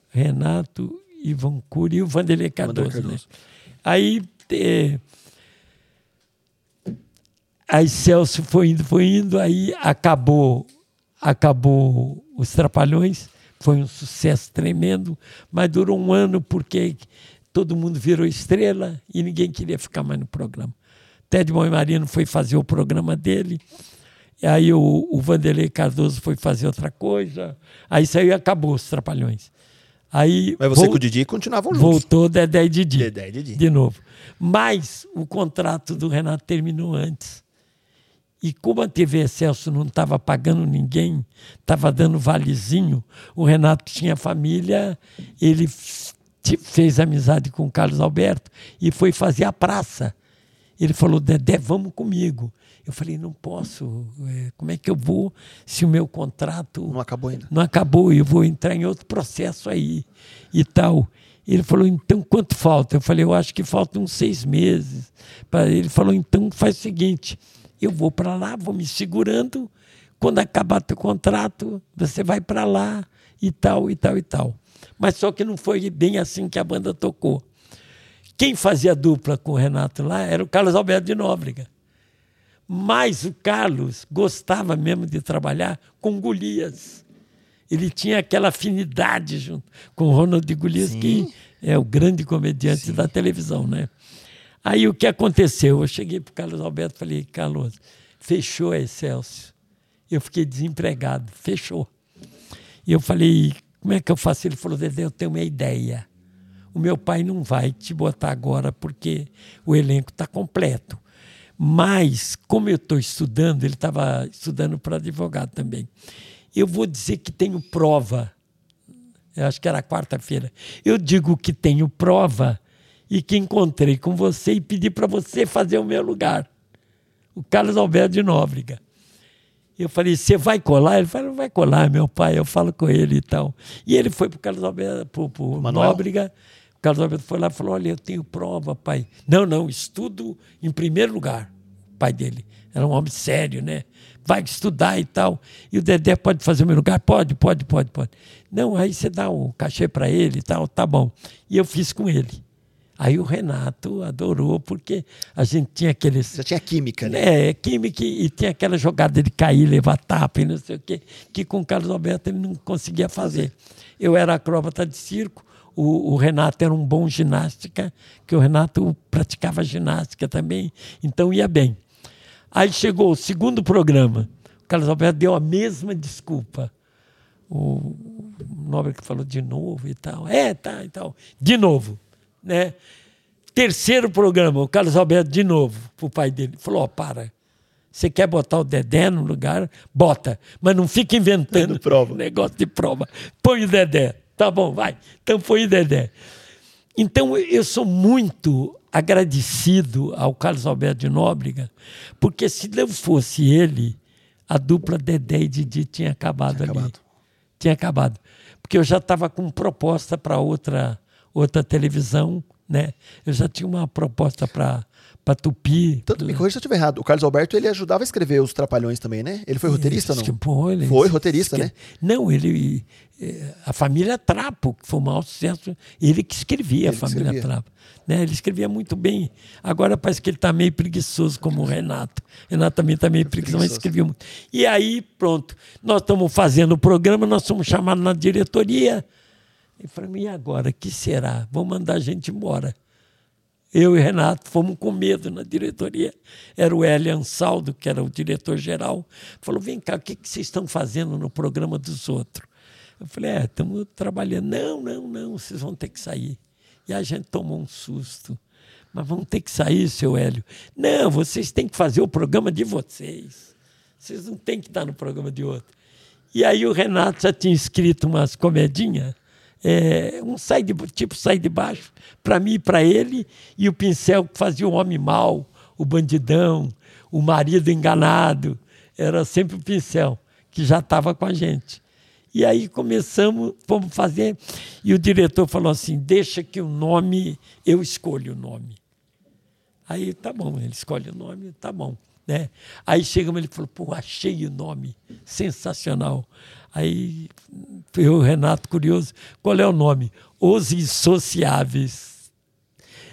Renato, 0.09 1.01
Ivan 1.23 1.63
Cury 1.69 1.97
e 1.97 2.03
o 2.03 2.07
Vanderlei 2.07 2.51
Cardoso. 2.51 2.91
Cardoso. 2.91 3.09
Né? 3.09 3.19
Aí, 3.85 4.23
eh, 4.51 4.99
aí 7.69 7.89
Celso 7.89 8.43
foi 8.43 8.71
indo, 8.71 8.85
foi 8.85 9.07
indo, 9.07 9.39
aí 9.39 9.75
acabou, 9.81 10.67
acabou 11.21 12.25
os 12.37 12.51
Trapalhões, 12.53 13.29
foi 13.61 13.77
um 13.77 13.87
sucesso 13.87 14.53
tremendo, 14.53 15.17
mas 15.51 15.69
durou 15.69 15.99
um 15.99 16.13
ano 16.13 16.41
porque 16.41 16.97
todo 17.53 17.77
mundo 17.77 17.99
virou 17.99 18.27
estrela 18.27 19.01
e 19.13 19.23
ninguém 19.23 19.51
queria 19.51 19.79
ficar 19.79 20.03
mais 20.03 20.21
no 20.21 20.27
programa. 20.27 20.75
Ted 21.29 21.53
Boy 21.53 21.71
Marino 21.71 22.07
foi 22.07 22.25
fazer 22.25 22.57
o 22.57 22.65
programa 22.65 23.17
dele, 23.17 23.61
e 24.43 24.47
aí 24.47 24.73
o, 24.73 25.09
o 25.11 25.21
Vanderlei 25.21 25.69
Cardoso 25.69 26.21
foi 26.21 26.37
fazer 26.37 26.67
outra 26.67 26.91
coisa, 26.91 27.57
aí 27.89 28.07
saiu 28.07 28.29
e 28.29 28.33
acabou 28.33 28.75
os 28.75 28.89
Trapalhões. 28.89 29.51
Aí 30.13 30.57
Mas 30.59 30.69
você 30.69 30.83
vol- 30.83 30.91
com 30.91 30.97
o 30.97 30.99
Didi 30.99 31.25
continuavam 31.25 31.75
juntos. 31.75 31.91
voltou 31.91 32.29
Dedé 32.29 32.65
e 32.65 32.69
Didi. 32.69 32.99
Dedé 32.99 33.29
e 33.29 33.33
Didi. 33.33 33.57
De 33.57 33.69
novo. 33.69 34.01
Mas 34.39 35.07
o 35.15 35.27
contrato 35.27 35.95
do 35.97 36.09
Renato 36.09 36.45
terminou 36.45 36.95
antes. 36.95 37.43
E 38.43 38.53
como 38.53 38.83
a 38.83 38.89
TV 38.89 39.21
Excelso 39.21 39.71
não 39.73 39.83
estava 39.83 40.19
pagando 40.19 40.65
ninguém, 40.65 41.25
estava 41.61 41.91
dando 41.91 42.19
valezinho, 42.19 43.03
o 43.35 43.45
Renato 43.45 43.85
tinha 43.91 44.15
família, 44.15 44.97
ele 45.41 45.67
fez 46.63 47.01
amizade 47.01 47.51
com 47.51 47.67
o 47.67 47.71
Carlos 47.71 47.99
Alberto 47.99 48.51
e 48.81 48.93
foi 48.93 49.11
fazer 49.11 49.45
a 49.45 49.53
praça. 49.53 50.15
Ele 50.79 50.93
falou, 50.93 51.19
Dedé, 51.21 51.59
vamos 51.59 51.93
comigo. 51.95 52.53
Eu 52.87 52.93
falei, 52.93 53.17
não 53.19 53.33
posso. 53.33 54.07
eh, 54.29 54.53
Como 54.57 54.71
é 54.71 54.77
que 54.77 54.91
eu 54.91 54.97
vou 54.97 55.33
se 55.65 55.85
o 55.85 55.89
meu 55.89 56.07
contrato 56.07 56.87
Não 56.87 57.01
acabou 57.01 57.31
ainda. 57.31 57.47
não 57.51 57.63
acabou, 57.63 58.13
eu 58.13 58.25
vou 58.25 58.45
entrar 58.45 58.75
em 58.75 58.85
outro 58.85 59.05
processo 59.07 59.69
aí 59.71 60.05
e 60.53 60.65
tal. 60.65 61.09
Ele 61.47 61.63
falou, 61.63 61.87
então 61.87 62.23
quanto 62.23 62.55
falta? 62.57 62.97
Eu 62.97 63.01
falei, 63.01 63.25
eu 63.25 63.33
acho 63.33 63.55
que 63.55 63.63
faltam 63.65 64.03
uns 64.03 64.13
seis 64.13 64.45
meses. 64.45 65.13
Ele 65.69 65.89
falou, 65.89 66.13
então 66.13 66.51
faz 66.51 66.77
o 66.77 66.81
seguinte, 66.81 67.39
eu 67.81 67.91
vou 67.91 68.11
para 68.11 68.35
lá, 68.37 68.57
vou 68.57 68.75
me 68.75 68.87
segurando, 68.87 69.71
quando 70.19 70.39
acabar 70.41 70.81
teu 70.81 70.97
contrato, 70.97 71.81
você 71.97 72.23
vai 72.25 72.41
para 72.41 72.65
lá 72.65 73.05
e 73.41 73.51
tal, 73.53 73.91
e 73.91 73.97
tal, 73.97 74.17
e 74.19 74.23
tal. 74.23 74.55
Mas 74.99 75.17
só 75.17 75.31
que 75.33 75.45
não 75.45 75.57
foi 75.57 75.89
bem 75.91 76.19
assim 76.19 76.49
que 76.49 76.59
a 76.59 76.65
banda 76.65 76.93
tocou. 76.95 77.43
Quem 78.37 78.55
fazia 78.55 78.95
dupla 78.95 79.39
com 79.39 79.53
o 79.53 79.57
Renato 79.57 80.03
lá 80.03 80.23
era 80.23 80.43
o 80.43 80.47
Carlos 80.47 80.75
Alberto 80.75 81.07
de 81.07 81.15
Nóbrega. 81.15 81.67
Mas 82.69 83.25
o 83.25 83.33
Carlos 83.33 84.07
gostava 84.11 84.77
mesmo 84.77 85.07
de 85.07 85.21
trabalhar 85.21 85.81
com 86.01 86.21
Golias. 86.21 87.05
Ele 87.71 87.91
tinha 87.91 88.19
aquela 88.19 88.49
afinidade 88.49 89.39
junto 89.39 89.65
com 89.95 90.05
o 90.07 90.13
Ronald 90.13 90.55
Golias, 90.55 90.95
que 90.95 91.33
é 91.63 91.79
o 91.79 91.85
grande 91.85 92.25
comediante 92.25 92.93
da 92.93 93.09
televisão, 93.09 93.67
né? 93.67 93.89
Aí 94.63 94.89
o 94.89 94.95
que 94.95 95.07
aconteceu? 95.07 95.81
Eu 95.81 95.87
cheguei 95.87 96.21
para 96.21 96.31
o 96.31 96.35
Carlos 96.35 96.61
Alberto 96.61 96.97
e 96.97 96.99
falei, 96.99 97.25
Carlos, 97.25 97.75
fechou 98.19 98.73
a 98.73 98.79
Excelsior. 98.79 99.53
Eu 100.11 100.21
fiquei 100.21 100.45
desempregado, 100.45 101.33
fechou. 101.33 101.89
E 102.87 102.93
eu 102.93 103.01
falei, 103.01 103.55
como 103.81 103.95
é 103.95 104.01
que 104.01 104.11
eu 104.11 104.17
faço? 104.17 104.47
Ele 104.47 104.57
falou, 104.57 104.77
Dedé, 104.77 105.05
eu 105.05 105.11
tenho 105.11 105.31
uma 105.31 105.41
ideia. 105.41 106.06
O 106.77 106.79
meu 106.79 106.99
pai 106.99 107.25
não 107.25 107.43
vai 107.43 107.73
te 107.73 107.95
botar 107.95 108.31
agora 108.31 108.71
porque 108.71 109.29
o 109.65 109.75
elenco 109.75 110.11
está 110.11 110.27
completo. 110.27 110.99
Mas, 111.57 112.37
como 112.47 112.69
eu 112.69 112.77
estou 112.77 112.99
estudando, 112.99 113.65
ele 113.65 113.73
estava 113.73 114.29
estudando 114.31 114.79
para 114.79 114.97
advogado 114.97 115.53
também. 115.53 115.89
Eu 116.55 116.67
vou 116.67 116.85
dizer 116.85 117.17
que 117.17 117.33
tenho 117.33 117.63
prova. 117.63 118.31
Eu 119.35 119.47
acho 119.47 119.59
que 119.59 119.67
era 119.67 119.83
quarta-feira. 119.83 120.53
Eu 120.85 120.99
digo 120.99 121.35
que 121.35 121.51
tenho 121.51 121.89
prova 121.89 122.61
e 123.09 123.23
que 123.23 123.39
encontrei 123.39 123.97
com 123.97 124.15
você 124.15 124.53
e 124.53 124.61
pedi 124.61 124.91
para 124.91 125.07
você 125.07 125.47
fazer 125.47 125.79
o 125.79 125.85
meu 125.85 126.03
lugar. 126.03 126.47
O 127.35 127.43
Carlos 127.43 127.79
Alberto 127.79 128.13
de 128.13 128.23
Nóbrega. 128.23 128.79
Eu 129.79 129.89
falei, 129.89 130.15
você 130.15 130.37
vai 130.37 130.61
colar? 130.61 130.99
Ele 130.99 131.07
falou, 131.07 131.29
não 131.29 131.37
vai 131.37 131.49
colar, 131.49 131.89
meu 131.89 132.07
pai, 132.07 132.39
eu 132.39 132.45
falo 132.45 132.71
com 132.71 132.91
ele 132.91 133.17
e 133.17 133.23
tal. 133.23 133.55
E 133.87 133.97
ele 133.97 134.11
foi 134.11 134.29
para 134.29 134.37
o 134.37 134.41
Carlos 134.41 134.63
Alberto, 134.63 135.31
pro 135.31 135.59
Manuel. 135.59 135.89
Nóbrega. 135.89 136.31
O 136.79 136.81
Carlos 136.81 137.03
Alberto 137.03 137.25
foi 137.25 137.39
lá 137.39 137.49
e 137.49 137.51
falou, 137.51 137.75
olha, 137.75 137.89
eu 137.89 137.97
tenho 137.97 138.23
prova, 138.23 138.75
pai. 138.75 139.07
Não, 139.27 139.45
não, 139.47 139.69
estudo 139.69 140.37
em 140.63 140.71
primeiro 140.71 141.13
lugar, 141.13 141.53
pai 141.99 142.13
dele. 142.13 142.45
Era 142.75 142.87
um 142.87 142.91
homem 142.91 143.11
sério, 143.11 143.63
né? 143.63 143.85
Vai 144.25 144.43
estudar 144.43 144.99
e 144.99 145.05
tal. 145.05 145.41
E 145.73 145.79
o 145.79 145.83
Dedé 145.83 146.15
pode 146.15 146.45
fazer 146.45 146.65
o 146.65 146.67
meu 146.67 146.77
lugar? 146.77 147.01
Pode, 147.01 147.35
pode, 147.35 147.65
pode, 147.65 147.91
pode. 147.91 148.11
Não, 148.53 148.77
aí 148.77 148.93
você 148.93 149.09
dá 149.09 149.31
o 149.31 149.53
cachê 149.55 149.89
para 149.89 150.11
ele 150.11 150.41
e 150.41 150.43
tal, 150.43 150.69
tá 150.69 150.87
bom. 150.87 151.11
E 151.49 151.57
eu 151.57 151.65
fiz 151.65 151.93
com 151.93 152.09
ele. 152.09 152.45
Aí 152.99 153.19
o 153.19 153.23
Renato 153.23 154.03
adorou, 154.03 154.59
porque 154.59 155.05
a 155.35 155.45
gente 155.45 155.69
tinha 155.75 155.91
aqueles 155.91 156.35
Já 156.35 156.43
tinha 156.43 156.61
química, 156.61 157.09
né? 157.09 157.49
é, 157.49 157.55
química 157.55 158.03
e 158.03 158.25
e 158.25 158.31
tinha 158.31 158.51
aquela 158.51 158.79
jogada 158.79 159.23
de 159.23 159.31
cair, 159.31 159.67
levar 159.67 159.99
tapa 159.99 160.41
e 160.41 160.45
não 160.47 160.57
sei 160.57 160.77
o 160.77 160.81
quê, 160.81 161.03
que 161.33 161.45
com 161.45 161.61
o 161.61 161.67
Carlos 161.67 161.91
Alberto 161.91 162.31
ele 162.31 162.39
não 162.39 162.55
conseguia 162.55 163.09
fazer. 163.09 163.53
Eu 164.01 164.17
era 164.17 164.35
acróbata 164.35 164.87
de 164.87 164.97
circo, 164.97 165.45
o, 165.77 166.15
o 166.15 166.17
Renato 166.17 166.65
era 166.65 166.73
um 166.73 166.85
bom 166.85 167.07
ginástica, 167.07 167.93
que 168.27 168.35
o 168.35 168.39
Renato 168.41 168.97
praticava 169.11 169.63
ginástica 169.63 170.27
também, 170.27 170.73
então 171.03 171.33
ia 171.33 171.47
bem. 171.47 171.77
Aí 172.51 172.73
chegou 172.73 173.13
o 173.13 173.17
segundo 173.17 173.63
programa, 173.63 174.29
o 174.63 174.67
Carlos 174.67 174.89
Alberto 174.89 175.19
deu 175.19 175.35
a 175.35 175.41
mesma 175.41 175.95
desculpa. 175.95 176.73
O 177.49 177.95
Nobre 178.67 178.93
que 178.93 179.05
falou 179.05 179.25
de 179.25 179.41
novo 179.41 179.87
e 179.87 179.95
tal. 179.95 180.27
É, 180.27 180.53
tá 180.53 180.85
e 180.85 180.89
tal. 180.89 181.15
De 181.41 181.57
novo, 181.57 181.99
né? 182.43 182.75
Terceiro 183.55 184.11
programa, 184.11 184.61
o 184.61 184.69
Carlos 184.69 184.97
Alberto 184.97 185.31
de 185.31 185.45
novo, 185.45 185.79
pro 185.97 186.11
pai 186.11 186.31
dele. 186.31 186.55
Falou, 186.59 186.83
ó, 186.83 186.87
para. 186.87 187.33
Você 187.91 188.11
quer 188.11 188.27
botar 188.27 188.59
o 188.59 188.65
Dedé 188.65 189.09
no 189.09 189.23
lugar? 189.23 189.71
Bota. 189.95 190.39
Mas 190.61 190.77
não 190.77 190.87
fica 190.87 191.17
inventando 191.17 191.81
prova. 191.81 192.13
negócio 192.17 192.57
de 192.59 192.67
prova. 192.67 193.09
Põe 193.43 193.65
o 193.65 193.69
Dedé. 193.69 194.17
Tá 194.37 194.51
bom, 194.51 194.73
vai. 194.73 194.97
Então 195.23 195.41
foi 195.41 195.65
o 195.65 195.69
Dedé. 195.69 196.11
Então 196.97 197.37
eu 197.37 197.65
sou 197.65 197.85
muito 197.85 198.79
agradecido 198.93 200.15
ao 200.17 200.35
Carlos 200.35 200.67
Alberto 200.67 201.01
de 201.01 201.09
Nóbrega, 201.09 201.71
porque 202.19 202.49
se 202.49 202.69
não 202.69 202.89
fosse 202.89 203.49
ele, 203.51 203.99
a 204.49 204.57
dupla 204.59 204.97
Dedé 204.97 205.41
e 205.41 205.49
Didi 205.49 205.85
tinha 205.85 206.13
acabado 206.13 206.57
Tinha 206.57 206.71
ali. 206.71 206.79
acabado. 206.79 207.01
Tinha 207.59 207.73
acabado. 207.75 208.21
Porque 208.63 208.79
eu 208.79 208.85
já 208.85 208.97
estava 208.99 209.29
com 209.29 209.51
proposta 209.51 210.17
para 210.17 210.39
outra, 210.39 210.99
outra 211.35 211.63
televisão, 211.63 212.43
né? 212.69 212.95
Eu 213.25 213.33
já 213.33 213.49
tinha 213.49 213.67
uma 213.67 213.87
proposta 213.87 214.47
para 214.49 214.85
Tupi. 215.35 216.03
Tanto 216.07 216.25
me 216.25 216.33
corrija 216.35 216.53
se 216.53 216.57
eu 216.59 216.61
estiver 216.61 216.77
errado. 216.77 216.99
O 217.01 217.05
Carlos 217.05 217.25
Alberto 217.25 217.57
ele 217.57 217.67
ajudava 217.67 218.03
a 218.03 218.05
escrever 218.05 218.41
os 218.41 218.53
Trapalhões 218.53 218.99
também, 218.99 219.23
né? 219.23 219.43
Ele 219.47 219.59
foi 219.59 219.71
roteirista 219.71 220.15
não? 220.15 220.23
ele- 220.71 220.87
Foi 220.87 221.09
roteirista, 221.09 221.59
né? 221.59 221.73
Não, 222.01 222.31
ele. 222.31 222.85
eh, 223.21 223.53
A 223.65 223.73
família 223.73 224.17
Trapo, 224.19 224.75
que 224.75 224.87
foi 224.87 225.01
um 225.01 225.03
maior 225.03 225.23
sucesso, 225.23 225.77
ele 226.01 226.23
que 226.23 226.35
escrevia 226.35 226.89
Ele 226.89 226.97
a 226.97 226.99
família 226.99 227.23
escrevia. 227.25 227.43
Trapo. 227.43 227.71
Né? 228.07 228.23
Ele 228.23 228.33
escrevia 228.33 228.69
muito 228.69 228.95
bem. 228.95 229.29
Agora 229.65 229.97
parece 229.97 230.23
que 230.23 230.31
ele 230.31 230.37
está 230.37 230.53
meio 230.53 230.71
preguiçoso, 230.73 231.41
como 231.41 231.63
o 231.63 231.65
Renato. 231.65 232.23
Renato 232.49 232.77
também 232.77 232.95
está 232.95 233.11
meio 233.11 233.27
preguiçoso, 233.29 233.59
mas 233.65 233.73
escrevia 233.73 234.05
muito. 234.05 234.25
E 234.53 234.65
aí, 234.65 235.03
pronto, 235.03 235.57
nós 235.83 236.03
estamos 236.03 236.33
fazendo 236.33 236.73
o 236.73 236.79
programa, 236.79 237.27
nós 237.27 237.43
somos 237.43 237.67
chamados 237.67 238.05
na 238.05 238.13
diretoria. 238.13 239.05
E 239.83 239.89
falei, 239.89 240.23
e 240.23 240.29
agora? 240.29 240.71
O 240.71 240.73
que 240.73 240.89
será? 240.91 241.49
Vão 241.51 241.65
mandar 241.65 241.95
a 241.95 241.99
gente 241.99 242.31
embora. 242.31 242.73
Eu 243.79 243.95
e 243.95 244.01
Renato 244.01 244.49
fomos 244.49 244.75
com 244.81 244.91
medo 244.91 245.31
na 245.31 245.43
diretoria. 245.43 246.15
Era 246.57 246.75
o 246.75 246.83
Hélio 246.83 247.15
Ansaldo, 247.15 247.75
que 247.75 247.91
era 247.91 248.03
o 248.03 248.09
diretor-geral. 248.09 249.07
Falou: 249.43 249.61
vem 249.61 249.79
cá, 249.79 249.97
o 249.97 250.01
que, 250.01 250.17
que 250.17 250.27
vocês 250.27 250.47
estão 250.47 250.67
fazendo 250.67 251.19
no 251.19 251.29
programa 251.29 251.79
dos 251.79 252.09
outros? 252.09 252.49
Eu 252.99 253.07
falei: 253.07 253.33
é, 253.33 253.45
estamos 253.45 253.87
trabalhando. 253.95 254.47
Não, 254.47 254.81
não, 254.81 255.07
não, 255.07 255.33
vocês 255.33 255.61
vão 255.61 255.75
ter 255.75 255.91
que 255.91 256.01
sair. 256.01 256.39
E 256.89 256.95
a 256.95 257.03
gente 257.03 257.25
tomou 257.25 257.61
um 257.61 257.67
susto. 257.67 258.39
Mas 258.95 259.07
vamos 259.07 259.27
ter 259.29 259.43
que 259.43 259.51
sair, 259.51 259.91
seu 259.91 260.17
Hélio. 260.17 260.43
Não, 260.75 261.11
vocês 261.11 261.53
têm 261.53 261.69
que 261.69 261.77
fazer 261.77 262.01
o 262.01 262.09
programa 262.09 262.51
de 262.51 262.65
vocês. 262.65 263.55
Vocês 263.99 264.25
não 264.25 264.39
têm 264.39 264.59
que 264.59 264.69
estar 264.69 264.87
no 264.87 264.95
programa 264.95 265.31
de 265.31 265.45
outro. 265.45 265.77
E 266.35 266.47
aí 266.47 266.65
o 266.65 266.73
Renato 266.73 267.25
já 267.25 267.33
tinha 267.33 267.53
escrito 267.53 268.07
umas 268.07 268.35
comedinhas, 268.37 269.15
é, 269.63 270.21
um 270.23 270.37
sai 270.39 270.63
de, 270.63 270.75
tipo 270.89 271.15
sai 271.15 271.39
de 271.39 271.49
baixo, 271.49 271.93
para 272.23 272.39
mim 272.39 272.55
e 272.55 272.59
para 272.59 272.83
ele, 272.83 273.27
e 273.57 273.69
o 273.69 273.73
pincel 273.73 274.25
que 274.25 274.39
fazia 274.39 274.67
o 274.67 274.73
homem 274.73 274.99
mau, 274.99 275.49
o 275.77 275.85
bandidão, 275.85 276.69
o 277.11 277.21
marido 277.21 277.71
enganado. 277.71 278.59
Era 278.97 279.25
sempre 279.25 279.57
o 279.57 279.61
pincel, 279.61 280.19
que 280.51 280.65
já 280.65 280.79
estava 280.79 281.15
com 281.15 281.25
a 281.25 281.33
gente. 281.33 281.83
E 282.35 282.45
aí 282.45 282.69
começamos, 282.69 283.55
fomos 283.67 283.95
fazer, 283.95 284.37
e 284.85 284.93
o 284.93 284.99
diretor 284.99 285.49
falou 285.49 285.71
assim: 285.71 285.99
deixa 285.99 286.43
que 286.43 286.61
o 286.61 286.69
nome, 286.69 287.39
eu 287.65 287.81
escolho 287.81 288.33
o 288.33 288.37
nome. 288.37 288.77
Aí 289.89 290.13
tá 290.13 290.33
bom, 290.33 290.59
ele 290.59 290.73
escolhe 290.73 291.11
o 291.11 291.15
nome, 291.15 291.53
tá 291.61 291.73
bom. 291.73 291.97
Né? 292.27 292.51
Aí 292.85 293.05
chegamos, 293.05 293.39
ele 293.39 293.49
falou, 293.49 293.69
pô, 293.69 293.95
achei 293.95 294.47
o 294.47 294.51
nome, 294.51 294.97
sensacional. 295.25 296.27
Aí 296.77 297.31
eu 297.97 298.17
o 298.17 298.21
Renato 298.21 298.69
curioso, 298.69 299.15
qual 299.43 299.59
é 299.59 299.67
o 299.67 299.73
nome? 299.73 300.13
Os 300.39 300.73
Insociáveis. 300.73 302.15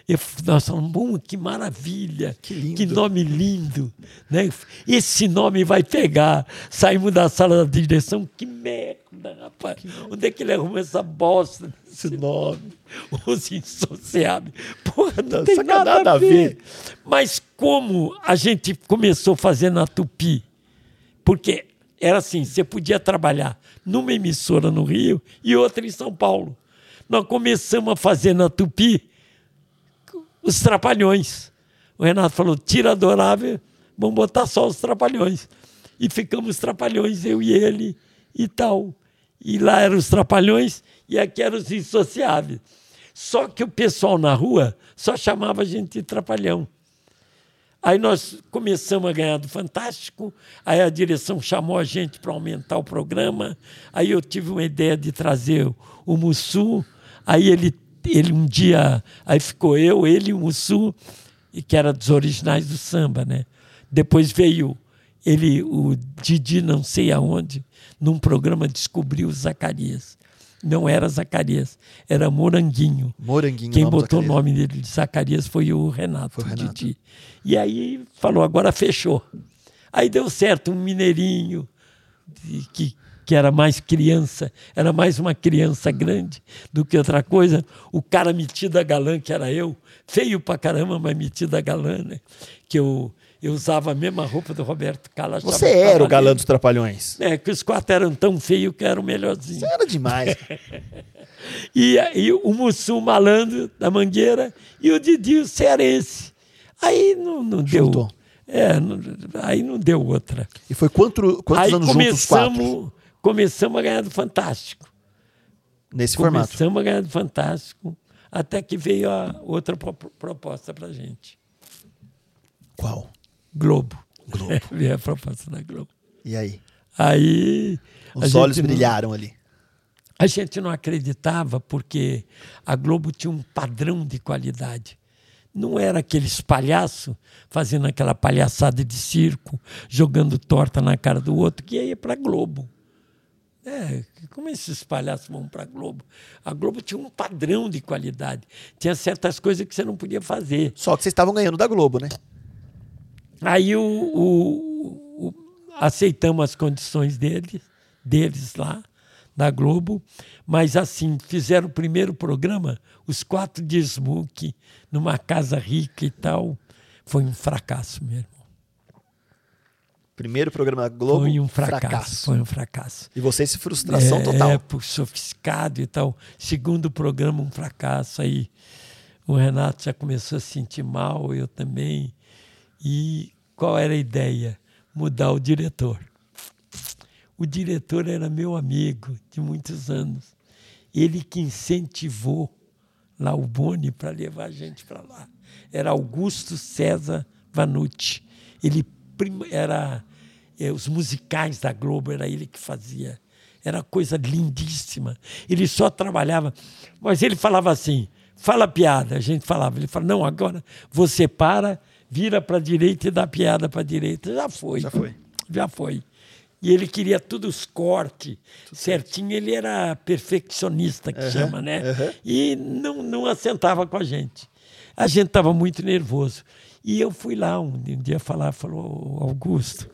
Eu, 0.05 0.19
nós 0.45 0.67
falamos, 0.67 1.21
que 1.25 1.37
maravilha, 1.37 2.35
Que 2.41 2.53
lindo. 2.53 2.93
nome 2.93 3.23
lindo. 3.23 3.89
Né? 4.29 4.49
Esse 4.85 5.29
nome 5.29 5.63
vai 5.63 5.81
pegar. 5.81 6.45
Saímos 6.69 7.13
da 7.13 7.29
sala 7.29 7.63
da 7.63 7.71
direção, 7.79 8.27
que 8.35 8.45
merda, 8.45 9.33
rapaz. 9.39 9.77
Onde 10.11 10.27
é 10.27 10.31
que 10.31 10.43
ele 10.43 10.51
arruma 10.51 10.81
essa 10.81 11.01
bosta 11.01 11.73
desse 11.89 12.09
nome? 12.17 12.73
Os 13.25 13.49
Insociáveis. 13.49 14.53
Porra, 14.93 15.21
não 15.23 15.37
Não, 15.37 15.45
tem 15.45 15.55
nada, 15.63 15.85
nada 15.99 16.11
a 16.11 16.13
a 16.15 16.17
ver. 16.17 16.29
ver. 16.49 16.57
Mas 17.05 17.41
como 17.55 18.13
a 18.25 18.35
gente 18.35 18.75
começou 18.75 19.35
a 19.35 19.37
fazer 19.37 19.69
na 19.69 19.87
Tupi, 19.87 20.43
porque 21.23 21.63
era 22.03 22.17
assim, 22.17 22.43
você 22.43 22.65
podia 22.65 22.99
trabalhar 22.99 23.57
numa 23.85 24.11
emissora 24.11 24.69
no 24.69 24.83
Rio 24.83 25.21
e 25.41 25.55
outra 25.55 25.85
em 25.85 25.89
São 25.89 26.13
Paulo. 26.13 26.55
Nós 27.07 27.25
começamos 27.25 27.93
a 27.93 27.95
fazer 27.95 28.33
na 28.33 28.49
Tupi 28.49 29.09
os 30.41 30.59
trapalhões. 30.59 31.49
O 31.97 32.03
Renato 32.03 32.35
falou: 32.35 32.57
tira 32.57 32.91
adorável, 32.91 33.57
vamos 33.97 34.15
botar 34.15 34.45
só 34.45 34.67
os 34.67 34.81
trapalhões. 34.81 35.47
E 35.97 36.09
ficamos 36.09 36.57
trapalhões, 36.57 37.23
eu 37.23 37.41
e 37.41 37.53
ele 37.53 37.95
e 38.35 38.49
tal. 38.49 38.93
E 39.39 39.57
lá 39.57 39.79
eram 39.79 39.95
os 39.95 40.09
trapalhões 40.09 40.83
e 41.07 41.17
aqui 41.17 41.41
eram 41.41 41.57
os 41.57 41.71
insociáveis. 41.71 42.59
Só 43.13 43.47
que 43.47 43.63
o 43.63 43.67
pessoal 43.67 44.17
na 44.17 44.33
rua 44.33 44.77
só 44.93 45.15
chamava 45.15 45.61
a 45.61 45.65
gente 45.65 45.93
de 45.93 46.03
trapalhão. 46.03 46.67
Aí 47.83 47.97
nós 47.97 48.37
começamos 48.49 49.09
a 49.09 49.13
ganhar 49.13 49.37
do 49.37 49.49
Fantástico, 49.49 50.33
aí 50.65 50.79
a 50.79 50.89
direção 50.89 51.41
chamou 51.41 51.77
a 51.77 51.83
gente 51.83 52.17
para 52.17 52.31
aumentar 52.31 52.77
o 52.77 52.83
programa, 52.83 53.57
aí 53.91 54.11
eu 54.11 54.21
tive 54.21 54.51
uma 54.51 54.63
ideia 54.63 54.95
de 54.95 55.11
trazer 55.11 55.69
o 56.05 56.15
Mussu, 56.15 56.85
aí 57.25 57.49
ele, 57.49 57.75
ele 58.05 58.31
um 58.31 58.45
dia, 58.45 59.03
aí 59.25 59.37
ficou 59.37 59.77
eu, 59.77 60.07
ele 60.07 60.29
e 60.29 60.33
o 60.33 60.39
Mussu, 60.39 60.95
e 61.53 61.61
que 61.61 61.75
era 61.75 61.91
dos 61.91 62.09
originais 62.09 62.67
do 62.67 62.77
samba, 62.77 63.25
né? 63.25 63.45
Depois 63.91 64.31
veio 64.31 64.77
ele, 65.25 65.61
o 65.61 65.93
Didi 66.21 66.61
não 66.61 66.81
sei 66.83 67.11
aonde, 67.11 67.65
num 67.99 68.17
programa 68.17 68.65
descobriu 68.65 69.27
o 69.27 69.33
Zacarias. 69.33 70.17
Não 70.63 70.87
era 70.87 71.09
Zacarias, 71.09 71.77
era 72.07 72.31
Moranguinho. 72.31 73.13
Moranguinho, 73.19 73.71
Quem 73.71 73.85
botou 73.85 74.19
o 74.19 74.25
nome 74.25 74.53
dele 74.53 74.79
de 74.79 74.87
Zacarias 74.87 75.45
foi 75.45 75.73
o 75.73 75.89
Renato, 75.89 76.35
Foi 76.35 76.45
o 76.45 76.47
Renato. 76.47 76.73
Didi. 76.73 76.97
E 77.43 77.57
aí 77.57 78.01
falou, 78.13 78.43
agora 78.43 78.71
fechou. 78.71 79.21
Aí 79.91 80.09
deu 80.09 80.29
certo, 80.29 80.71
um 80.71 80.75
mineirinho 80.75 81.67
que, 82.71 82.95
que 83.25 83.35
era 83.35 83.51
mais 83.51 83.79
criança, 83.79 84.51
era 84.75 84.93
mais 84.93 85.19
uma 85.19 85.35
criança 85.35 85.91
grande 85.91 86.41
do 86.71 86.85
que 86.85 86.97
outra 86.97 87.21
coisa. 87.21 87.65
O 87.91 88.01
cara 88.01 88.33
metido 88.33 88.77
a 88.79 88.83
galã, 88.83 89.19
que 89.19 89.33
era 89.33 89.51
eu, 89.51 89.75
feio 90.07 90.39
pra 90.39 90.57
caramba, 90.57 90.97
mas 90.97 91.15
metido 91.15 91.55
a 91.55 91.61
galã, 91.61 91.97
né? 91.99 92.19
Que 92.67 92.79
eu, 92.79 93.13
eu 93.45 93.53
usava 93.53 93.91
a 93.91 93.95
mesma 93.95 94.25
roupa 94.25 94.53
do 94.53 94.63
Roberto 94.63 95.09
Carlos. 95.13 95.43
Você 95.43 95.67
era 95.69 96.03
o 96.03 96.07
galã 96.07 96.33
dos 96.33 96.45
Trapalhões. 96.45 97.19
É, 97.19 97.37
que 97.37 97.51
os 97.51 97.61
quatro 97.61 97.93
eram 97.93 98.15
tão 98.15 98.39
feios 98.39 98.73
que 98.75 98.83
era 98.85 98.99
o 98.99 99.03
melhorzinho. 99.03 99.59
Você 99.59 99.65
era 99.65 99.85
demais. 99.85 100.35
E, 101.75 101.97
e 102.15 102.31
o 102.31 102.53
Mussum 102.53 103.01
malandro 103.01 103.69
da 103.77 103.91
Mangueira 103.91 104.53
e 104.81 104.89
o 104.91 104.97
Didi 104.99 105.39
o 105.39 105.47
cearense. 105.47 106.31
Aí 106.81 107.15
não, 107.15 107.43
não 107.43 107.61
deu. 107.61 108.07
É, 108.47 108.79
não- 108.79 108.97
aí 109.41 109.61
não 109.61 109.77
deu 109.77 110.01
outra. 110.05 110.47
E 110.69 110.73
foi 110.73 110.87
quanto, 110.87 111.43
quantos 111.43 111.65
aí 111.65 111.73
anos 111.73 111.87
juntos 111.89 112.13
os 112.21 112.25
quatro? 112.25 112.53
começamos, 112.53 112.91
começamos 113.21 113.77
a 113.77 113.81
ganhar 113.81 114.01
do 114.03 114.09
Fantástico. 114.09 114.89
Nesse 115.93 116.15
formato. 116.15 116.47
Começamos 116.47 116.79
a 116.79 116.83
ganhar 116.83 117.01
do 117.01 117.09
Fantástico, 117.09 117.97
até 118.31 118.61
que 118.61 118.77
veio 118.77 119.09
a 119.09 119.35
outra 119.43 119.75
pro- 119.75 119.93
proposta 119.93 120.73
para 120.73 120.93
gente. 120.93 121.37
Qual? 122.77 123.11
Globo. 123.55 123.97
Globo. 124.29 124.53
veio 124.71 124.95
a 124.95 124.99
proposta 124.99 125.49
da 125.49 125.61
Globo. 125.61 125.89
E 126.23 126.35
aí? 126.35 126.61
Aí. 126.97 127.79
Os 128.15 128.35
olhos 128.35 128.57
não- 128.57 128.63
brilharam 128.65 129.11
ali. 129.13 129.33
A 130.17 130.27
gente 130.27 130.61
não 130.61 130.69
acreditava 130.69 131.59
porque 131.59 132.23
a 132.65 132.75
Globo 132.75 133.11
tinha 133.11 133.31
um 133.31 133.41
padrão 133.41 134.05
de 134.05 134.19
qualidade. 134.19 134.97
Não 135.53 135.77
era 135.77 135.99
aqueles 135.99 136.39
palhaços 136.39 137.15
fazendo 137.49 137.85
aquela 137.87 138.15
palhaçada 138.15 138.83
de 138.83 138.95
circo, 138.95 139.59
jogando 139.89 140.39
torta 140.39 140.81
na 140.81 140.97
cara 140.97 141.19
do 141.19 141.35
outro, 141.35 141.63
que 141.63 141.79
ia 141.79 141.95
para 141.97 142.13
a 142.13 142.15
Globo. 142.15 142.69
É, 143.65 144.03
como 144.29 144.49
esses 144.49 144.83
palhaços 144.83 145.27
vão 145.29 145.47
para 145.47 145.63
a 145.63 145.65
Globo? 145.65 146.03
A 146.43 146.53
Globo 146.53 146.81
tinha 146.81 146.97
um 146.99 147.09
padrão 147.09 147.69
de 147.69 147.81
qualidade. 147.81 148.47
Tinha 148.77 148.93
certas 148.93 149.39
coisas 149.39 149.65
que 149.65 149.73
você 149.73 149.85
não 149.85 149.95
podia 149.95 150.21
fazer. 150.21 150.73
Só 150.75 150.97
que 150.97 151.03
vocês 151.03 151.11
estavam 151.11 151.33
ganhando 151.33 151.57
da 151.57 151.67
Globo, 151.67 151.99
né? 151.99 152.09
Aí 153.43 153.75
o, 153.75 153.81
o- 153.81 155.27
o- 155.27 155.33
aceitamos 155.79 156.43
as 156.43 156.55
condições 156.55 157.17
deles, 157.17 157.61
deles 158.03 158.55
lá, 158.55 158.83
da 159.35 159.49
Globo, 159.49 160.01
mas 160.45 160.75
assim, 160.77 161.17
fizeram 161.27 161.67
o 161.67 161.71
primeiro 161.71 162.13
programa, 162.13 162.79
os 163.07 163.23
quatro 163.23 163.63
de 163.63 163.81
smoke, 163.81 164.55
numa 164.91 165.17
casa 165.17 165.57
rica 165.57 166.05
e 166.05 166.11
tal. 166.11 166.57
Foi 167.05 167.23
um 167.23 167.33
fracasso 167.33 168.03
mesmo. 168.03 168.27
Primeiro 170.15 170.51
programa 170.51 170.83
da 170.83 170.89
Globo. 170.95 171.21
foi 171.21 171.39
um 171.39 171.47
fracasso, 171.47 172.25
Foi 172.25 172.39
um 172.39 172.45
fracasso. 172.45 173.09
E 173.15 173.19
vocês, 173.19 173.55
frustração 173.55 174.19
é, 174.19 174.23
total. 174.23 174.51
É, 174.51 174.57
por 174.59 174.83
sofisticado 174.83 175.81
e 175.81 175.87
tal. 175.87 176.15
Segundo 176.37 176.91
programa, 176.91 177.41
um 177.41 177.49
fracasso. 177.49 178.21
Aí 178.21 178.47
o 179.25 179.35
Renato 179.35 179.83
já 179.83 179.93
começou 179.93 180.37
a 180.37 180.39
se 180.39 180.47
sentir 180.51 180.83
mal, 180.83 181.33
eu 181.33 181.47
também. 181.47 182.13
E 182.85 183.32
qual 183.63 183.79
era 183.79 183.93
a 183.93 183.95
ideia? 183.95 184.59
Mudar 184.93 185.31
o 185.31 185.39
diretor. 185.39 185.97
O 187.37 187.45
diretor 187.45 188.09
era 188.09 188.29
meu 188.29 188.57
amigo 188.57 189.17
de 189.31 189.39
muitos 189.39 189.89
anos. 189.89 190.35
Ele 190.93 191.23
que 191.23 191.39
incentivou 191.39 192.53
lá 193.17 193.33
o 193.33 193.47
Boni 193.47 193.89
para 193.89 194.09
levar 194.09 194.47
a 194.47 194.51
gente 194.51 194.83
para 194.83 195.01
lá. 195.01 195.29
Era 195.71 195.91
Augusto 195.91 196.57
César 196.57 197.25
Vanucci. 197.53 198.21
Ele 198.61 198.85
era 199.49 200.03
é, 200.59 200.69
os 200.69 200.89
musicais 200.89 201.57
da 201.59 201.71
Globo, 201.71 202.11
era 202.11 202.27
ele 202.27 202.45
que 202.45 202.59
fazia. 202.59 203.17
Era 203.63 203.81
coisa 203.81 204.17
lindíssima. 204.17 205.15
Ele 205.47 205.69
só 205.69 205.89
trabalhava, 205.89 206.53
mas 206.99 207.23
ele 207.23 207.37
falava 207.37 207.71
assim: 207.71 208.09
fala 208.35 208.67
piada. 208.67 209.15
A 209.15 209.21
gente 209.21 209.45
falava, 209.45 209.79
ele 209.79 209.87
falava, 209.87 210.13
não, 210.13 210.25
agora 210.25 210.61
você 210.91 211.29
para, 211.29 211.79
vira 212.13 212.39
para 212.39 212.57
a 212.57 212.59
direita 212.59 213.07
e 213.07 213.11
dá 213.11 213.25
piada 213.25 213.67
para 213.67 213.81
a 213.81 213.83
direita. 213.83 214.31
Já 214.31 214.47
foi. 214.47 214.79
Já 214.79 214.91
foi. 214.91 215.15
Já 215.49 215.67
foi. 215.67 216.03
E 216.61 216.71
ele 216.71 216.87
queria 216.87 217.19
tudo 217.19 217.47
os 217.47 217.65
cortes 217.65 218.37
certinho. 218.71 219.31
Ele 219.31 219.55
era 219.55 219.95
perfeccionista, 219.95 221.11
que 221.11 221.23
uhum, 221.23 221.31
chama, 221.31 221.61
né? 221.61 221.81
Uhum. 221.81 222.13
E 222.23 222.55
não, 222.55 223.01
não 223.01 223.25
assentava 223.25 223.87
com 223.87 223.97
a 223.97 224.03
gente. 224.03 224.47
A 224.95 225.07
gente 225.07 225.27
estava 225.27 225.51
muito 225.51 225.83
nervoso. 225.83 226.43
E 226.85 227.01
eu 227.01 227.09
fui 227.09 227.35
lá 227.35 227.59
um, 227.59 227.73
um 227.73 228.01
dia 228.01 228.19
falar, 228.19 228.51
falou, 228.51 229.17
Augusto, 229.19 229.89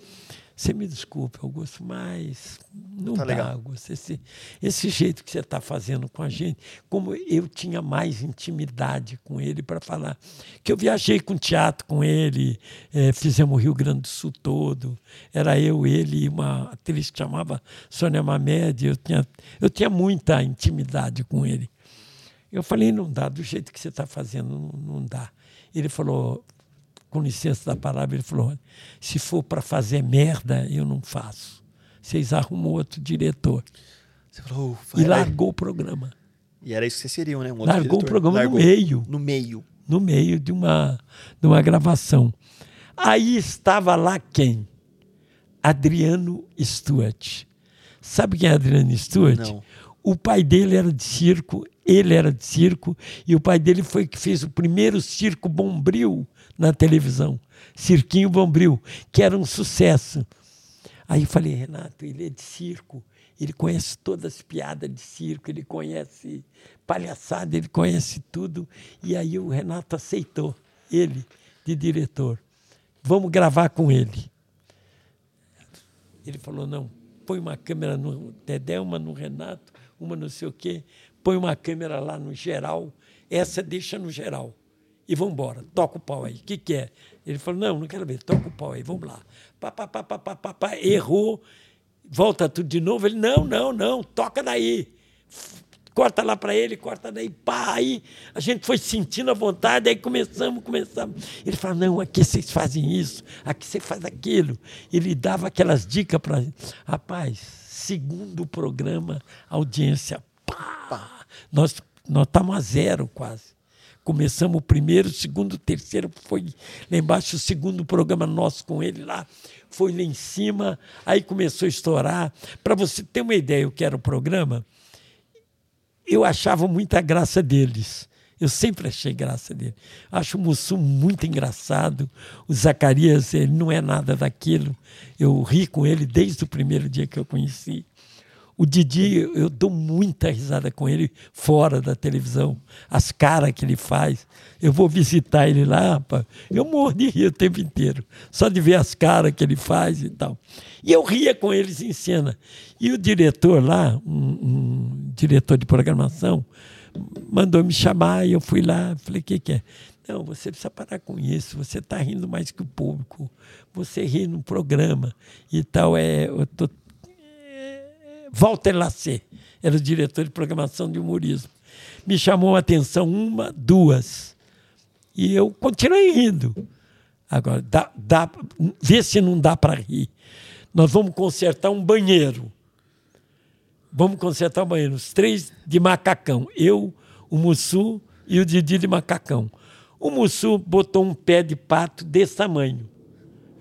você 0.59 0.73
me 0.73 0.85
desculpe, 0.85 1.39
Augusto, 1.41 1.81
mas 1.85 2.59
não 2.73 3.13
tá 3.13 3.23
dá, 3.23 3.27
legal. 3.29 3.51
Augusto. 3.53 3.93
Esse, 3.93 4.19
esse 4.61 4.89
jeito 4.89 5.23
que 5.23 5.31
você 5.31 5.39
está 5.39 5.61
fazendo 5.61 6.09
com 6.09 6.21
a 6.21 6.27
gente, 6.27 6.57
como 6.89 7.15
eu 7.15 7.47
tinha 7.47 7.81
mais 7.81 8.21
intimidade 8.21 9.17
com 9.23 9.39
ele 9.39 9.63
para 9.63 9.79
falar. 9.79 10.17
Que 10.61 10.69
eu 10.69 10.75
viajei 10.75 11.21
com 11.21 11.37
teatro 11.37 11.87
com 11.87 12.03
ele, 12.03 12.59
é, 12.93 13.13
fizemos 13.13 13.55
o 13.55 13.57
Rio 13.57 13.73
Grande 13.73 14.01
do 14.01 14.07
Sul 14.09 14.33
todo. 14.33 14.99
Era 15.33 15.57
eu, 15.57 15.87
ele 15.87 16.25
e 16.25 16.27
uma 16.27 16.63
atriz 16.73 17.09
que 17.09 17.19
chamava 17.19 17.63
Sônia 17.89 18.21
Mamed. 18.21 18.85
Eu 18.85 18.97
tinha, 18.97 19.25
eu 19.61 19.69
tinha 19.69 19.89
muita 19.89 20.43
intimidade 20.43 21.23
com 21.23 21.45
ele. 21.45 21.71
Eu 22.51 22.63
falei, 22.63 22.91
não 22.91 23.09
dá, 23.09 23.29
do 23.29 23.43
jeito 23.43 23.71
que 23.71 23.79
você 23.79 23.87
está 23.87 24.05
fazendo, 24.05 24.49
não, 24.49 24.95
não 24.95 25.05
dá. 25.05 25.31
Ele 25.73 25.87
falou, 25.87 26.43
com 27.09 27.21
licença 27.21 27.65
da 27.65 27.75
palavra, 27.75 28.15
ele 28.15 28.23
falou: 28.23 28.57
se 28.99 29.19
for 29.19 29.43
para 29.43 29.61
fazer 29.61 30.03
merda, 30.03 30.67
eu 30.69 30.85
não 30.85 31.01
faço. 31.01 31.63
Vocês 32.01 32.33
arrumam 32.33 32.71
outro 32.71 33.01
diretor. 33.01 33.63
Você 34.31 34.41
falou, 34.41 34.77
e 34.95 35.03
largou 35.03 35.49
o 35.49 35.53
programa. 35.53 36.11
E 36.61 36.73
era 36.73 36.85
isso 36.85 36.97
que 36.97 37.01
vocês 37.01 37.13
seriam, 37.13 37.41
né? 37.41 37.51
Um 37.51 37.65
largou 37.65 37.81
diretor. 37.81 37.97
o 37.97 38.05
programa 38.05 38.37
largou 38.37 38.59
no 38.59 38.65
meio. 38.65 39.05
No 39.07 39.19
meio. 39.19 39.65
No 39.87 39.99
meio 39.99 40.39
de 40.39 40.51
uma, 40.51 40.99
de 41.41 41.47
uma 41.47 41.61
gravação. 41.61 42.33
Aí 42.95 43.37
estava 43.37 43.95
lá 43.95 44.19
quem? 44.19 44.67
Adriano 45.63 46.45
Stuart. 46.59 47.43
Sabe 48.01 48.37
quem 48.37 48.49
é 48.49 48.53
Adriano 48.53 48.95
Stuart? 48.95 49.39
Não. 49.39 49.63
O 50.03 50.15
pai 50.15 50.43
dele 50.43 50.75
era 50.75 50.91
de 50.91 51.03
circo, 51.03 51.65
ele 51.85 52.13
era 52.13 52.31
de 52.31 52.45
circo, 52.45 52.95
e 53.27 53.35
o 53.35 53.39
pai 53.39 53.59
dele 53.59 53.83
foi 53.83 54.07
que 54.07 54.17
fez 54.17 54.43
o 54.43 54.49
primeiro 54.49 55.01
circo 55.01 55.49
bombril 55.49 56.27
na 56.59 56.73
televisão, 56.73 57.39
Cirquinho 57.73 58.29
Bombril, 58.29 58.83
que 59.13 59.23
era 59.23 59.37
um 59.37 59.45
sucesso. 59.45 60.27
Aí 61.07 61.25
falei, 61.25 61.53
Renato, 61.53 62.05
ele 62.05 62.25
é 62.25 62.29
de 62.29 62.41
circo, 62.41 63.01
ele 63.39 63.53
conhece 63.53 63.97
todas 63.97 64.35
as 64.35 64.41
piadas 64.41 64.93
de 64.93 64.99
circo, 64.99 65.49
ele 65.49 65.63
conhece 65.63 66.43
palhaçada, 66.85 67.55
ele 67.55 67.69
conhece 67.69 68.19
tudo. 68.29 68.67
E 69.01 69.15
aí 69.15 69.39
o 69.39 69.47
Renato 69.47 69.95
aceitou 69.95 70.53
ele 70.91 71.25
de 71.65 71.73
diretor. 71.77 72.37
Vamos 73.01 73.31
gravar 73.31 73.69
com 73.69 73.89
ele. 73.89 74.29
Ele 76.25 76.37
falou, 76.37 76.67
não, 76.67 76.91
põe 77.25 77.39
uma 77.39 77.55
câmera 77.55 77.95
no 77.95 78.33
Dedé, 78.45 78.81
uma 78.81 78.99
no 78.99 79.13
Renato, 79.13 79.71
uma 79.97 80.17
não 80.17 80.27
sei 80.27 80.49
o 80.49 80.51
quê, 80.51 80.83
põe 81.23 81.37
uma 81.37 81.55
câmera 81.55 82.01
lá 82.01 82.19
no 82.19 82.33
geral, 82.33 82.93
essa 83.29 83.63
deixa 83.63 83.97
no 83.97 84.11
geral 84.11 84.53
e 85.09 85.15
vamos 85.15 85.33
embora. 85.33 85.65
Toca 85.73 85.97
o 85.97 85.99
pau 85.99 86.23
aí. 86.23 86.35
O 86.35 86.43
que, 86.43 86.55
que 86.55 86.75
é? 86.75 86.89
Ele 87.25 87.39
falou: 87.39 87.59
não, 87.59 87.79
não 87.79 87.87
quero 87.87 88.05
ver, 88.05 88.21
toca 88.21 88.47
o 88.47 88.51
pau 88.51 88.73
aí, 88.73 88.83
vamos 88.83 89.07
lá. 89.07 89.19
Pá, 89.59 89.71
pá, 89.71 89.87
pá, 89.87 90.03
pá, 90.03 90.19
pá, 90.19 90.35
pá, 90.35 90.53
pá. 90.53 90.77
Errou, 90.77 91.41
volta 92.07 92.47
tudo 92.47 92.69
de 92.69 92.79
novo. 92.79 93.07
Ele: 93.07 93.15
não, 93.15 93.43
não, 93.43 93.73
não, 93.73 94.03
toca 94.03 94.43
daí. 94.43 94.93
Corta 95.95 96.21
lá 96.21 96.37
para 96.37 96.53
ele, 96.53 96.77
corta 96.77 97.11
daí, 97.11 97.27
pá. 97.27 97.73
Aí 97.73 98.03
a 98.35 98.39
gente 98.39 98.67
foi 98.67 98.77
sentindo 98.77 99.31
a 99.31 99.33
vontade, 99.33 99.89
aí 99.89 99.95
começamos, 99.95 100.63
começamos. 100.63 101.41
Ele 101.43 101.57
falou: 101.57 101.77
não, 101.77 101.99
aqui 101.99 102.23
vocês 102.23 102.51
fazem 102.51 102.93
isso, 102.93 103.23
aqui 103.43 103.65
você 103.65 103.79
faz 103.79 104.05
aquilo. 104.05 104.55
Ele 104.93 105.15
dava 105.15 105.47
aquelas 105.47 105.87
dicas 105.87 106.21
para. 106.21 106.45
Rapaz, 106.85 107.39
segundo 107.67 108.45
programa, 108.45 109.19
audiência, 109.49 110.23
pá. 110.45 111.25
Nós 111.51 111.75
nós 112.07 112.25
estamos 112.25 112.55
a 112.55 112.59
zero 112.59 113.07
quase. 113.07 113.58
Começamos 114.03 114.57
o 114.57 114.61
primeiro, 114.61 115.09
o 115.09 115.13
segundo, 115.13 115.53
o 115.53 115.57
terceiro, 115.57 116.09
foi 116.25 116.45
lá 116.89 116.97
embaixo, 116.97 117.35
o 117.35 117.39
segundo 117.39 117.85
programa 117.85 118.25
nosso 118.25 118.65
com 118.65 118.81
ele 118.81 119.03
lá, 119.03 119.27
foi 119.69 119.91
lá 119.91 120.01
em 120.01 120.13
cima, 120.13 120.79
aí 121.05 121.21
começou 121.21 121.65
a 121.65 121.69
estourar. 121.69 122.33
Para 122.63 122.75
você 122.75 123.03
ter 123.03 123.21
uma 123.21 123.35
ideia 123.35 123.67
o 123.67 123.71
que 123.71 123.85
era 123.85 123.95
o 123.95 123.99
programa, 123.99 124.65
eu 126.07 126.25
achava 126.25 126.67
muita 126.67 127.01
graça 127.01 127.43
deles. 127.43 128.09
Eu 128.39 128.47
sempre 128.47 128.87
achei 128.87 129.13
graça 129.13 129.53
dele. 129.53 129.75
Acho 130.09 130.37
o 130.37 130.41
Mussum 130.41 130.77
muito 130.77 131.25
engraçado. 131.27 132.09
O 132.47 132.53
Zacarias, 132.53 133.33
ele 133.33 133.51
não 133.51 133.69
é 133.69 133.81
nada 133.81 134.15
daquilo. 134.15 134.75
Eu 135.19 135.41
ri 135.43 135.67
com 135.67 135.85
ele 135.85 136.05
desde 136.05 136.45
o 136.45 136.47
primeiro 136.47 136.87
dia 136.87 137.05
que 137.05 137.19
eu 137.19 137.25
conheci. 137.25 137.85
O 138.59 138.65
Didi, 138.65 139.25
eu 139.35 139.49
dou 139.49 139.69
muita 139.69 140.29
risada 140.29 140.69
com 140.69 140.89
ele 140.89 141.09
fora 141.31 141.81
da 141.81 141.95
televisão. 141.95 142.57
As 142.89 143.09
caras 143.09 143.53
que 143.53 143.63
ele 143.63 143.77
faz. 143.77 144.27
Eu 144.61 144.73
vou 144.73 144.89
visitar 144.89 145.47
ele 145.47 145.63
lá, 145.63 145.93
rapaz, 145.93 146.25
eu 146.51 146.65
morro 146.65 146.91
de 146.91 147.09
rir 147.09 147.27
o 147.27 147.31
tempo 147.31 147.61
inteiro. 147.61 148.03
Só 148.29 148.49
de 148.49 148.59
ver 148.59 148.75
as 148.75 148.93
caras 148.93 149.31
que 149.31 149.45
ele 149.45 149.55
faz 149.55 150.03
e 150.03 150.09
tal. 150.09 150.37
E 150.83 150.91
eu 150.91 151.01
ria 151.05 151.33
com 151.33 151.53
eles 151.53 151.81
em 151.81 151.93
cena. 151.93 152.37
E 152.81 152.91
o 152.91 152.97
diretor 152.97 153.63
lá, 153.63 153.97
um, 154.05 154.11
um 154.11 155.11
diretor 155.15 155.57
de 155.57 155.65
programação, 155.65 156.45
mandou 157.31 157.63
me 157.63 157.71
chamar 157.71 158.27
e 158.27 158.33
eu 158.33 158.41
fui 158.41 158.61
lá. 158.61 158.93
Falei, 158.97 159.21
o 159.21 159.23
que, 159.23 159.39
que 159.39 159.53
é? 159.53 159.63
Não, 160.09 160.23
você 160.23 160.49
precisa 160.49 160.71
parar 160.71 160.99
com 160.99 161.19
isso. 161.19 161.55
Você 161.55 161.77
está 161.77 161.95
rindo 161.97 162.27
mais 162.27 162.49
que 162.49 162.63
o 162.63 162.65
público. 162.65 163.29
Você 163.71 164.03
ri 164.03 164.25
no 164.25 164.41
programa 164.41 165.15
e 165.53 165.63
tal. 165.63 165.95
É, 165.95 166.25
eu 166.25 166.47
tô 166.47 166.67
Walter 168.31 168.73
Lacer, 168.73 169.21
era 169.61 169.75
o 169.75 169.79
diretor 169.79 170.23
de 170.23 170.31
programação 170.31 170.91
de 170.91 170.99
humorismo. 170.99 171.49
Me 172.05 172.17
chamou 172.17 172.55
a 172.55 172.59
atenção 172.59 173.07
uma, 173.07 173.53
duas. 173.55 174.35
E 175.15 175.33
eu 175.33 175.51
continuei 175.51 176.11
rindo. 176.11 176.55
Agora, 177.29 177.61
dá, 177.61 177.91
dá, 177.95 178.29
vê 178.81 179.03
se 179.03 179.21
não 179.21 179.39
dá 179.39 179.55
para 179.55 179.75
rir. 179.75 180.09
Nós 180.73 180.91
vamos 180.91 181.13
consertar 181.13 181.69
um 181.69 181.83
banheiro. 181.83 182.51
Vamos 183.91 184.19
consertar 184.19 184.63
um 184.63 184.67
banheiro. 184.67 184.95
Os 184.95 185.13
três 185.13 185.51
de 185.65 185.79
macacão. 185.79 186.47
Eu, 186.55 186.93
o 187.29 187.37
Mussu 187.37 188.01
e 188.27 188.39
o 188.39 188.45
Didi 188.45 188.77
de 188.77 188.87
macacão. 188.87 189.49
O 189.99 190.09
Mussu 190.09 190.57
botou 190.57 191.03
um 191.03 191.13
pé 191.13 191.43
de 191.43 191.55
pato 191.55 192.05
desse 192.05 192.37
tamanho. 192.37 192.89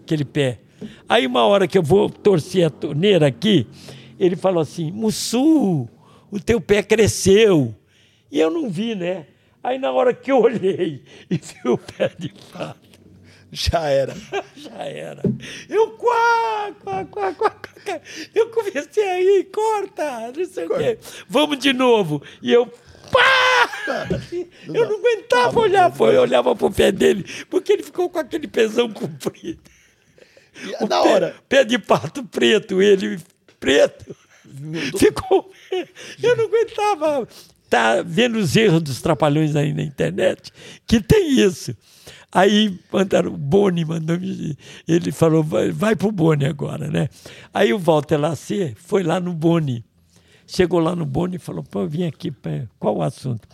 Aquele 0.03 0.24
pé. 0.24 0.61
Aí, 1.09 1.27
uma 1.27 1.45
hora 1.45 1.66
que 1.66 1.77
eu 1.77 1.82
vou 1.82 2.09
torcer 2.09 2.66
a 2.66 2.70
torneira 2.70 3.27
aqui, 3.27 3.66
ele 4.19 4.36
falou 4.36 4.62
assim: 4.62 4.90
Mussu, 4.90 5.89
o 6.31 6.40
teu 6.40 6.61
pé 6.61 6.82
cresceu. 6.82 7.74
E 8.31 8.39
eu 8.39 8.51
não 8.51 8.69
vi, 8.69 8.95
né? 8.95 9.27
Aí 9.62 9.78
na 9.78 9.90
hora 9.90 10.15
que 10.15 10.31
eu 10.31 10.40
olhei 10.40 11.03
e 11.31 11.36
vi 11.36 11.69
o 11.69 11.78
pé 11.78 12.11
de 12.19 12.32
fato. 12.53 12.89
Já 13.51 13.89
era. 13.89 14.15
Já 14.55 14.85
era. 14.85 15.23
Eu 15.69 15.93
quá, 15.93 16.73
quá, 16.82 17.05
quá, 17.07 17.32
quá, 17.32 17.51
quá. 17.51 18.01
Eu 18.35 18.51
comecei 18.51 19.05
aí, 19.05 19.45
corta, 19.45 20.32
não 20.36 20.45
sei 20.45 20.66
corta. 20.66 20.82
o 20.82 20.86
quê. 20.86 20.99
Vamos 21.28 21.59
de 21.59 21.73
novo. 21.73 22.23
E 22.43 22.53
eu 22.53 22.66
pá! 23.11 24.09
eu 24.66 24.89
não 24.89 24.99
aguentava 24.99 25.61
olhar, 25.61 25.90
foi, 25.90 26.15
eu 26.15 26.20
olhava 26.20 26.55
pro 26.55 26.70
pé 26.70 26.93
dele, 26.93 27.24
porque 27.49 27.73
ele 27.73 27.82
ficou 27.82 28.11
com 28.11 28.19
aquele 28.19 28.47
pezão 28.47 28.90
comprido. 28.93 29.62
Na 30.81 30.86
pé, 30.86 30.97
hora. 30.97 31.36
Pé 31.49 31.65
de 31.65 31.78
pato 31.78 32.23
preto, 32.24 32.82
ele 32.82 33.19
preto. 33.59 34.17
Ficou. 34.99 35.51
Eu 36.23 36.37
não 36.37 36.45
aguentava 36.45 37.29
tá 37.69 38.03
vendo 38.03 38.39
os 38.39 38.57
erros 38.57 38.83
dos 38.83 39.01
trapalhões 39.01 39.55
aí 39.55 39.73
na 39.73 39.83
internet, 39.83 40.53
que 40.87 41.01
tem 41.01 41.39
isso. 41.41 41.77
Aí 42.31 42.79
mandaram, 42.93 43.33
o 43.33 43.37
Boni 43.37 43.85
mandou. 43.85 44.17
Ele 44.87 45.13
falou, 45.13 45.43
vai, 45.43 45.71
vai 45.71 45.97
pro 45.97 46.13
Boni 46.13 46.45
agora, 46.45 46.89
né? 46.89 47.09
Aí 47.53 47.73
o 47.73 47.79
Walter 47.79 48.19
Lacer 48.19 48.75
foi 48.77 49.03
lá 49.03 49.19
no 49.19 49.33
Boni. 49.33 49.85
Chegou 50.47 50.81
lá 50.81 50.95
no 50.95 51.05
Boni 51.05 51.37
e 51.37 51.39
falou, 51.39 51.63
pô, 51.63 51.87
vim 51.87 52.05
aqui, 52.05 52.33
qual 52.79 52.97
o 52.97 53.03
assunto? 53.03 53.47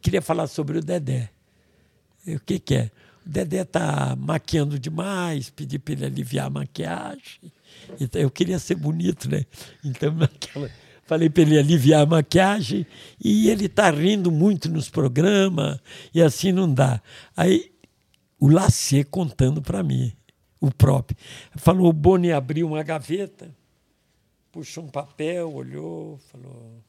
Queria 0.00 0.22
falar 0.22 0.46
sobre 0.46 0.78
o 0.78 0.80
Dedé. 0.80 1.30
o 2.26 2.40
que, 2.40 2.58
que 2.58 2.74
é? 2.74 2.90
O 3.24 3.28
Dedé 3.28 3.64
tá 3.64 4.16
maquiando 4.18 4.78
demais, 4.78 5.50
pedi 5.50 5.78
para 5.78 5.94
ele 5.94 6.06
aliviar 6.06 6.46
a 6.46 6.50
maquiagem. 6.50 7.52
Então, 8.00 8.20
eu 8.20 8.30
queria 8.30 8.58
ser 8.58 8.74
bonito, 8.76 9.28
né? 9.28 9.44
Então, 9.84 10.12
naquela. 10.14 10.70
falei 11.04 11.28
para 11.28 11.42
ele 11.42 11.58
aliviar 11.58 12.02
a 12.02 12.06
maquiagem 12.06 12.86
e 13.22 13.48
ele 13.48 13.68
tá 13.68 13.90
rindo 13.90 14.30
muito 14.30 14.70
nos 14.70 14.88
programas 14.88 15.78
e 16.14 16.22
assim 16.22 16.52
não 16.52 16.72
dá. 16.72 17.02
Aí 17.36 17.72
o 18.38 18.48
Lacer 18.48 19.06
contando 19.08 19.60
para 19.60 19.82
mim, 19.82 20.12
o 20.60 20.70
próprio. 20.70 21.16
Falou, 21.56 21.88
o 21.88 21.92
Boni 21.92 22.32
abriu 22.32 22.66
uma 22.66 22.82
gaveta, 22.82 23.54
puxou 24.50 24.84
um 24.84 24.88
papel, 24.88 25.52
olhou, 25.52 26.18
falou... 26.30 26.82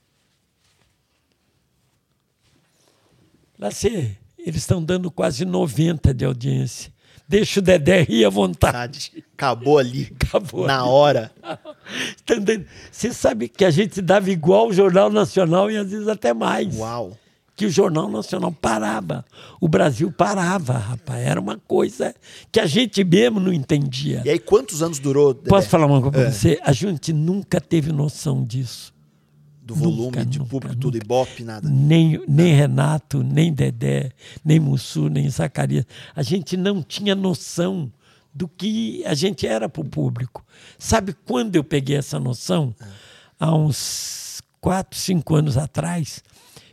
Lacer, 3.58 4.20
eles 4.38 4.62
estão 4.62 4.84
dando 4.84 5.10
quase 5.10 5.46
90 5.46 6.14
de 6.14 6.26
audiência. 6.26 6.93
Deixa 7.34 7.60
o 7.60 7.64
Dedé 7.64 8.03
rir 8.03 8.26
à 8.26 8.30
vontade. 8.30 9.11
Acabou 9.35 9.80
ali. 9.80 10.15
Acabou. 10.22 10.68
Na 10.68 10.85
hora. 10.85 11.31
Você 12.91 13.11
sabe 13.11 13.49
que 13.49 13.65
a 13.65 13.72
gente 13.72 14.03
dava 14.03 14.30
igual 14.30 14.68
o 14.68 14.73
Jornal 14.73 15.10
Nacional 15.10 15.72
e 15.72 15.76
às 15.76 15.89
vezes 15.89 16.07
até 16.07 16.31
mais. 16.31 16.77
Uau. 16.77 17.18
Que 17.55 17.65
o 17.65 17.72
Jornal 17.72 18.07
Nacional 18.07 18.51
parava. 18.51 19.26
O 19.60 19.68
Brasil 19.68 20.11
parava, 20.11 20.73
rapaz. 20.73 21.26
Era 21.26 21.41
uma 21.41 21.57
coisa 21.57 22.14
que 22.51 22.60
a 22.60 22.68
gente 22.68 23.03
mesmo 23.03 23.39
não 23.39 23.51
entendia. 23.51 24.22
E 24.23 24.30
aí, 24.30 24.38
quantos 24.38 24.84
anos 24.84 24.99
durou? 24.99 25.34
Dedé? 25.34 25.49
Posso 25.49 25.69
falar 25.69 25.88
uma 25.88 26.01
coisa 26.01 26.11
pra 26.11 26.27
é. 26.27 26.31
você? 26.31 26.60
A 26.64 26.72
gente 26.72 27.11
nunca 27.11 27.60
teve 27.60 27.91
noção 27.91 28.43
disso 28.43 28.93
do 29.64 29.73
volume 29.76 30.06
nunca, 30.06 30.26
de 30.26 30.40
nunca, 30.40 30.49
público, 30.49 30.73
nunca. 30.76 30.81
tudo, 30.81 30.98
Ibope, 30.98 31.44
nada. 31.44 31.69
Nem, 31.69 32.22
nem 32.27 32.53
Renato, 32.53 33.23
nem 33.23 33.53
Dedé, 33.53 34.11
nem 34.44 34.60
Mussu, 34.60 35.07
nem 35.07 35.30
Zacarias. 35.30 35.85
A 36.14 36.22
gente 36.22 36.57
não 36.57 36.84
tinha 36.84 37.15
noção 37.15 37.91
do 38.34 38.48
que 38.48 39.03
a 39.06 39.14
gente 39.14 39.48
era 39.48 39.69
para 39.69 39.81
o 39.81 39.85
público. 39.85 40.45
Sabe 40.77 41.14
quando 41.26 41.56
eu 41.56 41.64
peguei 41.64 41.95
essa 41.95 42.19
noção? 42.19 42.76
É. 42.81 42.85
Há 43.40 43.56
uns 43.56 44.41
quatro, 44.60 44.99
cinco 44.99 45.35
anos 45.35 45.57
atrás, 45.57 46.23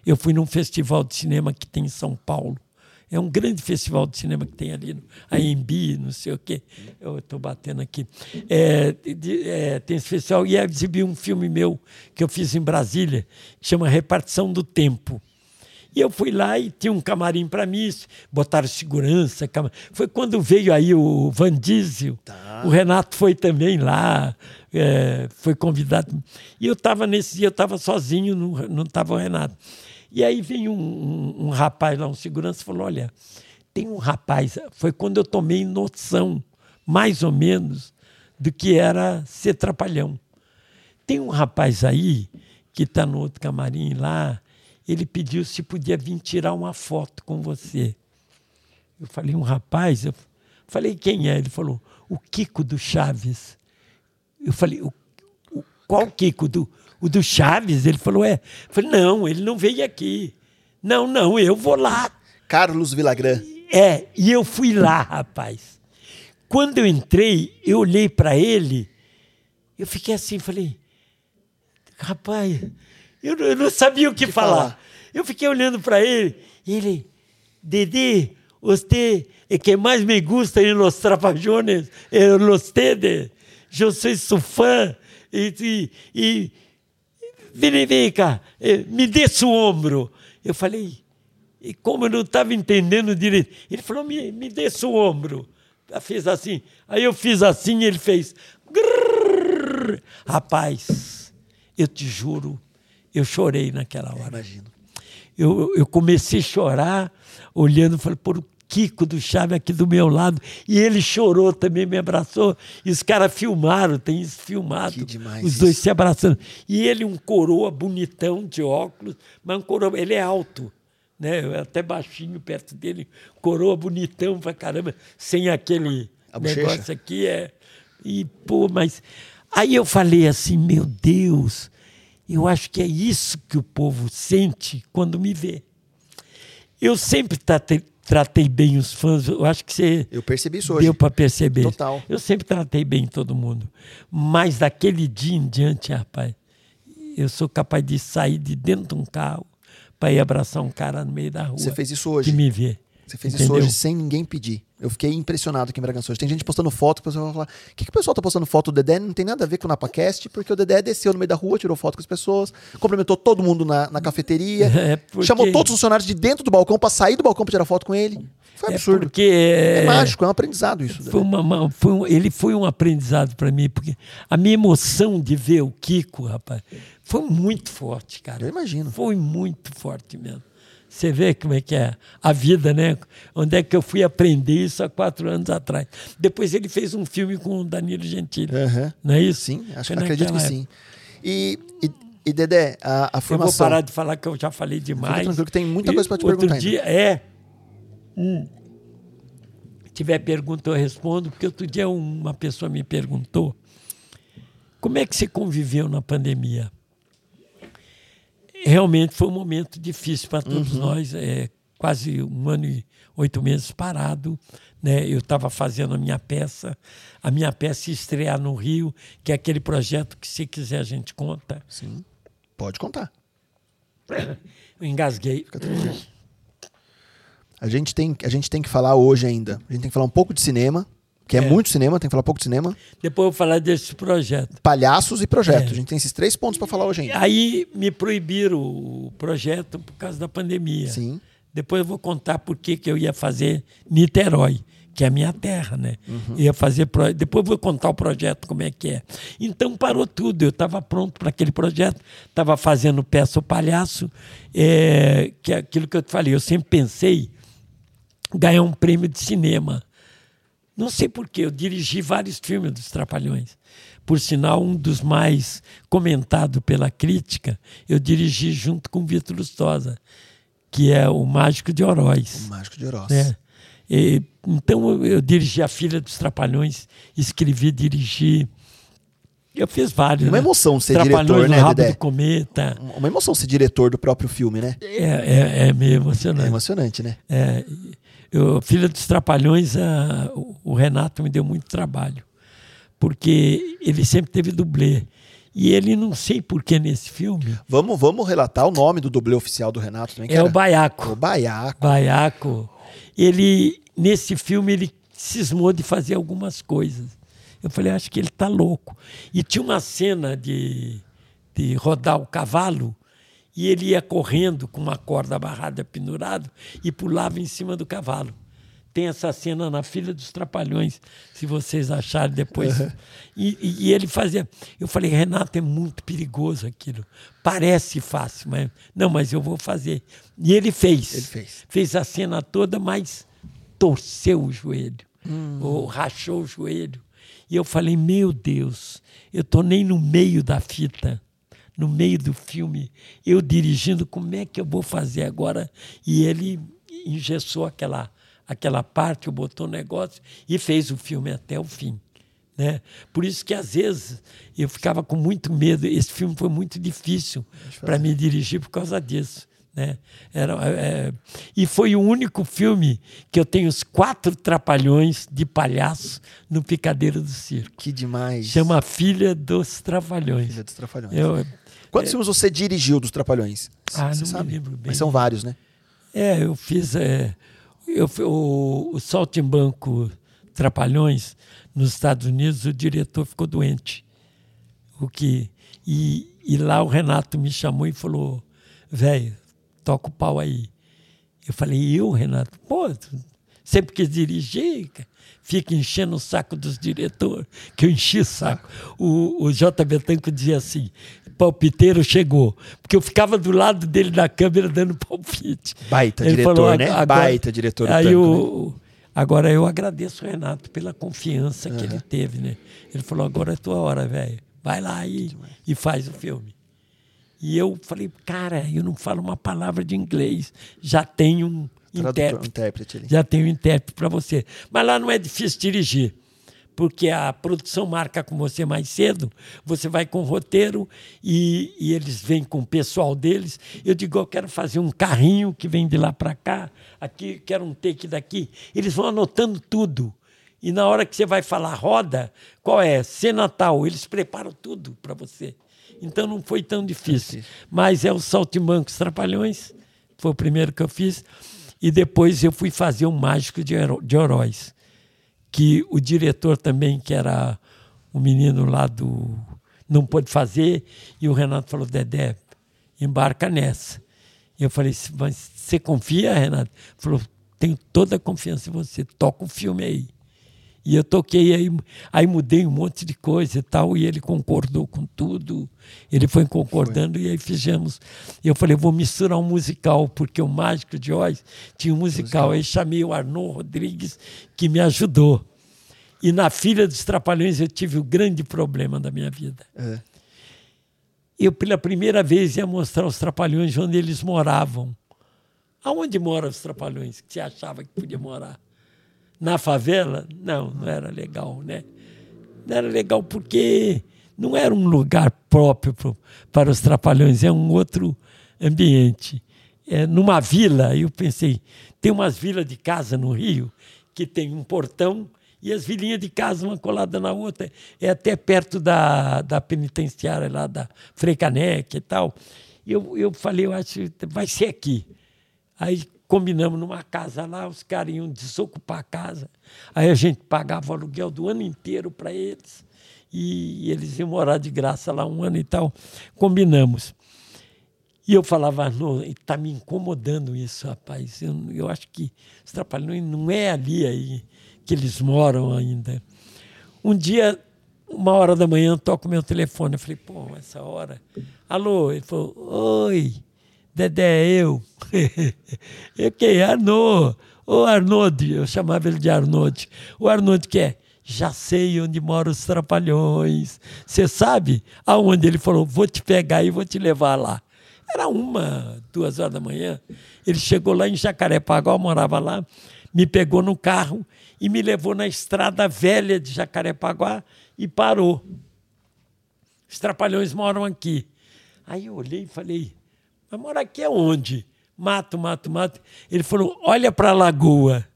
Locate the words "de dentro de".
148.36-149.00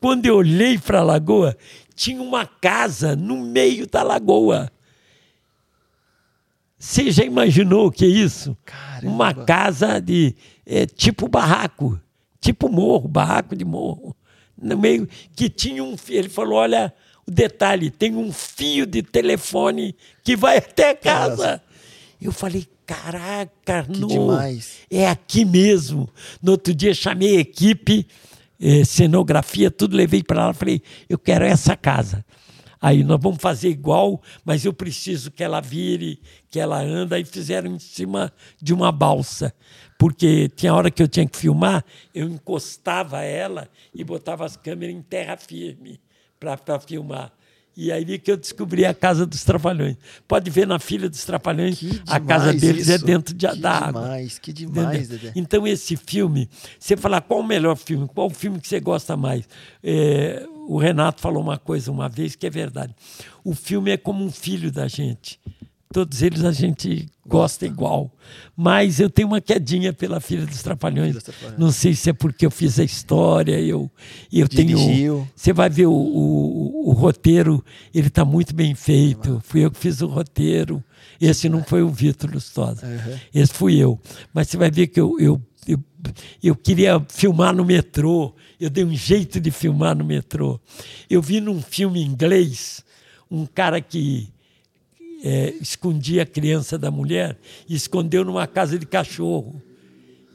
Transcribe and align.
Quando 0.00 0.26
eu 0.26 0.36
olhei 0.36 0.78
para 0.78 1.00
a 1.00 1.04
lagoa, 1.04 1.56
tinha 1.94 2.20
uma 2.22 2.46
casa 2.46 3.14
no 3.14 3.36
meio 3.38 3.86
da 3.86 4.02
lagoa. 4.02 4.70
Você 6.78 7.12
já 7.12 7.24
imaginou 7.24 7.86
o 7.86 7.92
que 7.92 8.04
é 8.04 8.08
isso? 8.08 8.56
Caramba. 8.64 9.14
Uma 9.14 9.32
casa 9.32 10.00
de 10.00 10.34
é, 10.66 10.84
tipo 10.84 11.28
barraco, 11.28 12.00
tipo 12.40 12.68
morro, 12.68 13.06
barraco 13.06 13.54
de 13.54 13.64
morro. 13.64 14.16
No 14.60 14.76
meio 14.76 15.08
que 15.36 15.48
tinha 15.48 15.84
um. 15.84 15.94
Ele 16.08 16.28
falou: 16.28 16.58
olha, 16.58 16.92
o 17.24 17.30
detalhe, 17.30 17.88
tem 17.88 18.16
um 18.16 18.32
fio 18.32 18.84
de 18.84 19.02
telefone 19.02 19.94
que 20.24 20.36
vai 20.36 20.58
até 20.58 20.90
a 20.90 20.96
casa. 20.96 21.62
Eu 22.22 22.32
falei, 22.32 22.66
caraca, 22.86 23.84
que 23.84 23.98
no, 23.98 24.06
demais. 24.06 24.78
é 24.90 25.08
aqui 25.08 25.44
mesmo. 25.44 26.08
No 26.42 26.52
outro 26.52 26.74
dia 26.74 26.94
chamei 26.94 27.36
a 27.36 27.40
equipe, 27.40 28.06
eh, 28.60 28.84
cenografia, 28.84 29.70
tudo 29.70 29.96
levei 29.96 30.22
para 30.22 30.46
lá, 30.46 30.54
falei, 30.54 30.80
eu 31.08 31.18
quero 31.18 31.44
essa 31.44 31.76
casa. 31.76 32.24
Aí 32.82 33.04
nós 33.04 33.20
vamos 33.20 33.40
fazer 33.40 33.68
igual, 33.68 34.20
mas 34.44 34.64
eu 34.64 34.72
preciso 34.72 35.30
que 35.30 35.44
ela 35.44 35.60
vire, 35.60 36.20
que 36.50 36.58
ela 36.58 36.82
anda. 36.82 37.16
E 37.16 37.24
fizeram 37.24 37.72
em 37.72 37.78
cima 37.78 38.32
de 38.60 38.74
uma 38.74 38.90
balsa. 38.90 39.54
Porque 39.96 40.48
tinha 40.48 40.74
hora 40.74 40.90
que 40.90 41.00
eu 41.00 41.06
tinha 41.06 41.24
que 41.24 41.36
filmar, 41.38 41.84
eu 42.12 42.26
encostava 42.26 43.22
ela 43.22 43.68
e 43.94 44.02
botava 44.02 44.44
as 44.44 44.56
câmeras 44.56 44.96
em 44.96 45.00
terra 45.00 45.36
firme 45.36 46.00
para 46.40 46.80
filmar. 46.80 47.32
E 47.76 47.90
aí 47.90 48.18
que 48.18 48.30
eu 48.30 48.36
descobri 48.36 48.84
a 48.84 48.92
casa 48.92 49.24
dos 49.24 49.42
Trapalhões. 49.44 49.96
Pode 50.28 50.50
ver 50.50 50.66
na 50.66 50.78
filha 50.78 51.08
dos 51.08 51.24
Trapalhões, 51.24 51.82
a 52.06 52.20
casa 52.20 52.52
deles 52.52 52.88
é 52.88 52.96
isso. 52.96 53.04
é 53.04 53.06
dentro 53.06 53.34
de, 53.34 53.48
que 53.48 53.56
da 53.56 53.70
água. 53.72 54.02
Demais, 54.02 54.38
que 54.38 54.52
demais. 54.52 55.08
Então, 55.34 55.66
esse 55.66 55.96
filme, 55.96 56.48
você 56.78 56.96
falar 56.96 57.22
qual 57.22 57.40
o 57.40 57.44
melhor 57.44 57.76
filme, 57.76 58.06
qual 58.08 58.26
o 58.26 58.30
filme 58.30 58.60
que 58.60 58.68
você 58.68 58.78
gosta 58.78 59.16
mais? 59.16 59.48
É, 59.82 60.46
o 60.68 60.78
Renato 60.78 61.20
falou 61.20 61.42
uma 61.42 61.58
coisa 61.58 61.90
uma 61.90 62.08
vez 62.08 62.36
que 62.36 62.46
é 62.46 62.50
verdade. 62.50 62.94
O 63.42 63.54
filme 63.54 63.90
é 63.90 63.96
como 63.96 64.22
um 64.24 64.30
filho 64.30 64.70
da 64.70 64.86
gente. 64.86 65.40
Todos 65.92 66.22
eles 66.22 66.44
a 66.44 66.52
gente 66.52 67.06
gosta, 67.26 67.28
gosta 67.28 67.66
igual. 67.66 68.10
Mas 68.56 69.00
eu 69.00 69.10
tenho 69.10 69.28
uma 69.28 69.40
quedinha 69.40 69.92
pela 69.92 70.20
Filha 70.20 70.46
dos 70.46 70.62
Trapalhões. 70.62 71.22
Trapalhões. 71.22 71.58
Não 71.58 71.70
sei 71.70 71.94
se 71.94 72.10
é 72.10 72.12
porque 72.12 72.46
eu 72.46 72.50
fiz 72.50 72.78
a 72.78 72.84
história, 72.84 73.60
eu, 73.60 73.90
eu 74.32 74.48
tenho. 74.48 75.28
Você 75.34 75.52
vai 75.52 75.68
ver 75.68 75.86
o, 75.86 75.92
o, 75.92 76.90
o 76.90 76.92
roteiro, 76.92 77.64
ele 77.94 78.08
está 78.08 78.24
muito 78.24 78.54
bem 78.54 78.74
feito. 78.74 79.40
Fui 79.44 79.64
eu 79.64 79.70
que 79.70 79.78
fiz 79.78 80.00
o 80.00 80.06
roteiro. 80.06 80.82
Esse 81.20 81.48
não 81.48 81.62
foi 81.62 81.82
o 81.82 81.88
Vitor 81.88 82.30
Lustosa. 82.32 82.86
Uhum. 82.86 83.18
Esse 83.34 83.52
fui 83.52 83.76
eu. 83.76 84.00
Mas 84.32 84.48
você 84.48 84.56
vai 84.56 84.70
ver 84.70 84.88
que 84.88 85.00
eu, 85.00 85.18
eu, 85.20 85.40
eu, 85.66 85.78
eu 86.42 86.56
queria 86.56 87.04
filmar 87.08 87.54
no 87.54 87.64
metrô. 87.64 88.34
Eu 88.58 88.68
dei 88.68 88.84
um 88.84 88.94
jeito 88.94 89.40
de 89.40 89.50
filmar 89.50 89.96
no 89.96 90.04
metrô. 90.04 90.60
Eu 91.08 91.22
vi 91.22 91.40
num 91.40 91.62
filme 91.62 92.02
inglês 92.02 92.84
um 93.30 93.46
cara 93.46 93.80
que 93.80 94.31
é, 95.22 95.54
escondia 95.60 96.22
a 96.22 96.26
criança 96.26 96.76
da 96.76 96.90
mulher 96.90 97.38
e 97.68 97.74
escondeu 97.74 98.24
numa 98.24 98.46
casa 98.46 98.78
de 98.78 98.84
cachorro. 98.84 99.62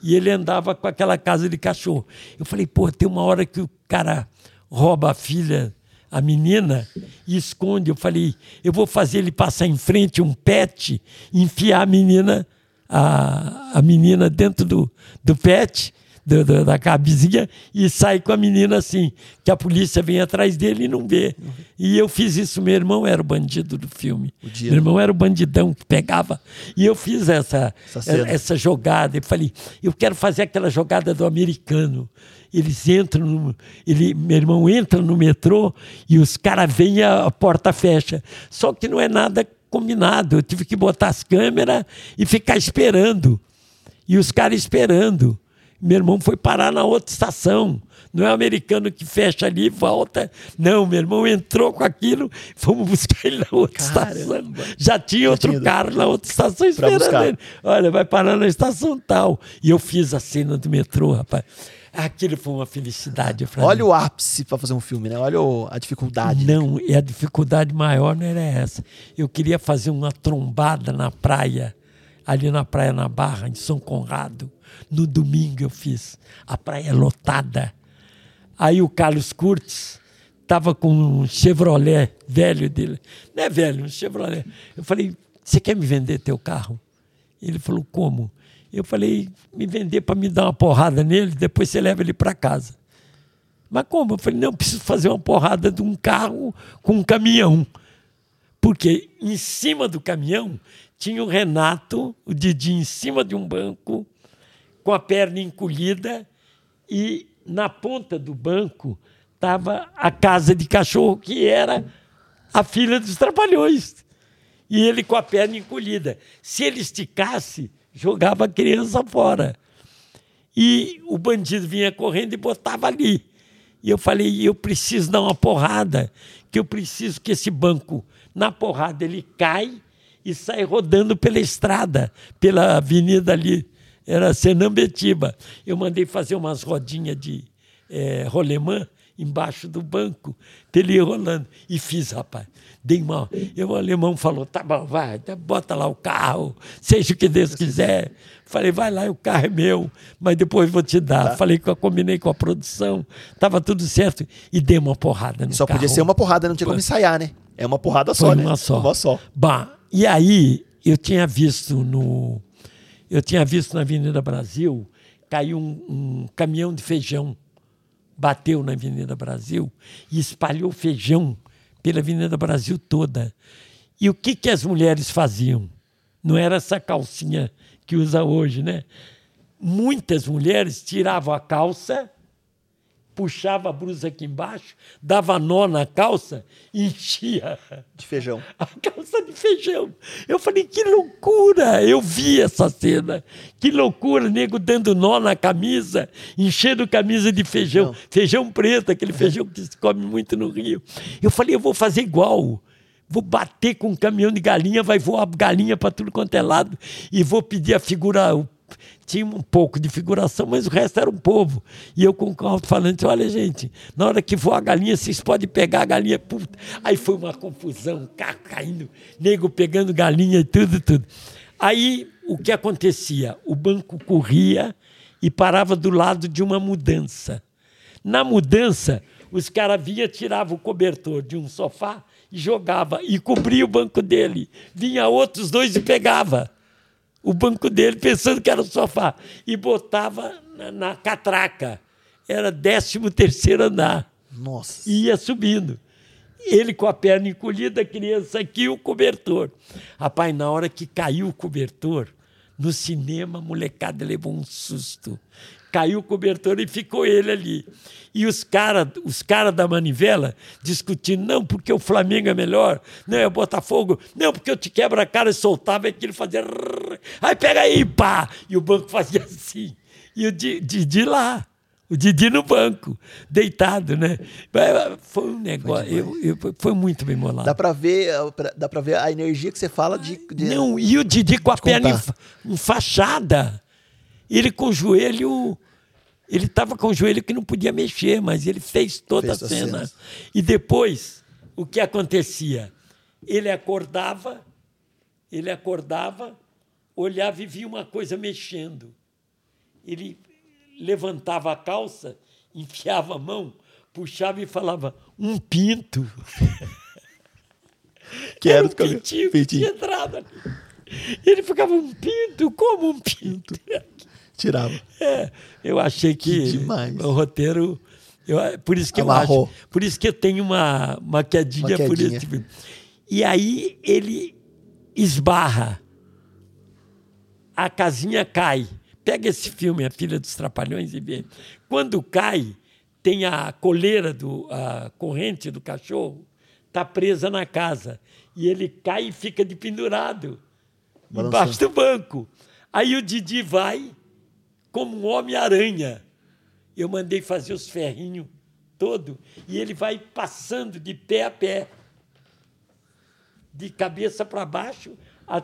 E 0.01 0.15
ele 0.15 0.30
andava 0.30 0.73
com 0.73 0.88
aquela 0.88 1.18
casa 1.18 1.49
de 1.49 1.57
cachorro. 1.57 2.05
Eu 2.39 2.45
falei, 2.45 2.65
pô, 2.65 2.91
tem 2.91 3.07
uma 3.07 3.22
hora 3.22 3.45
que 3.45 3.59
o 3.59 3.69
cara 3.88 4.27
rouba 4.69 5.11
a 5.11 5.14
filha, 5.14 5.73
a 6.09 6.22
menina, 6.22 6.88
e 7.27 7.35
esconde. 7.35 7.91
Eu 7.91 7.95
falei, 7.95 8.35
eu 8.64 8.72
vou 8.72 8.88
fazer 8.88 9.19
ele 9.19 9.31
passar 9.31 9.68
em 9.68 9.77
frente 9.77 10.22
um 10.22 10.34
pet, 10.34 11.01
enfiar 11.34 11.81
a 11.81 11.85
menina, 11.85 12.47
a, 12.88 13.72
a 13.80 13.81
menina 13.81 14.30
dentro 14.30 14.65
do, 14.65 14.91
do 15.23 15.35
pet 15.35 15.93
do, 16.27 16.43
do, 16.43 16.65
da 16.65 16.77
cabezinha 16.77 17.49
e 17.73 17.89
sai 17.89 18.19
com 18.19 18.33
a 18.33 18.37
menina 18.37 18.75
assim, 18.75 19.13
que 19.45 19.49
a 19.49 19.55
polícia 19.55 20.01
vem 20.03 20.19
atrás 20.19 20.57
dele 20.57 20.83
e 20.83 20.87
não 20.89 21.07
vê. 21.07 21.33
Uhum. 21.41 21.49
E 21.79 21.97
eu 21.97 22.09
fiz 22.09 22.35
isso, 22.35 22.61
meu 22.61 22.75
irmão 22.75 23.07
era 23.07 23.21
o 23.21 23.23
bandido 23.23 23.77
do 23.77 23.87
filme. 23.87 24.33
Meu 24.61 24.73
irmão 24.73 24.99
era 24.99 25.09
o 25.09 25.15
bandidão 25.15 25.73
que 25.73 25.85
pegava. 25.85 26.41
E 26.75 26.85
eu 26.85 26.95
fiz 26.95 27.29
essa, 27.29 27.73
essa, 27.95 28.11
essa 28.11 28.55
jogada. 28.57 29.17
Eu 29.17 29.23
falei, 29.23 29.53
eu 29.81 29.93
quero 29.93 30.13
fazer 30.13 30.41
aquela 30.41 30.69
jogada 30.69 31.13
do 31.13 31.25
americano 31.25 32.09
eles 32.53 32.87
entram, 32.87 33.25
no, 33.25 33.55
ele, 33.85 34.13
meu 34.13 34.37
irmão 34.37 34.69
entra 34.69 35.01
no 35.01 35.17
metrô 35.17 35.75
e 36.09 36.17
os 36.17 36.37
caras 36.37 36.73
vêm 36.73 37.03
a, 37.03 37.25
a 37.25 37.31
porta 37.31 37.73
fecha. 37.73 38.23
Só 38.49 38.73
que 38.73 38.87
não 38.87 39.01
é 39.01 39.09
nada 39.09 39.45
combinado. 39.69 40.37
Eu 40.37 40.41
tive 40.41 40.63
que 40.63 40.75
botar 40.75 41.09
as 41.09 41.23
câmeras 41.23 41.83
e 42.17 42.25
ficar 42.25 42.55
esperando. 42.55 43.39
E 44.07 44.17
os 44.17 44.31
caras 44.31 44.57
esperando. 44.57 45.37
Meu 45.81 45.97
irmão 45.97 46.19
foi 46.19 46.35
parar 46.35 46.71
na 46.71 46.83
outra 46.83 47.11
estação. 47.11 47.81
Não 48.13 48.25
é 48.25 48.31
o 48.31 48.33
americano 48.33 48.91
que 48.91 49.05
fecha 49.05 49.45
ali 49.45 49.65
e 49.65 49.69
volta. 49.69 50.31
Não, 50.57 50.87
meu 50.87 50.99
irmão 50.99 51.27
entrou 51.27 51.71
com 51.71 51.83
aquilo, 51.83 52.31
fomos 52.55 52.89
buscar 52.89 53.25
ele 53.25 53.37
na 53.39 53.47
outra 53.51 53.93
Caramba. 53.93 54.49
estação. 54.49 54.75
Já 54.77 54.97
tinha 54.97 55.29
outro 55.29 55.51
tinha 55.51 55.61
carro 55.61 55.91
na 55.91 56.07
outra 56.07 56.29
estação 56.29 56.67
esperando 56.67 57.23
ele. 57.23 57.37
Olha, 57.63 57.91
vai 57.91 58.05
parar 58.05 58.35
na 58.35 58.47
estação 58.47 58.99
tal. 58.99 59.39
E 59.61 59.69
eu 59.69 59.77
fiz 59.77 60.13
a 60.13 60.19
cena 60.19 60.57
do 60.57 60.69
metrô, 60.69 61.13
rapaz. 61.13 61.43
Aquilo 61.93 62.37
foi 62.37 62.53
uma 62.53 62.65
felicidade. 62.65 63.47
Olha 63.57 63.83
mim. 63.83 63.89
o 63.89 63.93
ápice 63.93 64.45
para 64.45 64.57
fazer 64.57 64.73
um 64.73 64.79
filme, 64.79 65.09
né? 65.09 65.17
Olha 65.17 65.39
a 65.71 65.79
dificuldade. 65.79 66.45
Não, 66.45 66.79
e 66.79 66.95
a 66.95 67.01
dificuldade 67.01 67.73
maior 67.73 68.15
não 68.15 68.25
era 68.25 68.39
essa. 68.39 68.83
Eu 69.17 69.27
queria 69.27 69.57
fazer 69.57 69.89
uma 69.89 70.11
trombada 70.11 70.93
na 70.93 71.09
praia, 71.09 71.75
ali 72.27 72.51
na 72.51 72.63
praia 72.63 72.93
na 72.93 73.07
Barra, 73.07 73.47
em 73.47 73.55
São 73.55 73.79
Conrado 73.79 74.51
no 74.89 75.05
domingo 75.07 75.63
eu 75.63 75.69
fiz. 75.69 76.17
A 76.45 76.57
praia 76.57 76.93
lotada. 76.93 77.73
Aí 78.57 78.81
o 78.81 78.89
Carlos 78.89 79.33
Curtis 79.33 79.99
estava 80.41 80.73
com 80.73 80.93
um 80.93 81.27
Chevrolet 81.27 82.13
velho 82.27 82.69
dele. 82.69 82.99
Não 83.35 83.43
é 83.43 83.49
velho, 83.49 83.85
um 83.85 83.89
Chevrolet. 83.89 84.45
Eu 84.75 84.83
falei, 84.83 85.15
você 85.43 85.59
quer 85.59 85.75
me 85.75 85.85
vender 85.85 86.19
teu 86.19 86.37
carro? 86.37 86.79
Ele 87.41 87.59
falou, 87.59 87.85
como? 87.91 88.31
Eu 88.71 88.83
falei, 88.83 89.29
me 89.55 89.65
vender 89.65 90.01
para 90.01 90.15
me 90.15 90.29
dar 90.29 90.43
uma 90.45 90.53
porrada 90.53 91.03
nele, 91.03 91.31
depois 91.31 91.69
você 91.69 91.79
leva 91.79 92.01
ele 92.01 92.13
para 92.13 92.33
casa. 92.33 92.75
Mas 93.69 93.85
como? 93.87 94.13
Eu 94.13 94.17
falei, 94.17 94.39
não, 94.39 94.49
eu 94.49 94.53
preciso 94.53 94.81
fazer 94.81 95.09
uma 95.09 95.19
porrada 95.19 95.71
de 95.71 95.81
um 95.81 95.95
carro 95.95 96.53
com 96.81 96.93
um 96.93 97.03
caminhão. 97.03 97.65
Porque 98.59 99.09
em 99.21 99.37
cima 99.37 99.87
do 99.87 100.01
caminhão 100.01 100.59
tinha 100.97 101.23
o 101.23 101.27
Renato, 101.27 102.15
o 102.25 102.33
Didi, 102.33 102.73
em 102.73 102.83
cima 102.83 103.23
de 103.23 103.35
um 103.35 103.47
banco, 103.47 104.05
com 104.83 104.93
a 104.93 104.99
perna 104.99 105.39
encolhida 105.39 106.27
e 106.89 107.27
na 107.45 107.69
ponta 107.69 108.17
do 108.17 108.33
banco 108.33 108.97
estava 109.35 109.89
a 109.95 110.09
casa 110.09 110.55
de 110.55 110.67
cachorro, 110.67 111.17
que 111.17 111.45
era 111.45 111.85
a 112.53 112.63
filha 112.63 112.99
dos 112.99 113.15
trapalhões. 113.15 114.05
E 114.69 114.81
ele 114.81 115.03
com 115.03 115.15
a 115.15 115.23
perna 115.23 115.57
encolhida. 115.57 116.17
Se 116.41 116.63
ele 116.63 116.81
esticasse, 116.81 117.71
jogava 117.93 118.45
a 118.45 118.49
criança 118.49 119.03
fora. 119.03 119.55
E 120.55 121.01
o 121.05 121.17
bandido 121.17 121.67
vinha 121.67 121.91
correndo 121.91 122.33
e 122.33 122.37
botava 122.37 122.87
ali. 122.87 123.23
E 123.83 123.89
eu 123.89 123.97
falei, 123.97 124.45
eu 124.45 124.55
preciso 124.55 125.11
dar 125.11 125.21
uma 125.21 125.35
porrada, 125.35 126.11
que 126.51 126.57
eu 126.57 126.65
preciso 126.65 127.21
que 127.21 127.31
esse 127.31 127.51
banco, 127.51 128.03
na 128.33 128.51
porrada, 128.51 129.05
ele 129.05 129.21
cai 129.37 129.81
e 130.27 130.35
sai 130.35 130.61
rodando 130.63 131.15
pela 131.15 131.39
estrada, 131.39 132.11
pela 132.37 132.75
avenida 132.75 133.31
ali 133.31 133.65
Era 134.05 134.33
Senambetiba. 134.33 135.33
Eu 135.65 135.77
mandei 135.77 136.05
fazer 136.05 136.35
umas 136.35 136.63
rodinhas 136.63 137.15
de 137.17 137.45
é, 137.89 138.27
rolemã 138.27 138.85
embaixo 139.17 139.67
do 139.67 139.81
banco, 139.81 140.35
ele 140.75 140.93
ia 140.93 141.03
rolando. 141.03 141.47
E 141.67 141.79
fiz, 141.79 142.11
rapaz. 142.11 142.45
Dei 142.83 143.01
mal. 143.01 143.27
E 143.33 143.63
o 143.63 143.75
alemão 143.75 144.15
falou: 144.15 144.45
tá 144.45 144.61
bom, 144.61 144.85
vai, 144.85 145.19
bota 145.39 145.73
lá 145.73 145.87
o 145.87 145.95
carro, 145.95 146.55
seja 146.79 147.13
o 147.13 147.17
que 147.17 147.27
Deus 147.27 147.55
quiser. 147.55 148.11
Falei, 148.45 148.71
vai 148.71 148.91
lá, 148.91 149.09
o 149.09 149.15
carro 149.15 149.47
é 149.47 149.49
meu, 149.49 149.91
mas 150.19 150.35
depois 150.35 150.69
vou 150.69 150.83
te 150.83 150.99
dar. 150.99 151.31
Tá. 151.31 151.37
Falei 151.37 151.57
que 151.57 151.67
eu 151.67 151.75
combinei 151.75 152.19
com 152.19 152.29
a 152.29 152.33
produção, 152.33 153.05
estava 153.33 153.59
tudo 153.59 153.81
certo. 153.83 154.27
E 154.53 154.61
dei 154.61 154.77
uma 154.77 154.95
porrada 154.95 155.45
no 155.45 155.53
Só 155.53 155.65
carro. 155.65 155.79
podia 155.79 155.89
ser 155.89 156.01
uma 156.01 156.13
porrada, 156.13 156.47
não 156.47 156.55
tinha 156.55 156.67
como 156.67 156.77
ensaiar, 156.77 157.19
né? 157.19 157.31
É 157.57 157.65
uma 157.65 157.79
porrada 157.79 158.13
só, 158.13 158.27
Foi 158.27 158.35
né? 158.35 158.45
Uma 158.45 158.55
só. 158.55 158.79
Uma 158.79 158.93
só. 158.93 159.19
Bah, 159.33 159.76
e 159.91 160.05
aí, 160.05 160.65
eu 160.85 160.97
tinha 160.97 161.26
visto 161.27 161.84
no. 161.84 162.41
Eu 163.09 163.22
tinha 163.22 163.43
visto 163.45 163.73
na 163.73 163.81
Avenida 163.81 164.22
Brasil, 164.22 164.89
caiu 165.30 165.57
um, 165.57 165.85
um 165.88 166.27
caminhão 166.35 166.73
de 166.73 166.84
feijão 166.84 167.38
bateu 168.18 168.64
na 168.64 168.72
Avenida 168.72 169.15
Brasil 169.15 169.72
e 170.11 170.19
espalhou 170.19 170.72
feijão 170.72 171.38
pela 171.84 171.99
Avenida 171.99 172.35
Brasil 172.35 172.80
toda. 172.80 173.34
E 174.01 174.09
o 174.09 174.14
que, 174.14 174.35
que 174.35 174.49
as 174.49 174.64
mulheres 174.64 175.11
faziam? 175.11 175.69
Não 176.23 176.35
era 176.35 176.55
essa 176.55 176.80
calcinha 176.80 177.51
que 177.85 177.95
usa 177.95 178.23
hoje, 178.23 178.64
né? 178.64 178.84
Muitas 179.59 180.27
mulheres 180.27 180.84
tiravam 180.84 181.34
a 181.34 181.39
calça 181.39 182.09
puxava 183.18 183.69
a 183.69 183.73
blusa 183.73 184.10
aqui 184.10 184.26
embaixo, 184.26 184.76
dava 185.02 185.39
nó 185.39 185.68
na 185.68 185.88
calça 185.88 186.45
e 186.72 186.85
enchia. 186.85 187.57
De 187.95 188.06
feijão. 188.06 188.44
A 188.60 188.65
calça 188.65 189.23
de 189.23 189.31
feijão. 189.34 189.91
Eu 190.27 190.38
falei, 190.38 190.65
que 190.65 190.84
loucura! 190.84 191.84
Eu 191.84 191.99
vi 191.99 192.39
essa 192.39 192.69
cena. 192.69 193.23
Que 193.60 193.72
loucura, 193.72 194.30
nego 194.30 194.60
dando 194.60 194.94
nó 194.94 195.19
na 195.19 195.35
camisa, 195.35 196.07
enchendo 196.38 196.88
camisa 196.88 197.31
de 197.31 197.44
feijão. 197.44 197.88
Não. 197.88 197.95
Feijão 198.11 198.52
preto, 198.52 198.91
aquele 198.91 199.14
feijão 199.14 199.45
que 199.45 199.61
se 199.61 199.76
come 199.77 200.06
muito 200.06 200.38
no 200.38 200.49
Rio. 200.49 200.80
Eu 201.19 201.31
falei, 201.31 201.56
eu 201.56 201.60
vou 201.60 201.73
fazer 201.73 202.02
igual 202.02 202.61
vou 203.10 203.23
bater 203.23 203.73
com 203.76 203.91
um 203.91 203.95
caminhão 203.95 204.31
de 204.31 204.41
galinha, 204.41 204.84
vai 204.84 204.99
voar 204.99 205.26
galinha 205.26 205.77
para 205.77 205.89
tudo 205.89 206.11
quanto 206.11 206.35
é 206.35 206.41
lado, 206.41 206.77
e 207.10 207.23
vou 207.23 207.41
pedir 207.41 207.73
a 207.73 207.80
figura, 207.80 208.35
o 208.35 208.45
tinha 209.07 209.25
um 209.25 209.41
pouco 209.41 209.79
de 209.79 209.88
figuração, 209.88 210.45
mas 210.45 210.67
o 210.67 210.69
resto 210.69 210.99
era 210.99 211.09
um 211.09 211.17
povo. 211.17 211.63
E 211.95 212.03
eu 212.03 212.13
com 212.13 212.35
o 212.38 212.47
alto-falante, 212.47 213.05
olha, 213.05 213.27
gente, 213.29 213.71
na 213.95 214.05
hora 214.05 214.21
que 214.21 214.35
voar 214.35 214.57
a 214.57 214.61
galinha, 214.61 214.97
vocês 214.97 215.21
podem 215.21 215.47
pegar 215.47 215.84
a 215.84 215.85
galinha. 215.85 216.19
Puta. 216.19 216.59
Aí 216.84 216.97
foi 216.97 217.15
uma 217.15 217.34
confusão, 217.34 218.07
carro 218.17 218.39
caindo, 218.43 218.89
nego 219.17 219.49
pegando 219.49 219.93
galinha 219.93 220.41
e 220.41 220.43
tudo, 220.43 220.81
tudo. 220.81 221.05
Aí 221.57 222.09
o 222.27 222.38
que 222.38 222.51
acontecia? 222.51 223.38
O 223.45 223.55
banco 223.55 223.97
corria 224.03 224.75
e 225.21 225.31
parava 225.31 225.73
do 225.73 225.89
lado 225.89 226.27
de 226.27 226.43
uma 226.43 226.59
mudança. 226.59 227.41
Na 228.03 228.25
mudança, 228.25 229.01
os 229.31 229.47
caras 229.47 229.81
vinham, 229.81 230.07
tiravam 230.09 230.57
o 230.57 230.59
cobertor 230.59 231.21
de 231.21 231.38
um 231.38 231.47
sofá 231.47 232.03
e 232.29 232.38
jogava 232.38 232.99
e 233.01 233.17
cobria 233.19 233.63
o 233.63 233.69
banco 233.69 234.01
dele. 234.01 234.49
Vinha 234.75 235.07
outros 235.07 235.49
dois 235.49 235.77
e 235.77 235.79
pegava 235.79 236.51
o 237.27 237.33
banco 237.33 237.69
dele, 237.69 237.97
pensando 237.97 238.39
que 238.39 238.49
era 238.49 238.61
o 238.61 238.63
sofá, 238.63 239.13
e 239.45 239.57
botava 239.57 240.41
na, 240.55 240.71
na 240.71 240.95
catraca. 240.95 241.77
Era 242.25 242.49
13 242.53 243.11
terceiro 243.11 243.63
andar. 243.63 244.09
Nossa. 244.31 244.89
E 244.89 245.07
ia 245.07 245.17
subindo. 245.17 245.77
Ele 246.45 246.73
com 246.73 246.87
a 246.87 246.93
perna 246.93 247.27
encolhida, 247.27 247.81
a 247.81 247.85
criança 247.85 248.39
aqui, 248.39 248.69
o 248.69 248.77
cobertor. 248.77 249.51
Rapaz, 249.99 250.33
na 250.33 250.49
hora 250.49 250.69
que 250.69 250.85
caiu 250.85 251.27
o 251.27 251.33
cobertor, 251.33 252.07
no 252.57 252.71
cinema, 252.71 253.39
a 253.39 253.41
molecada 253.41 254.05
levou 254.05 254.33
um 254.33 254.45
susto 254.45 255.19
caiu 255.72 255.99
o 255.99 256.03
cobertor 256.03 256.60
e 256.60 256.68
ficou 256.68 257.06
ele 257.06 257.31
ali. 257.31 257.65
E 258.14 258.26
os 258.26 258.44
caras 258.44 258.88
os 259.06 259.22
cara 259.22 259.52
da 259.52 259.68
manivela 259.68 260.35
discutindo, 260.64 261.23
não, 261.23 261.45
porque 261.45 261.72
o 261.72 261.80
Flamengo 261.80 262.30
é 262.30 262.34
melhor, 262.34 262.81
não, 263.07 263.18
é 263.18 263.27
o 263.27 263.31
Botafogo, 263.31 263.99
não, 264.15 264.34
porque 264.34 264.49
eu 264.49 264.57
te 264.57 264.69
quebra 264.69 265.03
a 265.03 265.06
cara 265.06 265.30
e 265.30 265.34
soltava 265.34 265.88
aquilo, 265.88 266.14
fazia. 266.14 266.44
Aí 267.22 267.35
pega 267.35 267.61
aí, 267.61 267.85
pá! 267.85 268.30
E 268.49 268.57
o 268.57 268.61
banco 268.61 268.89
fazia 268.89 269.22
assim. 269.23 269.76
E 270.15 270.26
o 270.26 270.31
Didi 270.31 271.06
lá. 271.06 271.45
O 271.89 271.95
Didi 271.95 272.30
no 272.30 272.44
banco, 272.44 272.99
deitado, 273.30 273.95
né? 273.95 274.19
Foi 274.99 275.23
um 275.23 275.39
negócio. 275.39 275.85
Foi, 275.85 276.26
eu, 276.26 276.38
eu, 276.44 276.56
foi 276.60 276.73
muito 276.73 277.06
bem 277.06 277.15
molado. 277.15 277.45
Dá 277.45 277.56
pra 277.56 277.72
ver, 277.72 278.11
dá 278.57 278.68
pra 278.68 278.81
ver 278.81 278.98
a 278.98 279.10
energia 279.10 279.52
que 279.53 279.57
você 279.60 279.69
fala 279.69 279.98
de. 279.98 280.19
de 280.34 280.45
não, 280.45 280.77
e 280.77 280.98
o 280.98 281.03
Didi 281.03 281.38
com 281.38 281.49
a 281.49 281.57
perna 281.57 282.02
enfaixada. 282.44 283.61
Ele 284.29 284.51
com 284.51 284.67
o 284.67 284.73
joelho. 284.73 285.57
Ele 286.29 286.45
estava 286.45 286.75
com 286.75 286.87
o 286.87 286.93
joelho 286.93 287.23
que 287.23 287.33
não 287.33 287.43
podia 287.43 287.71
mexer, 287.71 288.21
mas 288.21 288.45
ele 288.45 288.59
fez 288.59 288.99
toda 288.99 289.27
fez 289.27 289.43
a 289.43 289.47
cena. 289.47 289.91
E 290.35 290.41
depois, 290.41 291.23
o 291.55 291.65
que 291.65 291.79
acontecia? 291.79 292.73
Ele 293.25 293.49
acordava, 293.49 294.45
ele 295.31 295.49
acordava, 295.49 296.37
olhava 296.95 297.41
e 297.41 297.45
via 297.45 297.65
uma 297.65 297.85
coisa 297.85 298.17
mexendo. 298.17 298.93
Ele 299.85 300.19
levantava 300.79 301.51
a 301.51 301.55
calça, 301.55 302.17
enfiava 302.53 303.15
a 303.15 303.19
mão, 303.19 303.53
puxava 303.93 304.41
e 304.41 304.45
falava: 304.45 304.95
um 305.17 305.37
pinto. 305.37 306.05
Que 308.39 308.49
era, 308.49 308.59
era 308.59 308.67
um 308.67 308.69
pintinho, 308.69 309.31
pintinho. 309.31 309.31
que 309.31 309.45
tinha 309.45 309.69
entrado 309.69 310.17
ali. 310.17 310.27
Ele 311.25 311.43
ficava 311.43 311.73
um 311.73 311.93
pinto, 311.93 312.49
como 312.51 312.89
um 312.91 312.99
pinto. 312.99 313.53
Tirava. 314.38 314.80
É, 315.01 315.31
eu 315.64 315.80
achei 315.80 316.15
que, 316.15 316.51
que 316.51 316.57
demais. 316.59 316.95
o 316.99 317.11
roteiro. 317.11 317.81
Eu, 318.27 318.38
por 318.59 318.77
isso 318.77 318.93
que 318.93 319.01
Amarrou. 319.01 319.38
eu 319.38 319.43
acho. 319.45 319.68
Por 319.69 319.84
isso 319.84 319.99
que 319.99 320.07
eu 320.07 320.14
tenho 320.14 320.43
uma, 320.43 320.97
uma, 320.99 321.23
quedinha, 321.23 321.68
uma 321.68 321.77
quedinha 321.77 321.88
por 321.88 321.99
esse 321.99 322.26
filme. 322.26 322.45
E 323.09 323.23
aí 323.23 323.80
ele 323.84 324.35
esbarra. 324.95 325.81
A 327.55 327.69
casinha 327.69 328.23
cai. 328.23 328.68
Pega 329.03 329.30
esse 329.30 329.49
filme, 329.49 329.85
A 329.85 329.89
Filha 329.89 330.19
dos 330.19 330.35
Trapalhões, 330.35 330.93
e 330.93 330.99
vê. 330.99 331.26
Quando 331.68 332.03
cai, 332.03 332.55
tem 333.01 333.26
a 333.26 333.51
coleira, 333.51 334.14
do, 334.14 334.47
a 334.51 334.91
corrente 334.97 335.49
do 335.49 335.61
cachorro, 335.61 336.27
está 336.68 336.84
presa 336.85 337.30
na 337.30 337.45
casa. 337.45 337.99
E 338.35 338.47
ele 338.47 338.68
cai 338.68 339.07
e 339.07 339.11
fica 339.11 339.43
de 339.43 339.55
pendurado 339.55 340.39
Balançando. 341.09 341.27
embaixo 341.27 341.59
do 341.59 341.69
banco. 341.69 342.27
Aí 342.72 342.95
o 342.95 343.01
Didi 343.01 343.41
vai 343.41 343.91
como 344.72 344.98
um 344.98 345.06
Homem-Aranha. 345.06 346.03
Eu 346.76 346.88
mandei 346.88 347.22
fazer 347.22 347.53
os 347.53 347.68
ferrinhos 347.68 348.27
todo 348.77 349.18
e 349.48 349.57
ele 349.57 349.73
vai 349.73 349.98
passando 349.98 350.80
de 350.80 350.94
pé 350.94 351.23
a 351.23 351.31
pé, 351.31 351.68
de 353.53 353.69
cabeça 353.69 354.23
para 354.23 354.45
baixo, 354.45 354.95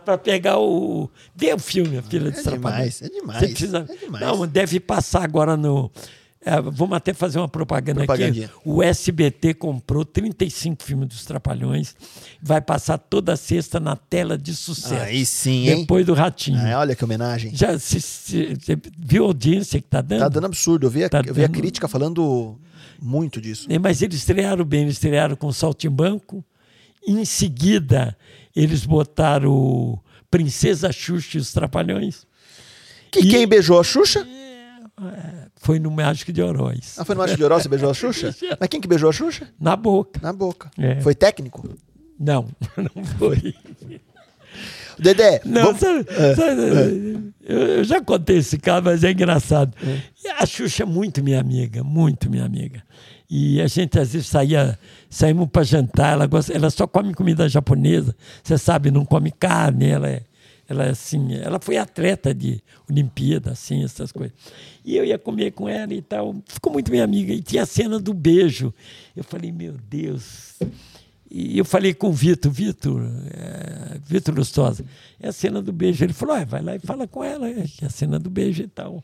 para 0.06 0.18
pegar 0.18 0.60
o. 0.60 1.10
Vê 1.36 1.54
o 1.54 1.60
filme, 1.60 1.98
a 1.98 2.04
filha 2.04 2.30
é 2.30 2.32
de 2.32 2.44
demais, 2.44 3.02
é 3.02 3.10
demais. 3.10 3.40
Você 3.40 3.48
precisa... 3.48 3.86
É 3.90 3.96
demais. 3.96 4.26
Não, 4.26 4.48
deve 4.48 4.80
passar 4.80 5.24
agora 5.24 5.58
no. 5.58 5.92
É, 6.46 6.62
vamos 6.62 6.96
até 6.96 7.14
fazer 7.14 7.40
uma 7.40 7.48
propaganda 7.48 8.04
aqui. 8.04 8.50
O 8.66 8.84
SBT 8.84 9.54
comprou 9.54 10.04
35 10.04 10.84
filmes 10.84 11.08
dos 11.08 11.26
Trapalhões. 11.26 11.96
Vai 12.42 12.62
passar 12.62 12.98
toda 12.98 13.36
sexta 13.38 13.80
na 13.80 13.96
tela 13.96 14.38
de 14.38 14.54
sucesso. 14.54 15.04
Aí 15.04 15.26
sim, 15.26 15.70
hein? 15.70 15.82
Depois 15.82 16.06
do 16.06 16.14
Ratinho. 16.14 16.60
Ah, 16.60 16.80
olha 16.80 16.96
que 16.96 17.04
homenagem. 17.04 17.56
Já 17.56 17.80
se, 17.80 18.02
se, 18.02 18.58
se, 18.62 18.78
viu 18.98 19.24
a 19.24 19.28
audiência 19.28 19.82
que 19.82 19.88
tá 19.88 20.02
dando? 20.02 20.20
Tá 20.20 20.30
dando 20.30 20.46
absurdo. 20.46 20.86
Eu 20.86 20.92
vi 20.92 21.06
a, 21.06 21.10
tá 21.10 21.22
eu 21.26 21.34
vi 21.34 21.44
a 21.46 21.50
crítica 21.50 21.88
falando 21.88 22.60
muito 23.02 23.40
disso. 23.40 23.68
É, 23.70 23.80
mas 23.80 24.02
eles 24.02 24.18
estrearam 24.18 24.66
bem. 24.66 24.84
Eles 24.84 24.96
estrearam 24.96 25.36
com 25.36 25.52
Saltimbanco. 25.52 26.44
Em 27.06 27.24
seguida, 27.26 28.18
eles 28.56 28.86
botaram 28.86 30.00
Princesa 30.30 30.92
Xuxa 30.92 31.38
e 31.38 31.42
os 31.42 31.54
Trapalhões. 31.54 32.26
Que 33.12 33.20
e... 33.20 33.30
quem 33.30 33.48
beijou 33.48 33.80
a 33.80 33.84
Xuxa? 33.84 34.28
É, 35.02 35.43
foi 35.64 35.80
no 35.80 35.90
Mágico 35.90 36.34
de 36.34 36.42
Oroz. 36.42 36.96
Ah, 36.98 37.06
foi 37.06 37.16
no 37.16 37.22
Mágico 37.22 37.38
de 37.38 37.44
Oroz 37.46 37.64
você 37.64 37.70
beijou 37.70 37.90
a 37.90 37.94
Xuxa? 37.94 38.36
Mas 38.60 38.70
quem 38.70 38.82
que 38.82 38.88
beijou 38.88 39.10
a 39.10 39.14
Xuxa? 39.14 39.48
Na 39.58 39.78
boca. 39.78 40.20
Na 40.22 40.34
boca. 40.34 40.70
É. 40.78 41.00
Foi 41.00 41.16
técnico? 41.16 41.70
Não, 42.20 42.50
não 42.78 43.04
foi. 43.18 43.56
Dedé, 45.00 45.42
não, 45.46 45.74
vamos... 45.74 45.80
sabe, 45.80 46.06
é, 46.10 46.36
sabe, 46.36 46.62
é. 46.62 47.54
Eu, 47.54 47.84
já 47.84 48.00
contei 48.02 48.38
esse 48.38 48.60
caso, 48.60 48.84
mas 48.84 49.04
é 49.04 49.12
engraçado. 49.12 49.74
É. 49.82 50.32
A 50.38 50.46
Xuxa 50.46 50.84
é 50.84 50.86
muito 50.86 51.24
minha 51.24 51.40
amiga, 51.40 51.82
muito 51.82 52.30
minha 52.30 52.44
amiga. 52.44 52.84
E 53.30 53.62
a 53.62 53.68
gente 53.68 53.98
às 53.98 54.12
vezes 54.12 54.28
saía, 54.28 54.78
saímos 55.10 55.48
para 55.50 55.64
jantar, 55.64 56.14
ela, 56.14 56.28
gosta, 56.28 56.54
ela 56.54 56.70
só 56.70 56.86
come 56.86 57.14
comida 57.14 57.48
japonesa, 57.48 58.14
você 58.44 58.58
sabe, 58.58 58.92
não 58.92 59.06
come 59.06 59.32
carne, 59.32 59.88
ela 59.88 60.10
é 60.10 60.24
ela 60.68 60.86
assim, 60.86 61.36
ela 61.36 61.60
foi 61.60 61.78
atleta 61.78 62.34
de 62.34 62.62
Olimpíada, 62.90 63.52
assim, 63.52 63.84
essas 63.84 64.12
coisas. 64.12 64.34
E 64.84 64.96
eu 64.96 65.04
ia 65.04 65.20
comer 65.20 65.52
com 65.52 65.68
ela 65.68 65.94
e 65.94 66.02
tal. 66.02 66.36
Ficou 66.48 66.72
muito 66.72 66.90
minha 66.90 67.04
amiga. 67.04 67.34
E 67.34 67.42
tinha 67.42 67.64
a 67.64 67.66
cena 67.66 68.00
do 68.00 68.14
beijo. 68.14 68.74
Eu 69.16 69.24
falei, 69.24 69.52
meu 69.52 69.74
Deus. 69.90 70.58
e 71.30 71.58
eu 71.58 71.66
falei 71.66 71.94
com 71.94 72.10
o 72.10 72.14
Vitor, 72.14 72.52
Vitor, 72.52 73.02
é, 73.32 74.00
Vitor 74.06 74.36
Lustosa, 74.36 74.86
é 75.20 75.28
a 75.28 75.34
cena 75.34 75.62
do 75.62 75.74
beijo. 75.74 76.04
Ele 76.04 76.14
falou, 76.14 76.36
ah, 76.36 76.46
vai 76.46 76.62
lá 76.62 76.76
e 76.76 76.80
fala 76.80 77.08
com 77.08 77.24
ela, 77.24 77.50
é 77.50 77.66
a 77.82 77.90
cena 77.90 78.18
do 78.18 78.30
beijo 78.30 78.64
e 78.64 78.68
tal. 78.68 79.04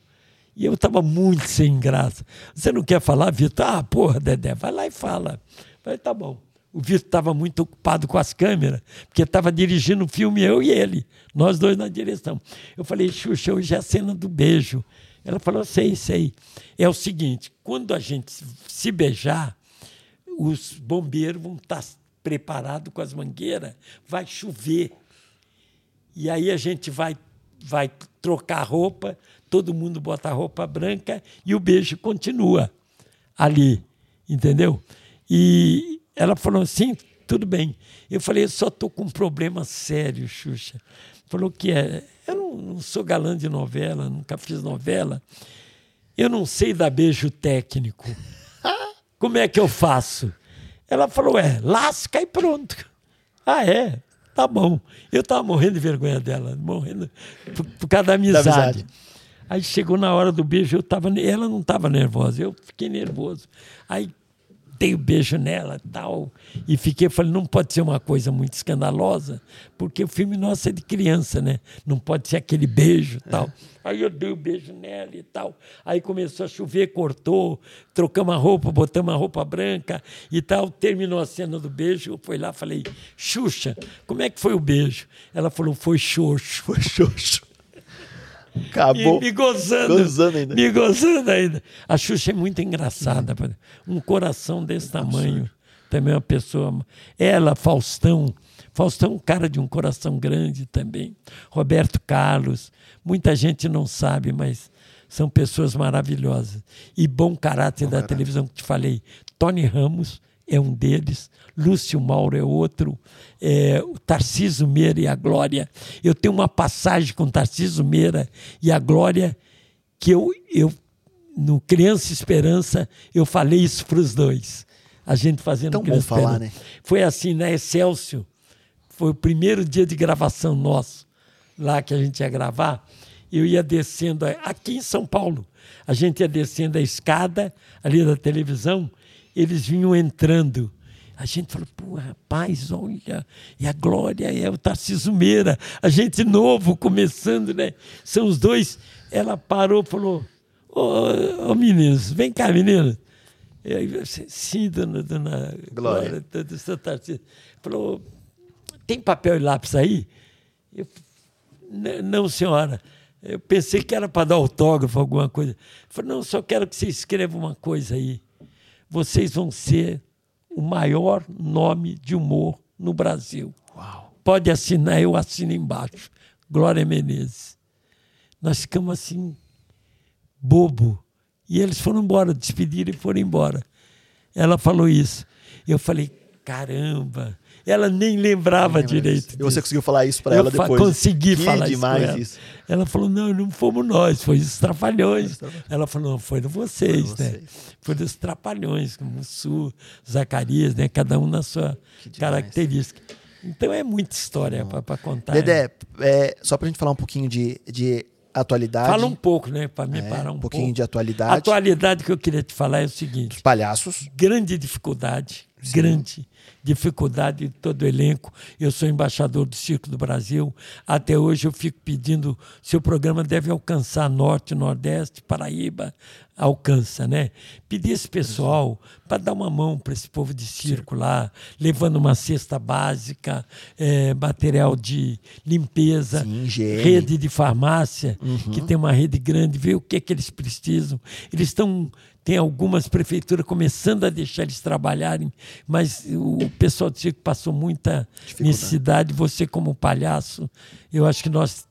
E 0.55 0.65
eu 0.65 0.73
estava 0.73 1.01
muito 1.01 1.47
sem 1.47 1.79
graça. 1.79 2.25
Você 2.53 2.71
não 2.71 2.83
quer 2.83 2.99
falar, 2.99 3.31
Vitor? 3.31 3.65
Ah, 3.65 3.83
porra, 3.83 4.19
Dedé, 4.19 4.53
vai 4.55 4.71
lá 4.71 4.85
e 4.85 4.91
fala. 4.91 5.41
Eu 5.57 5.77
falei, 5.81 5.97
tá 5.97 6.13
bom. 6.13 6.48
O 6.71 6.79
Vitor 6.79 7.07
estava 7.07 7.33
muito 7.33 7.61
ocupado 7.61 8.07
com 8.07 8.17
as 8.17 8.31
câmeras, 8.31 8.81
porque 9.07 9.23
estava 9.23 9.51
dirigindo 9.51 10.05
o 10.05 10.07
filme, 10.07 10.43
eu 10.43 10.61
e 10.61 10.69
ele, 10.69 11.05
nós 11.33 11.57
dois 11.57 11.75
na 11.75 11.87
direção. 11.87 12.39
Eu 12.77 12.83
falei, 12.83 13.11
Xuxa, 13.11 13.53
hoje 13.53 13.73
é 13.73 13.77
a 13.77 13.81
cena 13.81 14.13
do 14.13 14.29
beijo. 14.29 14.83
Ela 15.25 15.39
falou, 15.39 15.65
sei, 15.65 15.95
sei. 15.95 16.31
É 16.77 16.87
o 16.87 16.93
seguinte, 16.93 17.51
quando 17.63 17.93
a 17.93 17.99
gente 17.99 18.31
se 18.67 18.91
beijar, 18.91 19.57
os 20.37 20.73
bombeiros 20.73 21.41
vão 21.41 21.55
estar 21.55 21.81
tá 21.81 21.87
preparados 22.23 22.93
com 22.93 23.01
as 23.01 23.13
mangueiras, 23.13 23.75
vai 24.07 24.25
chover. 24.25 24.91
E 26.15 26.29
aí 26.29 26.51
a 26.51 26.57
gente 26.57 26.91
vai, 26.91 27.17
vai 27.63 27.91
trocar 28.21 28.61
roupa, 28.63 29.17
todo 29.49 29.73
mundo 29.73 29.99
bota 29.99 30.31
roupa 30.31 30.67
branca 30.67 31.23
e 31.45 31.55
o 31.55 31.59
beijo 31.59 31.97
continua 31.97 32.71
ali, 33.37 33.83
entendeu? 34.27 34.81
E 35.29 35.98
ela 36.19 36.35
falou 36.35 36.61
assim, 36.61 36.97
tudo 37.25 37.45
bem. 37.45 37.77
Eu 38.11 38.19
falei, 38.19 38.43
eu 38.43 38.49
só 38.49 38.67
estou 38.67 38.89
com 38.89 39.03
um 39.03 39.09
problema 39.09 39.63
sério, 39.63 40.27
Xuxa. 40.27 40.81
Falou 41.27 41.49
que 41.49 41.71
é, 41.71 42.03
eu 42.27 42.35
não, 42.35 42.57
não 42.57 42.81
sou 42.81 43.05
galã 43.05 43.37
de 43.37 43.47
novela, 43.47 44.09
nunca 44.09 44.37
fiz 44.37 44.61
novela. 44.61 45.21
Eu 46.17 46.27
não 46.27 46.45
sei 46.45 46.73
dar 46.73 46.89
beijo 46.89 47.31
técnico. 47.31 48.05
Como 49.17 49.37
é 49.37 49.47
que 49.47 49.57
eu 49.57 49.67
faço? 49.69 50.33
Ela 50.89 51.07
falou, 51.07 51.39
é, 51.39 51.61
lasca 51.63 52.21
e 52.21 52.25
pronto. 52.25 52.75
Ah, 53.45 53.65
é? 53.65 54.01
Tá 54.35 54.45
bom. 54.45 54.77
Eu 55.09 55.21
estava 55.21 55.41
morrendo 55.41 55.75
de 55.75 55.79
vergonha 55.79 56.19
dela, 56.19 56.53
morrendo 56.57 57.09
por, 57.55 57.65
por 57.65 57.87
causa 57.87 58.07
da 58.07 58.13
amizade. 58.15 58.45
da 58.45 58.53
amizade. 58.53 58.85
Aí 59.49 59.63
chegou 59.63 59.97
na 59.97 60.13
hora 60.13 60.33
do 60.33 60.43
beijo, 60.43 60.75
eu 60.75 60.83
tava, 60.83 61.09
ela 61.17 61.47
não 61.47 61.61
estava 61.61 61.89
nervosa, 61.89 62.43
eu 62.43 62.53
fiquei 62.61 62.89
nervoso. 62.89 63.47
Aí 63.87 64.11
dei 64.79 64.95
o 64.95 64.97
um 64.97 65.01
beijo 65.01 65.37
nela 65.37 65.79
tal. 65.91 66.31
E 66.65 66.77
fiquei, 66.77 67.09
falei, 67.09 67.31
não 67.31 67.45
pode 67.45 67.73
ser 67.73 67.81
uma 67.81 67.99
coisa 67.99 68.31
muito 68.31 68.53
escandalosa, 68.53 69.41
porque 69.77 70.03
o 70.03 70.07
filme 70.07 70.37
nosso 70.37 70.69
é 70.69 70.71
de 70.71 70.81
criança, 70.81 71.41
né? 71.41 71.59
Não 71.85 71.99
pode 71.99 72.29
ser 72.29 72.37
aquele 72.37 72.65
beijo 72.65 73.19
tal. 73.29 73.47
É. 73.47 73.69
Aí 73.83 74.01
eu 74.01 74.09
dei 74.09 74.29
o 74.29 74.33
um 74.33 74.37
beijo 74.37 74.71
nela 74.73 75.15
e 75.15 75.23
tal. 75.23 75.57
Aí 75.83 75.99
começou 75.99 76.45
a 76.45 76.49
chover, 76.49 76.87
cortou, 76.87 77.59
trocamos 77.93 78.33
a 78.33 78.37
roupa, 78.37 78.71
botamos 78.71 79.13
a 79.13 79.17
roupa 79.17 79.43
branca 79.43 80.01
e 80.31 80.41
tal. 80.41 80.69
Terminou 80.69 81.19
a 81.19 81.25
cena 81.25 81.59
do 81.59 81.69
beijo, 81.69 82.11
eu 82.11 82.19
fui 82.21 82.37
lá 82.37 82.53
falei, 82.53 82.83
Xuxa, 83.17 83.75
como 84.07 84.21
é 84.21 84.29
que 84.29 84.39
foi 84.39 84.53
o 84.53 84.59
beijo? 84.59 85.07
Ela 85.33 85.49
falou, 85.49 85.73
foi 85.73 85.97
xoxo. 85.97 86.63
Foi 86.69 86.79
xoxo. 86.81 87.48
Acabou. 88.69 89.17
E 89.17 89.25
me 89.25 89.31
gozando. 89.31 89.97
Gozando 89.97 90.37
ainda. 90.37 90.55
Me 90.55 90.71
gozando 90.71 91.31
ainda. 91.31 91.63
A 91.87 91.97
Xuxa 91.97 92.31
é 92.31 92.33
muito 92.33 92.61
engraçada. 92.61 93.35
Um 93.87 93.99
coração 93.99 94.63
desse 94.63 94.91
tamanho. 94.91 95.49
Também 95.89 96.13
uma 96.13 96.21
pessoa. 96.21 96.85
Ela, 97.17 97.55
Faustão. 97.55 98.33
Faustão, 98.73 99.13
um 99.13 99.19
cara 99.19 99.49
de 99.49 99.59
um 99.59 99.67
coração 99.67 100.19
grande 100.19 100.65
também. 100.65 101.15
Roberto 101.49 101.99
Carlos. 102.05 102.71
Muita 103.03 103.35
gente 103.35 103.67
não 103.67 103.87
sabe, 103.87 104.31
mas 104.31 104.71
são 105.07 105.27
pessoas 105.29 105.75
maravilhosas. 105.75 106.63
E 106.95 107.07
bom 107.07 107.35
caráter 107.35 107.85
bom 107.85 107.91
da 107.91 107.97
caráter. 107.97 108.15
televisão 108.15 108.47
que 108.47 108.55
te 108.55 108.63
falei. 108.63 109.01
Tony 109.37 109.65
Ramos 109.65 110.21
é 110.49 110.59
um 110.59 110.73
deles, 110.73 111.29
Lúcio 111.55 111.99
Mauro 111.99 112.37
é 112.37 112.43
outro, 112.43 112.97
é, 113.41 113.81
o 113.83 113.99
Tarciso 113.99 114.67
Meira 114.67 114.99
e 114.99 115.07
a 115.07 115.15
Glória. 115.15 115.69
Eu 116.03 116.15
tenho 116.15 116.33
uma 116.33 116.47
passagem 116.47 117.13
com 117.13 117.27
Tarciso 117.27 117.83
Meira 117.83 118.27
e 118.61 118.71
a 118.71 118.79
Glória 118.79 119.37
que 119.99 120.11
eu, 120.11 120.31
eu 120.51 120.73
no 121.37 121.61
Criança 121.61 122.11
Esperança, 122.11 122.89
eu 123.13 123.25
falei 123.25 123.59
isso 123.59 123.85
para 123.85 123.99
os 123.99 124.13
dois. 124.13 124.65
A 125.05 125.15
gente 125.15 125.41
fazendo 125.41 125.73
Tão 125.73 125.83
Criança 125.83 126.15
bom 126.15 126.21
falar, 126.21 126.33
Esperança. 126.33 126.59
né? 126.59 126.65
Foi 126.83 127.03
assim, 127.03 127.33
na 127.33 127.51
Excelsior, 127.51 128.25
foi 128.89 129.11
o 129.11 129.15
primeiro 129.15 129.63
dia 129.63 129.85
de 129.85 129.95
gravação 129.95 130.55
nosso, 130.55 131.07
lá 131.57 131.81
que 131.81 131.93
a 131.93 131.97
gente 131.97 132.19
ia 132.19 132.29
gravar. 132.29 132.85
Eu 133.31 133.45
ia 133.45 133.61
descendo, 133.61 134.25
aqui 134.43 134.77
em 134.77 134.81
São 134.81 135.05
Paulo, 135.05 135.45
a 135.85 135.93
gente 135.93 136.21
ia 136.21 136.27
descendo 136.27 136.77
a 136.77 136.81
escada 136.81 137.53
ali 137.83 138.03
da 138.03 138.15
televisão 138.15 138.89
eles 139.39 139.65
vinham 139.67 139.95
entrando. 139.95 140.71
A 141.15 141.25
gente 141.25 141.51
falou, 141.51 141.67
pô, 141.75 141.95
rapaz, 141.95 142.71
olha, 142.71 143.25
e 143.59 143.67
a 143.67 143.73
Glória 143.73 144.27
é 144.27 144.49
o 144.49 144.57
Tarcísio 144.57 145.13
Meira, 145.13 145.57
a 145.81 145.89
gente 145.89 146.23
novo 146.23 146.77
começando, 146.77 147.53
né? 147.53 147.73
São 148.03 148.25
os 148.25 148.37
dois. 148.37 148.79
Ela 149.11 149.35
parou 149.35 149.83
e 149.83 149.85
falou, 149.85 150.25
ô, 150.69 150.81
oh, 150.81 151.51
oh, 151.51 151.55
meninos, 151.55 152.11
vem 152.11 152.31
cá, 152.31 152.51
meninos. 152.51 152.97
Sim, 154.27 154.69
dona, 154.69 155.03
dona 155.03 155.53
Glória, 155.73 156.23
Glória 156.31 156.43
do 156.43 156.57
seu 156.57 156.77
Tarcísio. 156.77 157.21
Falou, 157.61 158.01
tem 158.87 158.99
papel 158.99 159.35
e 159.35 159.39
lápis 159.39 159.75
aí? 159.75 160.07
Eu, 160.73 160.87
não, 162.03 162.29
senhora. 162.29 162.81
Eu 163.21 163.39
pensei 163.39 163.83
que 163.83 163.93
era 163.93 164.07
para 164.07 164.23
dar 164.23 164.35
autógrafo, 164.35 164.97
alguma 164.97 165.27
coisa. 165.27 165.51
Eu 165.51 165.57
falei, 165.89 166.09
não, 166.09 166.23
só 166.23 166.41
quero 166.41 166.65
que 166.65 166.75
você 166.75 166.87
escreva 166.87 167.37
uma 167.37 167.55
coisa 167.55 167.95
aí 167.95 168.21
vocês 168.89 169.33
vão 169.33 169.51
ser 169.51 170.01
o 170.49 170.61
maior 170.61 171.23
nome 171.27 171.95
de 171.95 172.15
humor 172.15 172.59
no 172.77 172.93
Brasil. 172.93 173.53
Uau. 173.75 174.13
Pode 174.23 174.49
assinar, 174.49 175.01
eu 175.01 175.15
assino 175.15 175.53
embaixo. 175.53 176.09
Glória 176.49 176.83
Menezes. 176.83 177.57
Nós 178.41 178.61
ficamos 178.61 178.93
assim, 178.93 179.35
bobo. 180.41 181.03
E 181.47 181.59
eles 181.59 181.79
foram 181.79 182.03
embora, 182.03 182.33
despediram 182.33 182.91
e 182.91 182.97
foram 182.97 183.19
embora. 183.19 183.63
Ela 184.33 184.57
falou 184.57 184.87
isso. 184.87 185.25
Eu 185.67 185.77
falei, 185.77 186.07
caramba, 186.43 187.37
ela 187.69 187.89
nem 187.89 188.17
lembrava 188.17 188.81
direito. 188.81 189.35
E 189.39 189.43
você 189.43 189.61
conseguiu 189.61 189.81
falar 189.81 190.05
isso 190.05 190.23
para 190.23 190.35
ela 190.35 190.49
depois? 190.49 190.81
Consegui 190.81 191.35
que 191.35 191.43
falar 191.43 191.67
demais 191.67 192.01
isso, 192.01 192.09
ela. 192.11 192.19
isso. 192.19 192.39
Ela 192.67 192.85
falou: 192.85 193.09
não, 193.09 193.33
não 193.33 193.51
fomos 193.51 193.85
nós, 193.85 194.23
foi 194.23 194.37
os 194.37 194.57
trapalhões. 194.57 195.39
Ela 195.69 195.87
falou: 195.87 196.11
não, 196.11 196.19
foram 196.19 196.49
vocês, 196.49 197.11
foi 197.11 197.25
né? 197.25 197.31
Vocês. 197.31 197.43
Foram 197.81 198.05
os 198.05 198.15
trapalhões, 198.15 198.97
como 198.97 199.19
o 199.19 199.23
Sul, 199.23 199.73
Zacarias, 200.09 200.75
né? 200.75 200.87
Cada 200.87 201.19
um 201.19 201.27
na 201.27 201.43
sua 201.43 201.77
característica. 202.17 203.01
Então 203.43 203.71
é 203.71 203.83
muita 203.83 204.15
história 204.15 204.65
para 204.65 204.97
contar. 204.97 205.33
Dedé, 205.33 205.69
é, 205.99 206.35
só 206.41 206.57
para 206.57 206.67
a 206.67 206.69
gente 206.69 206.77
falar 206.77 206.91
um 206.91 206.95
pouquinho 206.95 207.29
de, 207.29 207.59
de 207.65 208.05
atualidade. 208.33 208.89
Fala 208.89 209.05
um 209.05 209.15
pouco, 209.15 209.49
né? 209.49 209.67
Para 209.67 209.87
me 209.87 209.99
é, 209.99 210.01
parar 210.03 210.31
um, 210.31 210.35
um 210.35 210.39
pouquinho 210.39 210.63
pouco. 210.63 210.75
de 210.75 210.81
atualidade. 210.81 211.31
A 211.31 211.35
atualidade 211.35 212.03
que 212.03 212.11
eu 212.11 212.17
queria 212.17 212.43
te 212.43 212.53
falar 212.53 212.81
é 212.81 212.85
o 212.85 212.89
seguinte: 212.89 213.37
Os 213.37 213.41
palhaços. 213.41 214.09
Grande 214.15 214.57
dificuldade, 214.57 215.48
Sim. 215.61 215.73
grande 215.73 216.27
dificuldade 216.63 217.47
de 217.47 217.53
todo 217.53 217.81
o 217.81 217.87
elenco. 217.87 218.33
Eu 218.59 218.71
sou 218.71 218.87
embaixador 218.87 219.45
do 219.45 219.55
Circo 219.55 219.89
do 219.89 219.97
Brasil. 219.97 220.53
Até 220.85 221.17
hoje 221.17 221.47
eu 221.47 221.51
fico 221.51 221.79
pedindo 221.83 222.37
se 222.61 222.75
o 222.77 222.81
programa 222.81 223.23
deve 223.23 223.49
alcançar 223.49 224.09
Norte, 224.09 224.53
Nordeste, 224.53 225.21
Paraíba, 225.21 225.93
alcança, 226.37 227.07
né? 227.07 227.31
Pedir 227.67 227.91
esse 227.91 228.07
pessoal 228.07 228.79
para 229.07 229.17
dar 229.17 229.33
uma 229.33 229.49
mão 229.49 229.77
para 229.77 229.93
esse 229.93 230.09
povo 230.09 230.33
de 230.33 230.45
circo 230.45 230.95
lá, 230.95 231.31
levando 231.59 231.97
uma 231.97 232.15
cesta 232.15 232.57
básica, 232.57 233.45
é, 233.77 234.13
material 234.13 234.75
de 234.75 235.19
limpeza, 235.45 236.23
Sim, 236.23 236.45
rede 236.81 237.17
de 237.17 237.27
farmácia, 237.27 238.17
uhum. 238.21 238.37
que 238.51 238.61
tem 238.61 238.77
uma 238.77 238.91
rede 238.91 239.19
grande, 239.19 239.57
ver 239.57 239.75
o 239.75 239.81
que 239.81 239.97
é 239.97 239.99
que 239.99 240.13
eles 240.13 240.29
precisam. 240.29 240.99
Eles 241.31 241.49
estão 241.49 241.91
tem 242.23 242.37
algumas 242.37 242.87
prefeituras 242.87 243.45
começando 243.45 244.03
a 244.03 244.09
deixar 244.09 244.43
eles 244.43 244.59
trabalharem, 244.59 245.31
mas 245.67 246.05
o 246.09 246.49
pessoal 246.59 246.89
do 246.89 246.99
circo 246.99 247.21
passou 247.21 247.51
muita 247.51 248.07
necessidade. 248.39 249.13
Você, 249.13 249.47
como 249.47 249.73
palhaço, 249.73 250.49
eu 250.93 251.05
acho 251.05 251.23
que 251.23 251.29
nós, 251.29 251.67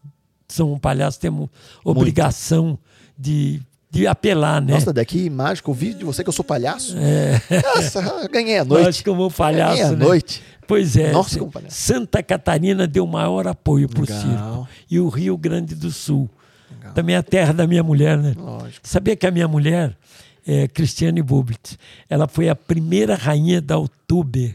somos 0.48 0.76
um 0.76 0.78
palhaço, 0.78 1.20
temos 1.20 1.48
obrigação 1.84 2.78
de 3.16 3.60
de 3.90 4.06
apelar, 4.06 4.60
né? 4.60 4.74
Nossa, 4.74 4.92
daqui 4.92 5.30
mágico, 5.30 5.70
ouvi 5.70 5.94
de 5.94 6.04
você 6.04 6.22
que 6.22 6.28
eu 6.28 6.32
sou 6.32 6.44
palhaço. 6.44 6.94
É. 6.98 7.40
Nossa, 7.62 8.28
ganhei 8.28 8.58
a 8.58 8.64
noite. 8.64 8.84
Nós 8.84 9.02
como 9.02 9.30
palhaço, 9.30 9.76
ganhei 9.76 9.86
a 9.86 9.96
né? 9.96 10.04
noite. 10.04 10.42
Pois 10.66 10.96
é. 10.96 11.10
Nossa, 11.10 11.38
como 11.38 11.50
palhaço. 11.50 11.74
Santa 11.74 12.22
Catarina 12.22 12.86
deu 12.86 13.06
maior 13.06 13.46
apoio 13.46 13.88
para 13.88 14.02
o 14.02 14.06
circo. 14.06 14.68
E 14.90 15.00
o 15.00 15.08
Rio 15.08 15.36
Grande 15.36 15.74
do 15.74 15.90
Sul. 15.90 16.28
Legal. 16.70 16.92
Também 16.92 17.16
a 17.16 17.22
terra 17.22 17.54
da 17.54 17.66
minha 17.66 17.82
mulher, 17.82 18.18
né? 18.18 18.34
Lógico. 18.36 18.86
Sabia 18.86 19.16
que 19.16 19.26
a 19.26 19.30
minha 19.30 19.48
mulher, 19.48 19.96
é, 20.48 20.66
Cristiane 20.66 21.20
Bubitz, 21.22 21.78
ela 22.08 22.26
foi 22.26 22.48
a 22.48 22.56
primeira 22.56 23.14
rainha 23.14 23.60
da 23.60 23.76
Outubro 23.78 24.50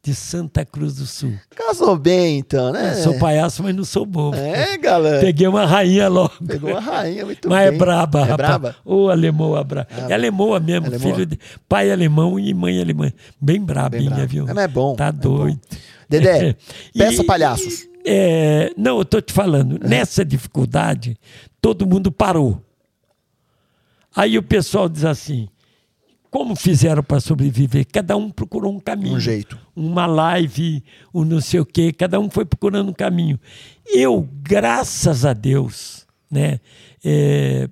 de 0.00 0.14
Santa 0.14 0.64
Cruz 0.64 0.94
do 0.96 1.06
Sul. 1.06 1.34
Casou 1.56 1.96
bem, 1.96 2.38
então, 2.38 2.72
né? 2.72 2.92
Eu 2.98 3.02
sou 3.02 3.18
palhaço, 3.18 3.62
mas 3.62 3.74
não 3.74 3.84
sou 3.84 4.06
bobo. 4.06 4.36
É, 4.36 4.78
galera. 4.78 5.20
Peguei 5.20 5.46
uma 5.46 5.66
rainha 5.66 6.08
logo. 6.08 6.32
Pegou 6.46 6.70
uma 6.70 6.80
rainha, 6.80 7.24
muito 7.26 7.48
Mas 7.48 7.66
bem. 7.68 7.74
é 7.74 7.78
braba, 7.78 8.20
É 8.20 8.22
rapaz. 8.22 8.36
braba? 8.48 8.76
Ô, 8.84 9.08
alemoa, 9.08 9.64
bra... 9.64 9.86
Ah, 9.90 10.06
É 10.08 10.14
alemoa 10.14 10.60
mesmo, 10.60 10.86
alemoa. 10.86 11.12
filho 11.14 11.26
de 11.26 11.38
pai 11.68 11.90
alemão 11.90 12.38
e 12.38 12.54
mãe 12.54 12.80
alemã. 12.80 13.10
Bem 13.40 13.60
brabinha, 13.60 14.08
braba. 14.10 14.26
viu? 14.26 14.44
É, 14.48 14.54
mas 14.54 14.64
é 14.64 14.68
bom, 14.68 14.94
Tá 14.94 15.06
é 15.08 15.12
bom. 15.12 15.20
doido. 15.20 15.60
Dedé, 16.08 16.56
E- 16.94 16.98
peça 16.98 17.24
palhaços. 17.24 17.86
é, 18.06 18.72
não, 18.78 18.98
eu 18.98 19.04
tô 19.04 19.20
te 19.20 19.32
falando, 19.32 19.78
nessa 19.82 20.24
dificuldade, 20.24 21.18
todo 21.60 21.84
mundo 21.86 22.10
parou. 22.12 22.62
Aí 24.18 24.36
o 24.36 24.42
pessoal 24.42 24.88
diz 24.88 25.04
assim: 25.04 25.48
como 26.28 26.56
fizeram 26.56 27.04
para 27.04 27.20
sobreviver? 27.20 27.86
Cada 27.86 28.16
um 28.16 28.30
procurou 28.30 28.74
um 28.74 28.80
caminho. 28.80 29.14
Um 29.14 29.20
jeito. 29.20 29.56
Uma 29.76 30.06
live, 30.06 30.82
um 31.14 31.24
não 31.24 31.40
sei 31.40 31.60
o 31.60 31.64
quê, 31.64 31.92
cada 31.92 32.18
um 32.18 32.28
foi 32.28 32.44
procurando 32.44 32.88
um 32.88 32.92
caminho. 32.92 33.38
Eu, 33.86 34.28
graças 34.42 35.24
a 35.24 35.32
Deus, 35.32 36.04
né? 36.28 36.58
é, 37.04 37.68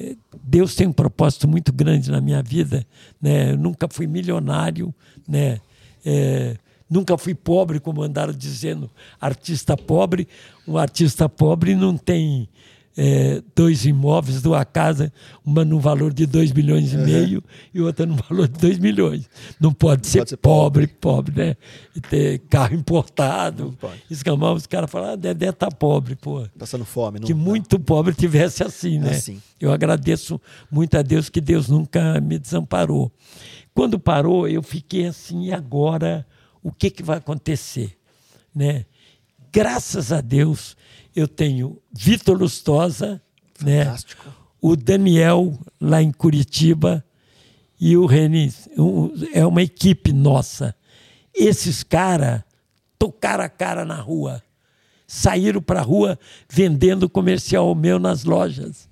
é, 0.00 0.16
Deus 0.42 0.74
tem 0.74 0.88
um 0.88 0.92
propósito 0.92 1.46
muito 1.46 1.72
grande 1.72 2.10
na 2.10 2.20
minha 2.20 2.42
vida, 2.42 2.84
né? 3.22 3.52
Eu 3.52 3.56
nunca 3.56 3.86
fui 3.88 4.08
milionário, 4.08 4.92
né? 5.28 5.60
É, 6.04 6.56
nunca 6.90 7.16
fui 7.16 7.36
pobre, 7.36 7.78
como 7.78 8.02
andaram 8.02 8.32
dizendo, 8.32 8.90
artista 9.20 9.76
pobre. 9.76 10.26
Um 10.66 10.76
artista 10.76 11.28
pobre 11.28 11.76
não 11.76 11.96
tem 11.96 12.48
é, 12.96 13.42
dois 13.54 13.84
imóveis, 13.84 14.40
duas 14.40 14.64
casas, 14.72 15.10
uma 15.44 15.64
no 15.64 15.78
valor 15.78 16.14
de 16.14 16.24
2 16.24 16.52
milhões 16.52 16.94
e 16.94 16.96
meio 16.96 17.44
e 17.74 17.80
outra 17.80 18.06
no 18.06 18.16
valor 18.16 18.48
de 18.48 18.58
2 18.58 18.78
milhões. 18.78 19.28
Não 19.60 19.72
pode 19.72 20.06
ser, 20.06 20.20
pode 20.20 20.30
ser 20.30 20.36
pobre, 20.38 20.86
pobre, 20.86 21.34
né? 21.36 21.56
E 21.94 22.00
ter 22.00 22.38
carro 22.48 22.74
importado. 22.76 23.76
Escamar, 24.10 24.54
os 24.54 24.66
caras 24.66 24.90
falam, 24.90 25.10
ah, 25.10 25.16
Dedé 25.16 25.52
tá 25.52 25.68
pobre, 25.70 26.16
pô 26.16 26.46
Passando 26.58 26.84
fome. 26.84 27.20
Não, 27.20 27.26
que 27.26 27.34
muito 27.34 27.78
pobre 27.78 28.14
tivesse 28.14 28.62
assim, 28.62 28.98
né? 28.98 29.10
Assim. 29.10 29.42
Eu 29.60 29.72
agradeço 29.72 30.40
muito 30.70 30.96
a 30.96 31.02
Deus 31.02 31.28
que 31.28 31.40
Deus 31.40 31.68
nunca 31.68 32.18
me 32.20 32.38
desamparou. 32.38 33.12
Quando 33.74 33.98
parou, 33.98 34.48
eu 34.48 34.62
fiquei 34.62 35.06
assim, 35.06 35.46
e 35.46 35.52
agora 35.52 36.26
o 36.62 36.72
que, 36.72 36.90
que 36.90 37.02
vai 37.02 37.18
acontecer? 37.18 37.96
Né? 38.54 38.86
Graças 39.52 40.12
a 40.12 40.22
Deus, 40.22 40.76
eu 41.16 41.26
tenho 41.26 41.80
Vitor 41.92 42.36
Lustosa, 42.38 43.20
né? 43.60 43.84
Fantástico. 43.84 44.24
o 44.60 44.76
Daniel 44.76 45.58
lá 45.80 46.02
em 46.02 46.12
Curitiba 46.12 47.04
e 47.80 47.96
o 47.96 48.06
Reni. 48.06 48.52
Um- 48.78 49.10
é 49.32 49.44
uma 49.46 49.62
equipe 49.62 50.12
nossa. 50.12 50.74
Esses 51.34 51.82
caras 51.82 52.42
tocaram 52.98 53.42
a 53.44 53.48
cara 53.48 53.84
na 53.84 54.00
rua. 54.00 54.42
Saíram 55.06 55.62
para 55.62 55.80
a 55.80 55.82
rua 55.82 56.18
vendendo 56.48 57.08
comercial 57.08 57.74
meu 57.74 57.98
nas 57.98 58.24
lojas. 58.24 58.88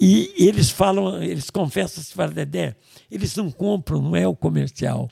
E 0.00 0.32
eles 0.36 0.70
falam, 0.70 1.22
eles 1.22 1.50
confessam, 1.50 2.02
se 2.02 2.12
falam, 2.14 2.32
Dedé, 2.32 2.74
eles 3.10 3.34
não 3.36 3.50
compram, 3.50 4.00
não 4.00 4.16
é 4.16 4.26
o 4.26 4.34
comercial. 4.36 5.10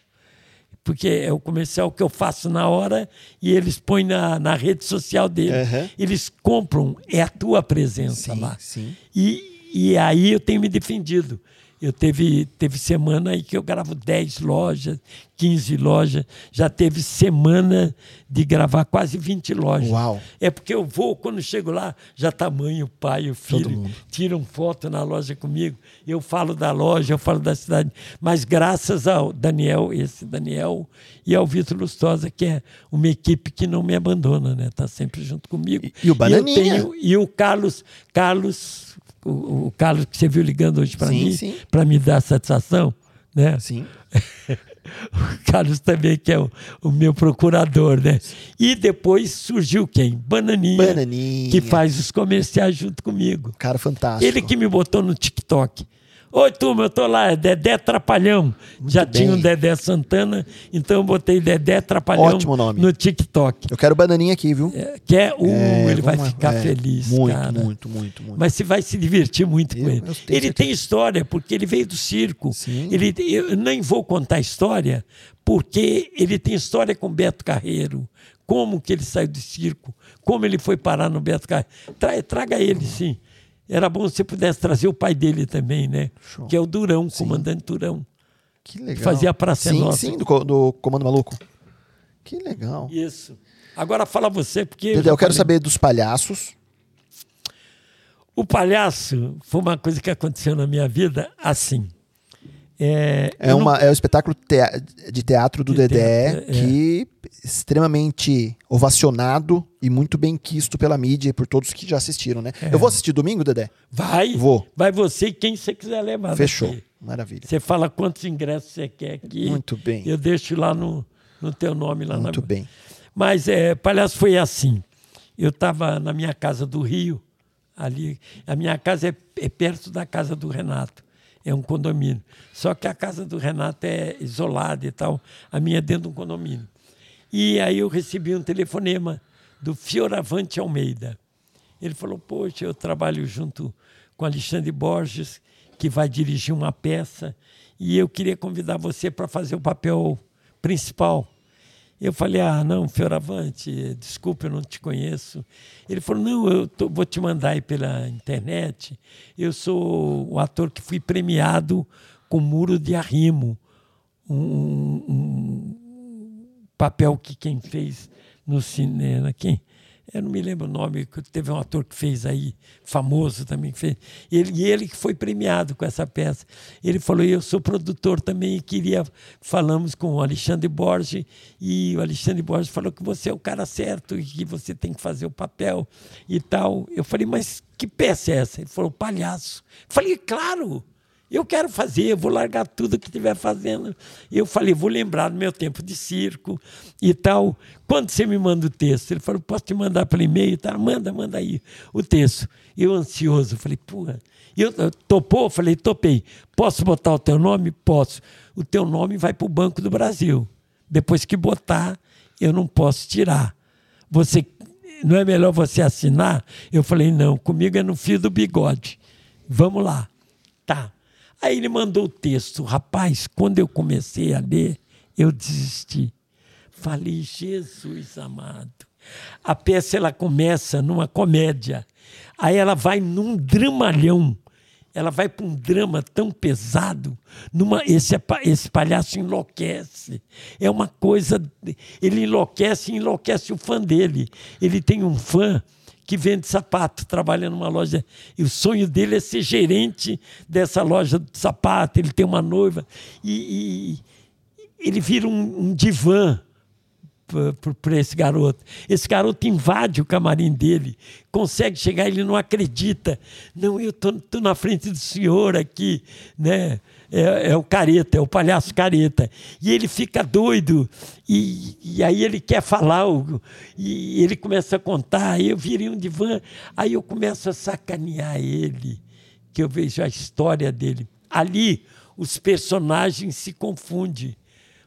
Porque 0.85 1.09
é 1.09 1.33
o 1.33 1.39
comercial 1.39 1.91
que 1.91 2.03
eu 2.03 2.09
faço 2.09 2.49
na 2.49 2.69
hora 2.69 3.09
e 3.43 3.53
eles 3.53 3.79
põem 3.79 4.05
na, 4.05 4.39
na 4.39 4.55
rede 4.55 4.85
social 4.85 5.29
deles. 5.29 5.69
Aham. 5.69 5.89
Eles 5.99 6.33
compram, 6.43 6.97
é 7.09 7.21
a 7.21 7.29
tua 7.29 7.63
presença 7.63 8.35
Sim, 8.35 8.41
lá. 8.41 8.57
sim. 8.59 8.97
E, 9.15 9.71
e 9.75 9.99
aí 9.99 10.33
eu 10.33 10.41
tenho 10.41 10.61
me 10.61 10.69
defendido. 10.69 11.39
Eu 11.81 11.93
teve, 11.93 12.45
teve 12.59 12.77
semana 12.79 13.31
aí 13.31 13.43
que 13.43 13.57
eu 13.57 13.63
gravo 13.63 13.95
10 13.95 14.41
lojas, 14.41 14.99
15 15.37 15.77
lojas. 15.77 16.25
Já 16.51 16.69
teve 16.69 17.01
semana 17.03 17.95
de 18.29 18.45
gravar 18.45 18.85
quase 18.85 19.17
20 19.17 19.55
lojas. 19.55 19.89
Uau. 19.89 20.21
É 20.41 20.51
porque 20.51 20.75
eu 20.75 20.85
vou, 20.85 21.15
quando 21.15 21.41
chego 21.41 21.71
lá, 21.71 21.95
já 22.17 22.33
tá 22.33 22.51
mãe, 22.51 22.83
o 22.83 22.89
pai, 22.89 23.31
o 23.31 23.35
filho, 23.35 23.89
tiram 24.11 24.45
foto 24.45 24.91
na 24.91 25.03
loja 25.05 25.37
comigo. 25.37 25.79
Eu 26.07 26.21
falo 26.21 26.55
da 26.55 26.73
loja, 26.73 27.15
eu 27.15 27.19
falo 27.19 27.39
da 27.39 27.55
cidade. 27.55 27.93
Mas 28.21 28.45
graças 28.45 29.07
ao 29.07 29.33
Daniel, 29.33 29.93
esse 29.93 30.25
Daniel, 30.25 30.89
e 31.25 31.35
ao 31.35 31.47
Vitor 31.47 31.79
Lustosa, 31.79 32.29
que 32.31 32.45
é 32.45 32.63
uma 32.91 33.07
equipe 33.07 33.51
que 33.53 33.67
não 33.69 33.83
me 33.85 33.95
abandona, 33.95 34.55
né? 34.57 34.71
Tá 34.75 34.89
sempre 34.89 35.23
junto 35.23 35.49
comigo. 35.49 35.87
E- 35.87 35.93
e 36.05 36.11
o 36.11 36.15
Bananinha. 36.15 36.59
eu 36.59 36.85
tenho- 36.91 36.95
e 37.01 37.17
o 37.17 37.27
Carlos, 37.27 37.85
Carlos, 38.13 38.88
o, 39.25 39.67
o 39.67 39.75
Carlos 39.77 40.05
que 40.05 40.17
você 40.17 40.29
viu 40.29 40.43
ligando 40.43 40.79
hoje 40.81 40.97
para 40.97 41.09
mim, 41.09 41.37
para 41.71 41.85
me 41.85 41.99
dar 41.99 42.21
satisfação, 42.21 42.93
né? 43.35 43.59
Sim. 43.59 43.87
O 45.13 45.53
Carlos 45.53 45.81
também, 45.81 46.17
que 46.17 46.33
é 46.33 46.39
o, 46.39 46.51
o 46.83 46.91
meu 46.91 47.13
procurador, 47.13 48.01
né? 48.01 48.19
E 48.59 48.75
depois 48.75 49.33
surgiu 49.33 49.87
quem? 49.87 50.17
Bananinha. 50.17 50.79
Bananinha. 50.79 51.51
Que 51.51 51.61
faz 51.61 51.99
os 51.99 52.11
comerciais 52.11 52.77
junto 52.77 53.03
comigo. 53.03 53.53
Cara 53.59 53.79
fantástico. 53.79 54.25
Ele 54.25 54.41
que 54.41 54.57
me 54.57 54.67
botou 54.67 55.03
no 55.03 55.15
TikTok. 55.15 55.87
Oi, 56.31 56.53
turma, 56.53 56.85
eu 56.85 56.91
tô 56.91 57.07
lá, 57.07 57.31
é 57.33 57.37
Dedé 57.37 57.79
Trapalhão. 57.79 58.55
Já 58.87 59.05
bem. 59.07 59.13
tinha 59.23 59.33
um 59.33 59.41
Dedé 59.41 59.75
Santana, 59.75 60.47
então 60.71 60.99
eu 60.99 61.03
botei 61.03 61.41
Dedé 61.41 61.81
Trapalhão 61.81 62.25
Ótimo 62.25 62.55
nome. 62.55 62.81
no 62.81 62.93
TikTok. 62.93 63.69
Eu 63.71 63.77
quero 63.79 63.95
bananinha 63.95 64.35
aqui, 64.35 64.53
viu? 64.53 64.71
É, 64.75 64.97
que 65.05 65.17
é, 65.17 65.33
uh, 65.35 65.47
É, 65.47 65.91
ele 65.91 66.03
vai 66.03 66.19
ficar 66.19 66.55
é, 66.55 66.61
feliz, 66.61 67.09
Muito, 67.09 67.35
cara. 67.35 67.51
muito, 67.53 67.89
muito, 67.89 68.23
muito. 68.23 68.39
Mas 68.39 68.53
você 68.53 68.63
vai 68.63 68.83
se 68.83 68.99
divertir 68.99 69.47
muito 69.47 69.75
com 69.75 69.83
Eu- 69.83 69.89
ele. 69.89 69.99
eu 70.01 70.03
tenho 70.03 70.15
Ele 70.29 70.41
certeza. 70.43 70.53
tem 70.55 70.71
história, 70.71 71.25
porque 71.25 71.55
ele 71.55 71.65
veio 71.65 71.87
do 71.87 71.97
circo. 71.97 72.53
Sim. 72.53 72.89
Ele, 72.93 73.15
eu 73.33 73.57
nem 73.57 73.81
vou 73.81 74.05
contar 74.05 74.37
a 74.37 74.41
história, 74.41 75.03
porque 75.43 76.13
ele 76.15 76.39
tem 76.39 76.55
história 76.55 76.95
com 76.95 77.11
Beto 77.11 77.43
Carreiro. 77.43 78.07
Como 78.47 78.81
que 78.81 78.93
ele 78.95 79.03
saiu 79.03 79.29
do 79.29 79.39
circo, 79.39 79.95
como 80.23 80.45
ele 80.47 80.59
foi 80.59 80.77
parar 80.77 81.09
no 81.11 81.21
Beto 81.21 81.47
Carreiro. 81.49 81.69
Tra- 81.99 82.23
traga 82.23 82.59
ele, 82.59 82.85
sim. 82.85 83.17
Era 83.69 83.89
bom 83.89 84.09
se 84.09 84.17
você 84.17 84.25
pudesse 84.25 84.59
trazer 84.61 84.89
o 84.89 84.95
pai 84.95 85.15
dele 85.15 85.45
também, 85.47 85.87
né? 85.87 86.11
Show. 86.21 86.47
Que 86.47 86.57
é 86.57 86.61
o 86.61 86.67
Durão, 86.67 87.09
comandante 87.11 87.65
Durão. 87.65 88.05
Que 88.65 88.79
legal. 88.81 89.05
Fazia 89.05 89.31
a 89.31 89.35
Praça 89.35 89.71
sim, 89.71 89.81
Nossa. 89.81 89.99
Sim, 89.99 90.17
do, 90.17 90.25
do 90.45 90.73
Comando 90.75 91.05
Maluco. 91.05 91.37
Que 92.25 92.39
legal. 92.39 92.89
Isso. 92.91 93.39
Agora 93.77 94.05
fala 94.07 94.29
você, 94.29 94.65
porque. 94.65 94.95
Dedé, 94.97 95.11
eu 95.11 95.17
quero 95.17 95.33
falei- 95.33 95.37
saber 95.37 95.59
dos 95.61 95.77
palhaços. 95.77 96.57
O 98.35 98.45
palhaço 98.45 99.37
foi 99.43 99.61
uma 99.61 99.77
coisa 99.77 100.01
que 100.01 100.11
aconteceu 100.11 100.55
na 100.55 100.67
minha 100.67 100.89
vida 100.89 101.31
assim. 101.37 101.89
É, 102.81 103.31
É, 103.41 103.51
eu 103.51 103.57
não- 103.57 103.59
uma, 103.63 103.77
é 103.79 103.91
o 103.91 103.93
espetáculo 103.93 104.35
tea- 104.35 104.83
de 105.13 105.23
teatro 105.23 105.65
do 105.65 105.73
De 105.73 105.79
Dedé, 105.89 106.31
teatro, 106.33 106.51
é. 106.51 106.53
que 106.53 107.09
extremamente 107.45 108.57
ovacionado 108.69 109.67
e 109.83 109.91
muito 109.91 110.17
bem 110.17 110.37
quisto 110.37 110.79
pela 110.79 110.97
mídia 110.97 111.31
e 111.31 111.33
por 111.33 111.47
todos 111.47 111.73
que 111.73 111.87
já 111.87 111.97
assistiram, 111.97 112.41
né? 112.41 112.53
É. 112.63 112.73
Eu 112.73 112.79
vou 112.79 112.89
assistir 112.89 113.13
domingo, 113.13 113.43
Dedé? 113.45 113.69
Vai. 113.91 114.37
Vou. 114.37 114.67
Vai 114.77 114.93
você 114.93 115.27
e 115.29 115.33
quem 115.33 115.57
você 115.57 115.75
quiser 115.75 116.01
levar. 116.03 116.37
Fechou. 116.37 116.77
Maravilha. 117.01 117.43
Você 117.45 117.61
fala 117.61 117.89
quantos 117.91 118.25
ingressos 118.25 118.73
você 118.73 118.89
quer 118.89 119.15
aqui. 119.15 119.49
Muito 119.51 119.77
bem. 119.77 120.03
Eu 120.07 120.17
deixo 120.17 120.55
lá 120.59 120.73
no, 120.75 121.05
no 121.43 121.53
teu 121.53 121.75
nome 121.75 122.05
lá 122.05 122.19
Muito 122.19 122.41
na... 122.41 122.47
bem. 122.47 122.69
Mas 123.15 123.49
é, 123.49 123.75
palhaço 123.75 124.17
foi 124.17 124.37
assim. 124.39 124.83
Eu 125.37 125.51
estava 125.51 126.01
na 126.01 126.13
minha 126.13 126.35
casa 126.35 126.67
do 126.67 126.81
Rio, 126.81 127.21
ali. 127.77 128.19
A 128.47 128.57
minha 128.57 128.77
casa 128.79 129.09
é, 129.09 129.15
é 129.41 129.49
perto 129.49 129.91
da 129.91 130.05
casa 130.07 130.35
do 130.35 130.49
Renato. 130.49 131.05
É 131.49 131.55
um 131.55 131.63
condomínio. 131.63 132.23
Só 132.53 132.75
que 132.75 132.87
a 132.87 132.95
casa 132.95 133.25
do 133.25 133.39
Renato 133.39 133.87
é 133.87 134.17
isolada 134.21 134.87
e 134.87 134.91
tal. 134.93 135.19
A 135.51 135.59
minha 135.59 135.79
é 135.79 135.81
dentro 135.81 136.03
de 136.03 136.09
um 136.09 136.13
condomínio. 136.13 136.69
E 137.33 137.59
aí 137.59 137.79
eu 137.79 137.89
recebi 137.89 138.37
um 138.37 138.43
telefonema 138.43 139.19
do 139.59 139.75
Fioravante 139.75 140.61
Almeida. 140.61 141.19
Ele 141.81 141.95
falou: 141.95 142.19
Poxa, 142.19 142.67
eu 142.67 142.75
trabalho 142.75 143.25
junto 143.25 143.73
com 144.15 144.27
Alexandre 144.27 144.71
Borges, 144.71 145.41
que 145.79 145.89
vai 145.89 146.07
dirigir 146.07 146.55
uma 146.55 146.71
peça, 146.71 147.35
e 147.81 147.97
eu 147.97 148.11
queria 148.11 148.37
convidar 148.37 148.77
você 148.77 149.11
para 149.11 149.27
fazer 149.27 149.55
o 149.55 149.61
papel 149.61 150.19
principal. 150.61 151.27
Eu 152.01 152.13
falei, 152.13 152.41
ah, 152.41 152.63
não, 152.63 152.89
Fioravante, 152.89 153.95
desculpa, 153.95 154.47
eu 154.47 154.51
não 154.51 154.63
te 154.63 154.79
conheço. 154.79 155.45
Ele 155.89 156.01
falou, 156.01 156.23
não, 156.23 156.49
eu 156.49 156.69
tô- 156.69 156.89
vou 156.89 157.05
te 157.05 157.21
mandar 157.21 157.51
aí 157.51 157.61
pela 157.61 158.09
internet. 158.09 158.99
Eu 159.37 159.53
sou 159.53 160.31
o 160.33 160.39
ator 160.39 160.71
que 160.71 160.81
fui 160.81 161.01
premiado 161.01 161.87
com 162.29 162.39
Muro 162.41 162.79
de 162.79 162.95
Arrimo, 162.95 163.59
um, 164.31 165.03
um 165.09 165.77
papel 166.77 167.17
que 167.17 167.35
quem 167.35 167.61
fez 167.61 168.09
no 168.47 168.63
cinema, 168.63 169.33
quem? 169.33 169.61
Eu 170.13 170.23
não 170.23 170.31
me 170.31 170.41
lembro 170.41 170.67
o 170.67 170.71
nome, 170.71 171.07
teve 171.31 171.51
um 171.51 171.57
ator 171.57 171.85
que 171.85 171.95
fez 171.95 172.25
aí, 172.25 172.55
famoso 172.83 173.45
também, 173.45 173.73
que 173.73 173.79
fez. 173.79 173.97
Ele, 174.33 174.53
e 174.55 174.65
ele 174.65 174.89
que 174.89 174.97
foi 174.97 175.15
premiado 175.15 175.75
com 175.75 175.85
essa 175.85 176.07
peça. 176.07 176.47
Ele 176.83 176.99
falou, 176.99 177.25
eu 177.25 177.43
sou 177.43 177.61
produtor 177.61 178.21
também 178.21 178.57
e 178.57 178.61
queria... 178.61 179.05
Falamos 179.41 179.95
com 179.95 180.15
o 180.15 180.23
Alexandre 180.23 180.67
Borges 180.67 181.25
e 181.61 181.95
o 181.97 182.01
Alexandre 182.01 182.43
Borges 182.43 182.69
falou 182.69 182.91
que 182.91 183.03
você 183.03 183.29
é 183.29 183.33
o 183.33 183.39
cara 183.39 183.67
certo 183.67 184.19
e 184.19 184.25
que 184.25 184.45
você 184.45 184.75
tem 184.75 184.93
que 184.93 185.01
fazer 185.01 185.27
o 185.27 185.31
papel 185.31 185.87
e 186.29 186.41
tal. 186.41 186.87
Eu 186.91 187.05
falei, 187.05 187.27
mas 187.27 187.63
que 187.77 187.87
peça 187.87 188.33
é 188.33 188.37
essa? 188.37 188.61
Ele 188.63 188.69
falou, 188.69 188.91
palhaço. 188.91 189.63
Eu 189.89 189.95
falei, 189.95 190.17
claro, 190.17 190.83
Eu 191.31 191.45
quero 191.45 191.69
fazer, 191.69 192.05
eu 192.05 192.17
vou 192.17 192.31
largar 192.31 192.67
tudo 192.67 192.99
que 192.99 193.09
estiver 193.09 193.35
fazendo. 193.37 193.95
Eu 194.33 194.47
falei, 194.47 194.73
vou 194.73 194.89
lembrar 194.89 195.29
do 195.29 195.37
meu 195.37 195.53
tempo 195.53 195.83
de 195.83 195.95
circo 195.95 196.59
e 197.03 197.13
tal. 197.13 197.57
Quando 197.87 198.09
você 198.11 198.25
me 198.25 198.39
manda 198.39 198.67
o 198.67 198.71
texto? 198.71 199.11
Ele 199.11 199.21
falou, 199.21 199.41
posso 199.41 199.65
te 199.65 199.75
mandar 199.75 200.07
pelo 200.07 200.23
e-mail? 200.23 200.57
Tá, 200.57 200.77
manda, 200.79 201.13
manda 201.13 201.37
aí 201.37 201.61
o 201.93 202.03
texto. 202.03 202.49
Eu 202.77 202.95
ansioso, 202.95 203.59
falei, 203.59 203.77
porra. 203.77 204.19
Eu, 204.57 204.73
topou? 205.07 205.51
Falei, 205.51 205.77
topei. 205.77 206.25
Posso 206.57 206.83
botar 206.83 207.13
o 207.13 207.19
teu 207.19 207.39
nome? 207.39 207.71
Posso. 207.71 208.23
O 208.57 208.65
teu 208.65 208.87
nome 208.87 209.19
vai 209.19 209.35
para 209.35 209.47
o 209.47 209.49
Banco 209.49 209.83
do 209.83 209.91
Brasil. 209.91 210.49
Depois 210.91 211.27
que 211.27 211.37
botar, 211.37 211.99
eu 212.41 212.53
não 212.53 212.67
posso 212.67 213.07
tirar. 213.07 213.55
Você 214.11 214.47
não 215.05 215.17
é 215.17 215.25
melhor 215.25 215.53
você 215.53 215.83
assinar? 215.83 216.43
Eu 216.73 216.83
falei, 216.83 217.13
não, 217.13 217.37
comigo 217.37 217.77
é 217.77 217.83
no 217.83 217.95
fio 217.95 218.19
do 218.19 218.31
bigode. 218.31 218.99
Vamos 219.47 219.85
lá. 219.85 220.09
Tá. 220.67 220.91
Aí 221.41 221.57
ele 221.57 221.69
mandou 221.69 222.05
o 222.05 222.09
texto. 222.09 222.63
Rapaz, 222.63 223.27
quando 223.27 223.59
eu 223.59 223.69
comecei 223.69 224.35
a 224.35 224.41
ler, 224.41 224.79
eu 225.17 225.31
desisti. 225.31 226.13
Falei, 226.71 227.23
Jesus 227.23 228.19
amado. 228.19 228.87
A 229.43 229.55
peça 229.55 229.97
ela 229.97 230.13
começa 230.13 230.83
numa 230.83 231.09
comédia. 231.09 231.87
Aí 232.37 232.57
ela 232.57 232.75
vai 232.75 233.01
num 233.01 233.37
dramalhão. 233.37 234.37
Ela 234.95 235.11
vai 235.11 235.29
para 235.29 235.47
um 235.47 235.55
drama 235.55 236.03
tão 236.03 236.31
pesado. 236.31 237.17
Numa, 237.53 237.83
esse, 237.87 238.17
esse 238.43 238.71
palhaço 238.71 239.19
enlouquece. 239.19 240.21
É 240.59 240.69
uma 240.69 240.89
coisa. 240.89 241.41
Ele 242.03 242.23
enlouquece 242.23 242.93
e 242.93 242.97
enlouquece 242.97 243.53
o 243.53 243.57
fã 243.57 243.81
dele. 243.81 244.29
Ele 244.61 244.81
tem 244.81 245.05
um 245.05 245.17
fã 245.17 245.63
que 246.09 246.17
vende 246.17 246.47
sapato, 246.47 247.05
trabalha 247.05 247.51
numa 247.51 247.69
loja. 247.69 248.03
E 248.39 248.43
o 248.43 248.49
sonho 248.49 248.89
dele 248.89 249.17
é 249.17 249.21
ser 249.21 249.43
gerente 249.43 250.19
dessa 250.49 250.83
loja 250.83 251.19
de 251.19 251.39
sapato. 251.39 252.01
Ele 252.01 252.11
tem 252.11 252.25
uma 252.25 252.41
noiva. 252.41 252.87
E, 253.23 253.99
e 254.81 254.89
ele 254.89 255.03
vira 255.03 255.29
um, 255.29 255.69
um 255.69 255.75
divã 255.75 256.41
para 257.83 257.99
esse 257.99 258.17
garoto. 258.17 258.65
Esse 258.89 259.07
garoto 259.07 259.47
invade 259.47 260.01
o 260.01 260.05
camarim 260.07 260.51
dele, 260.51 260.97
consegue 261.31 261.77
chegar, 261.77 262.09
ele 262.09 262.25
não 262.25 262.35
acredita. 262.35 263.21
Não, 263.55 263.79
eu 263.79 263.93
tô 263.93 264.41
na 264.41 264.55
frente 264.55 264.89
do 264.89 264.97
senhor 264.97 265.59
aqui, 265.59 266.03
né? 266.39 266.81
É, 267.11 267.51
é, 267.51 267.57
o 267.57 267.63
careta, 267.63 268.19
é 268.19 268.21
o 268.21 268.27
palhaço 268.27 268.75
careta. 268.75 269.31
E 269.63 269.71
ele 269.71 269.89
fica 269.89 270.23
doido, 270.23 270.89
e, 271.29 271.77
e 271.83 272.03
aí 272.03 272.23
ele 272.23 272.39
quer 272.39 272.61
falar, 272.61 273.07
e 273.77 274.23
ele 274.23 274.37
começa 274.37 274.77
a 274.77 274.79
contar, 274.79 275.33
aí 275.33 275.49
eu 275.49 275.57
virei 275.57 275.89
um 275.89 275.97
divã, 275.97 276.41
aí 276.77 276.93
eu 276.93 277.03
começo 277.03 277.49
a 277.49 277.53
sacanear 277.53 278.37
ele, 278.37 279.01
que 279.53 279.63
eu 279.63 279.69
vejo 279.69 280.03
a 280.03 280.07
história 280.07 280.71
dele. 280.71 281.09
Ali, 281.31 281.85
os 282.17 282.37
personagens 282.37 283.37
se 283.37 283.53
confundem. 283.53 284.37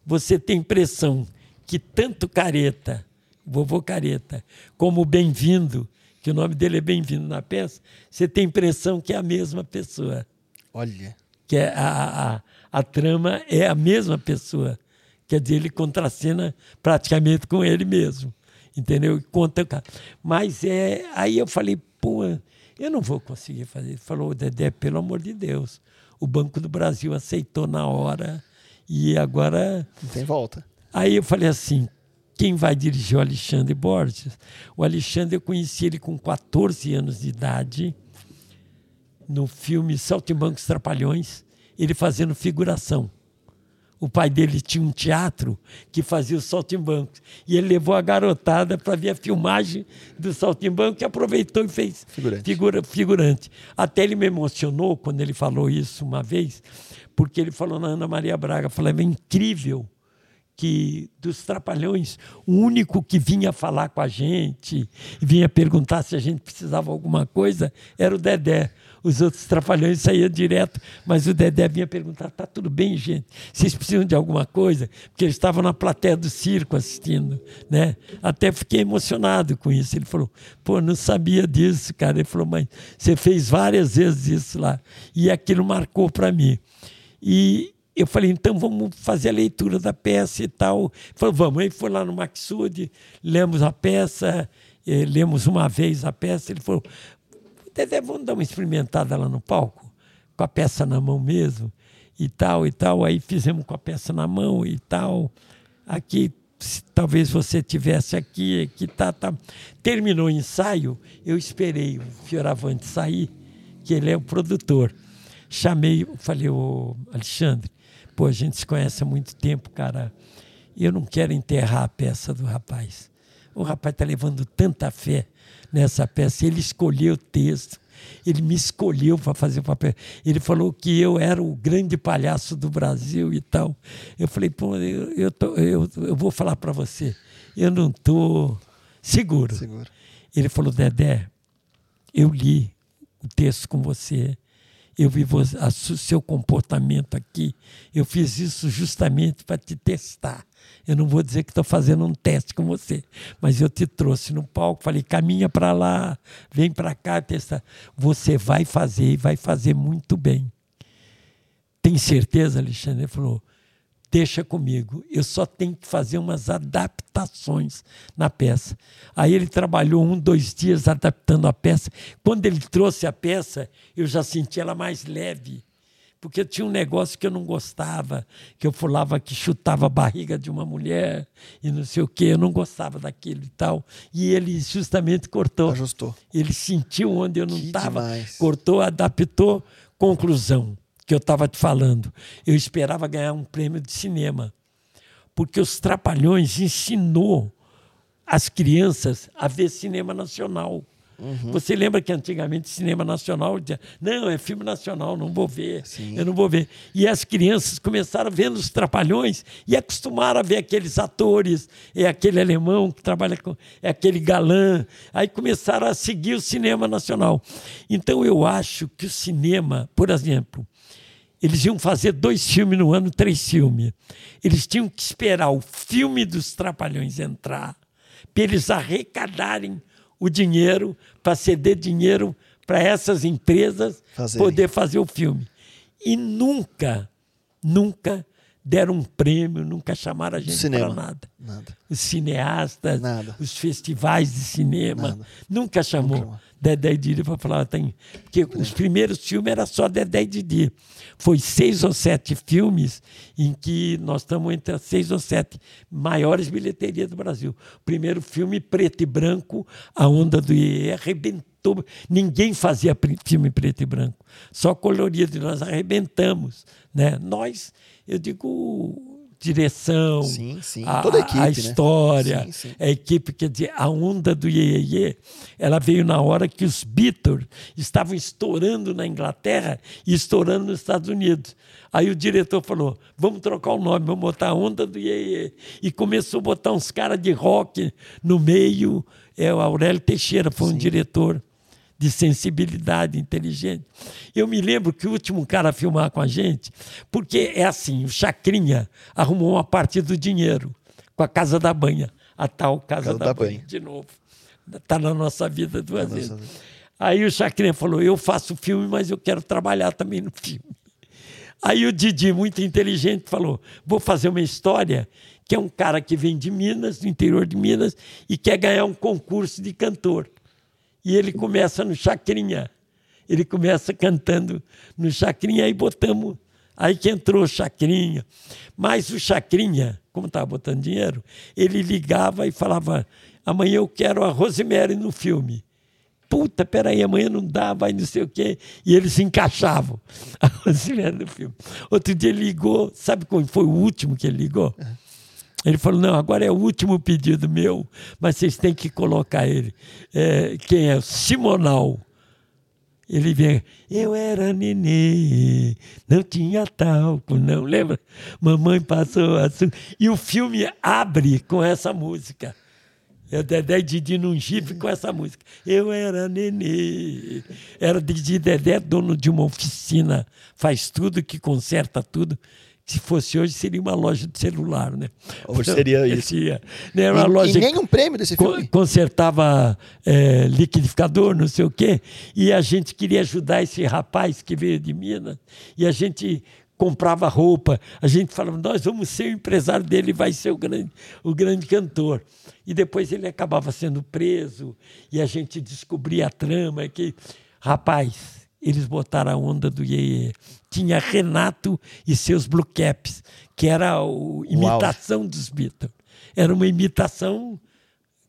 Você 0.06 0.38
tem 0.38 0.57
impressão 0.57 1.26
que 1.65 1.80
tanto 1.80 2.27
Careta, 2.27 3.06
vovô 3.45 3.81
Careta, 3.81 4.43
como 4.77 5.06
Bem-vindo, 5.06 5.88
que 6.22 6.30
o 6.30 6.34
nome 6.34 6.53
dele 6.53 6.77
é 6.77 6.81
Bem-vindo 6.81 7.27
na 7.27 7.41
peça, 7.41 7.81
você 8.10 8.27
tem 8.27 8.43
impressão 8.43 8.99
que 8.99 9.14
é 9.14 9.15
a 9.15 9.23
mesma 9.23 9.64
pessoa. 9.64 10.27
Olha. 10.73 11.15
Que 11.52 11.57
é 11.57 11.73
a, 11.76 12.36
a, 12.72 12.80
a 12.80 12.82
trama 12.82 13.41
é 13.49 13.68
a 13.68 13.76
mesma 13.76 14.18
pessoa. 14.18 14.80
Quer 15.28 15.41
dizer, 15.41 15.56
ele 15.56 15.69
contracena 15.69 16.56
praticamente 16.82 17.45
com 17.45 17.61
ele 17.61 17.84
mesmo. 17.84 18.34
Entendeu? 18.76 19.18
E 19.18 19.22
conta. 19.22 19.84
Mas 20.23 20.64
é. 20.64 21.03
Aí 21.14 21.38
eu 21.38 21.45
falei, 21.45 21.76
pô, 21.99 22.23
eu 22.80 22.90
não 22.90 23.02
vou 23.02 23.19
conseguir 23.19 23.65
fazer. 23.65 23.90
Ele 23.90 23.98
falou, 23.98 24.34
Dedé, 24.34 24.72
pelo 24.72 24.99
amor 24.99 25.22
de 25.22 25.34
Deus. 25.34 25.82
O 26.22 26.26
Banco 26.26 26.61
do 26.61 26.69
Brasil 26.69 27.14
aceitou 27.14 27.68
na 27.68 27.86
hora 27.86 28.41
e 28.88 29.18
agora. 29.18 29.86
Não 30.02 30.10
tem 30.10 30.23
volta. 30.23 30.64
Aí 30.94 31.18
eu 31.18 31.23
falei 31.23 31.49
assim: 31.49 31.90
quem 32.38 32.56
vai 32.56 32.78
dirigir 32.78 33.18
o 33.18 33.19
Alexandre 33.19 33.73
Borges? 33.73 34.40
O 34.78 34.86
Alexandre, 34.86 35.36
eu 35.36 35.41
conheci 35.41 35.88
ele 35.88 35.99
com 35.99 36.18
14 36.18 36.94
anos 36.94 37.19
de 37.19 37.28
idade, 37.28 37.94
no 39.32 39.48
filme 39.48 39.98
Saltimbancos 39.98 40.66
Trapalhões, 40.66 41.44
ele 41.78 41.94
fazendo 41.94 42.36
figuração. 42.36 43.10
O 43.99 44.10
pai 44.10 44.32
dele 44.32 44.60
tinha 44.60 44.84
um 44.84 44.91
teatro 44.91 45.58
que 45.91 46.02
fazia 46.02 46.36
o 46.36 46.41
Saltimbancos. 46.41 47.22
E 47.48 47.56
ele 47.56 47.68
levou 47.68 47.94
a 47.94 48.02
garotada 48.02 48.76
para 48.76 48.95
ver 48.95 49.12
a 49.12 49.16
filmagem 49.16 49.86
do 50.18 50.34
Saltimbanco 50.34 51.03
e 51.03 51.06
aproveitou 51.06 51.64
e 51.64 51.68
fez 51.68 52.06
figurante. 52.10 52.44
Figura, 52.44 52.84
figurante. 52.84 53.52
Até 53.78 54.03
ele 54.03 54.16
me 54.16 54.26
emocionou 54.26 54.98
quando 54.98 55.22
ele 55.22 55.34
falou 55.34 55.70
isso 55.70 56.03
uma 56.03 56.24
vez, 56.24 56.64
porque 57.16 57.40
ele 57.40 57.52
falou 57.52 57.80
na 57.80 57.90
Ana 57.90 58.08
Maria 58.08 58.36
Braga, 58.36 58.70
falou, 58.70 58.91
é 58.91 59.03
incrível 59.03 59.88
que 60.56 61.10
dos 61.20 61.44
trapalhões, 61.44 62.20
o 62.45 62.53
único 62.53 63.02
que 63.02 63.18
vinha 63.18 63.52
falar 63.52 63.90
com 63.90 64.02
a 64.02 64.08
gente, 64.08 64.88
vinha 65.20 65.48
perguntar 65.48 66.03
se 66.03 66.16
a 66.16 66.20
gente 66.20 66.41
precisava 66.41 66.91
alguma 66.91 67.26
coisa, 67.26 67.72
era 67.98 68.14
o 68.14 68.18
Dedé. 68.18 68.72
Os 69.03 69.19
outros 69.19 69.45
trapalhões 69.45 70.02
saíam 70.02 70.30
direto, 70.30 70.80
mas 71.06 71.26
o 71.26 71.34
Dedé 71.34 71.68
vinha 71.68 71.88
perguntar: 71.88 72.30
tá 72.30 72.45
tudo 72.45 72.69
bem, 72.69 72.95
gente? 72.95 73.26
Vocês 73.52 73.73
precisam 73.73 74.06
de 74.06 74.14
alguma 74.14 74.45
coisa? 74.45 74.90
Porque 75.10 75.26
eles 75.26 75.36
estavam 75.36 75.64
na 75.64 75.73
plateia 75.73 76.15
do 76.15 76.30
circo 76.30 76.76
assistindo, 76.76 77.40
né? 77.69 77.95
Até 78.22 78.52
fiquei 78.52 78.82
emocionado 78.82 79.57
com 79.57 79.72
isso. 79.72 79.95
Ele 79.95 80.06
falou: 80.06 80.30
pô, 80.64 80.80
não 80.80 80.95
sabia 80.95 81.48
disso, 81.48 81.94
cara. 81.94 82.18
Ele 82.18 82.23
falou: 82.23 82.45
mas 82.45 82.68
você 82.98 83.15
fez 83.15 83.49
várias 83.49 83.95
vezes 83.95 84.28
isso 84.28 84.60
lá. 84.60 84.80
E 85.15 85.32
aquilo 85.32 85.65
marcou 85.65 86.10
para 86.10 86.32
mim. 86.32 86.60
E 87.22 87.73
eu 87.95 88.07
falei, 88.07 88.32
então 88.32 88.57
vamos 88.57 88.95
fazer 88.95 89.30
a 89.30 89.34
leitura 89.34 89.80
da 89.80 89.94
peça 89.94 90.44
e 90.44 90.48
tal. 90.48 90.91
Ele 90.94 91.14
falou, 91.15 91.34
vamos. 91.34 91.64
Aí 91.64 91.69
foi 91.69 91.90
lá 91.90 92.06
no 92.06 92.14
Maxud, 92.14 92.91
lemos 93.23 93.61
a 93.61 93.72
peça, 93.72 94.49
eh, 94.88 95.06
lemos 95.06 95.45
uma 95.45 95.68
vez 95.68 96.06
a 96.06 96.11
peça. 96.11 96.52
Ele 96.52 96.61
falou, 96.61 96.84
Dedé, 97.73 98.02
vamos 98.02 98.26
dar 98.26 98.34
uma 98.34 98.43
experimentada 98.43 99.15
lá 99.18 99.30
no 99.30 99.39
palco, 99.39 99.91
com 100.35 100.43
a 100.43 100.48
peça 100.48 100.85
na 100.85 100.99
mão 100.99 101.19
mesmo, 101.19 101.72
e 102.19 102.27
tal, 102.30 102.68
e 102.68 102.72
tal. 102.72 103.03
Aí 103.03 103.19
fizemos 103.19 103.65
com 103.65 103.73
a 103.73 103.77
peça 103.77 104.11
na 104.11 104.27
mão 104.27 104.65
e 104.65 104.77
tal. 104.80 105.31
Aqui, 105.85 106.31
talvez 106.93 107.30
você 107.30 107.61
tivesse 107.64 108.15
aqui, 108.15 108.69
que 108.76 108.88
tá, 108.88 109.11
tá. 109.11 109.34
Terminou 109.81 110.27
o 110.27 110.30
ensaio, 110.30 110.99
eu 111.26 111.38
esperei 111.38 111.98
o 111.98 112.02
Fioravante 112.26 112.85
sair, 112.85 113.30
que 113.84 113.93
ele 113.93 114.11
é 114.11 114.18
o 114.18 114.22
produtor. 114.22 114.93
Chamei, 115.49 116.06
falei, 116.18 116.49
ô 116.49 116.95
Alexandre, 117.14 117.69
Pô, 118.15 118.26
a 118.27 118.31
gente 118.31 118.57
se 118.57 118.65
conhece 118.65 119.03
há 119.03 119.06
muito 119.06 119.35
tempo, 119.35 119.69
cara. 119.69 120.14
Eu 120.77 120.91
não 120.91 121.03
quero 121.06 121.34
enterrar 121.34 121.84
a 121.84 121.88
peça 121.88 122.34
do 122.34 122.45
rapaz. 122.45 123.10
O 123.53 123.64
rapaz 123.64 123.93
está 123.93 124.06
levando 124.06 124.45
tanta 124.45 124.91
fé 124.91 125.27
nessa 125.72 126.07
peça. 126.07 126.45
Ele 126.45 126.60
escolheu 126.60 127.14
o 127.14 127.18
texto, 127.18 127.80
ele 128.26 128.41
me 128.41 128.56
escolheu 128.56 129.18
para 129.18 129.34
fazer 129.34 129.60
o 129.60 129.64
papel. 129.64 129.93
Ele 130.26 130.39
falou 130.39 130.72
que 130.72 130.99
eu 130.99 131.19
era 131.19 131.41
o 131.41 131.56
grande 131.56 131.98
palhaço 131.98 132.56
do 132.56 132.69
Brasil 132.69 133.34
e 133.34 133.41
tal. 133.41 133.76
Eu 134.18 134.27
falei, 134.27 134.49
pô, 134.49 134.76
eu, 134.76 135.11
eu, 135.11 135.31
tô, 135.31 135.56
eu, 135.56 135.89
eu 135.98 136.15
vou 136.15 136.31
falar 136.31 136.56
para 136.56 136.72
você, 136.72 137.15
eu 137.56 137.72
não 137.72 137.89
estou 137.89 138.60
seguro. 139.02 139.56
seguro. 139.56 139.89
Ele 140.35 140.49
falou, 140.49 140.72
Dedé, 140.72 141.27
eu 142.14 142.30
li 142.30 142.73
o 143.23 143.27
texto 143.27 143.68
com 143.68 143.81
você 143.81 144.38
eu 144.97 145.09
vi 145.09 145.23
o 145.23 145.97
seu 145.97 146.22
comportamento 146.22 147.15
aqui. 147.15 147.55
Eu 147.93 148.05
fiz 148.05 148.38
isso 148.39 148.69
justamente 148.69 149.43
para 149.43 149.57
te 149.57 149.76
testar. 149.76 150.45
Eu 150.88 150.95
não 150.95 151.07
vou 151.07 151.23
dizer 151.23 151.43
que 151.43 151.51
estou 151.51 151.63
fazendo 151.63 152.05
um 152.05 152.13
teste 152.13 152.53
com 152.53 152.65
você, 152.65 153.03
mas 153.39 153.61
eu 153.61 153.69
te 153.69 153.88
trouxe 153.88 154.34
no 154.34 154.43
palco, 154.43 154.84
falei, 154.84 155.03
caminha 155.03 155.49
para 155.49 155.72
lá, 155.72 156.18
vem 156.53 156.72
para 156.72 156.93
cá 156.93 157.22
testar. 157.22 157.63
Você 157.95 158.38
vai 158.38 158.65
fazer 158.65 159.13
e 159.13 159.18
vai 159.18 159.35
fazer 159.35 159.73
muito 159.73 160.18
bem. 160.18 160.51
Tem 161.81 161.97
certeza, 161.97 162.59
Alexandre? 162.59 163.01
Ele 163.01 163.07
falou, 163.07 163.41
deixa 164.11 164.43
comigo, 164.43 165.05
eu 165.09 165.23
só 165.23 165.45
tenho 165.45 165.73
que 165.73 165.88
fazer 165.88 166.17
umas 166.17 166.49
adaptações 166.49 167.83
na 168.15 168.29
peça. 168.29 168.77
Aí 169.15 169.33
ele 169.33 169.47
trabalhou 169.47 170.03
um, 170.03 170.19
dois 170.19 170.53
dias 170.53 170.88
adaptando 170.88 171.47
a 171.47 171.53
peça. 171.53 171.89
Quando 172.21 172.45
ele 172.45 172.59
trouxe 172.59 173.07
a 173.07 173.13
peça, 173.13 173.69
eu 173.95 174.05
já 174.05 174.21
senti 174.21 174.59
ela 174.59 174.75
mais 174.75 175.05
leve, 175.05 175.63
porque 176.19 176.43
tinha 176.43 176.67
um 176.67 176.69
negócio 176.69 177.17
que 177.17 177.25
eu 177.25 177.31
não 177.31 177.45
gostava, 177.45 178.27
que 178.59 178.67
eu 178.67 178.71
falava 178.73 179.19
que 179.19 179.33
chutava 179.33 179.85
a 179.85 179.89
barriga 179.89 180.38
de 180.38 180.51
uma 180.51 180.65
mulher 180.65 181.25
e 181.63 181.71
não 181.71 181.85
sei 181.85 182.03
o 182.03 182.07
quê, 182.07 182.25
eu 182.25 182.38
não 182.38 182.51
gostava 182.51 182.99
daquilo 182.99 183.43
e 183.43 183.49
tal. 183.49 183.83
E 184.13 184.33
ele 184.33 184.59
justamente 184.59 185.29
cortou. 185.29 185.71
Ajustou. 185.71 186.13
Ele 186.33 186.53
sentiu 186.53 187.11
onde 187.11 187.39
eu 187.39 187.47
não 187.47 187.57
estava, 187.57 188.03
cortou, 188.38 188.81
adaptou. 188.81 189.63
Conclusão 189.97 190.77
que 191.11 191.15
eu 191.15 191.17
estava 191.17 191.45
te 191.45 191.57
falando. 191.57 192.13
Eu 192.47 192.55
esperava 192.55 193.05
ganhar 193.05 193.33
um 193.33 193.43
prêmio 193.43 193.81
de 193.81 193.91
cinema, 193.91 194.53
porque 195.35 195.59
os 195.59 195.77
Trapalhões 195.77 196.57
ensinou 196.57 197.53
as 198.25 198.47
crianças 198.47 199.29
a 199.35 199.45
ver 199.49 199.67
cinema 199.67 200.13
nacional. 200.13 200.85
Uhum. 201.19 201.51
Você 201.51 201.75
lembra 201.75 202.01
que 202.01 202.13
antigamente 202.13 202.69
cinema 202.69 203.03
nacional 203.03 203.59
dizia, 203.59 203.77
não, 203.99 204.29
é 204.29 204.38
filme 204.38 204.63
nacional, 204.63 205.17
não 205.17 205.33
vou 205.33 205.49
ver, 205.49 205.85
Sim. 205.85 206.17
eu 206.17 206.23
não 206.23 206.31
vou 206.31 206.47
ver. 206.47 206.69
E 206.95 207.05
as 207.05 207.25
crianças 207.25 207.77
começaram 207.77 208.31
vendo 208.31 208.55
os 208.55 208.69
trapalhões 208.69 209.43
e 209.67 209.75
acostumaram 209.75 210.39
a 210.39 210.43
ver 210.43 210.59
aqueles 210.59 210.97
atores, 210.97 211.67
é 211.93 212.07
aquele 212.07 212.39
alemão 212.39 212.89
que 212.89 213.03
trabalha 213.03 213.35
com, 213.35 213.53
é 213.83 213.89
aquele 213.89 214.19
galã. 214.21 214.85
Aí 215.13 215.27
começaram 215.27 215.88
a 215.88 215.93
seguir 215.93 216.35
o 216.35 216.41
cinema 216.41 216.88
nacional. 216.88 217.41
Então 217.89 218.23
eu 218.23 218.47
acho 218.47 218.88
que 218.97 219.07
o 219.07 219.09
cinema, 219.09 219.89
por 219.93 220.09
exemplo, 220.09 220.65
eles 221.41 221.65
iam 221.65 221.80
fazer 221.80 222.11
dois 222.11 222.45
filmes 222.49 222.77
no 222.77 222.93
ano, 222.93 223.09
três 223.09 223.49
filmes. 223.49 223.91
Eles 224.43 224.68
tinham 224.68 224.88
que 224.88 225.01
esperar 225.01 225.49
o 225.49 225.59
filme 225.59 226.23
dos 226.23 226.53
Trapalhões 226.53 227.19
entrar, 227.19 227.76
para 228.34 228.43
eles 228.43 228.69
arrecadarem 228.69 229.81
o 230.19 230.30
dinheiro, 230.30 230.95
para 231.23 231.35
ceder 231.35 231.76
dinheiro 231.76 232.35
para 232.68 232.80
essas 232.80 233.26
empresas 233.26 234.01
poder 234.38 234.69
fazer 234.69 234.99
o 234.99 235.05
filme. 235.05 235.47
E 236.05 236.15
nunca, 236.15 237.09
nunca 237.61 238.26
deram 238.63 238.93
um 238.93 239.03
prêmio, 239.03 239.65
nunca 239.65 239.95
chamaram 239.95 240.38
a 240.38 240.39
gente 240.39 240.69
para 240.69 240.93
nada. 240.93 241.19
nada. 241.39 241.77
Os 241.89 241.99
cineastas, 241.99 243.01
nada. 243.01 243.35
os 243.39 243.57
festivais 243.57 244.31
de 244.31 244.39
cinema, 244.39 245.09
nada. 245.09 245.27
nunca 245.49 245.84
chamou. 245.84 246.19
Nunca. 246.19 246.41
Dedé 246.61 246.93
e 246.93 246.97
Didi 246.97 247.23
para 247.23 247.38
falar. 247.38 247.65
Tem, 247.65 247.95
porque 248.23 248.41
é. 248.41 248.45
os 248.45 248.72
primeiros 248.72 249.18
filmes 249.18 249.51
era 249.51 249.65
só 249.65 249.88
Dedé 249.88 250.22
e 250.22 250.27
Didi. 250.27 250.72
Foi 251.22 251.38
seis 251.38 251.84
ou 251.84 251.93
sete 251.93 252.34
filmes 252.34 252.99
em 253.38 253.53
que 253.53 253.95
nós 254.02 254.23
estamos 254.23 254.52
entre 254.52 254.73
as 254.73 254.81
seis 254.81 255.11
ou 255.11 255.19
sete 255.19 255.60
maiores 255.88 256.49
bilheterias 256.49 257.11
do 257.11 257.15
Brasil. 257.15 257.56
Primeiro 257.85 258.23
filme, 258.23 258.60
preto 258.60 259.02
e 259.02 259.06
branco, 259.06 259.68
A 259.93 260.07
Onda 260.07 260.41
do 260.41 260.52
IE, 260.52 260.91
arrebentou. 260.91 261.85
Ninguém 262.10 262.56
fazia 262.56 262.98
filme 263.23 263.52
preto 263.52 263.84
e 263.84 263.85
branco, 263.85 264.26
só 264.52 264.73
colorido. 264.73 265.38
E 265.38 265.39
nós 265.39 265.61
arrebentamos. 265.61 266.65
Né? 266.91 267.19
Nós, 267.22 267.72
eu 268.07 268.18
digo 268.18 269.10
direção, 269.41 270.22
sim, 270.22 270.59
sim. 270.61 270.84
A, 270.85 271.01
Toda 271.01 271.18
a, 271.18 271.22
equipe, 271.22 271.39
a 271.39 271.45
né? 271.45 271.49
história, 271.49 272.45
né? 272.45 272.51
sim, 272.51 272.76
a 272.80 272.88
equipe, 272.88 273.34
quer 273.34 273.49
dizer, 273.49 273.73
a 273.76 273.89
onda 273.89 274.35
do 274.35 274.47
Iê, 274.47 275.18
ela 275.57 275.80
veio 275.80 276.05
na 276.05 276.22
hora 276.22 276.47
que 276.47 276.63
os 276.63 276.84
Beatles 276.84 277.47
estavam 277.76 278.13
estourando 278.13 278.93
na 278.93 279.05
Inglaterra 279.05 279.80
e 280.05 280.13
estourando 280.13 280.65
nos 280.65 280.80
Estados 280.80 281.09
Unidos. 281.09 281.55
Aí 281.91 282.09
o 282.11 282.15
diretor 282.15 282.63
falou: 282.63 282.97
vamos 283.18 283.41
trocar 283.41 283.73
o 283.73 283.81
nome, 283.81 284.05
vamos 284.05 284.22
botar 284.22 284.49
a 284.49 284.53
onda 284.53 284.85
do 284.85 284.99
Iê. 284.99 285.51
E 285.81 285.91
começou 285.91 286.39
a 286.39 286.43
botar 286.43 286.72
uns 286.72 286.91
caras 286.91 287.19
de 287.19 287.31
rock 287.31 287.91
no 288.23 288.39
meio. 288.39 289.03
É 289.35 289.51
o 289.51 289.59
Aurélio 289.59 289.99
Teixeira, 289.99 290.51
foi 290.51 290.69
um 290.69 290.77
diretor 290.77 291.41
de 292.02 292.10
sensibilidade 292.10 293.19
inteligente. 293.19 293.86
Eu 294.36 294.48
me 294.48 294.60
lembro 294.60 294.91
que 294.91 295.07
o 295.07 295.11
último 295.11 295.45
cara 295.45 295.69
a 295.69 295.72
filmar 295.72 296.10
com 296.10 296.19
a 296.19 296.26
gente, 296.26 296.72
porque 297.11 297.53
é 297.53 297.64
assim, 297.64 298.03
o 298.03 298.10
Chacrinha 298.10 298.90
arrumou 299.15 299.52
uma 299.52 299.64
parte 299.64 300.02
do 300.02 300.18
dinheiro 300.18 300.73
com 301.15 301.22
a 301.22 301.28
Casa 301.28 301.60
da 301.60 301.72
Banha, 301.72 302.11
a 302.36 302.48
tal 302.48 302.82
Casa, 302.82 303.03
casa 303.06 303.19
da, 303.19 303.26
da 303.26 303.34
banha, 303.36 303.52
banha, 303.52 303.68
de 303.68 303.80
novo. 303.80 304.07
Está 304.73 304.98
na 304.98 305.14
nossa 305.14 305.48
vida 305.48 305.84
duas 305.84 306.10
tá 306.10 306.15
vezes. 306.15 306.34
Aí 306.99 307.23
o 307.23 307.32
Chacrinha 307.32 307.72
falou, 307.72 308.02
eu 308.02 308.18
faço 308.18 308.56
filme, 308.56 308.88
mas 308.88 309.11
eu 309.11 309.18
quero 309.18 309.44
trabalhar 309.44 309.91
também 309.91 310.22
no 310.22 310.32
filme. 310.34 310.76
Aí 311.61 311.86
o 311.86 311.94
Didi, 311.94 312.34
muito 312.34 312.64
inteligente, 312.64 313.26
falou, 313.30 313.61
vou 313.86 313.99
fazer 313.99 314.30
uma 314.30 314.41
história 314.41 315.07
que 315.48 315.53
é 315.53 315.60
um 315.60 315.69
cara 315.69 316.02
que 316.02 316.18
vem 316.18 316.36
de 316.36 316.49
Minas, 316.49 316.98
do 316.98 317.07
interior 317.07 317.45
de 317.45 317.56
Minas, 317.56 317.95
e 318.28 318.38
quer 318.40 318.57
ganhar 318.57 318.86
um 318.86 318.94
concurso 318.94 319.61
de 319.61 319.72
cantor. 319.72 320.28
E 321.03 321.15
ele 321.15 321.32
começa 321.32 321.84
no 321.84 321.95
Chacrinha. 321.95 322.69
Ele 323.28 323.45
começa 323.45 323.94
cantando 323.94 324.61
no 324.98 325.11
Chacrinha, 325.11 325.65
aí 325.65 325.73
botamos. 325.73 326.38
Aí 326.76 326.95
que 326.95 327.10
entrou 327.10 327.44
o 327.44 327.48
Chacrinha. 327.48 328.26
Mas 328.76 329.10
o 329.10 329.19
Chacrinha, 329.19 329.99
como 330.11 330.28
estava 330.28 330.45
botando 330.45 330.82
dinheiro, 330.82 331.23
ele 331.56 331.82
ligava 331.82 332.48
e 332.48 332.52
falava: 332.52 333.06
amanhã 333.45 333.76
eu 333.76 333.88
quero 333.88 334.23
a 334.23 334.30
Rosemary 334.30 334.95
no 334.95 335.11
filme. 335.11 335.64
Puta, 336.30 336.64
peraí, 336.64 337.03
amanhã 337.03 337.28
não 337.30 337.45
dá, 337.45 337.73
vai 337.73 337.91
não 337.91 338.06
sei 338.06 338.23
o 338.23 338.28
quê. 338.28 338.57
E 338.86 338.95
eles 338.95 339.19
encaixavam, 339.19 339.99
a 340.40 340.48
Rosemary 340.48 341.18
no 341.18 341.28
filme. 341.28 341.53
Outro 341.90 342.15
dia 342.15 342.30
ele 342.30 342.45
ligou, 342.45 342.90
sabe 342.95 343.26
qual 343.26 343.45
foi 343.45 343.65
o 343.65 343.69
último 343.69 344.15
que 344.15 344.28
ele 344.28 344.38
ligou? 344.38 344.73
Ele 345.65 345.77
falou: 345.77 346.01
não, 346.01 346.15
agora 346.15 346.45
é 346.45 346.51
o 346.51 346.55
último 346.55 346.99
pedido 346.99 347.47
meu, 347.47 347.88
mas 348.19 348.38
vocês 348.38 348.57
têm 348.57 348.73
que 348.73 348.89
colocar 348.89 349.47
ele. 349.47 349.73
É, 350.13 350.57
quem 350.57 350.89
é? 350.89 350.99
Simonal. 351.01 351.99
Ele 353.09 353.33
vem, 353.33 353.61
eu 353.89 354.15
era 354.15 354.53
nenê, 354.53 355.75
não 356.07 356.23
tinha 356.23 356.65
talco, 356.65 357.35
não. 357.35 357.63
Lembra? 357.63 357.99
Mamãe 358.39 358.79
passou 358.79 359.35
açúcar. 359.35 359.77
E 359.99 360.09
o 360.09 360.15
filme 360.15 360.71
abre 360.81 361.39
com 361.39 361.61
essa 361.61 361.91
música. 361.91 362.55
É 363.29 363.43
Dedé 363.43 363.79
e 363.79 363.81
Didi 363.81 364.17
num 364.17 364.39
jipe 364.39 364.75
com 364.75 364.88
essa 364.88 365.11
música. 365.11 365.43
Eu 365.65 365.91
era 365.91 366.29
nenê. 366.29 367.43
Era 367.81 368.01
Didi 368.01 368.39
Dedé, 368.39 368.79
dono 368.79 369.17
de 369.17 369.29
uma 369.29 369.43
oficina, 369.43 370.25
faz 370.55 370.89
tudo, 370.89 371.21
que 371.21 371.38
conserta 371.38 372.01
tudo 372.01 372.39
se 372.86 372.99
fosse 372.99 373.40
hoje, 373.40 373.53
seria 373.53 373.80
uma 373.80 373.94
loja 373.94 374.28
de 374.28 374.38
celular, 374.38 374.95
né? 374.95 375.10
Hoje 375.48 375.74
seria 375.74 376.08
isso. 376.08 376.30
Seria, 376.30 376.62
né? 376.94 377.12
Uma 377.12 377.26
e, 377.26 377.28
loja 377.28 377.58
e 377.58 377.62
nenhum 377.62 377.86
prêmio 377.86 378.18
desse 378.18 378.36
filme? 378.36 378.68
Consertava 378.68 379.78
é, 380.06 380.48
liquidificador, 380.48 381.36
não 381.36 381.48
sei 381.48 381.66
o 381.66 381.72
quê. 381.72 382.02
E 382.36 382.52
a 382.52 382.62
gente 382.62 382.94
queria 382.94 383.22
ajudar 383.22 383.64
esse 383.64 383.84
rapaz 383.86 384.41
que 384.41 384.56
veio 384.56 384.80
de 384.80 384.94
Minas. 384.94 385.38
E 385.78 385.86
a 385.86 385.91
gente 385.91 386.44
comprava 386.78 387.28
roupa. 387.28 387.80
A 388.02 388.08
gente 388.08 388.34
falava, 388.34 388.58
nós 388.58 388.84
vamos 388.84 389.08
ser 389.08 389.26
o 389.26 389.34
empresário 389.34 389.86
dele, 389.86 390.12
vai 390.12 390.34
ser 390.34 390.49
o 390.49 390.58
grande, 390.58 390.91
o 391.24 391.36
grande 391.36 391.68
cantor. 391.68 392.24
E 392.66 392.74
depois 392.74 393.12
ele 393.12 393.28
acabava 393.28 393.72
sendo 393.72 394.02
preso. 394.02 394.76
E 395.12 395.22
a 395.22 395.26
gente 395.26 395.62
descobria 395.62 396.28
a 396.28 396.30
trama 396.30 396.88
que, 396.90 397.14
rapaz 397.60 398.40
eles 398.61 398.85
botaram 398.85 399.31
a 399.31 399.35
onda 399.35 399.69
do 399.69 399.83
Iê. 399.83 400.31
Tinha 400.69 400.99
Renato 400.99 401.79
e 402.07 402.15
seus 402.15 402.45
Blue 402.45 402.65
Caps, 402.65 403.23
que 403.55 403.67
era 403.67 403.97
a 403.97 404.03
imitação 404.47 405.25
dos 405.25 405.49
Beatles. 405.49 405.91
Era 406.35 406.53
uma 406.53 406.67
imitação 406.67 407.59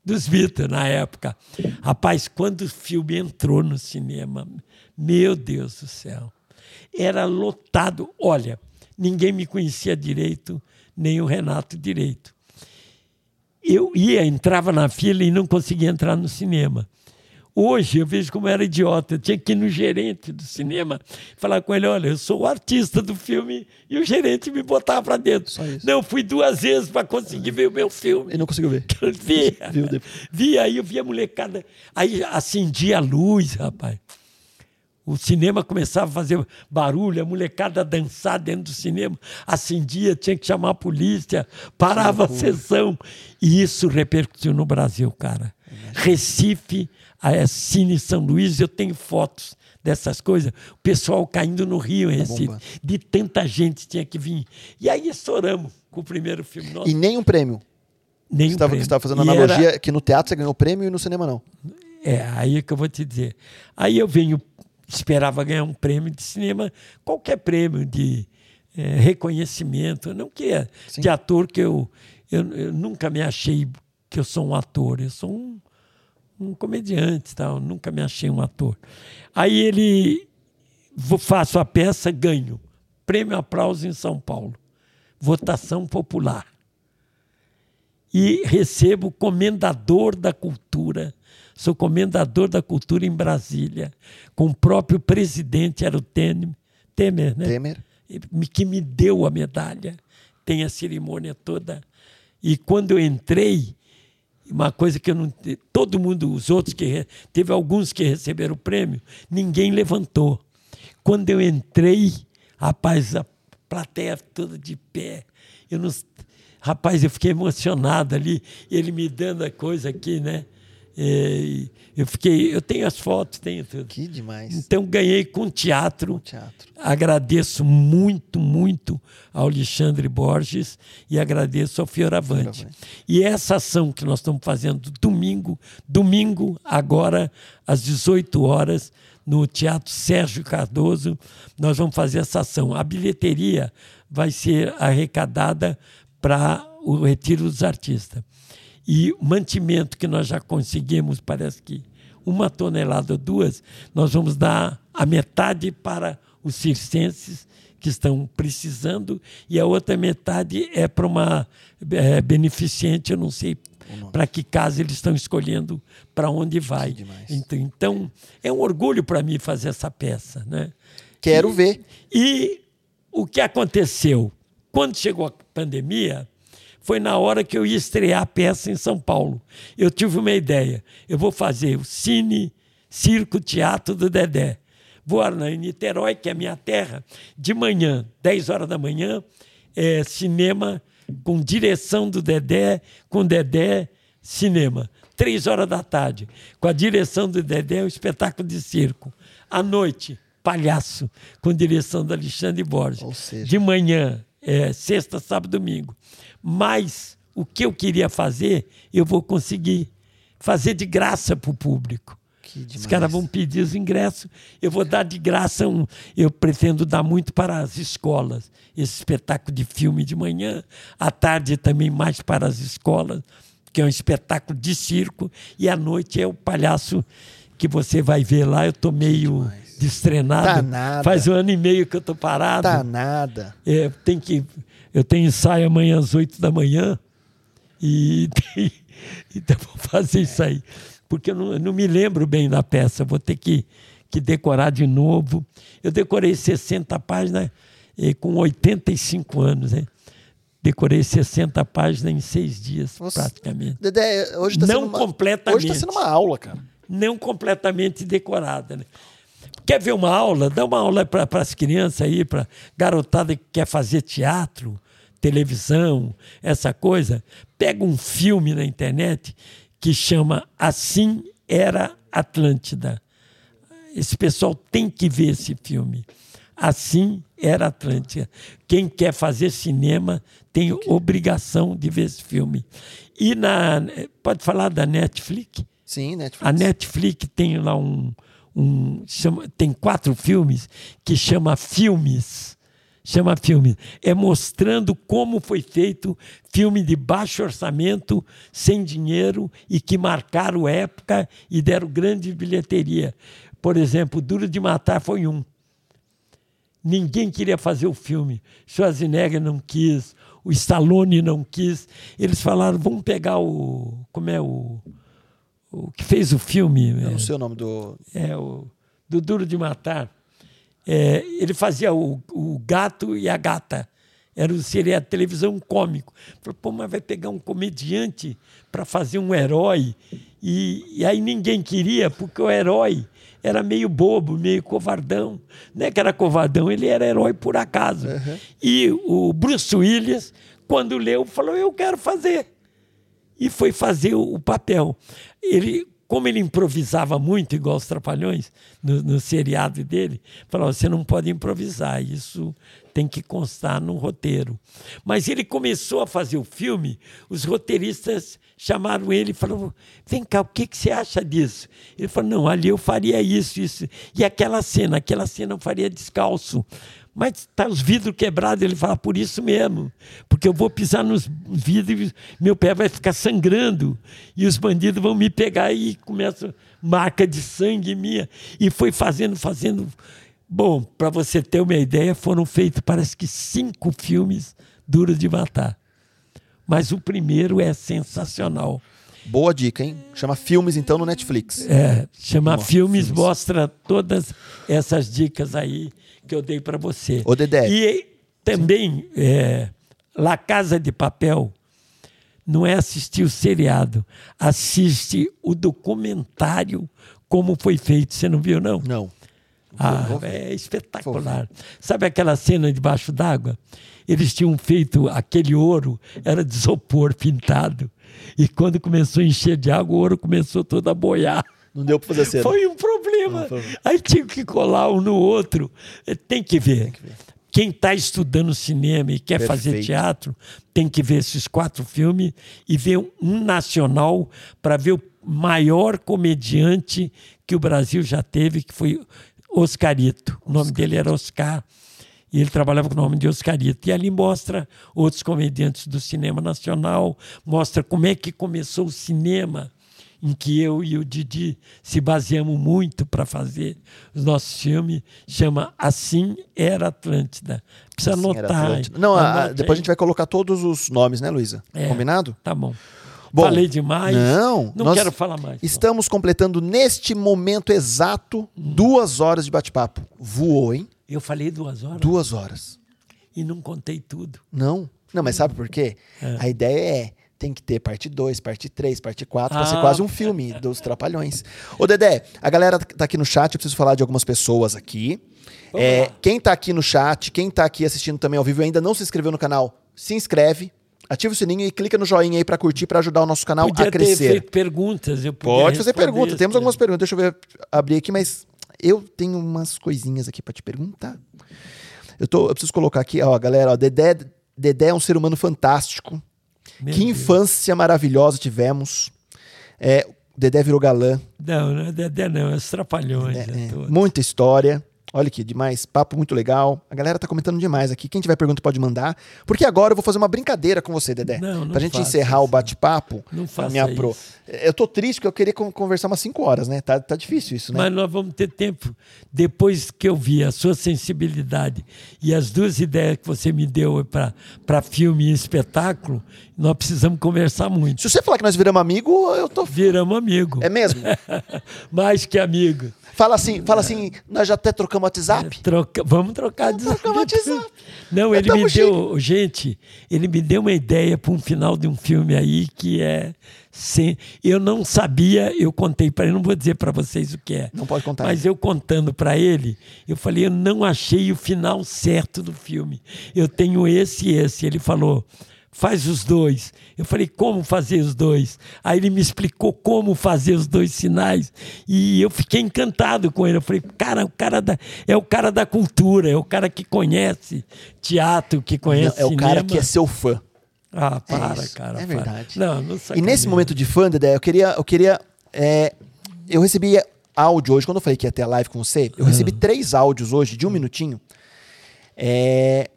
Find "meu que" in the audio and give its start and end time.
506.80-507.00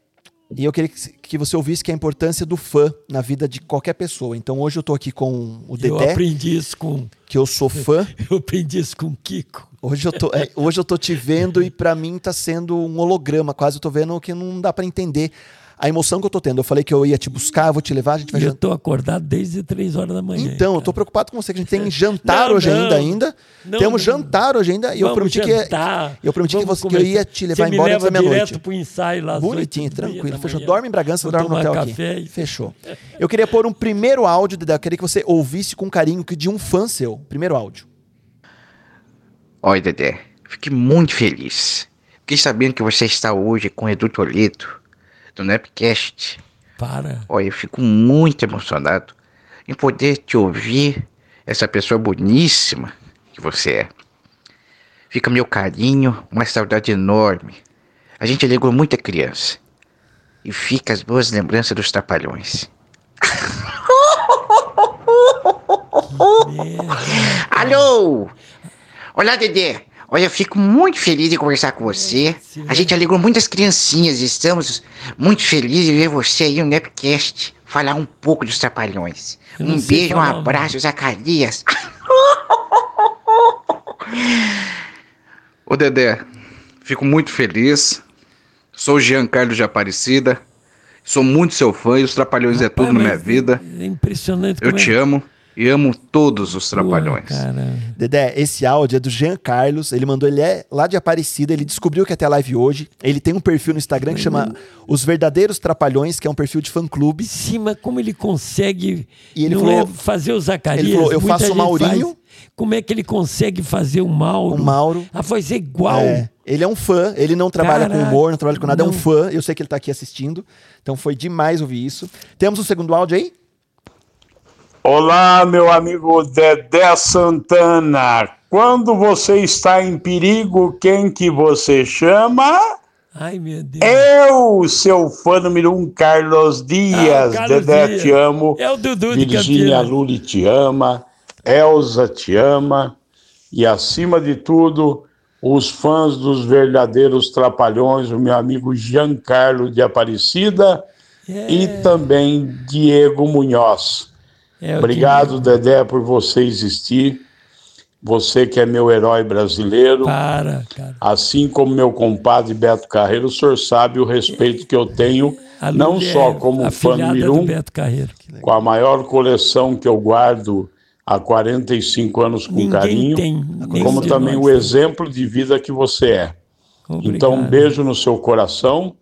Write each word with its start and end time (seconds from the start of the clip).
e 0.55 0.63
eu 0.63 0.71
queria 0.71 0.89
que, 0.89 1.14
que 1.27 1.37
você 1.37 1.55
ouvisse 1.55 1.83
que 1.83 1.91
é 1.91 1.93
a 1.93 1.95
importância 1.95 2.45
do 2.45 2.57
fã 2.57 2.93
na 3.09 3.21
vida 3.21 3.47
de 3.47 3.59
qualquer 3.59 3.93
pessoa. 3.93 4.35
Então 4.37 4.59
hoje 4.59 4.77
eu 4.79 4.83
tô 4.83 4.93
aqui 4.93 5.11
com 5.11 5.61
o 5.67 5.73
Eu 5.73 5.77
Dedé, 5.77 6.11
aprendi 6.11 6.55
isso 6.55 6.77
com. 6.77 7.07
que 7.25 7.37
eu 7.37 7.45
sou 7.45 7.69
fã. 7.69 8.07
Eu 8.29 8.37
aprendi 8.37 8.79
isso 8.79 8.95
com 8.95 9.07
o 9.07 9.17
Kiko. 9.23 9.67
Hoje 9.81 10.07
eu 10.07 10.11
tô, 10.11 10.31
é, 10.33 10.49
hoje 10.55 10.79
eu 10.79 10.83
tô 10.83 10.97
te 10.97 11.13
vendo 11.13 11.61
e 11.61 11.69
pra 11.69 11.93
mim 11.93 12.17
tá 12.17 12.33
sendo 12.33 12.75
um 12.75 12.97
holograma, 12.97 13.53
quase 13.53 13.77
eu 13.77 13.81
tô 13.81 13.91
vendo 13.91 14.19
que 14.19 14.33
não 14.33 14.59
dá 14.59 14.73
pra 14.73 14.83
entender 14.83 15.31
a 15.77 15.89
emoção 15.89 16.19
que 16.21 16.25
eu 16.25 16.29
tô 16.29 16.39
tendo. 16.39 16.59
Eu 16.59 16.63
falei 16.63 16.83
que 16.83 16.93
eu 16.93 17.05
ia 17.05 17.17
te 17.17 17.29
buscar, 17.29 17.67
eu 17.67 17.73
vou 17.73 17.81
te 17.81 17.93
levar, 17.93 18.13
a 18.13 18.17
gente 18.19 18.31
vai 18.31 18.39
E 18.41 18.43
eu 18.45 18.49
jantar. 18.51 18.59
tô 18.59 18.71
acordado 18.71 19.23
desde 19.23 19.61
três 19.63 19.95
horas 19.95 20.15
da 20.15 20.21
manhã. 20.21 20.51
Então, 20.53 20.73
eu 20.75 20.79
tô 20.81 20.85
cara. 20.85 20.93
preocupado 20.93 21.31
com 21.31 21.41
você, 21.41 21.53
que 21.53 21.59
a 21.59 21.61
gente 21.61 21.69
tem 21.69 21.89
jantar 21.91 22.49
Não, 22.49 22.55
hoje 22.55 22.69
não. 22.69 22.83
ainda, 22.83 22.95
ainda. 22.95 23.35
Não, 23.65 23.79
Temos 23.79 24.05
não. 24.05 24.13
jantar 24.13 24.55
hoje 24.55 24.71
ainda 24.71 24.95
e 24.95 25.01
eu 25.01 25.07
Vamos 25.07 25.15
prometi 25.15 25.41
que 25.41 25.55
jantar, 25.63 26.17
eu 26.23 26.31
prometi 26.31 26.57
que, 26.57 26.65
você, 26.65 26.87
que 26.87 26.95
eu 26.95 27.01
ia 27.01 27.25
te 27.25 27.45
levar 27.47 27.65
Você 27.65 27.69
me 27.69 27.75
embora 27.75 27.93
antes 27.95 28.03
da 28.05 28.09
leva 28.11 28.23
meia-noite. 28.23 28.45
direto 28.49 28.61
pro 28.63 28.71
ensaio 28.73 29.25
lá 29.25 29.39
Bonitinho, 29.39 29.89
tranquilo, 29.89 30.37
fechou. 30.39 30.59
Dorme 30.65 30.87
em 30.87 30.91
Bragança, 30.91 31.29
dorme 31.31 31.49
no 31.49 31.55
hotel 31.57 31.73
aqui. 31.73 31.89
café 31.91 32.19
e- 32.19 32.27
Fechou. 32.27 32.73
Eu 33.19 33.27
queria 33.27 33.47
pôr 33.47 33.65
um 33.65 33.73
primeiro 33.73 34.25
áudio, 34.25 34.57
Dedé, 34.57 34.75
eu 34.75 34.79
queria 34.79 34.97
que 34.97 35.01
você 35.01 35.23
ouvisse 35.25 35.75
com 35.75 35.89
carinho 35.89 36.23
que 36.23 36.35
de 36.35 36.47
um 36.49 36.57
fã 36.59 36.87
seu. 36.87 37.17
Primeiro 37.27 37.55
áudio. 37.55 37.85
Oi, 39.61 39.81
Dedé. 39.81 40.19
Fiquei 40.47 40.71
muito 40.71 41.13
feliz. 41.15 41.87
Fiquei 42.21 42.37
sabendo 42.37 42.73
que 42.73 42.83
você 42.83 43.05
está 43.05 43.33
hoje 43.33 43.69
com 43.69 43.85
o 43.85 43.89
Edu 43.89 44.07
Toledo, 44.09 44.65
do 45.35 45.43
Napcast. 45.43 46.39
Para. 46.77 47.21
Olha, 47.29 47.45
eu 47.45 47.51
fico 47.51 47.81
muito 47.81 48.43
emocionado 48.43 49.13
em 49.67 49.73
poder 49.73 50.17
te 50.17 50.37
ouvir, 50.37 51.07
essa 51.45 51.67
pessoa 51.67 51.99
boníssima 51.99 52.93
que 53.33 53.41
você 53.41 53.71
é. 53.71 53.89
Fica 55.09 55.29
meu 55.29 55.45
carinho, 55.45 56.25
uma 56.31 56.45
saudade 56.45 56.91
enorme. 56.91 57.55
A 58.19 58.25
gente 58.25 58.47
ligou 58.47 58.71
muita 58.71 58.97
criança. 58.97 59.57
E 60.43 60.51
fica 60.51 60.91
as 60.93 61.03
boas 61.03 61.31
lembranças 61.31 61.75
dos 61.75 61.91
trapalhões. 61.91 62.67
Alô! 67.49 68.29
Olá, 69.13 69.35
Dedé. 69.35 69.85
Olha, 70.07 70.23
eu 70.25 70.29
fico 70.29 70.57
muito 70.59 70.99
feliz 70.99 71.29
de 71.29 71.37
conversar 71.37 71.71
com 71.73 71.83
você. 71.83 72.35
A 72.67 72.73
gente 72.73 72.93
alegrou 72.93 73.19
muitas 73.19 73.47
criancinhas 73.47 74.21
e 74.21 74.25
estamos 74.25 74.83
muito 75.17 75.43
felizes 75.43 75.85
de 75.85 75.93
ver 75.93 76.07
você 76.07 76.43
aí 76.45 76.61
no 76.61 76.65
Nepcast 76.65 77.55
falar 77.65 77.95
um 77.95 78.05
pouco 78.05 78.45
dos 78.45 78.59
trapalhões. 78.59 79.39
Um 79.59 79.79
beijo, 79.79 80.13
um 80.13 80.17
falar, 80.17 80.39
abraço, 80.39 80.79
Zacarias. 80.79 81.63
Ô 85.65 85.75
Dedé, 85.75 86.19
fico 86.83 87.03
muito 87.03 87.31
feliz. 87.31 88.03
Sou 88.71 88.95
o 88.95 88.99
Giancarlo 88.99 89.55
de 89.55 89.63
Aparecida 89.63 90.39
Sou 91.05 91.23
muito 91.23 91.53
seu 91.53 91.71
fã 91.71 91.99
e 91.99 92.03
os 92.03 92.15
Trapalhões 92.15 92.59
é 92.63 92.67
tudo 92.67 92.91
na 92.91 92.99
minha 92.99 93.15
vida. 93.15 93.61
É 93.79 93.85
impressionante 93.85 94.59
Eu 94.59 94.71
como 94.71 94.83
te 94.83 94.91
é... 94.91 94.97
amo 94.97 95.21
e 95.57 95.67
amo 95.69 95.95
todos 95.95 96.53
os 96.55 96.69
Pô, 96.69 96.75
Trapalhões. 96.75 97.25
cara. 97.29 97.73
Dedé, 97.97 98.33
esse 98.35 98.65
áudio 98.65 98.97
é 98.97 98.99
do 98.99 99.09
Jean 99.09 99.37
Carlos. 99.37 99.91
Ele 99.91 100.05
mandou, 100.05 100.27
ele 100.27 100.41
é 100.41 100.65
lá 100.71 100.85
de 100.87 100.97
Aparecida. 100.97 101.53
Ele 101.53 101.63
descobriu 101.65 102.05
que 102.05 102.11
ia 102.11 102.17
ter 102.17 102.25
a 102.25 102.29
live 102.29 102.55
hoje. 102.55 102.89
Ele 103.01 103.19
tem 103.19 103.33
um 103.33 103.39
perfil 103.39 103.73
no 103.73 103.77
Instagram 103.77 104.13
que 104.13 104.21
chama 104.21 104.53
Os 104.87 105.03
Verdadeiros 105.05 105.57
Trapalhões, 105.59 106.19
que 106.19 106.27
é 106.27 106.29
um 106.29 106.35
perfil 106.35 106.61
de 106.61 106.69
fã-clube. 106.69 107.23
Sim, 107.23 107.59
mas 107.59 107.77
como 107.81 107.99
ele 107.99 108.13
consegue 108.13 109.07
E 109.35 109.45
ele 109.45 109.55
não 109.55 109.61
falou- 109.61 109.79
é 109.81 109.85
fazer 109.87 110.33
o 110.33 110.39
Zacarias? 110.39 110.85
ele 110.87 110.95
falou, 110.95 111.11
eu 111.13 111.21
faço 111.21 111.51
o 111.51 111.55
Maurinho. 111.55 112.07
faz. 112.07 112.15
Como 112.55 112.73
é 112.73 112.81
que 112.81 112.91
ele 112.93 113.03
consegue 113.03 113.61
fazer 113.63 114.01
o 114.01 114.07
Mauro? 114.09 114.61
O 114.61 114.63
Mauro. 114.65 115.05
A 115.13 115.21
voz 115.21 115.51
é 115.51 115.55
igual. 115.55 115.99
É, 116.01 116.29
ele 116.45 116.63
é 116.63 116.67
um 116.67 116.75
fã, 116.75 117.13
ele 117.17 117.35
não 117.35 117.49
trabalha 117.49 117.85
com 117.85 117.91
Caraca, 117.93 118.09
humor, 118.09 118.31
não 118.31 118.37
trabalha 118.37 118.59
com 118.59 118.67
nada, 118.67 118.81
é 118.81 118.85
um 118.85 118.91
não. 118.91 118.93
fã. 118.93 119.29
Eu 119.31 119.41
sei 119.41 119.55
que 119.55 119.61
ele 119.61 119.67
tá 119.69 119.77
aqui 119.77 119.89
assistindo. 119.89 120.45
Então 120.81 120.95
foi 120.97 121.15
demais 121.15 121.61
ouvir 121.61 121.85
isso. 121.85 122.09
Temos 122.37 122.59
um 122.59 122.63
segundo 122.63 122.93
áudio 122.93 123.17
aí? 123.17 123.31
Olá, 124.87 125.43
meu 125.47 125.71
amigo 125.71 126.21
Dedé 126.21 126.95
Santana. 126.95 128.29
Quando 128.51 128.93
você 128.93 129.37
está 129.37 129.83
em 129.83 129.97
perigo, 129.97 130.77
quem 130.79 131.09
que 131.09 131.27
você 131.27 131.83
chama? 131.83 132.77
Ai, 133.11 133.39
meu 133.39 133.63
Deus. 133.63 133.83
Eu, 133.83 134.69
seu 134.69 135.09
fã 135.09 135.39
número 135.39 135.75
um, 135.75 135.89
Carlos 135.89 136.63
Dias. 136.63 137.33
Ah, 137.33 137.35
Carlos 137.35 137.65
Dedé, 137.65 137.87
Dias. 137.87 138.01
te 138.03 138.11
amo. 138.11 138.55
É 138.59 138.69
o 138.69 138.77
Dudu 138.77 139.07
Campinas. 139.27 139.89
Lully 139.89 140.19
te 140.19 140.45
ama. 140.45 141.03
Elza 141.43 142.07
te 142.07 142.35
ama. 142.35 142.95
E, 143.51 143.65
acima 143.65 144.21
de 144.21 144.35
tudo, 144.35 145.05
os 145.41 145.67
fãs 145.67 146.15
dos 146.15 146.45
verdadeiros 146.45 147.31
trapalhões, 147.31 148.11
o 148.11 148.19
meu 148.19 148.35
amigo 148.35 148.75
Giancarlo 148.75 149.71
de 149.71 149.81
Aparecida 149.81 150.83
É, 151.27 151.51
e 151.51 151.81
também 151.81 152.55
Diego 152.69 153.27
Munhoz. 153.27 154.13
É 154.61 154.77
Obrigado, 154.77 155.39
Dedé, 155.39 155.83
por 155.83 156.01
você 156.01 156.41
existir. 156.43 157.21
Você 158.01 158.45
que 158.45 158.59
é 158.59 158.65
meu 158.65 158.91
herói 158.91 159.23
brasileiro. 159.23 159.99
que- 160.03 160.09
Para, 160.09 160.63
cara. 160.75 160.95
Assim 161.01 161.47
como 161.47 161.73
meu 161.73 161.91
compadre 161.91 162.53
Beto 162.53 162.87
Carreiro, 162.87 163.25
o 163.27 163.31
senhor 163.31 163.57
sabe 163.57 163.99
o 163.99 164.05
respeito 164.05 164.67
que 164.67 164.75
eu 164.75 164.85
tenho, 164.85 165.35
A 165.59 165.71
não 165.71 165.93
Lully 165.93 166.13
só 166.13 166.29
é 166.29 166.33
como 166.35 166.69
fã 166.71 166.95
número 166.97 167.33
do 167.33 167.33
um, 167.33 167.45
com 168.41 168.51
a 168.51 168.61
maior 168.61 169.03
coleção 169.05 169.75
que 169.75 169.87
eu 169.87 169.97
guardo 169.97 170.69
há 171.03 171.19
45 171.19 172.21
anos 172.21 172.45
com 172.45 172.53
Ninguém 172.55 172.69
carinho, 172.69 173.15
tem. 173.15 173.43
como 173.81 174.01
também 174.01 174.35
nós 174.35 174.45
o 174.45 174.49
exemplo 174.51 175.09
de 175.09 175.25
vida 175.25 175.59
que 175.59 175.71
você 175.71 176.09
é. 176.11 176.33
Obrigado. 176.87 177.15
Então, 177.15 177.33
um 177.33 177.43
beijo 177.47 177.83
no 177.83 177.95
seu 177.95 178.17
coração, 178.19 178.93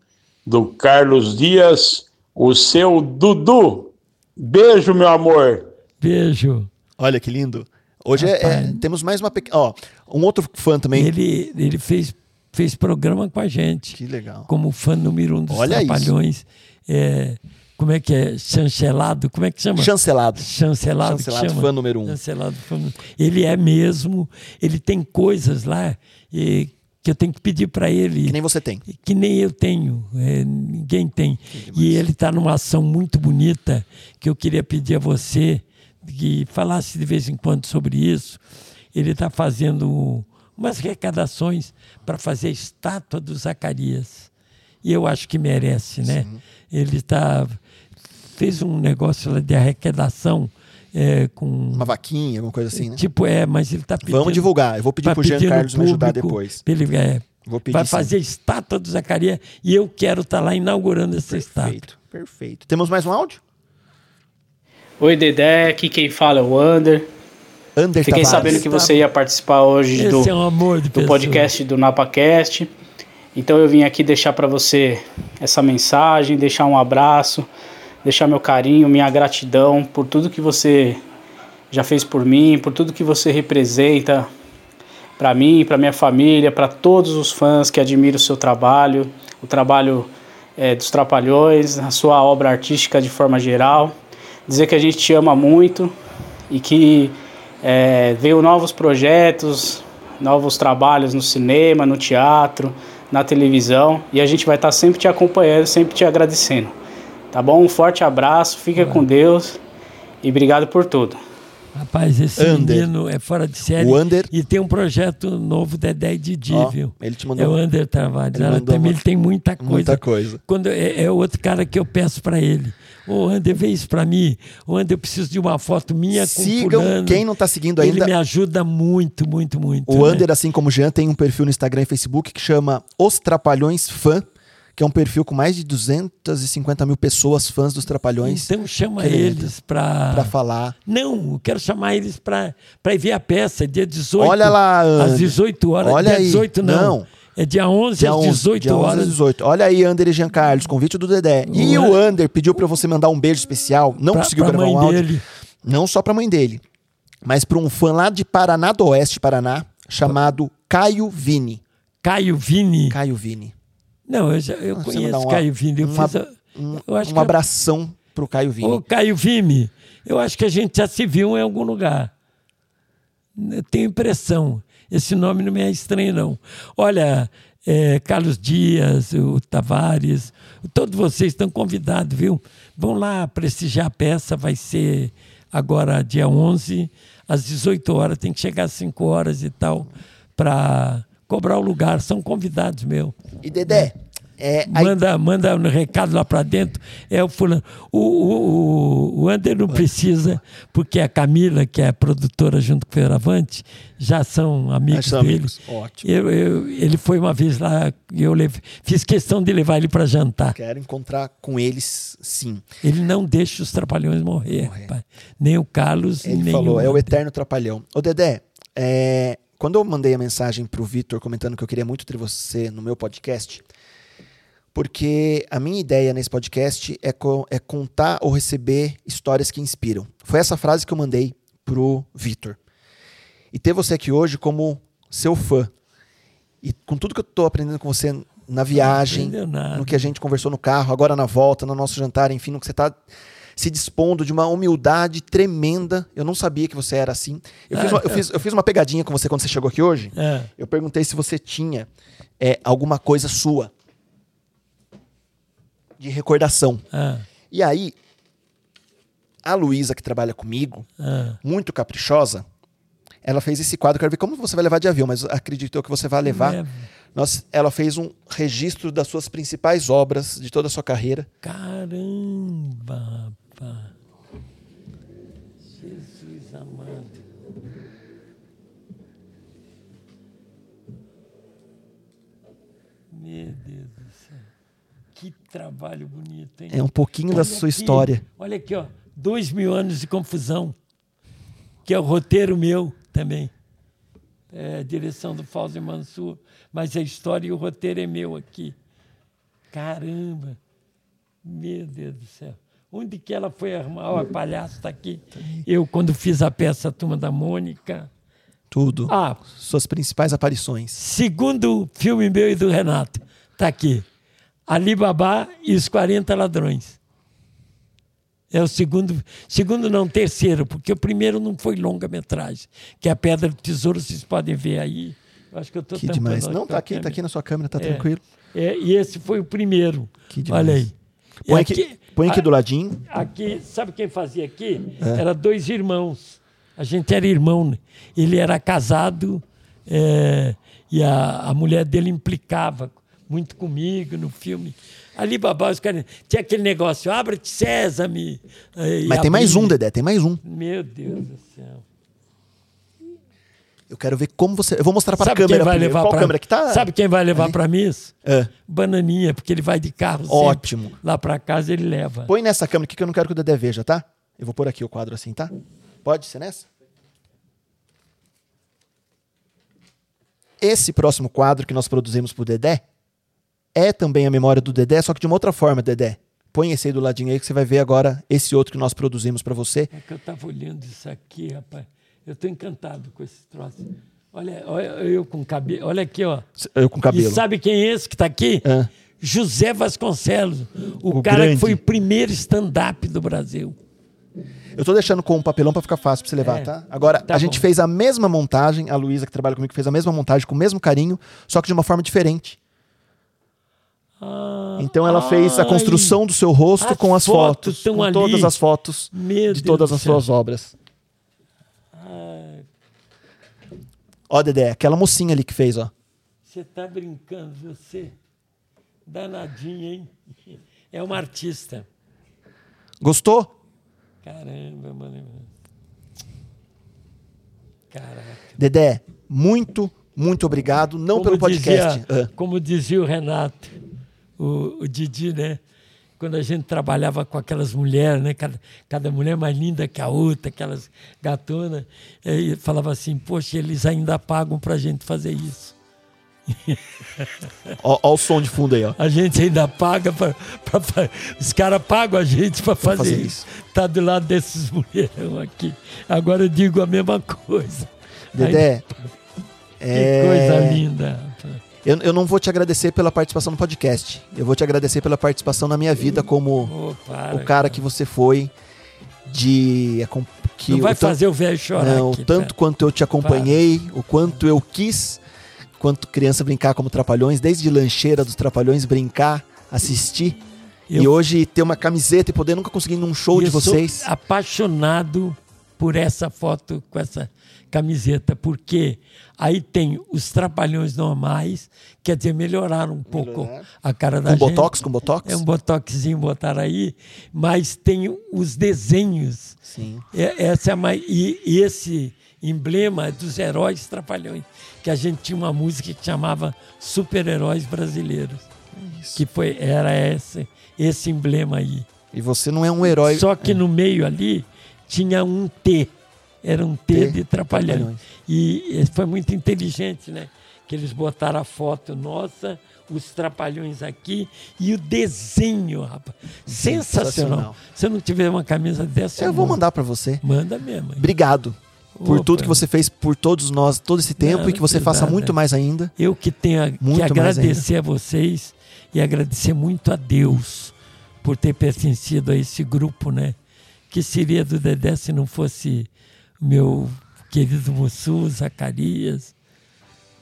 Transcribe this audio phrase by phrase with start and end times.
[0.48, 3.90] do Carlos Dias, o seu Dudu.
[4.36, 5.66] Beijo, meu amor.
[6.02, 6.70] Beijo.
[6.98, 7.66] Olha que lindo.
[8.06, 9.58] Hoje é- é- temos mais uma pequena.
[9.58, 9.74] Ó,
[10.12, 11.06] um outro fã também.
[11.06, 12.14] Ele, ele fez,
[12.52, 13.96] fez programa com a gente.
[13.96, 14.46] Que legal.
[14.48, 15.88] Como fã número um dos Olha isso.
[15.88, 16.46] Trapalhões.
[16.88, 17.38] É,
[17.78, 18.38] como é que é?
[18.38, 19.30] Chancelado?
[19.30, 19.82] Como é que chama?
[19.82, 20.42] Chancelado.
[20.42, 21.62] Chancelado, Chancelado, chama?
[21.62, 22.08] fã número um.
[22.08, 24.30] Chancelado, fã número Ele é mesmo.
[24.62, 25.96] Ele tem coisas lá
[26.34, 26.68] eh,
[27.04, 28.28] que eu tenho que pedir para ele.
[28.28, 28.82] Que nem você tem.
[29.04, 31.38] que nem eu tenho, é, ninguém tem.
[31.76, 33.86] E ele está numa ação muito bonita
[34.22, 35.62] que eu queria pedir a você
[36.08, 38.40] que falasse de vez em quando sobre isso.
[38.96, 40.24] Ele está fazendo
[40.58, 41.74] umas arrecadações
[42.06, 44.32] para fazer a estátua do Zacarias.
[44.82, 46.26] E eu acho que merece, né?
[46.72, 47.48] Ele tá,
[48.36, 50.50] fez um negócio de arrecadação
[50.94, 51.46] é, com.
[51.46, 52.96] Uma vaquinha, alguma coisa assim, né?
[52.96, 54.18] Tipo, é, mas ele está pedindo.
[54.18, 54.78] Vamos divulgar.
[54.78, 56.64] Eu vou pedir tá pro Jean Carlos me ajudar público, depois.
[56.68, 57.92] Ele, é, Vou pedir vai sim.
[57.92, 61.72] fazer a estátua do Zacarias e eu quero estar lá inaugurando essa estátua.
[61.72, 62.68] Perfeito, perfeito.
[62.68, 63.42] Temos mais um áudio?
[65.00, 67.06] Oi, Dedé, aqui quem fala é o Ander.
[67.76, 68.30] Ander Fiquei Tavares.
[68.30, 72.70] sabendo que você ia participar hoje do, é um do podcast do NapaCast.
[73.36, 75.02] Então eu vim aqui deixar para você
[75.42, 77.46] essa mensagem, deixar um abraço,
[78.04, 80.98] deixar meu carinho, minha gratidão por tudo que você
[81.72, 84.28] já fez por mim, por tudo que você representa
[85.18, 89.10] para mim, para minha família, para todos os fãs que admiram o seu trabalho,
[89.42, 90.06] o trabalho
[90.58, 93.92] eh, dos Trapalhões, a sua obra artística de forma geral.
[94.48, 95.92] Dizer que a gente te ama muito
[96.52, 97.10] e que
[97.64, 99.84] eh, veio novos projetos,
[100.20, 102.74] novos trabalhos no cinema, no teatro,
[103.12, 106.83] na televisão e a gente vai estar sempre te acompanhando, sempre te agradecendo.
[107.34, 107.64] Tá bom?
[107.64, 109.60] Um forte abraço, fica com Deus
[110.24, 111.18] e obrigado por tudo.
[111.76, 112.82] Rapaz, esse Ander.
[112.82, 113.90] menino é fora de série.
[113.90, 116.94] O Ander- E tem um projeto novo, Dedé e Didi, Ó, viu?
[117.02, 118.40] ele te mandou- É o Ander Tavares.
[118.40, 119.72] Ele também uma- ele tem muita coisa.
[119.72, 120.40] muita coisa.
[120.46, 122.72] Quando é, é outro cara que eu peço para ele.
[123.08, 124.38] Ô, Ander, vê isso para mim.
[124.68, 127.08] Ô, Ander, eu preciso de uma foto minha com Sigam, fulano.
[127.08, 129.92] quem não tá seguindo Ele ainda, me ajuda muito, muito, muito.
[129.92, 130.12] o né?
[130.14, 133.18] Ander, assim como o Jean, tem um perfil no Instagram e Facebook que chama Os
[133.18, 134.22] Trapalhões Fã,
[134.76, 139.06] que é um perfil com mais de 250 mil pessoas fãs dos Trapalhões Então chama
[139.06, 140.14] eles para...
[140.14, 140.76] pra falar.
[140.86, 142.54] Não, eu quero chamar eles para
[142.92, 144.28] ir ver a peça, dia 18.
[144.30, 145.18] Olha lá, Às Ander.
[145.20, 145.94] 18 horas.
[145.94, 146.26] Olha dia aí.
[146.26, 146.76] 18 não.
[147.00, 147.08] Não.
[147.36, 149.08] É dia 11 Dia às 11, 18 dia 11 às horas.
[149.10, 149.44] 18.
[149.44, 151.46] Olha aí, Ander e Jean Carlos, convite do Dedé.
[151.52, 151.90] E Ué.
[151.90, 154.76] o Ander pediu pra você mandar um beijo especial, não Pra- conseguiu pra gravar mãe
[154.76, 155.02] um áudio.
[155.04, 155.22] dele.
[155.64, 156.62] Não só pra mãe dele,
[157.26, 161.60] mas pra um fã lá de Paraná do Oeste, Paraná, chamado Caio Vini.
[162.04, 162.90] Caio Vini.
[162.90, 163.54] Caio Vini.
[164.08, 165.82] Não, eu, já, eu Você conheço mandar um- Caio Vini.
[165.82, 168.68] Eu uma- a- Um, eu acho um que abração pro Caio Vini.
[168.72, 169.70] Ô, Caio Vini,
[170.06, 172.14] eu acho que a gente já se viu em algum lugar.
[173.52, 174.62] Eu tenho impressão.
[174.92, 176.40] Esse nome não me é estranho, não.
[176.78, 177.28] Olha,
[177.66, 180.32] é, Carlos Dias, o Tavares,
[180.74, 182.40] todos vocês estão convidados, viu?
[182.78, 185.12] Vão lá prestigiar a peça, vai ser
[185.52, 186.92] agora dia 11,
[187.28, 189.88] às 18 horas, tem que chegar às 5 horas e tal,
[190.36, 192.00] para cobrar o lugar.
[192.02, 193.14] São convidados, meu.
[193.42, 193.94] E Dedé,
[194.38, 196.82] É, aí- Manda, manda um recado lá pra dentro.
[197.10, 197.64] É o fulano.
[197.92, 200.42] O, o, o, Ander não precisa,
[200.74, 203.64] porque a Camila, que é a produtora junto com o Fioravante,
[203.98, 205.34] já são amigos são dele.
[205.36, 205.60] amigos.
[205.68, 206.12] Ótimo.
[206.12, 209.88] Eu, eu- ele foi uma vez lá, e eu leve- fiz questão de levar ele
[209.88, 210.54] para jantar.
[210.54, 212.62] Quero encontrar com eles, sim.
[212.84, 215.06] Ele não deixa os trapalhões morrer, Morrer.
[215.40, 217.84] Nem o Carlos, Ele nem falou, o é o eterno trapalhão.
[217.96, 218.42] Ô, Dedé,
[218.76, 222.70] é, quando eu mandei a mensagem pro Vitor comentando que eu queria muito ter você
[222.70, 223.62] no meu podcast,
[224.74, 230.08] porque a minha ideia nesse podcast é, co- é contar ou receber histórias que inspiram.
[230.24, 232.58] Foi essa frase que eu mandei pro Vitor.
[233.52, 234.82] E ter você aqui hoje como
[235.12, 235.70] seu fã.
[236.62, 239.30] E com tudo que eu tô aprendendo com você na viagem,
[239.78, 242.60] no que a gente conversou no carro, agora na volta, no nosso jantar, enfim, no
[242.60, 242.94] que você tá
[243.56, 246.08] se dispondo de uma humildade tremenda.
[246.16, 247.42] Eu não sabia que você era assim.
[247.70, 249.82] Eu, fiz, uma, eu, fiz, eu fiz uma pegadinha com você quando você chegou aqui
[249.82, 250.12] hoje.
[250.16, 250.44] É.
[250.58, 251.88] Eu perguntei se você tinha
[252.40, 253.72] é, alguma coisa sua
[255.98, 256.80] de recordação.
[256.92, 257.18] Ah,
[257.52, 257.94] E aí,
[259.44, 261.38] a Luísa, que trabalha comigo, ah.
[261.44, 262.46] muito caprichosa,
[263.22, 264.00] ela fez esse quadro.
[264.00, 266.52] Quero ver como você vai levar de avião, mas acredito que você vai levar.
[266.52, 266.70] Levo.
[267.16, 271.28] Nós, ela fez um registro das suas principais obras de toda a sua carreira.
[271.40, 273.32] Caramba,
[275.58, 277.24] Jesus amado.
[283.12, 284.38] Meu Deus do céu.
[285.14, 286.72] Que trabalho bonito, hein?
[286.74, 288.26] É um pouquinho da Olha sua aqui, história.
[288.38, 288.88] Olha aqui, ó.
[289.16, 290.74] Dois mil anos de confusão.
[291.86, 293.50] Que é o roteiro meu também.
[294.52, 296.38] É direção do Fausto Mansur.
[296.72, 298.74] Mas a história e o roteiro é meu aqui.
[299.72, 300.58] Caramba.
[301.44, 302.56] Meu Deus do céu.
[302.96, 304.12] Onde que ela foi arrumar?
[304.12, 305.20] Ó, palhaço está aqui.
[305.66, 308.08] Eu, quando fiz a peça Turma da Mônica.
[308.70, 309.08] Tudo.
[309.10, 310.92] Ah, Suas principais aparições.
[310.92, 313.20] segundo filme meu e do Renato.
[313.58, 314.04] Tá aqui.
[314.66, 317.00] Alibaba e os 40 ladrões.
[318.52, 322.68] É o segundo, segundo não, terceiro, porque o primeiro não foi longa-metragem,
[323.00, 325.16] que é a Pedra do Tesouro, vocês podem ver aí.
[325.52, 326.46] Acho que eu estou Que demais.
[326.48, 327.82] Não, tá aqui, tá aqui na sua câmera, tá É.
[327.82, 328.22] tranquilo.
[328.54, 330.08] É, e esse foi o primeiro.
[330.30, 330.68] Que demais.
[330.68, 330.92] Olha aí.
[331.46, 333.02] E Põe aqui, põe aqui do ladinho.
[333.10, 334.82] Aqui, sabe quem fazia aqui?
[335.02, 335.22] É.
[335.22, 336.42] Era dois irmãos.
[336.78, 337.66] A gente era irmão.
[337.72, 337.78] né?
[338.16, 339.42] Ele era casado
[339.86, 340.56] é,
[340.92, 342.92] e a, a mulher dele implicava
[343.30, 344.76] muito comigo no filme.
[345.16, 346.06] Ali, babá, os caras.
[346.28, 348.40] Tinha aquele negócio, abre-te, Sésame.
[349.08, 350.38] Mas tem mais um, Dedé, tem mais um.
[350.44, 351.84] Meu Deus do céu.
[353.94, 354.74] Eu quero ver como você.
[354.80, 355.56] Eu vou mostrar para a câmera.
[355.56, 356.20] quem vai levar Qual pra...
[356.22, 356.74] câmera que tá?
[356.74, 358.16] Sabe quem vai levar para mim isso?
[358.24, 358.48] É.
[358.68, 360.36] Bananinha, porque ele vai de carro sempre.
[360.36, 360.92] Ótimo.
[361.04, 362.26] Lá para casa ele leva.
[362.26, 364.04] Põe nessa câmera aqui que eu não quero que o Dedé veja, tá?
[364.40, 365.48] Eu vou pôr aqui o quadro assim, tá?
[366.04, 366.66] Pode ser nessa?
[370.60, 372.82] Esse próximo quadro que nós produzimos pro Dedé
[373.76, 376.18] é também a memória do Dedé, só que de uma outra forma, Dedé.
[376.52, 378.92] Põe esse aí do ladinho aí que você vai ver agora esse outro que nós
[378.92, 379.88] produzimos para você.
[379.94, 381.86] É que eu estava olhando isso aqui, rapaz.
[382.26, 383.86] Eu estou encantado com esse troço.
[384.32, 385.86] Olha, olha eu com cabelo.
[385.88, 386.40] Olha aqui, ó.
[386.74, 387.28] Eu com cabelo.
[387.28, 388.62] E sabe quem é esse que está aqui?
[388.66, 388.88] Ah.
[389.20, 390.62] José Vasconcelos,
[391.02, 391.54] o, O cara grande.
[391.56, 393.76] que foi o primeiro stand-up do Brasil.
[394.76, 396.62] Eu tô deixando com um papelão para ficar fácil para você levar, É.
[396.64, 396.84] tá?
[396.90, 397.62] Agora, Tá a gente bom.
[397.62, 400.58] fez a mesma montagem, a Luísa que trabalha comigo fez a mesma montagem com o
[400.58, 402.60] mesmo carinho, só que de uma forma diferente.
[404.22, 408.14] Ah, Então ela fez a construção do seu rosto com as fotos fotos, com ali.
[408.14, 410.76] todas as fotos Meu de Deus todas as suas obras.
[412.06, 412.66] Ai,
[414.30, 415.92] Ó, Dedé, aquela mocinha ali que fez, ó.
[416.44, 418.12] Você tá brincando, você.
[419.06, 420.10] Danadinho, hein?
[420.92, 421.88] É uma artista.
[423.02, 423.66] Gostou?
[424.24, 425.26] Caramba, mano.
[427.90, 428.38] Caraca.
[428.58, 430.98] Dedé, muito, muito obrigado.
[431.00, 432.00] Não Como pelo podcast.
[432.00, 433.70] dizia- Ah, Como dizia o Renato,
[434.38, 435.60] o, o Didi, né?
[436.24, 438.34] Quando a gente trabalhava com aquelas mulheres, né?
[438.34, 440.90] Cada, cada mulher mais linda que a outra, aquelas
[441.22, 441.84] gatonas,
[442.24, 445.76] e falava assim, poxa, eles ainda pagam pra gente fazer isso.
[447.84, 448.94] ó o som de fundo aí, ó.
[448.98, 450.34] A gente ainda paga pra-
[451.38, 453.46] os caras pagam a gente pra fazer, fazer isso.
[453.74, 455.74] Tá do lado desses mulherão aqui.
[456.08, 457.86] Agora eu digo a mesma coisa.
[458.34, 458.82] Dedé,
[459.78, 461.20] Que é, coisa linda.
[461.86, 464.22] Eu, eu não vou te agradecer pela participação no podcast.
[464.38, 467.82] Eu vou te agradecer pela participação na minha vida como Ô, para, o cara que
[467.82, 468.50] você foi
[469.32, 470.08] de
[470.58, 472.54] que Não vai o fazer o velho chorar não, aqui, tanto tá?
[472.56, 475.20] quanto eu te acompanhei, o quanto eu quis,
[475.80, 480.38] quanto criança brincar como trapalhões, desde lancheira dos trapalhões brincar, assistir.
[480.90, 483.54] E Eu- hoje ter uma camiseta e poder nunca conseguir ir num show E de
[483.54, 484.04] eu sou vocês.
[484.06, 485.36] apaixonado
[485.78, 487.30] por essa foto com essa
[487.74, 489.00] camiseta, porque
[489.36, 491.72] aí tem os trapalhões normais,
[492.04, 493.50] quer dizer, melhoraram um pouco
[493.82, 494.56] a cara da Com gente.
[494.56, 495.34] botox, com botox?
[495.34, 496.96] É um botoxinho botaram aí,
[497.34, 499.58] mas tem os desenhos.
[499.60, 500.00] Sim.
[500.14, 502.14] É- essa é a mai- e, e esse
[502.44, 504.44] emblema é dos heróis trapalhões,
[504.84, 508.40] que a gente tinha uma música que chamava Super-Heróis Brasileiros.
[509.16, 510.48] Que foi, era esse,
[510.78, 511.84] esse emblema aí.
[512.14, 513.18] E você não é um herói.
[513.18, 514.46] Só que no meio ali
[514.88, 515.90] tinha um T.
[516.44, 517.78] Era um T, T, de trapalhões.
[517.78, 518.00] Trapalhões.
[518.28, 520.28] E foi muito inteligente, né?
[520.68, 522.60] Que eles botaram a foto nossa,
[522.90, 524.28] os trapalhões aqui
[524.60, 526.16] e o desenho, rapaz.
[526.46, 527.06] Sensacional.
[527.12, 527.56] Sensacional.
[527.74, 529.54] Se eu não tiver uma camisa dessa, Eu vou monto.
[529.56, 530.20] mandar pra você.
[530.24, 530.92] Manda mesmo.
[530.92, 530.96] hein?
[530.98, 531.56] Obrigado
[532.04, 532.24] por Opa.
[532.26, 535.06] tudo que você fez por todos nós todo esse tempo Nada, e que você faça
[535.06, 535.92] muito mais ainda.
[535.98, 538.54] Eu que tenho a- que agradecer a vocês
[538.94, 540.74] e agradecer muito a Deus
[541.22, 543.34] por ter pertencido a esse grupo, né?
[543.90, 545.86] Que seria do Dedé se não fosse
[546.44, 546.90] meu
[547.32, 549.34] querido Mussu, Zacarias,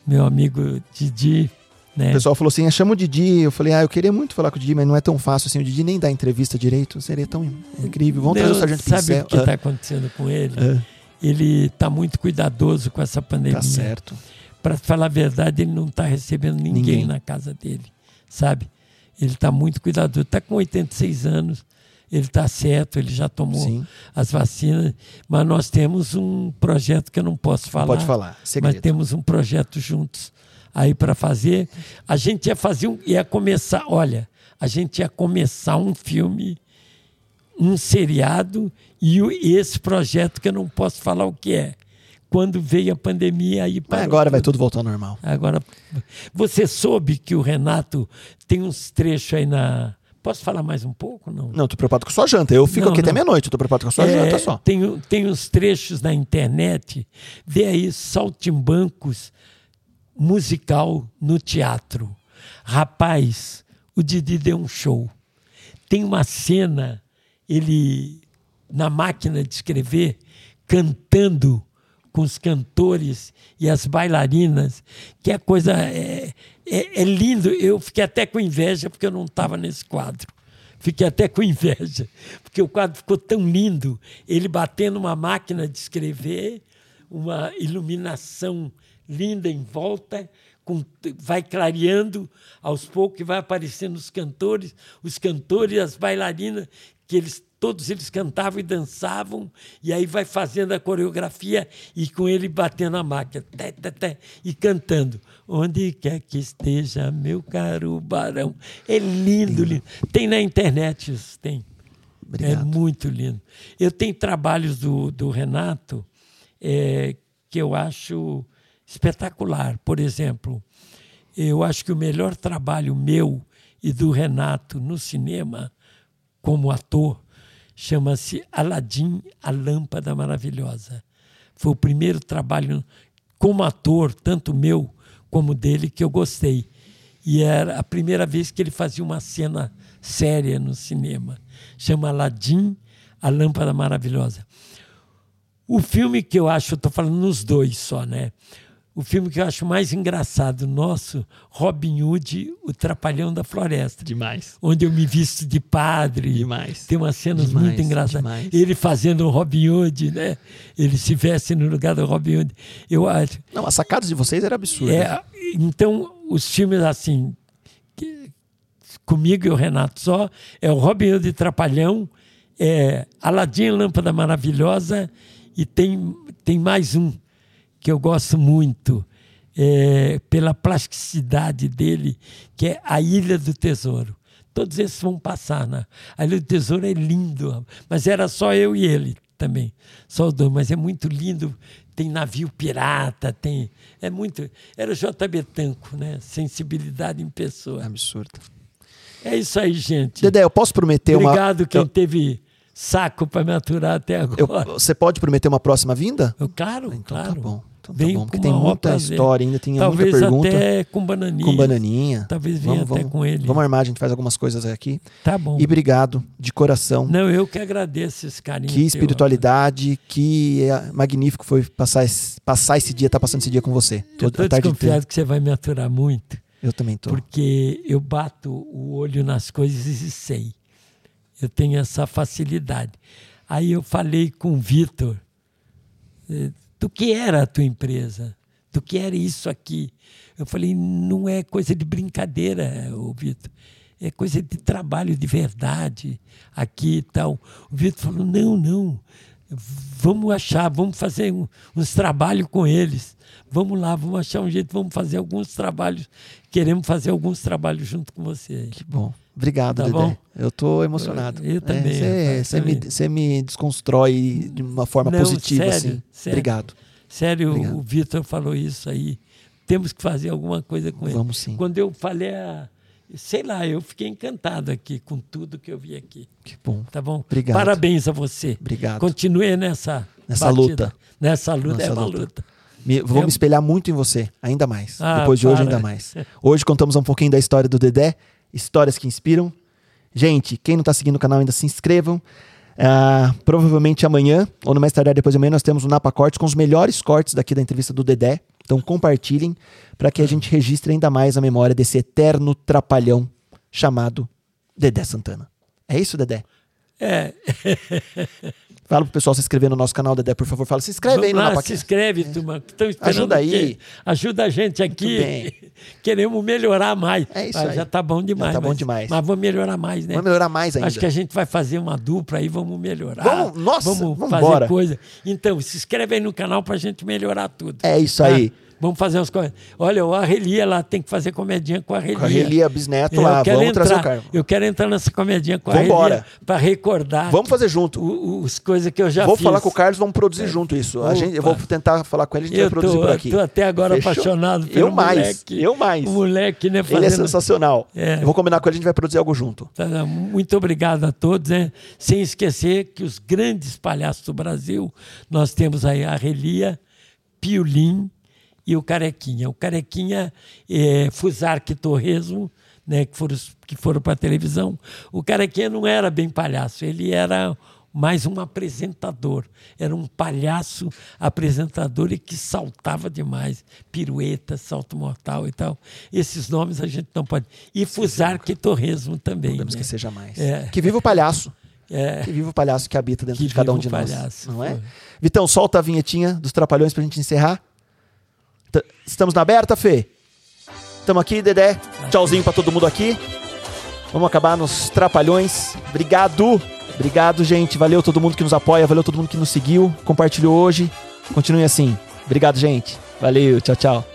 [0.06, 1.50] meu amigo Didi,
[1.96, 2.10] né?
[2.12, 3.40] O pessoal falou assim: "Ah, chama o Didi.
[3.42, 5.48] Eu falei: ah, eu queria muito falar com o Didi, mas não é tão fácil
[5.48, 5.60] assim.
[5.60, 7.02] O Didi nem dá entrevista direito.
[7.02, 7.44] Seria tão
[7.84, 8.22] incrível.
[8.22, 9.24] Vamos trazer o Sargento Sabe Pincel.
[9.24, 10.54] o que está acontecendo com ele?
[10.58, 10.82] É.
[11.22, 13.60] Ele está muito cuidadoso com essa pandemia.
[13.60, 14.16] Tá certo.
[14.64, 17.06] Para falar a verdade, ele não está recebendo ninguém, Ninguém.
[17.06, 17.86] na casa dele,
[18.30, 18.70] sabe?
[19.20, 20.22] Ele está muito cuidadoso.
[20.22, 21.64] Está com 86 anos,
[22.12, 23.86] ele está certo, ele já tomou Sim.
[24.14, 24.94] as vacinas,
[25.30, 27.88] mas nós temos um projeto que eu não posso falar.
[27.88, 28.74] pode falar, segredo.
[28.74, 30.34] Mas temos um projeto juntos
[30.76, 31.70] aí para fazer.
[32.08, 34.28] A gente ia fazer um, ia começar, olha,
[34.60, 36.58] a gente ia começar um filme,
[37.60, 38.72] um seriado
[39.02, 41.76] e o- esse projeto que eu não posso falar o que é.
[42.30, 45.20] Quando veio a pandemia aí parou agora vai tudo voltar ao normal.
[45.22, 45.62] Agora,
[46.34, 48.08] você soube que o Renato
[48.48, 49.94] tem uns trechos aí na.
[50.22, 51.32] Posso falar mais um pouco?
[51.32, 51.52] Não.
[51.52, 52.54] Não, tô preocupado com a sua janta.
[52.54, 53.14] Eu fico Não, aqui até não.
[53.16, 53.48] meia-noite.
[53.48, 54.58] Eu tô preocupado com a sua É, janta só.
[54.58, 57.08] Tem, tem uns trechos na internet,
[57.46, 59.34] vê aí saltimbancos
[60.18, 62.16] musical no teatro.
[62.64, 63.64] Rapaz,
[63.96, 65.10] o Didi deu um show.
[65.90, 67.02] Tem uma cena,
[67.50, 68.22] ele
[68.72, 70.18] na máquina de escrever,
[70.68, 71.62] cantando
[72.14, 74.84] com os cantores e as bailarinas,
[75.24, 76.34] que a coisa é,
[76.66, 77.50] é, é lindo.
[77.50, 80.28] Eu fiquei até com inveja porque eu não estava nesse quadro.
[80.80, 82.10] Fiquei até com inveja,
[82.42, 84.00] porque o quadro ficou tão lindo.
[84.28, 86.64] Ele batendo uma máquina de escrever,
[87.10, 88.72] uma iluminação
[89.08, 90.28] linda em volta,
[90.66, 90.84] com,
[91.20, 92.28] vai clareando
[92.64, 94.74] aos poucos e vai aparecendo os cantores,
[95.04, 96.68] os cantores e as bailarinas,
[97.08, 99.52] que eles todos eles cantavam e dançavam,
[99.84, 104.52] e aí vai fazendo a coreografia e com ele batendo a máquina, té, té, e
[104.52, 105.22] cantando.
[105.48, 108.56] Onde quer que esteja, meu caro barão.
[108.88, 109.84] É lindo, lindo.
[110.12, 111.60] Tem na internet isso, tem.
[111.60, 112.66] É Obrigado.
[112.66, 113.42] muito lindo.
[113.80, 116.06] Eu tenho trabalhos do, do Renato
[116.62, 117.16] é,
[117.50, 118.46] que eu acho
[118.86, 119.78] espetacular.
[119.80, 120.64] Por exemplo,
[121.36, 123.46] eu acho que o melhor trabalho meu
[123.82, 125.72] e do Renato no cinema,
[126.42, 127.22] como ator,
[127.76, 131.04] chama-se Aladim, a Lâmpada Maravilhosa.
[131.56, 132.84] Foi o primeiro trabalho
[133.38, 134.94] como ator, tanto meu
[135.32, 136.70] como dele, que eu gostei.
[137.26, 141.40] E era a primeira vez que ele fazia uma cena séria no cinema.
[141.78, 142.76] Chama Aladim,
[143.22, 144.46] a Lâmpada Maravilhosa.
[145.68, 148.32] O filme que eu acho, eu estou falando nos dois só, né?
[148.94, 154.04] O filme que eu acho mais engraçado nosso, Robin Hood, O Trapalhão da Floresta.
[154.04, 154.58] Demais.
[154.62, 156.34] Onde eu me visto de padre.
[156.34, 156.86] Demais.
[156.88, 158.22] Tem umas cenas Demais, muito engraçadas.
[158.22, 158.50] demais.
[158.54, 160.38] Ele fazendo o Robin Hood, né?
[160.78, 162.54] Ele se veste no lugar do Robin Hood.
[162.90, 163.40] Eu acho.
[163.54, 164.94] Não, as sacadas de vocês eram absurdas.
[164.96, 165.22] É,
[165.56, 167.34] então, os filmes assim,
[167.96, 168.30] que-
[169.06, 170.30] comigo e o Renato só,
[170.62, 172.10] é o Robin Hood Trapalhão,
[172.60, 175.10] é Aladim Lâmpada Maravilhosa
[175.56, 177.14] e tem, tem mais um
[177.82, 179.04] que eu gosto muito,
[179.58, 182.18] é, pela plasticidade dele,
[182.56, 184.16] que é A Ilha do Tesouro.
[184.54, 185.86] Todos esses vão passar, né?
[186.18, 189.74] A Ilha do Tesouro é lindo, mas era só eu e ele também,
[190.08, 191.54] só os dois, mas é muito lindo.
[191.96, 193.70] Tem navio pirata, tem.
[194.02, 194.50] É muito.
[194.78, 196.18] Era o JB Tanco, né?
[196.22, 197.84] Sensibilidade em pessoa.
[197.86, 198.30] Absurdo.
[199.26, 200.22] É isso aí, gente.
[200.22, 201.30] Dedé, eu posso prometer uma.
[201.30, 202.42] Obrigado quem eu- teve
[202.74, 204.66] saco para me aturar até eu- agora.
[204.72, 206.34] você pode prometer uma próxima vinda?
[206.40, 207.36] Eu, claro, Então claro.
[207.36, 207.64] tá bom.
[207.82, 209.12] Então tá bom, porque tem muita prazer.
[209.12, 210.48] história ainda, tinha Talvez muita pergunta.
[210.50, 211.46] até com bananinha.
[211.46, 212.26] Com bananinha.
[212.30, 213.46] Talvez venha até com ele.
[213.46, 215.02] Vamos armar, a gente faz algumas coisas aqui.
[215.24, 215.58] Tá bom.
[215.60, 217.08] E obrigado, de coração.
[217.08, 218.70] Não, eu que agradeço esse carinho.
[218.70, 223.50] Que teu, espiritualidade, que é magnífico foi passar esse, passar esse dia, estar passando esse
[223.50, 224.04] dia com você.
[224.20, 227.10] Eu tô desconfiado que você vai me aturar muito, Eu também tô.
[227.10, 230.54] porque eu bato o olho nas coisas e sei.
[231.42, 232.92] Eu tenho essa facilidade.
[233.50, 235.18] Aí eu falei com o Vitor,
[236.30, 236.52] eh,
[236.82, 238.36] do que era a tua empresa,
[238.74, 239.92] do que era isso aqui.
[240.36, 243.52] Eu falei, não é coisa de brincadeira, Vitor.
[244.02, 246.20] É coisa de trabalho de verdade
[246.56, 247.40] aqui e tal.
[247.72, 249.00] O Vitor falou, não, não.
[249.48, 253.16] Vamos achar, vamos fazer um, uns trabalhos com eles.
[253.52, 256.10] Vamos lá, vamos achar um jeito, vamos fazer alguns trabalhos.
[256.50, 258.70] Queremos fazer alguns trabalhos junto com você.
[258.72, 259.14] Que bom.
[259.36, 259.94] Obrigado, Tá Dedé.
[259.98, 260.16] bom?
[260.38, 261.44] Eu tô emocionado.
[261.46, 262.90] Eu também, Você rapaz, você me, também.
[262.92, 266.04] você me desconstrói de uma forma Não, positiva, sério, assim.
[266.12, 266.36] sério.
[266.38, 266.74] Obrigado.
[267.08, 267.78] Sério, Obrigado.
[267.78, 269.18] o Vitor falou isso aí.
[269.68, 271.14] Temos que fazer alguma coisa com ele.
[271.16, 271.56] Vamos sim.
[271.56, 272.68] Quando eu falei, a-
[273.16, 276.28] sei lá, eu fiquei encantado aqui com tudo que eu vi aqui.
[276.44, 276.84] Que bom.
[276.92, 277.24] Tá bom?
[277.26, 277.56] Obrigado.
[277.56, 278.58] Parabéns a você.
[278.60, 279.00] Obrigado.
[279.00, 280.62] Continue nessa Nessa batida.
[280.86, 280.94] luta.
[281.20, 281.84] Nessa luta.
[281.84, 282.18] É uma luta.
[282.20, 282.46] luta.
[282.86, 285.00] Me- vou Eu- me espelhar muito em você, ainda mais.
[285.00, 285.66] Ah, Depois de hoje, para.
[285.66, 286.16] ainda mais.
[286.42, 288.16] Hoje contamos um pouquinho da história do Dedé,
[288.54, 289.52] histórias que inspiram.
[290.14, 292.22] Gente, quem não está seguindo o canal ainda se inscrevam.
[292.78, 296.38] Ah, provavelmente amanhã, ou no mais tardar depois de amanhã, nós temos o Napa Cortes
[296.38, 298.40] com os melhores cortes daqui da entrevista do Dedé.
[298.64, 299.56] Então compartilhem
[299.98, 303.30] para que a gente registre ainda mais a memória desse eterno trapalhão
[303.70, 304.28] chamado
[304.78, 305.50] Dedé Santana.
[305.88, 306.44] É isso, Dedé?
[307.00, 307.34] É.
[308.92, 310.66] Fala pro pessoal se inscrever no nosso canal, Dedé, por favor.
[310.68, 312.58] Fala, se inscreve aí Vamos no lá, Napa se inscreve, turma.
[312.58, 313.78] Estão esperando Ajuda aí.
[314.06, 315.72] Ajuda a gente aqui.
[316.04, 317.26] Queremos melhorar mais.
[317.34, 317.74] É isso aí.
[317.74, 318.52] Já tá bom demais.
[318.52, 319.10] Já tá bom mas- demais.
[319.10, 320.16] Mas vamos melhorar mais, né?
[320.16, 320.88] Vamos melhorar mais ainda.
[320.88, 323.24] Acho que a gente vai fazer uma dupla aí, vamos melhorar.
[323.24, 324.68] Vamos- nossa, vamos vamos fazer embora.
[324.68, 325.00] coisa.
[325.26, 327.78] Então, se inscreve aí no canal pra gente melhorar tudo.
[327.84, 328.28] É isso tá?
[328.28, 328.52] aí.
[328.82, 329.54] Vamos fazer umas coisas.
[329.78, 332.18] Olha, o Arrelia lá tem que fazer comedinha com a Arrelia.
[332.20, 334.24] Com a Relia Bisneto Eu lá, vamos trazer o entrar- cara.
[334.34, 336.16] Eu quero entrar nessa comedinha com a Vambora.
[336.16, 338.02] Arrelia pra recordar Vamos fazer junto.
[338.02, 339.44] o- os coisas que eu já vou fiz.
[339.44, 341.04] falar com o Carlos, vamos produzir junto isso.
[341.04, 343.10] A gente, eu vou tentar falar com ele, a gente Eu vai produzir tô, por
[343.12, 343.30] aqui.
[343.30, 344.12] tô até agora Fechou?
[344.12, 345.62] apaixonado pelo Eu mais, moleque.
[345.62, 346.06] eu mais.
[346.06, 346.80] O moleque, né?
[346.80, 347.88] Ele é fazendo- sensacional.
[347.96, 348.16] É.
[348.16, 349.70] Eu vou combinar com ele, a gente vai produzir algo junto.
[349.76, 351.72] Tá, Muito obrigado a todos, né?
[352.00, 354.92] Sem esquecer que os grandes palhaços do Brasil,
[355.30, 356.80] nós temos aí a Relia,
[357.40, 358.10] Piolim
[358.66, 359.50] e o Carequinha.
[359.50, 360.32] O Carequinha
[360.70, 362.52] é Fusarque Torresmo,
[362.86, 363.06] né?
[363.06, 364.78] Que foram, que foram para a televisão.
[365.12, 367.58] O Carequinha não era bem palhaço, ele era
[367.94, 369.46] mais um apresentador.
[369.78, 373.66] Era um palhaço apresentador e que saltava demais.
[373.92, 375.78] Pirueta, salto mortal e tal.
[376.12, 377.46] Esses nomes a gente não pode.
[377.76, 379.52] E Fusarque Torresmo também.
[379.52, 379.82] Podemos né?
[379.82, 380.38] esquecer jamais.
[380.40, 380.70] É.
[380.72, 381.52] Que viva o palhaço.
[381.90, 382.22] É.
[382.24, 384.10] Que viva o palhaço que habita dentro Que de cada um de nós.
[384.10, 384.70] palhaço, Não é?
[384.72, 384.82] foi.
[385.22, 387.62] Vitão, solta a vinhetinha dos Trapalhões pra gente encerrar.
[388.72, 390.08] T- Estamos na aberta, Fê?
[391.00, 391.80] Estamos aqui, Dedé.
[392.10, 393.18] Tchauzinho pra todo mundo aqui.
[394.14, 395.76] Vamos acabar nos Trapalhões.
[395.90, 396.62] Obrigado.
[396.96, 397.78] Obrigado, gente.
[397.78, 398.86] Valeu todo mundo que nos apoia.
[398.86, 399.94] Valeu todo mundo que nos seguiu.
[400.06, 400.92] Compartilhou hoje.
[401.34, 401.98] Continue assim.
[402.26, 402.98] Obrigado, gente.
[403.20, 403.60] Valeu.
[403.62, 404.12] Tchau, tchau.